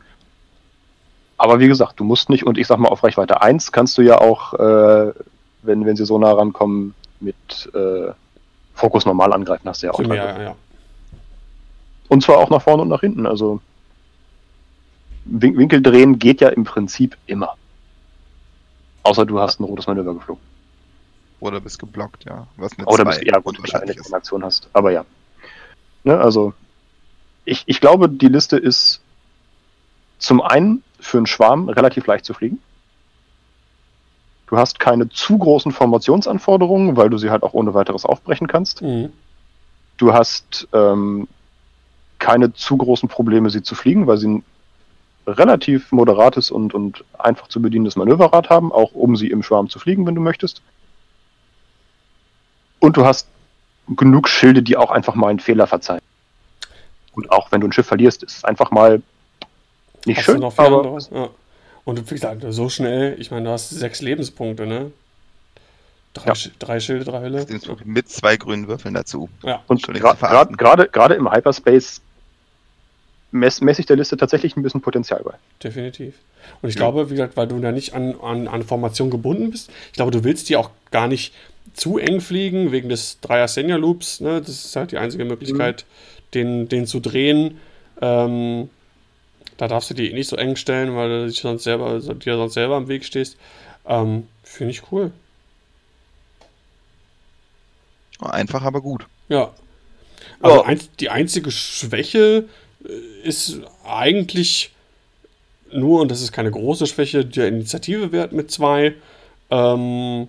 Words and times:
Aber 1.39 1.59
wie 1.59 1.67
gesagt, 1.67 1.99
du 1.99 2.03
musst 2.03 2.29
nicht, 2.29 2.45
und 2.45 2.57
ich 2.57 2.67
sag 2.67 2.77
mal, 2.77 2.89
auf 2.89 3.03
Reichweite 3.03 3.41
1 3.41 3.71
kannst 3.71 3.97
du 3.97 4.03
ja 4.03 4.19
auch 4.19 4.53
äh, 4.53 5.11
wenn, 5.67 5.85
wenn 5.85 5.95
sie 5.95 6.05
so 6.05 6.17
nah 6.17 6.31
rankommen, 6.31 6.95
mit 7.19 7.69
äh, 7.73 8.11
Fokus 8.73 9.05
normal 9.05 9.33
angreifen, 9.33 9.67
hast 9.67 9.83
du 9.83 9.87
ja 9.87 9.93
auch. 9.93 9.99
Ja, 9.99 10.41
ja. 10.41 10.55
Und 12.09 12.23
zwar 12.23 12.37
auch 12.37 12.49
nach 12.49 12.61
vorne 12.61 12.83
und 12.83 12.89
nach 12.89 13.01
hinten. 13.01 13.25
Also 13.25 13.59
Win 15.25 15.57
Winkel 15.57 15.81
drehen 15.81 16.19
geht 16.19 16.41
ja 16.41 16.49
im 16.49 16.63
Prinzip 16.63 17.17
immer. 17.25 17.55
Außer 19.03 19.25
du 19.25 19.39
hast 19.39 19.59
ein 19.59 19.63
rotes 19.63 19.87
Manöver 19.87 20.13
geflogen. 20.13 20.41
Oder 21.39 21.59
bist 21.59 21.79
geblockt, 21.79 22.25
ja. 22.25 22.47
Was 22.57 22.77
mit 22.77 22.87
Oder 22.87 23.05
bist, 23.05 23.23
ja, 23.23 23.37
gut, 23.39 23.59
wahrscheinlich 23.59 24.03
eine 24.03 24.15
Aktion 24.15 24.43
hast. 24.43 24.69
Aber 24.73 24.91
ja. 24.91 25.05
Ne, 26.03 26.17
also, 26.17 26.53
ich, 27.45 27.63
ich 27.67 27.79
glaube, 27.79 28.09
die 28.09 28.27
Liste 28.27 28.57
ist 28.57 29.01
zum 30.17 30.41
einen 30.41 30.83
für 30.99 31.17
einen 31.17 31.27
Schwarm 31.27 31.69
relativ 31.69 32.07
leicht 32.07 32.25
zu 32.25 32.33
fliegen. 32.33 32.59
Du 34.47 34.57
hast 34.57 34.79
keine 34.79 35.09
zu 35.09 35.37
großen 35.37 35.71
Formationsanforderungen, 35.71 36.95
weil 36.97 37.09
du 37.09 37.17
sie 37.17 37.29
halt 37.29 37.43
auch 37.43 37.53
ohne 37.53 37.73
weiteres 37.73 38.05
aufbrechen 38.05 38.47
kannst. 38.47 38.81
Mhm. 38.81 39.11
Du 39.97 40.13
hast 40.13 40.67
ähm, 40.73 41.27
keine 42.19 42.53
zu 42.53 42.77
großen 42.77 43.09
Probleme, 43.09 43.49
sie 43.49 43.61
zu 43.61 43.75
fliegen, 43.75 44.07
weil 44.07 44.17
sie 44.17 44.29
ein 44.29 44.43
relativ 45.27 45.91
moderates 45.91 46.49
und, 46.49 46.73
und 46.73 47.03
einfach 47.17 47.49
zu 47.49 47.61
bedienendes 47.61 47.97
Manöverrad 47.97 48.49
haben, 48.49 48.71
auch 48.71 48.93
um 48.93 49.17
sie 49.17 49.29
im 49.29 49.43
Schwarm 49.43 49.69
zu 49.69 49.79
fliegen, 49.79 50.07
wenn 50.07 50.15
du 50.15 50.21
möchtest. 50.21 50.61
Und 52.87 52.95
du 52.95 53.05
hast 53.05 53.27
genug 53.97 54.29
Schilde, 54.29 54.63
die 54.63 54.77
auch 54.77 54.91
einfach 54.91 55.13
mal 55.13 55.27
einen 55.27 55.41
Fehler 55.41 55.67
verzeihen. 55.67 56.01
Und 57.11 57.29
auch 57.33 57.51
wenn 57.51 57.59
du 57.59 57.67
ein 57.67 57.73
Schiff 57.73 57.85
verlierst, 57.85 58.23
ist 58.23 58.37
es 58.37 58.43
einfach 58.45 58.71
mal 58.71 59.01
nicht 60.05 60.19
hast 60.19 60.23
schön, 60.23 60.41
aber 60.41 60.97
ja. 61.11 61.29
Und 61.83 62.09
wie 62.09 62.15
gesagt, 62.15 62.45
so 62.47 62.69
schnell, 62.69 63.19
ich 63.19 63.29
meine, 63.29 63.43
du 63.43 63.51
hast 63.51 63.71
sechs 63.71 63.99
Lebenspunkte, 63.99 64.65
ne? 64.65 64.93
Drei, 66.13 66.31
ja. 66.31 66.51
drei 66.59 66.79
Schilde, 66.79 67.03
drei 67.03 67.23
Hülle. 67.23 67.45
Mit 67.83 68.07
zwei 68.07 68.37
grünen 68.37 68.69
Würfeln 68.69 68.93
dazu. 68.93 69.27
Ja. 69.43 69.61
Und 69.67 69.83
gerade 69.83 70.87
gra 70.87 71.07
im 71.07 71.29
Hyperspace 71.29 71.99
messe 73.31 73.65
mess 73.65 73.79
ich 73.79 73.85
der 73.85 73.97
Liste 73.97 74.15
tatsächlich 74.15 74.55
ein 74.55 74.63
bisschen 74.63 74.79
Potenzial 74.79 75.23
bei. 75.25 75.33
Definitiv. 75.61 76.15
Und 76.61 76.69
ich 76.69 76.75
ja. 76.75 76.79
glaube, 76.79 77.09
wie 77.09 77.15
gesagt, 77.15 77.35
weil 77.35 77.49
du 77.49 77.59
da 77.59 77.73
nicht 77.73 77.93
an, 77.93 78.15
an, 78.21 78.47
an 78.47 78.63
Formation 78.63 79.09
gebunden 79.09 79.51
bist, 79.51 79.69
ich 79.87 79.93
glaube, 79.97 80.11
du 80.11 80.23
willst 80.23 80.47
die 80.47 80.55
auch 80.55 80.71
gar 80.89 81.09
nicht 81.09 81.33
zu 81.73 81.97
eng 81.97 82.21
fliegen, 82.21 82.71
wegen 82.71 82.89
des 82.89 83.19
Dreier 83.19 83.47
Senior 83.47 83.79
Loops. 83.79 84.19
Ne? 84.19 84.41
Das 84.41 84.65
ist 84.65 84.75
halt 84.75 84.91
die 84.91 84.97
einzige 84.97 85.25
Möglichkeit, 85.25 85.85
mhm. 85.85 86.31
den, 86.33 86.69
den 86.69 86.87
zu 86.87 86.99
drehen. 86.99 87.59
Ähm, 88.01 88.69
da 89.57 89.67
darfst 89.67 89.89
du 89.89 89.93
die 89.93 90.09
eh 90.09 90.13
nicht 90.13 90.29
so 90.29 90.35
eng 90.35 90.55
stellen, 90.55 90.95
weil 90.95 91.09
du 91.09 91.27
dich 91.27 91.41
sonst 91.41 91.63
selber, 91.63 91.99
dir 91.99 92.35
sonst 92.35 92.53
selber 92.53 92.77
im 92.77 92.87
Weg 92.87 93.05
stehst. 93.05 93.37
Ähm, 93.85 94.27
Finde 94.43 94.71
ich 94.71 94.91
cool. 94.91 95.11
Einfach, 98.19 98.63
aber 98.63 98.81
gut. 98.81 99.05
Ja. 99.29 99.53
Also 100.41 100.61
oh. 100.61 100.63
ein, 100.63 100.79
die 100.99 101.09
einzige 101.09 101.51
Schwäche 101.51 102.45
äh, 102.83 103.27
ist 103.27 103.59
eigentlich 103.83 104.71
nur, 105.71 106.01
und 106.01 106.09
das 106.09 106.21
ist 106.21 106.31
keine 106.31 106.51
große 106.51 106.87
Schwäche, 106.87 107.25
der 107.25 107.47
Initiative-Wert 107.47 108.31
mit 108.31 108.51
zwei. 108.51 108.93
Ähm, 109.49 110.27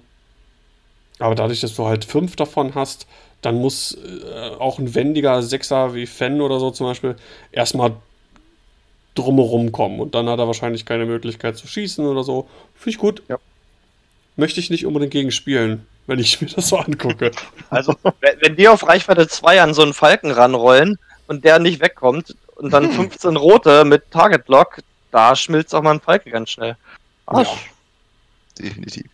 Aber 1.19 1.35
dadurch, 1.35 1.61
dass 1.61 1.75
du 1.75 1.87
halt 1.87 2.05
fünf 2.05 2.37
davon 2.37 2.75
hast, 2.75 3.07
dann 3.43 3.57
muss 3.57 3.97
äh, 3.97 4.51
auch 4.59 4.79
ein 4.79 4.95
wendiger 4.95 5.43
Sechser 5.43 5.95
wie 5.95 6.07
Fenn 6.07 6.41
oder 6.41 6.59
so 6.59 6.71
zum 6.71 6.87
Beispiel 6.87 7.17
erstmal 7.53 7.95
drumherum 9.15 9.73
kommen. 9.73 10.01
Und 10.01 10.15
dann 10.15 10.29
hat 10.29 10.39
er 10.39 10.47
wahrscheinlich 10.47 10.87
keine 10.87 11.07
Möglichkeit 11.07 11.57
zu 11.57 11.67
schießen 11.67 12.05
oder 12.07 12.25
so. 12.25 12.49
Finde 12.75 12.91
ich 12.91 12.99
gut. 12.99 13.23
Ja. 13.29 13.39
Möchte 14.37 14.61
ich 14.61 14.71
nicht 14.71 14.87
unbedingt 14.87 15.13
gegen 15.13 15.31
spielen, 15.31 15.87
wenn 16.07 16.19
ich 16.19 16.41
mir 16.41 16.49
das 16.49 16.69
so 16.69 16.79
angucke. 16.79 17.31
Also, 17.71 17.95
wenn, 18.41 18.57
die 18.57 18.69
auf 18.69 18.87
Reichweite 18.87 19.29
2 19.29 19.63
an 19.63 19.75
so 19.75 19.83
einen 19.83 19.95
Falken 19.95 20.31
ranrollen 20.31 20.99
und 21.27 21.45
der 21.45 21.59
nicht 21.59 21.81
wegkommt 21.81 22.37
und 22.57 22.73
dann 22.73 22.91
15 22.93 23.37
rote 23.37 23.85
mit 23.85 24.11
Target 24.11 24.49
Lock, 24.49 24.81
da 25.11 25.35
schmilzt 25.35 25.75
auch 25.75 25.83
mal 25.83 25.95
ein 25.95 26.01
Falke 26.01 26.31
ganz 26.31 26.51
schnell. 26.51 26.77
Ja. 27.33 27.45
Definitiv. 28.59 29.07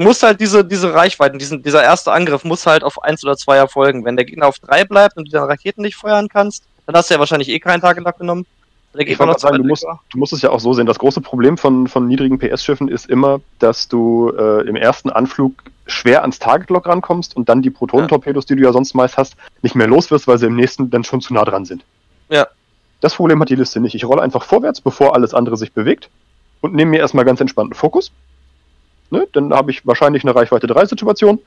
Du 0.00 0.06
musst 0.06 0.22
halt 0.22 0.40
diese, 0.40 0.64
diese 0.64 0.94
Reichweiten, 0.94 1.38
diesen, 1.38 1.62
dieser 1.62 1.82
erste 1.84 2.10
Angriff 2.10 2.42
muss 2.42 2.64
halt 2.64 2.84
auf 2.84 3.02
1 3.02 3.22
oder 3.22 3.36
2 3.36 3.58
erfolgen. 3.58 4.02
Wenn 4.06 4.16
der 4.16 4.24
Gegner 4.24 4.46
auf 4.46 4.58
3 4.58 4.86
bleibt 4.86 5.18
und 5.18 5.28
du 5.28 5.30
dann 5.30 5.44
Raketen 5.44 5.82
nicht 5.82 5.96
feuern 5.96 6.28
kannst, 6.28 6.64
dann 6.86 6.94
hast 6.94 7.10
du 7.10 7.14
ja 7.14 7.20
wahrscheinlich 7.20 7.50
eh 7.50 7.60
keinen 7.60 7.82
Target 7.82 8.04
Lock 8.04 8.16
genommen. 8.16 8.46
Ich 8.94 9.18
noch 9.18 9.38
sagen, 9.38 9.58
du, 9.58 9.64
musst, 9.64 9.84
du 9.84 10.18
musst 10.18 10.32
es 10.32 10.40
ja 10.40 10.48
auch 10.48 10.58
so 10.58 10.72
sehen. 10.72 10.86
Das 10.86 10.98
große 10.98 11.20
Problem 11.20 11.58
von, 11.58 11.86
von 11.86 12.08
niedrigen 12.08 12.38
PS-Schiffen 12.38 12.88
ist 12.88 13.10
immer, 13.10 13.42
dass 13.58 13.88
du 13.88 14.32
äh, 14.38 14.66
im 14.66 14.74
ersten 14.74 15.10
Anflug 15.10 15.52
schwer 15.86 16.22
ans 16.22 16.38
Target-Lock 16.38 16.88
rankommst 16.88 17.36
und 17.36 17.50
dann 17.50 17.60
die 17.60 17.68
Protonentorpedos, 17.68 18.46
die 18.46 18.56
du 18.56 18.62
ja 18.62 18.72
sonst 18.72 18.94
meist 18.94 19.18
hast, 19.18 19.36
nicht 19.60 19.74
mehr 19.74 19.86
los 19.86 20.10
wirst, 20.10 20.26
weil 20.26 20.38
sie 20.38 20.46
im 20.46 20.56
nächsten 20.56 20.88
dann 20.88 21.04
schon 21.04 21.20
zu 21.20 21.34
nah 21.34 21.44
dran 21.44 21.66
sind. 21.66 21.84
Ja. 22.30 22.48
Das 23.02 23.14
Problem 23.16 23.38
hat 23.42 23.50
die 23.50 23.54
Liste 23.54 23.80
nicht. 23.80 23.94
Ich 23.94 24.06
rolle 24.06 24.22
einfach 24.22 24.44
vorwärts, 24.44 24.80
bevor 24.80 25.14
alles 25.14 25.34
andere 25.34 25.58
sich 25.58 25.74
bewegt 25.74 26.08
und 26.62 26.74
nehme 26.74 26.92
mir 26.92 27.00
erstmal 27.00 27.26
ganz 27.26 27.42
entspannten 27.42 27.74
Fokus. 27.74 28.12
Ne? 29.10 29.26
Dann 29.32 29.52
habe 29.52 29.70
ich 29.70 29.86
wahrscheinlich 29.86 30.24
eine 30.24 30.34
Reichweite 30.34 30.66
3 30.66 30.86
Situation 30.86 31.40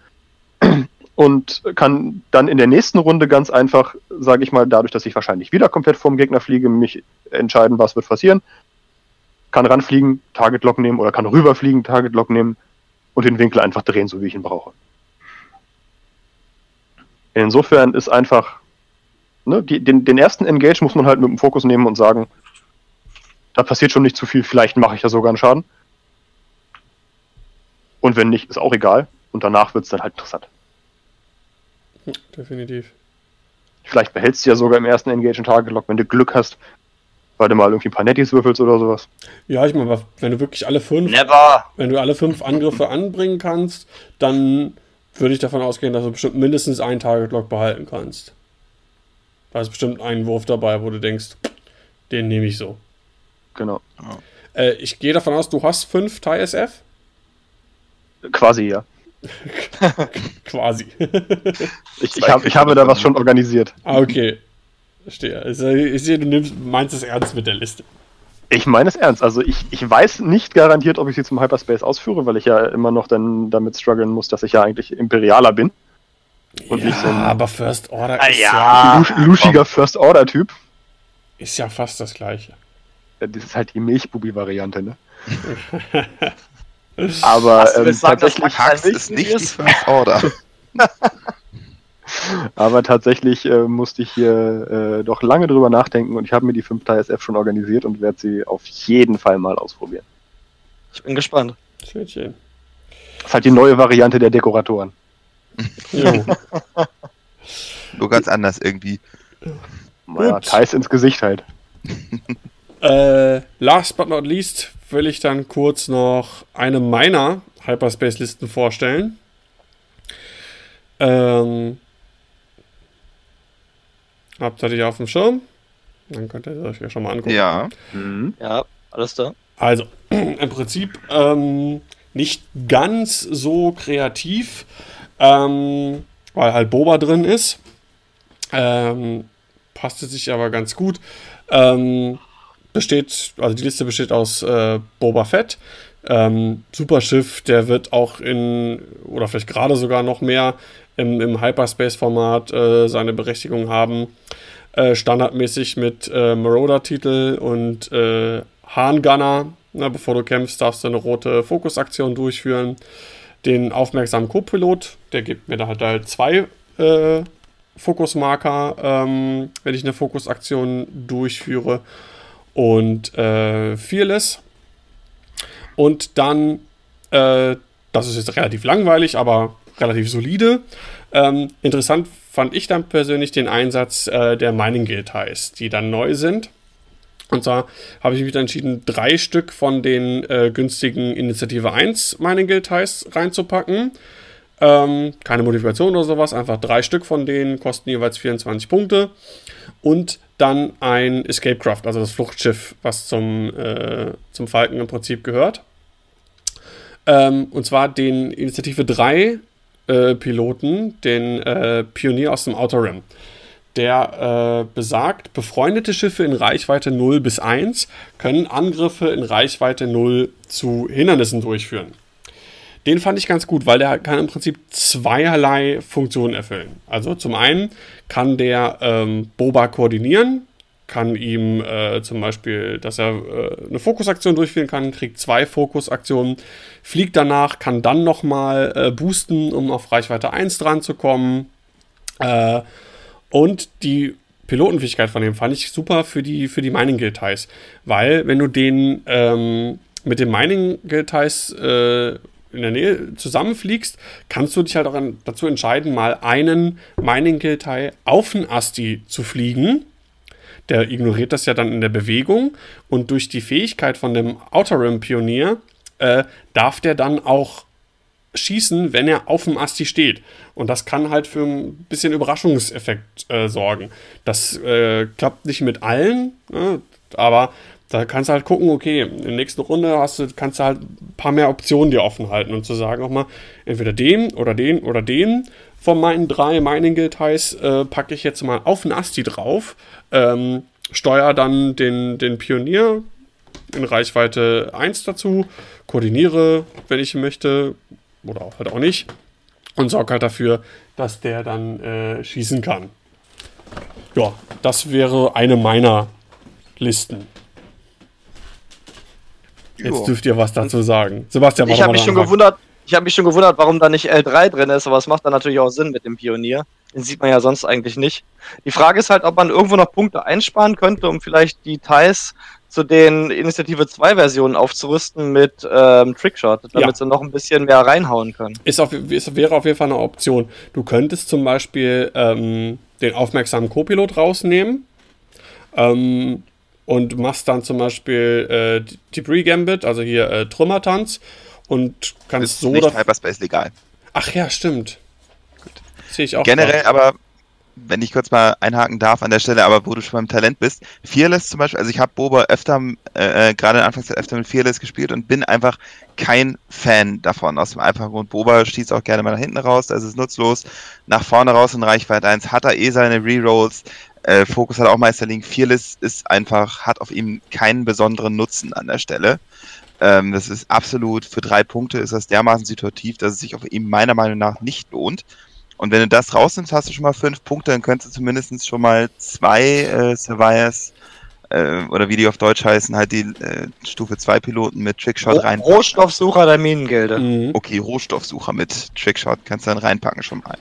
und 1.15 1.63
kann 1.75 2.21
dann 2.31 2.47
in 2.47 2.57
der 2.57 2.67
nächsten 2.67 2.99
Runde 2.99 3.27
ganz 3.27 3.49
einfach, 3.49 3.95
sage 4.09 4.43
ich 4.43 4.51
mal, 4.51 4.67
dadurch, 4.67 4.91
dass 4.91 5.05
ich 5.05 5.15
wahrscheinlich 5.15 5.51
wieder 5.51 5.69
komplett 5.69 5.97
vorm 5.97 6.17
Gegner 6.17 6.39
fliege, 6.39 6.69
mich 6.69 7.03
entscheiden, 7.31 7.79
was 7.79 7.95
wird 7.95 8.07
passieren. 8.07 8.41
Kann 9.51 9.65
ranfliegen, 9.65 10.21
Target 10.33 10.63
Lock 10.63 10.79
nehmen 10.79 10.99
oder 10.99 11.11
kann 11.11 11.25
rüberfliegen, 11.25 11.83
Target 11.83 12.13
Lock 12.13 12.29
nehmen 12.29 12.57
und 13.13 13.25
den 13.25 13.39
Winkel 13.39 13.61
einfach 13.61 13.83
drehen, 13.83 14.07
so 14.07 14.21
wie 14.21 14.27
ich 14.27 14.35
ihn 14.35 14.41
brauche. 14.41 14.71
Insofern 17.33 17.93
ist 17.93 18.09
einfach, 18.09 18.59
ne, 19.45 19.63
die, 19.63 19.83
den, 19.83 20.05
den 20.05 20.17
ersten 20.17 20.45
Engage 20.45 20.83
muss 20.83 20.95
man 20.95 21.05
halt 21.05 21.19
mit 21.19 21.29
dem 21.29 21.37
Fokus 21.37 21.63
nehmen 21.63 21.85
und 21.85 21.95
sagen, 21.95 22.27
da 23.53 23.63
passiert 23.63 23.91
schon 23.91 24.03
nicht 24.03 24.17
zu 24.17 24.25
viel, 24.25 24.43
vielleicht 24.43 24.77
mache 24.77 24.95
ich 24.95 25.03
ja 25.03 25.09
sogar 25.09 25.29
einen 25.29 25.37
Schaden. 25.37 25.63
Und 28.03 28.17
wenn 28.17 28.29
nicht, 28.29 28.49
ist 28.49 28.57
auch 28.57 28.73
egal. 28.73 29.07
Und 29.31 29.45
danach 29.45 29.73
wird 29.73 29.85
es 29.85 29.89
dann 29.89 30.01
halt 30.01 30.15
interessant. 30.15 30.45
Definitiv. 32.35 32.91
Vielleicht 33.85 34.11
behältst 34.11 34.45
du 34.45 34.49
ja 34.49 34.57
sogar 34.57 34.77
im 34.77 34.83
ersten 34.83 35.09
Engage 35.09 35.37
einen 35.37 35.45
Target 35.45 35.71
Lock, 35.71 35.85
wenn 35.87 35.95
du 35.95 36.03
Glück 36.03 36.35
hast, 36.35 36.57
weil 37.37 37.47
du 37.47 37.55
mal 37.55 37.69
irgendwie 37.69 37.87
ein 37.87 37.93
paar 37.93 38.03
Netties 38.03 38.33
würfelst 38.33 38.59
oder 38.59 38.77
sowas. 38.77 39.07
Ja, 39.47 39.65
ich 39.65 39.73
meine, 39.73 40.01
wenn 40.19 40.31
du 40.31 40.39
wirklich 40.41 40.67
alle 40.67 40.81
fünf, 40.81 41.11
Never. 41.11 41.63
wenn 41.77 41.91
du 41.91 41.97
alle 41.97 42.13
fünf 42.13 42.41
Angriffe 42.41 42.89
anbringen 42.89 43.37
kannst, 43.37 43.87
dann 44.19 44.75
würde 45.15 45.33
ich 45.33 45.39
davon 45.39 45.61
ausgehen, 45.61 45.93
dass 45.93 46.03
du 46.03 46.11
bestimmt 46.11 46.35
mindestens 46.35 46.81
einen 46.81 46.99
Target 46.99 47.31
Lock 47.31 47.47
behalten 47.47 47.87
kannst. 47.89 48.33
Da 49.53 49.61
ist 49.61 49.69
bestimmt 49.69 50.01
ein 50.01 50.25
Wurf 50.25 50.43
dabei, 50.43 50.81
wo 50.81 50.89
du 50.89 50.99
denkst, 50.99 51.37
den 52.11 52.27
nehme 52.27 52.47
ich 52.47 52.57
so. 52.57 52.75
Genau. 53.53 53.79
Äh, 54.55 54.73
ich 54.73 54.99
gehe 54.99 55.13
davon 55.13 55.33
aus, 55.33 55.47
du 55.47 55.63
hast 55.63 55.85
fünf 55.85 56.19
TIE 56.19 56.39
SF? 56.39 56.82
Quasi, 58.31 58.67
ja. 58.67 58.83
Quasi. 60.45 60.85
ich, 62.01 62.17
ich, 62.17 62.29
hab, 62.29 62.45
ich 62.45 62.55
habe 62.55 62.75
da 62.75 62.85
was 62.87 62.99
schon 62.99 63.15
organisiert. 63.15 63.73
Ah, 63.83 63.99
okay. 63.99 64.37
Verstehe. 65.03 65.41
Also, 65.41 65.69
ich 65.69 66.03
sehe, 66.03 66.19
du 66.19 66.25
nimmst, 66.25 66.53
meinst 66.57 66.93
es 66.93 67.03
ernst 67.03 67.35
mit 67.35 67.47
der 67.47 67.55
Liste. 67.55 67.83
Ich 68.49 68.65
meine 68.65 68.87
es 68.87 68.95
ernst. 68.95 69.23
Also 69.23 69.41
ich, 69.41 69.65
ich 69.71 69.89
weiß 69.89 70.19
nicht 70.19 70.53
garantiert, 70.53 70.99
ob 70.99 71.09
ich 71.09 71.15
sie 71.15 71.23
zum 71.23 71.41
Hyperspace 71.41 71.81
ausführe, 71.81 72.25
weil 72.25 72.37
ich 72.37 72.45
ja 72.45 72.65
immer 72.67 72.91
noch 72.91 73.07
dann 73.07 73.49
damit 73.49 73.79
strugglen 73.79 74.09
muss, 74.09 74.27
dass 74.27 74.43
ich 74.43 74.51
ja 74.51 74.61
eigentlich 74.61 74.91
Imperialer 74.91 75.53
bin. 75.53 75.71
Und 76.69 76.79
ja, 76.79 76.85
nicht 76.85 76.99
so 76.99 77.07
ein, 77.07 77.15
aber 77.15 77.47
First 77.47 77.91
Order 77.91 78.21
ah, 78.21 78.27
ist 78.27 78.39
ja, 78.39 79.03
ja 79.03 79.23
luschiger 79.25 79.65
First 79.65 79.97
Order 79.97 80.27
Typ. 80.27 80.53
Ist 81.39 81.57
ja 81.57 81.67
fast 81.67 81.99
das 81.99 82.13
gleiche. 82.13 82.53
Das 83.19 83.43
ist 83.43 83.55
halt 83.55 83.73
die 83.73 83.79
Milchbubi-Variante, 83.79 84.83
ne? 84.83 84.97
Aber 87.21 87.75
ähm, 87.75 87.91
sagen, 87.93 88.19
tatsächlich 88.19 88.59
Hax 88.59 88.85
ist 88.85 89.11
nicht 89.11 89.39
die 89.39 89.45
First 89.45 89.87
Order. 89.87 90.21
Aber 92.55 92.83
tatsächlich 92.83 93.45
äh, 93.45 93.63
musste 93.63 94.03
ich 94.03 94.11
hier 94.11 94.99
äh, 94.99 95.03
doch 95.03 95.23
lange 95.23 95.47
drüber 95.47 95.69
nachdenken 95.69 96.15
und 96.15 96.25
ich 96.25 96.33
habe 96.33 96.45
mir 96.45 96.53
die 96.53 96.61
5 96.61 96.87
SF 96.87 97.21
schon 97.21 97.35
organisiert 97.35 97.85
und 97.85 98.01
werde 98.01 98.19
sie 98.19 98.45
auf 98.45 98.65
jeden 98.65 99.17
Fall 99.17 99.39
mal 99.39 99.55
ausprobieren. 99.55 100.05
Ich 100.93 101.01
bin 101.03 101.15
gespannt. 101.15 101.55
Schön, 101.83 102.07
schön. 102.07 102.33
Das 103.17 103.27
ist 103.27 103.33
halt 103.33 103.45
die 103.45 103.51
neue 103.51 103.77
Variante 103.77 104.19
der 104.19 104.29
Dekoratoren. 104.29 104.91
Nur 107.97 108.09
ganz 108.09 108.27
anders 108.27 108.59
irgendwie. 108.59 108.99
Naja, 110.05 110.39
Thais 110.39 110.73
ins 110.73 110.89
Gesicht 110.89 111.21
halt. 111.21 111.43
äh, 112.81 113.41
last 113.59 113.97
but 113.97 114.09
not 114.09 114.25
least 114.25 114.71
will 114.93 115.07
ich 115.07 115.19
dann 115.19 115.47
kurz 115.47 115.87
noch 115.87 116.45
eine 116.53 116.79
meiner 116.79 117.41
Hyperspace-Listen 117.65 118.47
vorstellen. 118.47 119.17
Ähm, 120.99 121.79
habt 124.39 124.63
ihr 124.63 124.69
die 124.69 124.83
auf 124.83 124.97
dem 124.97 125.07
Schirm? 125.07 125.41
Dann 126.09 126.29
könnt 126.29 126.47
ihr 126.47 126.61
euch 126.63 126.79
ja 126.79 126.89
schon 126.89 127.03
mal 127.03 127.11
angucken. 127.11 127.31
Ja. 127.31 127.69
Mhm. 127.91 128.33
Ja, 128.39 128.63
alles 128.91 129.15
da. 129.15 129.33
Also, 129.57 129.85
im 130.09 130.49
Prinzip 130.49 130.99
ähm, 131.09 131.81
nicht 132.13 132.43
ganz 132.67 133.21
so 133.21 133.71
kreativ, 133.71 134.65
ähm, 135.19 136.03
weil 136.33 136.53
halt 136.53 136.69
Boba 136.69 136.97
drin 136.97 137.25
ist. 137.25 137.59
Ähm, 138.51 139.29
passte 139.73 140.05
sich 140.05 140.31
aber 140.31 140.49
ganz 140.49 140.75
gut. 140.75 140.99
Ähm, 141.49 142.19
besteht, 142.73 143.33
also 143.37 143.55
die 143.55 143.63
Liste 143.63 143.85
besteht 143.85 144.11
aus 144.11 144.43
äh, 144.43 144.79
Boba 144.99 145.23
Fett. 145.23 145.57
Ähm, 146.05 146.63
Superschiff, 146.73 147.41
der 147.41 147.67
wird 147.67 147.93
auch 147.93 148.19
in, 148.19 148.81
oder 149.05 149.27
vielleicht 149.27 149.47
gerade 149.47 149.75
sogar 149.75 150.03
noch 150.03 150.19
mehr 150.19 150.55
im, 150.97 151.21
im 151.21 151.39
Hyperspace-Format 151.39 152.51
äh, 152.51 152.87
seine 152.89 153.13
Berechtigung 153.13 153.69
haben. 153.69 154.07
Äh, 154.73 154.95
standardmäßig 154.95 155.77
mit 155.77 156.11
äh, 156.13 156.35
Marauder-Titel 156.35 157.37
und 157.39 157.91
äh, 157.91 158.41
Hahngunner. 158.67 159.53
Na, 159.71 159.89
bevor 159.89 160.15
du 160.15 160.23
kämpfst, 160.23 160.59
darfst 160.61 160.83
du 160.83 160.87
eine 160.87 160.97
rote 160.97 161.43
Fokusaktion 161.43 162.15
durchführen. 162.15 162.75
Den 163.45 163.71
aufmerksamen 163.71 164.29
Co-Pilot, 164.29 164.97
der 165.11 165.21
gibt 165.21 165.47
mir 165.47 165.57
da 165.57 165.67
halt, 165.67 165.81
halt 165.81 166.07
zwei 166.07 166.47
äh, 166.77 167.23
Fokusmarker, 167.77 168.75
ähm, 168.81 169.49
wenn 169.63 169.75
ich 169.75 169.83
eine 169.83 169.93
Fokusaktion 169.93 170.87
durchführe 171.07 171.81
und 172.53 173.13
äh, 173.17 173.77
Fearless. 173.77 174.39
Und 175.75 176.17
dann, 176.17 176.59
äh, 177.11 177.55
das 177.91 178.07
ist 178.07 178.15
jetzt 178.15 178.35
relativ 178.35 178.63
langweilig, 178.63 179.17
aber 179.17 179.55
relativ 179.79 180.09
solide. 180.09 180.61
Ähm, 181.11 181.49
interessant 181.61 182.07
fand 182.31 182.55
ich 182.55 182.67
dann 182.67 182.83
persönlich 182.85 183.31
den 183.31 183.47
Einsatz 183.47 184.07
äh, 184.07 184.37
der 184.37 184.51
Mining 184.51 184.85
Guild 184.85 185.13
heißt, 185.13 185.59
die 185.59 185.69
dann 185.69 185.89
neu 185.89 186.15
sind. 186.15 186.49
Und 187.29 187.43
zwar 187.43 187.67
habe 188.01 188.15
ich 188.15 188.21
mich 188.21 188.35
entschieden, 188.35 188.83
drei 188.85 189.17
Stück 189.17 189.51
von 189.51 189.81
den 189.81 190.23
äh, 190.29 190.51
günstigen 190.53 191.15
Initiative 191.15 191.71
1 191.73 192.19
Mining 192.19 192.47
Guild 192.47 192.69
heißt 192.69 193.15
reinzupacken. 193.15 193.91
Ähm, 194.61 195.13
keine 195.23 195.43
Modifikation 195.43 195.95
oder 195.95 196.05
sowas, 196.05 196.33
einfach 196.33 196.57
drei 196.57 196.81
Stück 196.81 197.05
von 197.05 197.25
denen 197.25 197.59
kosten 197.59 197.89
jeweils 197.89 198.17
24 198.17 198.69
Punkte. 198.69 199.09
Und 199.81 200.19
dann 200.37 200.73
ein 200.79 201.25
Escape 201.25 201.57
Craft, 201.57 201.81
also 201.85 201.99
das 201.99 202.11
Fluchtschiff, 202.11 202.75
was 202.81 203.07
zum, 203.07 203.53
äh, 203.57 204.11
zum 204.31 204.47
Falken 204.47 204.79
im 204.79 204.87
Prinzip 204.87 205.23
gehört. 205.23 205.61
Ähm, 207.05 207.47
und 207.51 207.65
zwar 207.65 207.89
den 207.89 208.31
Initiative 208.31 208.85
3 208.85 209.39
äh, 209.87 210.15
Piloten, 210.15 210.99
den 211.01 211.41
äh, 211.41 211.83
Pionier 211.83 212.31
aus 212.31 212.45
dem 212.45 212.55
Outer 212.55 212.83
Rim. 212.83 213.01
Der 213.75 214.65
äh, 214.69 214.73
besagt, 214.75 215.33
befreundete 215.33 215.93
Schiffe 215.93 216.23
in 216.23 216.33
Reichweite 216.33 216.91
0 216.91 217.19
bis 217.19 217.39
1 217.39 217.87
können 218.17 218.45
Angriffe 218.45 219.07
in 219.09 219.23
Reichweite 219.23 219.87
0 219.87 220.29
zu 220.47 220.87
Hindernissen 220.89 221.41
durchführen. 221.41 221.93
Den 222.85 222.99
fand 222.99 223.17
ich 223.17 223.27
ganz 223.27 223.47
gut, 223.47 223.65
weil 223.65 223.79
der 223.79 223.97
kann 223.99 224.19
im 224.19 224.27
Prinzip 224.27 224.59
zweierlei 224.69 225.79
Funktionen 225.81 226.33
erfüllen. 226.33 226.81
Also 226.87 227.15
zum 227.15 227.33
einen 227.33 227.71
kann 228.09 228.37
der 228.37 228.77
ähm, 228.81 229.31
Boba 229.37 229.67
koordinieren 229.67 230.47
kann 230.93 231.15
ihm 231.15 231.61
äh, 231.61 232.03
zum 232.03 232.21
Beispiel, 232.21 232.77
dass 232.77 232.99
er 232.99 233.13
äh, 233.15 233.67
eine 233.67 233.79
Fokusaktion 233.79 234.35
durchführen 234.35 234.67
kann, 234.67 234.91
kriegt 234.91 235.17
zwei 235.17 235.47
Fokusaktionen, 235.47 236.37
fliegt 236.83 237.15
danach, 237.15 237.57
kann 237.57 237.81
dann 237.81 238.03
nochmal 238.03 238.73
äh, 238.75 238.91
boosten, 238.91 239.53
um 239.53 239.71
auf 239.71 239.91
Reichweite 239.91 240.33
1 240.33 240.57
dran 240.59 240.83
zu 240.83 240.93
kommen. 240.93 241.49
Äh, 242.19 242.61
und 243.31 243.69
die 243.81 244.15
Pilotenfähigkeit 244.45 245.09
von 245.09 245.23
dem 245.23 245.33
fand 245.33 245.53
ich 245.53 245.71
super 245.71 246.03
für 246.03 246.21
die, 246.21 246.47
für 246.47 246.61
die 246.61 246.69
Mining 246.69 246.99
Guild 246.99 247.17
Ties, 247.17 247.47
weil 247.85 248.27
wenn 248.27 248.37
du 248.37 248.47
den 248.47 249.01
ähm, 249.07 249.79
mit 250.03 250.19
den 250.19 250.29
Mining 250.29 250.77
Guild 250.87 251.09
Ties 251.09 251.49
äh, 251.53 252.19
in 252.53 252.61
der 252.61 252.71
Nähe 252.71 253.15
zusammenfliegst, 253.15 253.97
kannst 254.29 254.55
du 254.55 254.63
dich 254.63 254.75
halt 254.75 254.87
auch 254.87 254.93
an, 254.93 255.17
dazu 255.25 255.47
entscheiden, 255.47 255.93
mal 255.93 256.19
einen 256.21 256.79
Mining 257.01 257.39
Guild 257.39 257.63
Tie 257.63 257.91
auf 258.05 258.31
den 258.31 258.49
Asti 258.49 259.01
zu 259.07 259.23
fliegen 259.23 259.85
der 260.69 260.89
ignoriert 260.89 261.33
das 261.33 261.45
ja 261.45 261.53
dann 261.53 261.71
in 261.71 261.81
der 261.81 261.89
Bewegung 261.89 262.55
und 262.89 263.11
durch 263.11 263.29
die 263.29 263.41
Fähigkeit 263.41 263.97
von 263.97 264.13
dem 264.13 264.37
Outer 264.51 264.79
Rim 264.79 264.99
Pionier 264.99 265.57
äh, 265.99 266.23
darf 266.53 266.79
der 266.79 266.95
dann 266.95 267.19
auch 267.19 267.65
schießen, 268.35 268.93
wenn 268.93 269.07
er 269.07 269.27
auf 269.27 269.43
dem 269.43 269.57
Asti 269.57 269.85
steht. 269.85 270.23
Und 270.55 270.67
das 270.67 270.85
kann 270.85 271.09
halt 271.09 271.27
für 271.27 271.43
ein 271.43 271.85
bisschen 271.89 272.13
Überraschungseffekt 272.13 273.29
äh, 273.29 273.47
sorgen. 273.47 273.91
Das 274.25 274.57
äh, 274.57 275.07
klappt 275.17 275.45
nicht 275.45 275.61
mit 275.61 275.83
allen, 275.83 276.31
ne? 276.49 276.81
aber 277.15 277.53
da 277.93 278.05
kannst 278.05 278.29
du 278.29 278.33
halt 278.33 278.45
gucken, 278.45 278.69
okay, 278.69 279.01
in 279.01 279.21
der 279.21 279.31
nächsten 279.31 279.61
Runde 279.61 279.97
hast 279.97 280.19
du, 280.19 280.27
kannst 280.35 280.59
du 280.59 280.63
halt 280.63 280.81
ein 280.81 281.13
paar 281.17 281.31
mehr 281.31 281.49
Optionen 281.49 281.91
dir 281.91 282.03
offen 282.03 282.29
halten 282.29 282.53
und 282.53 282.65
zu 282.65 282.73
sagen 282.73 283.03
auch 283.03 283.09
mal, 283.09 283.25
entweder 283.65 283.93
den 283.93 284.33
oder 284.33 284.53
den 284.53 284.79
oder 284.79 285.01
den 285.01 285.47
von 285.79 285.99
meinen 285.99 286.27
drei 286.27 286.61
Mining 286.61 286.95
Guild 286.95 287.19
Highs 287.19 287.53
äh, 287.53 287.85
packe 287.85 288.13
ich 288.13 288.23
jetzt 288.23 288.41
mal 288.41 288.61
auf 288.63 288.83
den 288.83 288.91
Asti 288.91 289.23
drauf 289.23 289.75
ähm, 290.11 290.63
steuere 290.91 291.33
dann 291.33 291.75
den, 291.75 292.17
den 292.17 292.37
Pionier 292.37 293.01
in 293.75 293.83
Reichweite 293.83 294.71
1 294.73 295.03
dazu, 295.03 295.45
koordiniere, 295.87 296.65
wenn 296.87 296.99
ich 296.99 297.15
möchte, 297.15 297.75
oder 298.23 298.41
auch 298.41 298.57
halt 298.59 298.71
auch 298.71 298.79
nicht, 298.79 299.07
und 299.75 299.89
sorge 299.89 300.13
halt 300.13 300.23
dafür, 300.23 300.63
dass 300.95 301.19
der 301.19 301.43
dann 301.43 301.79
äh, 301.79 302.23
schießen 302.23 302.61
kann. 302.61 302.89
Ja, 304.15 304.33
das 304.61 304.91
wäre 304.91 305.35
eine 305.35 305.57
meiner 305.57 306.07
Listen. 306.77 307.27
Jetzt 309.77 310.07
dürft 310.07 310.25
ihr 310.25 310.37
was 310.37 310.53
dazu 310.53 310.81
sagen. 310.81 311.25
Sebastian, 311.29 311.69
ich 311.69 311.81
habe 311.81 311.93
mich 311.93 312.03
schon 312.03 312.15
gewundert, 312.15 312.57
ich 312.85 312.93
habe 312.93 313.03
mich 313.03 313.13
schon 313.13 313.25
gewundert, 313.25 313.57
warum 313.57 313.79
da 313.79 313.89
nicht 313.89 314.11
L3 314.11 314.49
drin 314.49 314.69
ist, 314.69 314.87
aber 314.87 314.97
es 314.97 315.07
macht 315.07 315.25
dann 315.25 315.31
natürlich 315.31 315.59
auch 315.59 315.69
Sinn 315.69 315.91
mit 315.91 316.05
dem 316.05 316.17
Pionier. 316.17 316.63
Den 316.93 317.03
sieht 317.03 317.21
man 317.21 317.31
ja 317.31 317.39
sonst 317.39 317.65
eigentlich 317.65 317.97
nicht. 317.97 318.23
Die 318.65 318.71
Frage 318.71 318.99
ist 318.99 319.09
halt, 319.09 319.23
ob 319.23 319.35
man 319.35 319.49
irgendwo 319.49 319.75
noch 319.75 319.91
Punkte 319.91 320.25
einsparen 320.25 320.75
könnte, 320.75 321.09
um 321.09 321.21
vielleicht 321.21 321.65
die 321.65 321.79
Teils 321.79 322.35
zu 322.69 322.83
den 322.83 323.29
Initiative 323.29 323.87
2 323.87 324.15
Versionen 324.15 324.55
aufzurüsten 324.55 325.31
mit 325.31 325.67
ähm, 325.71 326.15
Trickshot, 326.15 326.61
damit 326.73 326.89
ja. 326.89 326.95
sie 326.95 327.05
noch 327.05 327.21
ein 327.21 327.31
bisschen 327.31 327.65
mehr 327.65 327.79
reinhauen 327.79 328.33
können. 328.33 328.57
Ist 328.63 328.79
auf, 328.79 328.93
ist, 328.93 329.35
wäre 329.35 329.55
auf 329.55 329.65
jeden 329.65 329.77
Fall 329.77 329.87
eine 329.87 329.97
Option. 329.97 330.49
Du 330.73 330.83
könntest 330.83 331.29
zum 331.29 331.43
Beispiel 331.43 332.11
ähm, 332.15 332.79
den 333.01 333.13
aufmerksamen 333.13 333.69
Co-Pilot 333.69 334.17
rausnehmen 334.17 334.85
ähm, 335.75 336.43
und 336.85 337.17
machst 337.17 337.47
dann 337.47 337.63
zum 337.63 337.77
Beispiel 337.77 338.85
äh, 338.87 338.93
Debris 339.15 339.45
Gambit, 339.45 339.85
also 339.85 340.01
hier 340.01 340.29
äh, 340.29 340.45
Trümmertanz 340.47 341.19
und 341.67 342.15
kannst 342.27 342.53
ist 342.53 342.59
so. 342.59 342.71
Nicht 342.71 342.97
Hyperspace 342.97 343.39
legal. 343.39 343.71
Ach 344.13 344.29
ja, 344.33 344.49
stimmt. 344.49 344.99
Sehe 346.09 346.25
ich 346.25 346.37
auch. 346.37 346.43
Generell 346.43 346.81
klar. 346.81 346.85
aber, 346.85 347.13
wenn 347.75 348.03
ich 348.03 348.11
kurz 348.11 348.29
mal 348.29 348.55
einhaken 348.59 348.99
darf 348.99 349.23
an 349.23 349.31
der 349.31 349.39
Stelle, 349.39 349.65
aber 349.65 349.83
wo 349.85 349.95
du 349.95 350.01
schon 350.01 350.17
beim 350.17 350.27
Talent 350.27 350.59
bist, 350.59 350.83
Fearless 351.03 351.49
zum 351.49 351.57
Beispiel, 351.57 351.79
also 351.79 351.89
ich 351.89 351.97
habe 351.97 352.11
Boba 352.13 352.43
öfter, 352.43 352.79
äh, 353.15 353.49
äh, 353.49 353.53
gerade 353.55 353.79
in 353.79 353.85
Anfangszeit 353.85 354.17
öfter 354.17 354.37
mit 354.37 354.45
Fearless 354.45 354.79
gespielt 354.79 355.11
und 355.11 355.27
bin 355.27 355.43
einfach 355.43 355.79
kein 356.15 356.59
Fan 356.69 357.21
davon. 357.23 357.57
Aus 357.57 357.71
dem 357.71 357.79
einfachen 357.79 358.11
Grund, 358.11 358.29
Boba 358.29 358.63
schießt 358.63 358.93
auch 358.93 359.03
gerne 359.03 359.23
mal 359.23 359.31
nach 359.31 359.39
hinten 359.39 359.57
raus, 359.57 359.87
das 359.87 360.03
ist 360.03 360.15
nutzlos. 360.15 360.65
Nach 361.07 361.23
vorne 361.23 361.51
raus 361.51 361.73
in 361.73 361.81
Reichweite 361.81 362.27
1 362.27 362.51
hat 362.51 362.65
er 362.65 362.77
eh 362.77 362.91
seine 362.91 363.23
Rerolls. 363.23 363.83
Äh, 364.23 364.45
Fokus 364.45 364.79
hat 364.79 364.87
auch 364.87 364.97
Meisterling. 364.97 365.43
Fearless 365.43 365.97
ist 366.01 366.29
einfach, 366.29 366.81
hat 366.81 367.01
auf 367.01 367.11
ihm 367.11 367.41
keinen 367.51 367.85
besonderen 367.85 368.35
Nutzen 368.35 368.73
an 368.73 368.87
der 368.87 368.97
Stelle. 368.97 369.39
Ähm, 369.99 370.31
das 370.31 370.49
ist 370.49 370.69
absolut, 370.69 371.25
für 371.25 371.41
drei 371.41 371.63
Punkte 371.63 371.99
ist 371.99 372.13
das 372.13 372.27
dermaßen 372.27 372.65
situativ, 372.65 373.17
dass 373.17 373.33
es 373.33 373.39
sich 373.39 373.55
auf 373.55 373.69
ihm 373.69 373.89
meiner 373.89 374.15
Meinung 374.15 374.37
nach 374.37 374.61
nicht 374.61 374.91
lohnt. 374.91 375.23
Und 375.77 375.91
wenn 375.91 375.99
du 375.99 376.07
das 376.07 376.33
rausnimmst, 376.33 376.71
hast 376.71 376.89
du 376.89 376.93
schon 376.93 377.03
mal 377.03 377.13
fünf 377.13 377.43
Punkte, 377.43 377.71
dann 377.71 377.81
könntest 377.81 378.11
du 378.11 378.15
zumindest 378.15 378.65
schon 378.67 378.81
mal 378.81 379.09
zwei 379.17 379.61
äh, 379.61 380.15
Survivors 380.15 380.93
äh, 381.49 381.83
oder 381.89 382.09
wie 382.09 382.15
die 382.15 382.27
auf 382.27 382.37
Deutsch 382.37 382.63
heißen, 382.63 382.95
halt 382.95 383.11
die 383.11 383.21
äh, 383.41 383.67
Stufe 383.85 384.17
2 384.17 384.39
Piloten 384.39 384.79
mit 384.81 384.97
Trickshot 384.97 385.35
Ro 385.35 385.39
rein. 385.39 385.59
Rohstoffsucher 385.59 386.45
der 386.45 386.57
Minengilde. 386.57 387.19
Mhm. 387.19 387.51
Okay, 387.53 387.77
Rohstoffsucher 387.77 388.53
mit 388.53 388.95
Trickshot 388.95 389.39
kannst 389.45 389.67
du 389.67 389.71
dann 389.71 389.77
reinpacken 389.77 390.23
schon 390.23 390.39
mal. 390.39 390.57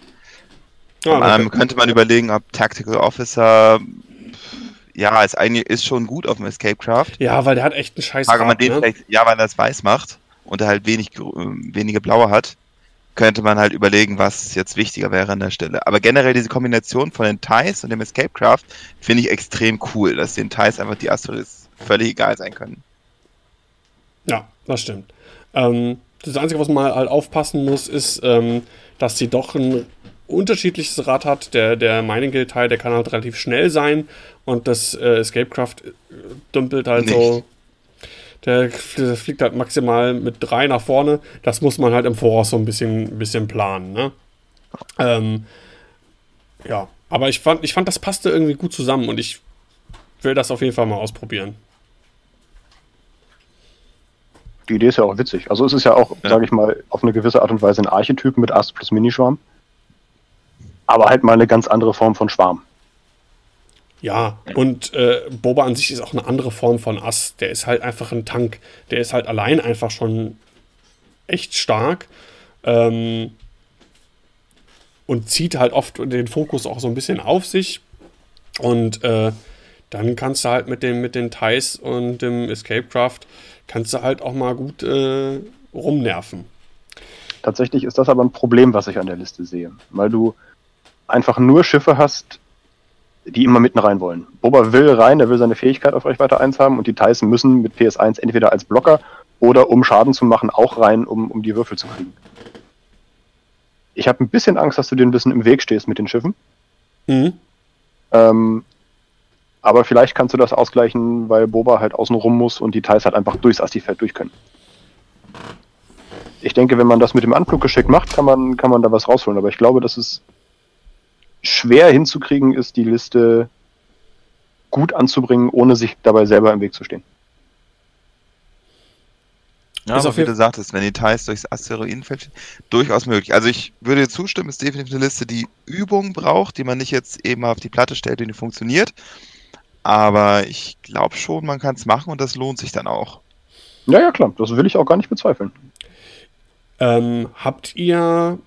Ja, 1.05 1.37
ähm, 1.37 1.51
könnte 1.51 1.77
man 1.77 1.89
überlegen, 1.89 2.31
ob 2.31 2.53
Tactical 2.53 2.97
Officer 2.97 3.81
ja, 4.95 5.23
ist 5.23 5.37
eigentlich 5.39 5.67
ist 5.69 5.85
schon 5.85 6.07
gut 6.07 6.27
auf 6.27 6.37
dem 6.37 6.47
Escape 6.47 6.77
Craft. 6.77 7.13
Ja, 7.19 7.45
weil 7.45 7.55
der 7.55 7.65
hat 7.65 7.73
echt 7.73 7.97
einen 7.97 8.03
Scheiß. 8.03 8.27
Frage 8.27 8.45
man 8.45 8.59
den 8.59 8.73
ne? 8.73 8.79
vielleicht, 8.79 9.05
ja, 9.09 9.25
weil 9.25 9.39
er 9.39 9.47
es 9.47 9.57
weiß 9.57 9.83
macht 9.83 10.19
und 10.45 10.61
er 10.61 10.67
halt 10.67 10.87
wenig 10.87 11.11
wenige 11.17 12.01
blaue 12.01 12.31
hat 12.31 12.57
könnte 13.15 13.43
man 13.43 13.59
halt 13.59 13.73
überlegen, 13.73 14.19
was 14.19 14.55
jetzt 14.55 14.77
wichtiger 14.77 15.11
wäre 15.11 15.33
an 15.33 15.41
der 15.41 15.51
Stelle. 15.51 15.87
Aber 15.87 16.01
generell 16.01 16.33
diese 16.33 16.49
Kombination 16.49 17.13
von 17.13 17.27
den 17.27 17.41
Ties 17.41 17.85
und 17.85 17.91
dem 17.91 18.01
Escape 18.01 18.31
Craft 18.31 18.65
finde 19.01 19.23
ich 19.23 19.31
extrem 19.31 19.81
cool, 19.95 20.17
dass 20.17 20.35
den 20.35 20.49
Ties 20.49 20.81
einfach 20.81 20.95
die 20.95 21.11
Asteroids 21.11 21.69
völlig 21.77 22.11
egal 22.11 22.37
sein 22.37 22.55
können. 22.55 22.83
Ja, 24.25 24.49
das 24.67 24.81
stimmt. 24.81 25.13
Ähm, 25.53 26.01
das 26.23 26.37
Einzige, 26.37 26.61
was 26.61 26.69
man 26.69 26.95
halt 26.95 27.09
aufpassen 27.09 27.65
muss, 27.65 27.89
ist, 27.89 28.21
ähm, 28.23 28.63
dass 28.99 29.19
sie 29.19 29.29
doch 29.29 29.55
ein 29.55 29.87
unterschiedliches 30.27 31.07
Rad 31.07 31.25
hat. 31.25 31.55
Der, 31.55 31.77
der 31.77 32.03
Mining 32.03 32.31
Guild 32.31 32.51
Teil, 32.51 32.69
der 32.69 32.79
kann 32.79 32.93
halt 32.93 33.13
relativ 33.13 33.37
schnell 33.37 33.71
sein 33.71 34.09
und 34.45 34.69
das 34.69 34.95
äh, 34.95 35.19
Escape 35.19 35.47
Craft 35.47 35.77
äh, 35.85 35.93
dümpelt 36.55 36.89
halt 36.89 37.07
Nicht. 37.07 37.15
so 37.15 37.45
der, 38.45 38.71
der, 38.99 39.17
fliegt 39.17 39.41
halt 39.41 39.55
maximal 39.55 40.15
mit 40.15 40.37
drei 40.41 40.67
nach 40.67 40.81
vorne. 40.81 41.21
Das 41.43 41.61
muss 41.61 41.79
man 41.79 41.93
halt 41.93 42.07
im 42.07 42.15
Voraus 42.15 42.51
so 42.51 42.57
ein 42.57 42.65
bisschen, 42.65 43.19
bisschen 43.19 43.47
planen. 43.47 43.93
Ne? 43.93 44.13
Ähm, 44.99 45.47
ja, 46.65 46.89
aber 47.09 47.29
ich 47.29 47.41
fand, 47.41 47.63
ich 47.63 47.73
fand, 47.73 47.87
das 47.89 47.99
passte 47.99 48.31
irgendwie 48.31 48.55
gut 48.55 48.73
zusammen 48.73 49.09
und 49.09 49.21
ich 49.21 49.41
will 50.23 50.35
das 50.35 50.51
auf 50.51 50.61
jeden 50.61 50.75
Fall 50.75 50.87
mal 50.87 50.97
ausprobieren. 50.97 51.55
Die 54.69 54.75
Idee 54.75 54.89
ist 54.89 54.97
ja 54.97 55.05
auch 55.05 55.19
witzig. 55.19 55.51
Also 55.51 55.65
es 55.65 55.73
ist 55.73 55.85
ja 55.85 55.95
auch, 55.95 56.17
ja. 56.23 56.31
sage 56.31 56.45
ich 56.45 56.53
mal, 56.53 56.83
auf 56.89 57.03
eine 57.03 57.13
gewisse 57.13 57.43
Art 57.43 57.51
und 57.51 57.63
Weise 57.63 57.83
ein 57.83 57.87
Archetyp 57.87 58.39
mit 58.39 58.53
Ast 58.53 58.75
plus 58.75 58.91
Minischwarm. 58.91 59.39
Aber 60.87 61.07
halt 61.07 61.23
mal 61.25 61.35
eine 61.35 61.47
ganz 61.47 61.67
andere 61.67 61.95
Form 61.95 62.15
von 62.15 62.29
Schwarm. 62.29 62.63
Ja, 64.01 64.39
und 64.55 64.93
äh, 64.95 65.21
Boba 65.31 65.65
an 65.65 65.77
sich 65.77 65.93
ist 65.93 66.01
auch 66.01 66.13
eine 66.13 66.27
andere 66.27 66.51
Form 66.51 66.81
von 66.81 66.99
Ass. 66.99 67.37
Der 67.37 67.51
ist 67.51 67.67
halt 67.69 67.83
einfach 67.83 68.11
ein 68.11 68.25
Tank. 68.25 68.59
Der 68.91 68.99
ist 68.99 69.13
halt 69.13 69.29
allein 69.29 69.61
einfach 69.61 69.93
schon 69.93 70.39
echt 71.29 71.55
stark. 71.55 72.09
Ähm, 72.65 73.31
und 75.07 75.31
zieht 75.31 75.57
halt 75.57 75.73
oft 75.73 75.99
den 75.99 76.27
Fokus 76.27 76.67
auch 76.67 76.81
so 76.81 76.89
ein 76.89 76.95
bisschen 76.95 77.21
auf 77.21 77.47
sich. 77.47 77.81
Und 78.59 79.05
äh, 79.05 79.33
dann 79.91 80.17
kannst 80.17 80.45
du 80.45 80.49
halt 80.49 80.69
mit, 80.69 80.83
dem, 80.83 81.01
mit 81.01 81.15
den 81.15 81.31
Ties 81.31 81.77
und 81.77 82.23
dem 82.23 82.49
Escape 82.49 82.85
Craft, 82.85 83.21
kannst 83.67 83.93
du 83.93 84.03
halt 84.03 84.23
auch 84.23 84.33
mal 84.33 84.55
gut 84.55 84.83
äh, 84.83 85.41
rumnerven. 85.75 86.45
Tatsächlich 87.43 87.85
ist 87.85 87.99
das 87.99 88.09
aber 88.09 88.25
ein 88.25 88.33
Problem, 88.33 88.73
was 88.73 88.87
ich 88.87 88.99
an 88.99 89.07
der 89.07 89.17
Liste 89.17 89.45
sehe. 89.45 89.73
Weil 89.91 90.11
du 90.11 90.35
einfach 91.13 91.39
nur 91.39 91.65
Schiffe 91.65 91.99
hast, 91.99 92.41
die 93.25 93.45
immer 93.45 93.61
mitten 93.61 93.79
rein 93.79 94.01
wollen. 94.01 94.27
Boba 94.41 94.73
will 94.73 94.91
rein, 94.91 95.21
er 95.21 95.29
will 95.29 95.39
seine 95.39 95.55
Fähigkeit 95.55 95.95
auf 95.95 96.05
Reichweite 96.05 96.41
1 96.41 96.59
haben 96.59 96.79
und 96.79 96.87
die 96.87 96.95
Tyson 96.95 97.29
müssen 97.29 97.63
mit 97.63 97.75
PS1 97.77 98.21
entweder 98.21 98.53
als 98.53 98.65
Blocker 98.65 99.01
oder 99.39 99.71
um 99.71 99.85
Schaden 99.85 100.13
zu 100.13 100.25
machen 100.25 100.51
auch 100.51 100.79
rein, 100.79 101.05
um, 101.05 101.31
um 101.31 101.43
die 101.43 101.55
Würfel 101.55 101.79
zu 101.79 101.87
kriegen. 101.87 102.13
Ich 103.95 104.09
habe 104.09 104.25
ein 104.25 104.29
bisschen 104.29 104.57
Angst, 104.57 104.79
dass 104.79 104.89
du 104.89 104.97
dir 104.97 105.05
ein 105.05 105.11
bisschen 105.11 105.33
im 105.33 105.45
Weg 105.45 105.63
stehst 105.63 105.87
mit 105.87 105.99
den 105.99 106.09
Schiffen. 106.09 106.35
Mhm. 107.07 107.35
Ähm, 108.11 108.65
aber 109.61 109.85
vielleicht 109.85 110.15
kannst 110.15 110.35
du 110.35 110.39
das 110.39 110.53
ausgleichen, 110.53 111.29
weil 111.29 111.47
Boba 111.47 111.79
halt 111.79 111.95
außen 111.95 112.17
rum 112.17 112.37
muss 112.37 112.61
und 112.61 112.75
die 112.75 112.83
Thais 112.83 113.05
halt 113.05 113.15
einfach 113.15 113.37
durchs 113.37 113.61
Astifeld 113.61 114.01
durch 114.01 114.15
können. 114.15 114.33
Ich 116.41 116.55
denke, 116.55 116.77
wenn 116.79 116.89
man 116.89 116.99
das 116.99 117.15
mit 117.15 117.23
dem 117.23 117.35
Anflug 117.35 117.61
geschickt 117.61 117.89
macht, 117.89 118.13
kann 118.13 118.25
man, 118.25 118.57
kann 118.57 118.71
man 118.71 118.83
da 118.83 118.91
was 118.91 119.07
rausholen. 119.07 119.39
Aber 119.39 119.49
ich 119.49 119.59
glaube, 119.59 119.81
das 119.81 119.97
ist 119.97 120.23
schwer 121.43 121.91
hinzukriegen 121.91 122.55
ist, 122.55 122.77
die 122.77 122.85
Liste 122.85 123.49
gut 124.71 124.95
anzubringen, 124.95 125.51
ohne 125.51 125.77
sich 125.77 125.97
dabei 126.03 126.25
selber 126.27 126.53
im 126.53 126.61
Weg 126.61 126.73
zu 126.73 126.85
stehen. 126.85 127.03
Ja, 129.85 129.97
ist 129.97 130.07
aber 130.07 130.17
wie 130.17 130.25
du 130.25 130.35
sagtest, 130.35 130.73
wenn 130.73 130.83
Details 130.83 131.25
durchs 131.25 131.51
Asteroidenfeld 131.51 132.31
durchaus 132.71 133.07
möglich. 133.07 133.35
Also 133.35 133.49
ich 133.49 133.73
würde 133.81 134.03
dir 134.03 134.09
zustimmen, 134.09 134.49
ist 134.49 134.63
definitiv 134.63 134.95
eine 134.95 135.05
Liste, 135.05 135.27
die 135.27 135.49
Übung 135.67 136.13
braucht, 136.13 136.57
die 136.57 136.65
man 136.65 136.79
nicht 136.79 136.93
jetzt 136.93 137.27
eben 137.27 137.45
auf 137.45 137.59
die 137.59 137.69
Platte 137.69 137.97
stellt 137.97 138.21
und 138.21 138.29
die 138.29 138.35
funktioniert. 138.35 138.95
aber 139.83 140.47
ich 140.47 140.77
glaube 140.83 141.17
schon, 141.17 141.45
man 141.45 141.59
kann 141.59 141.75
es 141.75 141.87
machen 141.87 142.11
und 142.11 142.21
das 142.21 142.37
lohnt 142.37 142.59
sich 142.59 142.73
dann 142.73 142.87
auch. 142.87 143.21
Ja, 143.87 144.01
ja, 144.01 144.13
klar, 144.13 144.33
das 144.39 144.55
will 144.57 144.67
ich 144.67 144.77
auch 144.77 144.85
gar 144.85 144.97
nicht 144.97 145.09
bezweifeln. 145.09 145.51
Ähm, 146.79 147.29
habt 147.35 147.75
ihr, 147.75 148.39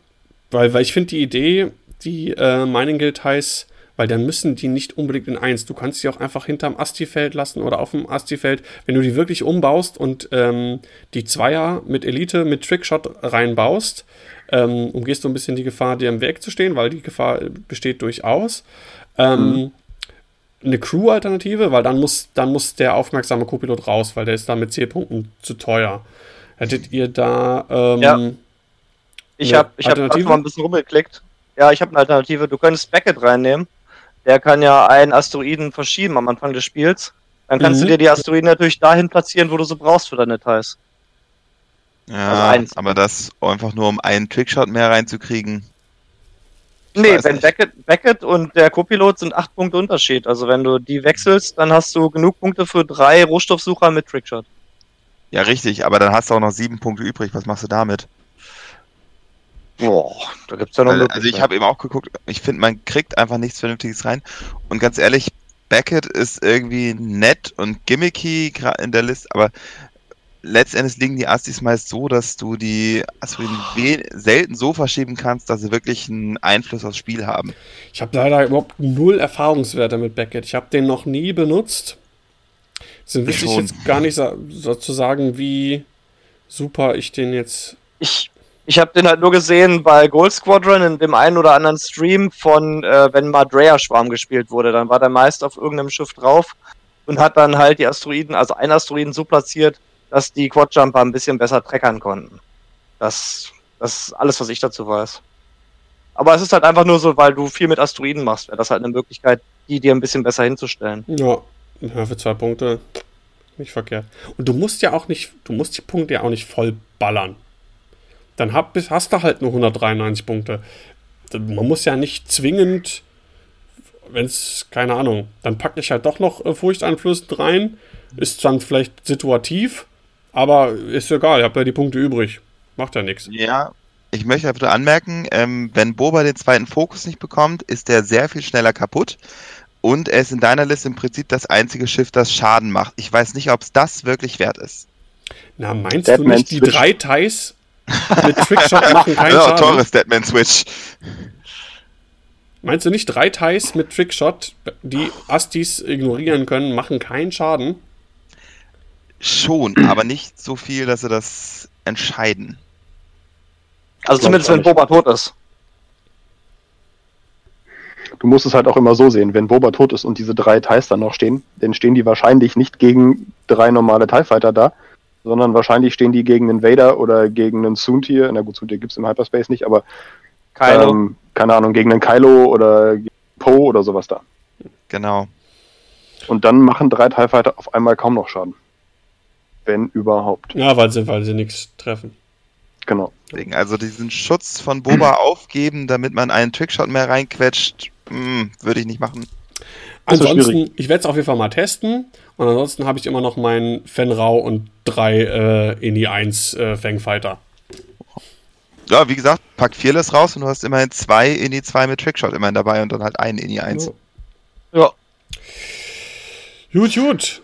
weil, 0.51 0.73
weil 0.73 0.81
ich 0.81 0.93
finde 0.93 1.09
die 1.09 1.21
Idee, 1.21 1.71
die 2.03 2.31
äh, 2.31 2.65
Mining 2.65 2.99
Guild 2.99 3.23
heißt, 3.23 3.67
weil 3.97 4.07
dann 4.07 4.25
müssen 4.25 4.55
die 4.55 4.67
nicht 4.67 4.97
unbedingt 4.97 5.27
in 5.27 5.37
eins. 5.37 5.65
Du 5.65 5.73
kannst 5.73 6.01
sie 6.01 6.09
auch 6.09 6.19
einfach 6.19 6.45
hinterm 6.45 6.75
Asti-Feld 6.77 7.33
lassen 7.33 7.61
oder 7.61 7.79
auf 7.79 7.91
dem 7.91 8.09
Asti-Feld. 8.09 8.61
Wenn 8.85 8.95
du 8.95 9.01
die 9.01 9.15
wirklich 9.15 9.43
umbaust 9.43 9.97
und 9.97 10.27
ähm, 10.31 10.79
die 11.13 11.23
Zweier 11.23 11.81
mit 11.87 12.03
Elite, 12.03 12.45
mit 12.45 12.67
Trickshot 12.67 13.09
reinbaust, 13.23 14.05
ähm, 14.51 14.89
umgehst 14.91 15.23
du 15.23 15.29
ein 15.29 15.33
bisschen 15.33 15.55
die 15.55 15.63
Gefahr, 15.63 15.95
dir 15.95 16.09
im 16.09 16.21
Weg 16.21 16.41
zu 16.41 16.51
stehen, 16.51 16.75
weil 16.75 16.89
die 16.89 17.01
Gefahr 17.01 17.39
besteht 17.67 18.01
durchaus. 18.01 18.63
Ähm, 19.17 19.39
mhm. 19.39 19.71
Eine 20.63 20.79
Crew-Alternative, 20.79 21.71
weil 21.71 21.83
dann 21.83 21.99
muss, 21.99 22.29
dann 22.33 22.51
muss 22.51 22.75
der 22.75 22.95
aufmerksame 22.95 23.45
Co-Pilot 23.45 23.87
raus, 23.87 24.15
weil 24.15 24.25
der 24.25 24.33
ist 24.33 24.49
da 24.49 24.55
mit 24.55 24.73
C-Punkten 24.73 25.31
zu 25.41 25.53
teuer. 25.53 26.03
Hättet 26.57 26.91
ihr 26.91 27.07
da 27.07 27.65
ähm, 27.69 28.01
ja. 28.01 28.31
Ich 29.37 29.53
habe 29.53 29.71
ich 29.77 29.87
hab 29.87 29.97
mal 29.97 30.33
ein 30.33 30.43
bisschen 30.43 30.63
rumgeklickt. 30.63 31.21
Ja, 31.57 31.71
ich 31.71 31.81
habe 31.81 31.91
eine 31.91 31.99
Alternative. 31.99 32.47
Du 32.47 32.57
könntest 32.57 32.91
Beckett 32.91 33.21
reinnehmen. 33.21 33.67
Der 34.25 34.39
kann 34.39 34.61
ja 34.61 34.87
einen 34.87 35.13
Asteroiden 35.13 35.71
verschieben 35.71 36.17
am 36.17 36.27
Anfang 36.27 36.53
des 36.53 36.63
Spiels. 36.63 37.13
Dann 37.47 37.59
kannst 37.59 37.79
mhm. 37.79 37.85
du 37.85 37.91
dir 37.91 37.97
die 37.97 38.09
Asteroiden 38.09 38.45
natürlich 38.45 38.79
dahin 38.79 39.09
platzieren, 39.09 39.51
wo 39.51 39.57
du 39.57 39.63
sie 39.63 39.75
brauchst 39.75 40.09
für 40.09 40.15
deine 40.15 40.37
Details. 40.37 40.77
Ja, 42.07 42.51
also 42.51 42.75
aber 42.75 42.93
das 42.93 43.31
einfach 43.41 43.73
nur 43.73 43.89
um 43.89 43.99
einen 43.99 44.29
Trickshot 44.29 44.67
mehr 44.67 44.89
reinzukriegen. 44.89 45.65
Nee, 46.95 47.19
wenn 47.23 47.41
Beckett, 47.41 47.85
Beckett 47.85 48.23
und 48.23 48.55
der 48.55 48.69
Copilot 48.69 49.19
sind 49.19 49.35
acht 49.35 49.53
Punkte 49.53 49.77
Unterschied. 49.77 50.27
Also 50.27 50.47
wenn 50.47 50.63
du 50.63 50.79
die 50.79 51.03
wechselst, 51.03 51.57
dann 51.57 51.73
hast 51.73 51.93
du 51.95 52.09
genug 52.09 52.39
Punkte 52.39 52.65
für 52.65 52.85
drei 52.85 53.23
Rohstoffsucher 53.25 53.91
mit 53.91 54.07
Trickshot. 54.07 54.45
Ja, 55.31 55.41
richtig, 55.41 55.85
aber 55.85 55.99
dann 55.99 56.13
hast 56.13 56.29
du 56.29 56.35
auch 56.35 56.39
noch 56.39 56.51
sieben 56.51 56.79
Punkte 56.79 57.03
übrig. 57.03 57.31
Was 57.33 57.45
machst 57.45 57.63
du 57.63 57.67
damit? 57.67 58.07
Boah, 59.77 60.15
da 60.47 60.55
gibt's 60.55 60.77
ja 60.77 60.83
noch 60.83 60.91
Also, 60.91 61.07
also 61.07 61.27
ich 61.27 61.41
habe 61.41 61.55
eben 61.55 61.63
auch 61.63 61.77
geguckt, 61.77 62.09
ich 62.27 62.41
finde, 62.41 62.61
man 62.61 62.83
kriegt 62.85 63.17
einfach 63.17 63.37
nichts 63.37 63.59
Vernünftiges 63.59 64.05
rein. 64.05 64.21
Und 64.69 64.79
ganz 64.79 64.97
ehrlich, 64.97 65.31
Beckett 65.69 66.05
ist 66.05 66.43
irgendwie 66.43 66.93
nett 66.93 67.53
und 67.57 67.85
gimmicky 67.85 68.53
in 68.79 68.91
der 68.91 69.01
Liste, 69.01 69.27
aber 69.31 69.51
letztendlich 70.45 70.97
liegen 70.97 71.17
die 71.17 71.27
Astis 71.27 71.61
meist 71.61 71.89
so, 71.89 72.07
dass 72.07 72.37
du 72.37 72.55
die 72.55 73.03
Asteroiden 73.19 74.03
selten 74.11 74.55
so 74.55 74.73
verschieben 74.73 75.15
kannst, 75.15 75.49
dass 75.49 75.61
sie 75.61 75.71
wirklich 75.71 76.07
einen 76.07 76.37
Einfluss 76.37 76.85
aufs 76.85 76.97
Spiel 76.97 77.25
haben. 77.25 77.53
Ich 77.93 78.01
habe 78.01 78.15
leider 78.15 78.45
überhaupt 78.45 78.79
null 78.79 79.19
Erfahrungswerte 79.19 79.97
mit 79.97 80.15
Beckett. 80.15 80.45
Ich 80.45 80.55
habe 80.55 80.67
den 80.71 80.85
noch 80.85 81.05
nie 81.05 81.33
benutzt. 81.33 81.97
Deswegen 83.05 83.27
wüsste 83.27 83.45
ich 83.45 83.55
jetzt 83.55 83.85
gar 83.85 83.99
nicht 83.99 84.15
so, 84.15 84.37
so 84.49 84.75
zu 84.75 84.93
sagen, 84.93 85.37
wie 85.37 85.83
super 86.47 86.95
ich 86.95 87.11
den 87.11 87.33
jetzt. 87.33 87.75
Ich, 87.99 88.31
ich 88.67 88.79
habe 88.79 88.91
den 88.93 89.07
halt 89.07 89.19
nur 89.19 89.31
gesehen 89.31 89.83
bei 89.83 90.07
Gold 90.07 90.33
Squadron 90.33 90.81
in 90.81 90.97
dem 90.97 91.13
einen 91.13 91.37
oder 91.37 91.53
anderen 91.53 91.77
Stream 91.77 92.31
von, 92.31 92.83
äh, 92.83 93.13
wenn 93.13 93.29
mal 93.29 93.45
Dreyer-Schwarm 93.45 94.09
gespielt 94.09 94.49
wurde. 94.49 94.71
Dann 94.71 94.89
war 94.89 94.99
der 94.99 95.09
meist 95.09 95.43
auf 95.43 95.57
irgendeinem 95.57 95.89
Schiff 95.89 96.13
drauf 96.13 96.55
und 97.05 97.19
hat 97.19 97.37
dann 97.37 97.57
halt 97.57 97.77
die 97.77 97.85
Asteroiden, 97.85 98.33
also 98.33 98.55
ein 98.55 98.71
Asteroiden 98.71 99.13
so 99.13 99.23
platziert, 99.23 99.79
dass 100.09 100.33
die 100.33 100.49
Quadjumper 100.49 101.01
ein 101.01 101.11
bisschen 101.11 101.37
besser 101.37 101.63
treckern 101.63 101.99
konnten. 101.99 102.39
Das, 102.97 103.51
das 103.79 104.07
ist 104.07 104.13
alles, 104.13 104.39
was 104.39 104.49
ich 104.49 104.59
dazu 104.59 104.87
weiß. 104.87 105.21
Aber 106.15 106.33
es 106.33 106.41
ist 106.41 106.53
halt 106.53 106.63
einfach 106.63 106.85
nur 106.85 106.97
so, 106.97 107.15
weil 107.17 107.33
du 107.33 107.47
viel 107.47 107.67
mit 107.67 107.77
Asteroiden 107.77 108.23
machst, 108.23 108.47
wäre 108.47 108.57
das 108.57 108.71
halt 108.71 108.83
eine 108.83 108.91
Möglichkeit, 108.91 109.41
die 109.67 109.79
dir 109.79 109.93
ein 109.93 109.99
bisschen 109.99 110.23
besser 110.23 110.43
hinzustellen. 110.43 111.03
Ja, 111.07 111.37
ja 111.81 112.05
für 112.05 112.17
zwei 112.17 112.33
Punkte 112.33 112.79
nicht 113.57 113.71
verkehrt. 113.71 114.05
Und 114.37 114.47
du 114.47 114.53
musst 114.53 114.81
ja 114.81 114.93
auch 114.93 115.07
nicht, 115.07 115.33
du 115.43 115.53
musst 115.53 115.77
die 115.77 115.81
Punkte 115.81 116.15
ja 116.15 116.23
auch 116.23 116.29
nicht 116.29 116.45
voll 116.45 116.75
ballern 116.97 117.35
dann 118.35 118.53
hab, 118.53 118.75
hast 118.89 119.13
du 119.13 119.21
halt 119.21 119.41
nur 119.41 119.51
193 119.51 120.25
Punkte. 120.25 120.61
Man 121.33 121.67
muss 121.67 121.85
ja 121.85 121.95
nicht 121.95 122.31
zwingend, 122.31 123.01
wenn 124.09 124.25
es, 124.25 124.67
keine 124.69 124.93
Ahnung, 124.93 125.27
dann 125.41 125.57
packe 125.57 125.79
ich 125.79 125.91
halt 125.91 126.05
doch 126.05 126.19
noch 126.19 126.45
äh, 126.45 126.53
furchteinflößend 126.53 127.39
rein. 127.39 127.77
Ist 128.17 128.45
dann 128.45 128.61
vielleicht 128.61 129.05
situativ, 129.05 129.85
aber 130.31 130.71
ist 130.73 131.11
egal, 131.11 131.39
ich 131.39 131.43
habe 131.43 131.59
ja 131.59 131.63
die 131.63 131.71
Punkte 131.71 131.99
übrig. 131.99 132.39
Macht 132.77 132.95
ja 132.95 133.03
nichts. 133.03 133.27
Ja, 133.31 133.71
ich 134.11 134.25
möchte 134.25 134.47
einfach 134.47 134.69
anmerken, 134.69 135.27
ähm, 135.31 135.71
wenn 135.73 135.95
Boba 135.95 136.23
den 136.23 136.35
zweiten 136.35 136.67
Fokus 136.67 137.05
nicht 137.05 137.19
bekommt, 137.19 137.63
ist 137.63 137.89
der 137.89 138.03
sehr 138.03 138.29
viel 138.29 138.41
schneller 138.41 138.73
kaputt. 138.73 139.17
Und 139.81 140.09
er 140.09 140.21
ist 140.21 140.31
in 140.31 140.39
deiner 140.39 140.65
Liste 140.65 140.87
im 140.87 140.95
Prinzip 140.95 141.27
das 141.27 141.45
einzige 141.45 141.85
Schiff, 141.85 142.11
das 142.11 142.33
Schaden 142.33 142.71
macht. 142.71 142.93
Ich 142.95 143.11
weiß 143.11 143.33
nicht, 143.33 143.51
ob 143.51 143.61
es 143.61 143.71
das 143.71 144.05
wirklich 144.05 144.39
wert 144.39 144.57
ist. 144.57 144.87
Na, 145.57 145.73
meinst 145.73 146.07
Deadman 146.07 146.29
du 146.29 146.37
nicht, 146.37 146.51
die 146.51 146.59
drei 146.59 146.93
Thais 146.93 147.54
mit 148.25 148.37
Trickshot 148.37 148.93
machen 148.93 149.15
keinen 149.15 149.33
ja, 149.33 149.41
Schaden. 149.41 149.57
Teures 149.57 149.91
Deadman 149.91 150.23
Switch. 150.23 150.65
Meinst 152.61 152.85
du 152.85 152.89
nicht, 152.89 153.05
drei 153.05 153.29
Ties 153.29 153.75
mit 153.75 153.95
Trickshot, 153.95 154.53
die 154.81 155.11
Astis 155.27 155.79
ignorieren 155.79 156.45
können, 156.47 156.73
machen 156.73 156.97
keinen 156.97 157.31
Schaden? 157.31 157.75
Schon, 159.19 159.77
aber 159.85 160.03
nicht 160.03 160.41
so 160.41 160.55
viel, 160.55 160.85
dass 160.85 161.01
sie 161.01 161.09
das 161.09 161.69
entscheiden. 161.85 162.57
Also 164.05 164.23
zumindest 164.23 164.49
wenn 164.49 164.63
Boba 164.63 164.85
tot 164.85 165.07
ist. 165.07 165.33
Du 168.19 168.27
musst 168.27 168.45
es 168.45 168.53
halt 168.53 168.67
auch 168.67 168.77
immer 168.77 168.95
so 168.95 169.09
sehen, 169.09 169.33
wenn 169.33 169.47
Boba 169.47 169.71
tot 169.71 169.93
ist 169.93 170.05
und 170.05 170.17
diese 170.17 170.33
drei 170.33 170.59
Ties 170.59 170.87
dann 170.87 171.01
noch 171.01 171.13
stehen, 171.13 171.43
dann 171.57 171.73
stehen 171.73 171.95
die 171.95 172.05
wahrscheinlich 172.05 172.55
nicht 172.55 172.79
gegen 172.79 173.33
drei 173.47 173.71
normale 173.71 174.07
TIE 174.07 174.23
Fighter 174.23 174.53
da, 174.53 174.73
sondern 175.25 175.53
wahrscheinlich 175.55 175.93
stehen 175.93 176.11
die 176.11 176.23
gegen 176.23 176.49
einen 176.49 176.63
Vader 176.63 176.99
oder 176.99 177.29
gegen 177.29 177.65
einen 177.65 177.75
Soontier. 177.75 178.31
Na 178.31 178.41
gut, 178.41 178.55
Soontier 178.55 178.77
gibt 178.77 178.91
es 178.91 178.97
im 178.97 179.07
Hyperspace 179.07 179.49
nicht, 179.49 179.65
aber 179.65 179.83
Kylo. 180.53 180.91
Ähm, 180.91 181.15
keine 181.33 181.55
Ahnung, 181.55 181.73
gegen 181.73 181.91
einen 181.91 181.99
Kylo 181.99 182.45
oder 182.45 182.97
Poe 183.39 183.59
oder 183.59 183.83
sowas 183.83 184.07
da. 184.07 184.21
Genau. 184.87 185.27
Und 186.27 186.45
dann 186.45 186.61
machen 186.61 186.89
drei 186.89 187.09
TIE 187.09 187.27
Fighter 187.27 187.55
auf 187.57 187.73
einmal 187.73 187.95
kaum 187.95 188.13
noch 188.13 188.29
Schaden. 188.29 188.53
Wenn 189.65 189.89
überhaupt. 189.89 190.53
Ja, 190.53 190.77
weil 190.77 190.91
sie, 190.91 191.07
weil 191.07 191.23
sie 191.23 191.33
nichts 191.33 191.75
treffen. 191.77 192.15
Genau. 192.85 193.11
Also 193.51 193.77
diesen 193.77 194.11
Schutz 194.11 194.61
von 194.61 194.83
Boba 194.83 195.13
aufgeben, 195.19 195.87
damit 195.87 196.13
man 196.13 196.29
einen 196.29 196.51
Trickshot 196.51 196.87
mehr 196.87 197.09
reinquetscht, 197.09 197.91
hm, 198.09 198.51
würde 198.61 198.79
ich 198.79 198.85
nicht 198.85 198.99
machen. 198.99 199.27
Ansonsten, 200.05 200.71
ich 200.75 200.87
werde 200.87 201.01
es 201.01 201.05
auf 201.05 201.15
jeden 201.15 201.25
Fall 201.25 201.35
mal 201.35 201.49
testen. 201.49 202.05
Und 202.37 202.47
ansonsten 202.47 202.85
habe 202.85 202.99
ich 202.99 203.05
immer 203.05 203.21
noch 203.21 203.37
meinen 203.37 203.85
Fenrau 203.85 204.37
und 204.37 204.69
drei 204.83 205.21
äh, 205.21 205.87
Ini 205.87 206.07
1 206.07 206.53
äh, 206.55 206.75
Fangfighter. 206.75 207.39
Ja, 208.89 209.07
wie 209.09 209.15
gesagt, 209.15 209.41
pack 209.57 209.75
Fearless 209.75 210.13
raus 210.13 210.35
und 210.35 210.43
du 210.43 210.47
hast 210.47 210.63
immerhin 210.63 210.91
zwei 210.91 211.31
Ini 211.31 211.61
2 211.63 211.87
mit 211.87 211.99
Trickshot 212.01 212.33
immerhin 212.33 212.53
dabei 212.53 212.81
und 212.83 212.91
dann 212.91 213.01
halt 213.01 213.19
einen 213.19 213.39
Ini 213.39 213.59
1. 213.59 213.91
Ja. 214.73 214.91
Gut, 216.71 216.93
gut. 216.93 217.41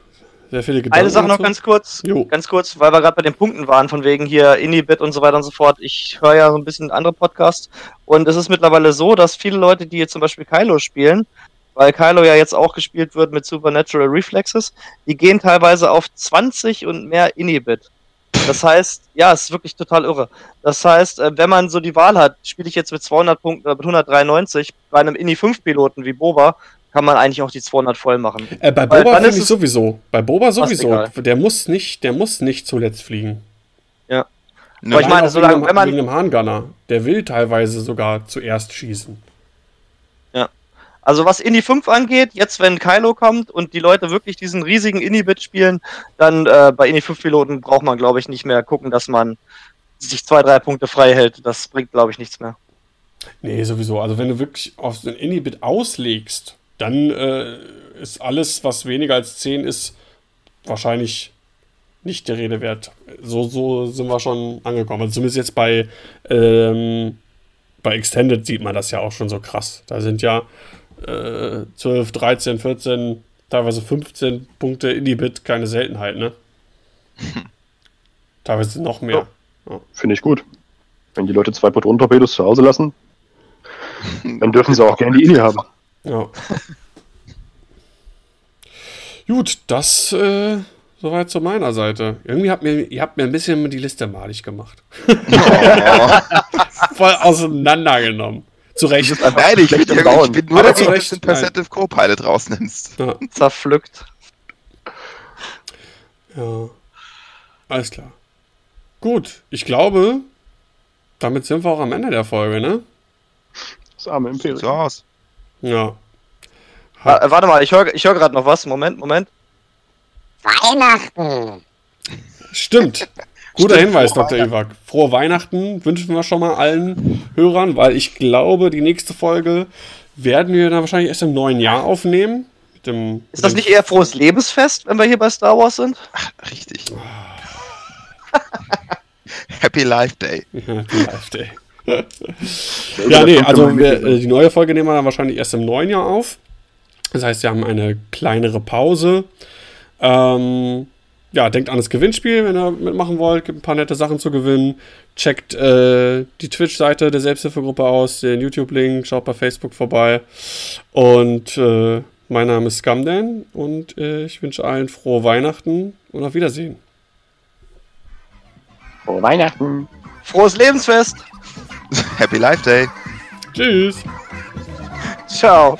Sehr 0.51 0.63
viele 0.63 0.81
Gedanken. 0.81 0.99
Eine 0.99 1.09
Sache 1.09 1.27
noch 1.27 1.39
ganz 1.39 1.63
kurz, 1.63 2.03
jo. 2.05 2.25
ganz 2.25 2.45
kurz, 2.45 2.77
weil 2.77 2.91
wir 2.91 2.99
gerade 2.99 3.15
bei 3.15 3.21
den 3.21 3.33
Punkten 3.33 3.67
waren, 3.67 3.87
von 3.87 4.03
wegen 4.03 4.25
hier 4.25 4.57
Inibit 4.57 4.99
und 4.99 5.13
so 5.13 5.21
weiter 5.21 5.37
und 5.37 5.43
so 5.43 5.51
fort. 5.51 5.77
Ich 5.79 6.19
höre 6.21 6.35
ja 6.35 6.51
so 6.51 6.57
ein 6.57 6.65
bisschen 6.65 6.91
andere 6.91 7.13
Podcasts 7.13 7.69
und 8.03 8.27
es 8.27 8.35
ist 8.35 8.49
mittlerweile 8.49 8.91
so, 8.91 9.15
dass 9.15 9.37
viele 9.37 9.57
Leute, 9.57 9.87
die 9.87 9.97
jetzt 9.97 10.11
zum 10.11 10.19
Beispiel 10.19 10.43
Kylo 10.43 10.77
spielen, 10.77 11.25
weil 11.73 11.93
Kylo 11.93 12.23
ja 12.23 12.35
jetzt 12.35 12.53
auch 12.53 12.73
gespielt 12.73 13.15
wird 13.15 13.31
mit 13.31 13.45
Supernatural 13.45 14.07
Reflexes, 14.07 14.73
die 15.05 15.15
gehen 15.15 15.39
teilweise 15.39 15.89
auf 15.89 16.05
20 16.13 16.85
und 16.85 17.07
mehr 17.07 17.37
Inhibit. 17.37 17.89
Das 18.47 18.63
heißt, 18.63 19.03
ja, 19.13 19.33
es 19.33 19.43
ist 19.43 19.51
wirklich 19.51 19.75
total 19.75 20.05
irre. 20.05 20.29
Das 20.63 20.83
heißt, 20.83 21.19
äh, 21.19 21.37
wenn 21.37 21.49
man 21.49 21.69
so 21.69 21.79
die 21.79 21.95
Wahl 21.95 22.17
hat, 22.17 22.37
spiele 22.43 22.69
ich 22.69 22.75
jetzt 22.75 22.91
mit 22.91 23.03
200 23.03 23.41
Punkten 23.41 23.67
oder 23.67 23.75
mit 23.75 23.85
193, 23.85 24.73
bei 24.89 24.99
einem 24.99 25.15
Ini 25.15 25.35
5 25.35 25.63
Piloten 25.63 26.05
wie 26.05 26.13
Boba, 26.13 26.55
kann 26.91 27.05
man 27.05 27.17
eigentlich 27.17 27.41
auch 27.41 27.51
die 27.51 27.61
200 27.61 27.97
voll 27.97 28.17
machen. 28.17 28.47
Äh, 28.59 28.71
bei 28.71 28.85
Boba 28.85 29.15
finde 29.15 29.29
ich 29.29 29.45
sowieso. 29.45 29.99
Bei 30.11 30.21
Boba 30.21 30.51
sowieso. 30.51 31.07
Der 31.15 31.35
muss 31.35 31.67
nicht, 31.67 32.03
der 32.03 32.13
muss 32.13 32.41
nicht 32.41 32.67
zuletzt 32.67 33.03
fliegen. 33.03 33.41
Ja. 34.07 34.25
Aber 34.85 35.01
ich 35.01 35.07
meine, 35.07 35.29
solange, 35.29 35.65
wenn 35.65 35.75
man. 35.75 35.87
Wegen 35.87 35.97
dem 35.97 36.09
Hahngunner. 36.09 36.65
Der 36.89 37.05
will 37.05 37.23
teilweise 37.23 37.79
sogar 37.81 38.27
zuerst 38.27 38.73
schießen. 38.73 39.21
Also 41.01 41.25
was 41.25 41.39
Indie 41.39 41.61
5 41.61 41.87
angeht, 41.89 42.29
jetzt 42.33 42.59
wenn 42.59 42.77
Kylo 42.77 43.15
kommt 43.15 43.49
und 43.49 43.73
die 43.73 43.79
Leute 43.79 44.11
wirklich 44.11 44.35
diesen 44.35 44.61
riesigen 44.61 45.01
Indie-Bit 45.01 45.41
spielen, 45.41 45.81
dann 46.17 46.45
äh, 46.45 46.71
bei 46.75 46.87
Indie 46.87 47.01
5 47.01 47.21
Piloten 47.21 47.61
braucht 47.61 47.83
man, 47.83 47.97
glaube 47.97 48.19
ich, 48.19 48.29
nicht 48.29 48.45
mehr 48.45 48.61
gucken, 48.61 48.91
dass 48.91 49.07
man 49.07 49.37
sich 49.97 50.25
zwei, 50.25 50.43
drei 50.43 50.59
Punkte 50.59 50.87
frei 50.87 51.13
hält. 51.15 51.45
Das 51.45 51.67
bringt, 51.67 51.91
glaube 51.91 52.11
ich, 52.11 52.19
nichts 52.19 52.39
mehr. 52.39 52.55
Nee, 53.41 53.63
sowieso. 53.63 53.99
Also 53.99 54.17
wenn 54.17 54.29
du 54.29 54.39
wirklich 54.39 54.73
auf 54.77 55.01
den 55.01 55.15
Indie-Bit 55.15 55.63
auslegst, 55.63 56.55
dann 56.77 57.11
äh, 57.11 57.57
ist 57.99 58.21
alles, 58.21 58.63
was 58.63 58.85
weniger 58.85 59.15
als 59.15 59.37
10 59.37 59.63
ist, 59.63 59.95
wahrscheinlich 60.65 61.31
nicht 62.03 62.27
der 62.27 62.37
Rede 62.37 62.61
wert. 62.61 62.91
So, 63.21 63.43
so 63.43 63.85
sind 63.85 64.07
wir 64.07 64.19
schon 64.19 64.61
angekommen. 64.63 65.03
Also 65.03 65.15
zumindest 65.15 65.37
jetzt 65.37 65.55
bei, 65.55 65.87
ähm, 66.29 67.17
bei 67.83 67.95
Extended 67.95 68.45
sieht 68.45 68.61
man 68.61 68.73
das 68.73 68.91
ja 68.91 68.99
auch 68.99 69.11
schon 69.11 69.29
so 69.29 69.39
krass. 69.39 69.83
Da 69.87 70.01
sind 70.01 70.21
ja 70.21 70.43
12, 71.05 72.11
13, 72.11 72.59
14 72.59 73.23
teilweise 73.49 73.81
15 73.81 74.47
Punkte 74.59 74.91
Indie-Bit, 74.91 75.45
keine 75.45 75.67
Seltenheit, 75.67 76.15
ne? 76.15 76.31
teilweise 78.43 78.81
noch 78.81 79.01
mehr. 79.01 79.27
Ja. 79.67 79.73
Ja. 79.73 79.79
Finde 79.93 80.13
ich 80.13 80.21
gut. 80.21 80.43
Wenn 81.13 81.27
die 81.27 81.33
Leute 81.33 81.51
zwei 81.51 81.69
Proton-Torpedos 81.69 82.33
zu 82.33 82.43
Hause 82.43 82.61
lassen, 82.61 82.93
dann 84.23 84.51
dürfen 84.51 84.73
sie 84.73 84.83
auch 84.83 84.97
gerne 84.97 85.17
die 85.17 85.25
Indie 85.25 85.39
haben. 85.39 85.59
Ja. 86.03 86.29
Gut, 89.27 89.59
das 89.67 90.11
äh, 90.11 90.57
soweit 90.99 91.29
zu 91.29 91.39
meiner 91.41 91.73
Seite. 91.73 92.17
Irgendwie 92.23 92.49
habt 92.51 92.63
mir, 92.63 92.81
ihr 92.81 93.01
habt 93.01 93.17
mir 93.17 93.23
ein 93.23 93.31
bisschen 93.31 93.69
die 93.69 93.77
Liste 93.77 94.07
malig 94.07 94.43
gemacht. 94.43 94.83
Voll 96.95 97.13
auseinandergenommen. 97.21 98.43
Zu 98.75 98.87
Recht. 98.87 99.19
Nein, 99.19 99.59
ich, 99.59 99.69
bin, 99.69 99.81
ich 99.81 99.87
bin 99.87 100.45
nur 100.45 100.63
dafür, 100.63 100.95
dass 100.95 101.09
du 101.09 101.15
den 101.15 101.21
Percentive 101.21 101.65
Co-Pilot 101.65 102.23
rausnimmst. 102.23 102.99
Ja. 102.99 103.15
Zerpflückt. 103.29 104.05
Ja. 106.35 106.69
Alles 107.67 107.91
klar. 107.91 108.11
Gut, 108.99 109.41
ich 109.49 109.65
glaube, 109.65 110.21
damit 111.19 111.45
sind 111.45 111.63
wir 111.63 111.71
auch 111.71 111.79
am 111.79 111.91
Ende 111.91 112.09
der 112.09 112.23
Folge, 112.23 112.61
ne? 112.61 112.83
Das 113.95 114.07
arme 114.07 114.29
Imperium. 114.29 114.59
So 114.59 114.69
aus. 114.69 115.03
Ja. 115.61 115.95
Ha 117.03 117.31
warte 117.31 117.47
mal, 117.47 117.63
ich 117.63 117.71
höre 117.71 117.93
ich 117.93 118.03
hör 118.05 118.13
gerade 118.13 118.33
noch 118.33 118.45
was. 118.45 118.65
Moment, 118.65 118.97
Moment. 118.97 119.27
Weihnachten. 120.43 121.63
Stimmt. 122.51 123.09
Guter 123.53 123.75
Stimmt, 123.75 123.89
Hinweis, 123.89 124.13
Dr. 124.13 124.37
Iwak. 124.37 124.67
Frohe 124.85 125.11
Weihnachten 125.11 125.83
wünschen 125.83 126.15
wir 126.15 126.23
schon 126.23 126.39
mal 126.39 126.53
allen 126.53 127.29
Hörern, 127.35 127.75
weil 127.75 127.95
ich 127.95 128.15
glaube, 128.15 128.69
die 128.69 128.81
nächste 128.81 129.13
Folge 129.13 129.67
werden 130.15 130.53
wir 130.53 130.69
dann 130.69 130.81
wahrscheinlich 130.81 131.09
erst 131.09 131.21
im 131.21 131.33
neuen 131.33 131.59
Jahr 131.59 131.83
aufnehmen. 131.83 132.45
Dem, 132.85 133.23
ist 133.31 133.43
das 133.43 133.53
nicht 133.53 133.67
eher 133.67 133.83
frohes 133.83 134.15
Lebensfest, 134.15 134.87
wenn 134.87 134.97
wir 134.97 135.05
hier 135.05 135.19
bei 135.19 135.29
Star 135.29 135.57
Wars 135.57 135.75
sind? 135.75 135.97
Ach, 136.13 136.31
richtig. 136.49 136.85
Happy 139.59 139.83
Life 139.83 140.15
Day. 140.15 140.45
Happy 140.53 140.97
Life 140.97 141.29
Day. 141.31 141.51
ja, 143.09 143.23
nee, 143.23 143.39
also 143.39 143.77
wir, 143.77 144.03
äh, 144.03 144.19
die 144.19 144.27
neue 144.27 144.49
Folge 144.49 144.73
nehmen 144.73 144.87
wir 144.87 144.95
dann 144.95 145.05
wahrscheinlich 145.05 145.37
erst 145.37 145.53
im 145.53 145.65
neuen 145.65 145.89
Jahr 145.89 146.05
auf. 146.05 146.37
Das 147.13 147.23
heißt, 147.23 147.43
wir 147.43 147.49
haben 147.49 147.63
eine 147.63 147.97
kleinere 148.11 148.59
Pause. 148.59 149.25
Ähm, 149.99 150.87
ja, 151.33 151.49
denkt 151.49 151.69
an 151.69 151.77
das 151.77 151.89
Gewinnspiel, 151.89 152.45
wenn 152.45 152.57
ihr 152.57 152.71
mitmachen 152.71 153.17
wollt. 153.17 153.45
Gibt 153.45 153.59
ein 153.59 153.61
paar 153.61 153.75
nette 153.75 153.95
Sachen 153.95 154.19
zu 154.19 154.31
gewinnen. 154.31 154.79
Checkt 155.15 155.53
äh, 155.53 156.25
die 156.41 156.49
Twitch-Seite 156.49 157.09
der 157.09 157.21
Selbsthilfegruppe 157.21 157.83
aus, 157.83 158.19
den 158.19 158.41
YouTube-Link, 158.41 159.07
schaut 159.07 159.25
bei 159.25 159.33
Facebook 159.33 159.73
vorbei. 159.73 160.21
Und 160.91 161.57
äh, 161.57 162.01
mein 162.27 162.47
Name 162.47 162.67
ist 162.67 162.77
Scamdan 162.77 163.45
und 163.53 163.97
äh, 163.97 164.25
ich 164.25 164.41
wünsche 164.41 164.63
allen 164.63 164.89
frohe 164.89 165.23
Weihnachten 165.23 165.93
und 166.11 166.23
auf 166.23 166.33
Wiedersehen. 166.33 166.77
Frohe 169.05 169.21
Weihnachten. 169.21 169.87
Frohes 170.23 170.57
Lebensfest. 170.57 171.17
Happy 172.17 172.37
Life 172.37 172.63
Day. 172.63 172.87
Tschüss. 173.53 174.03
Ciao. 175.27 175.77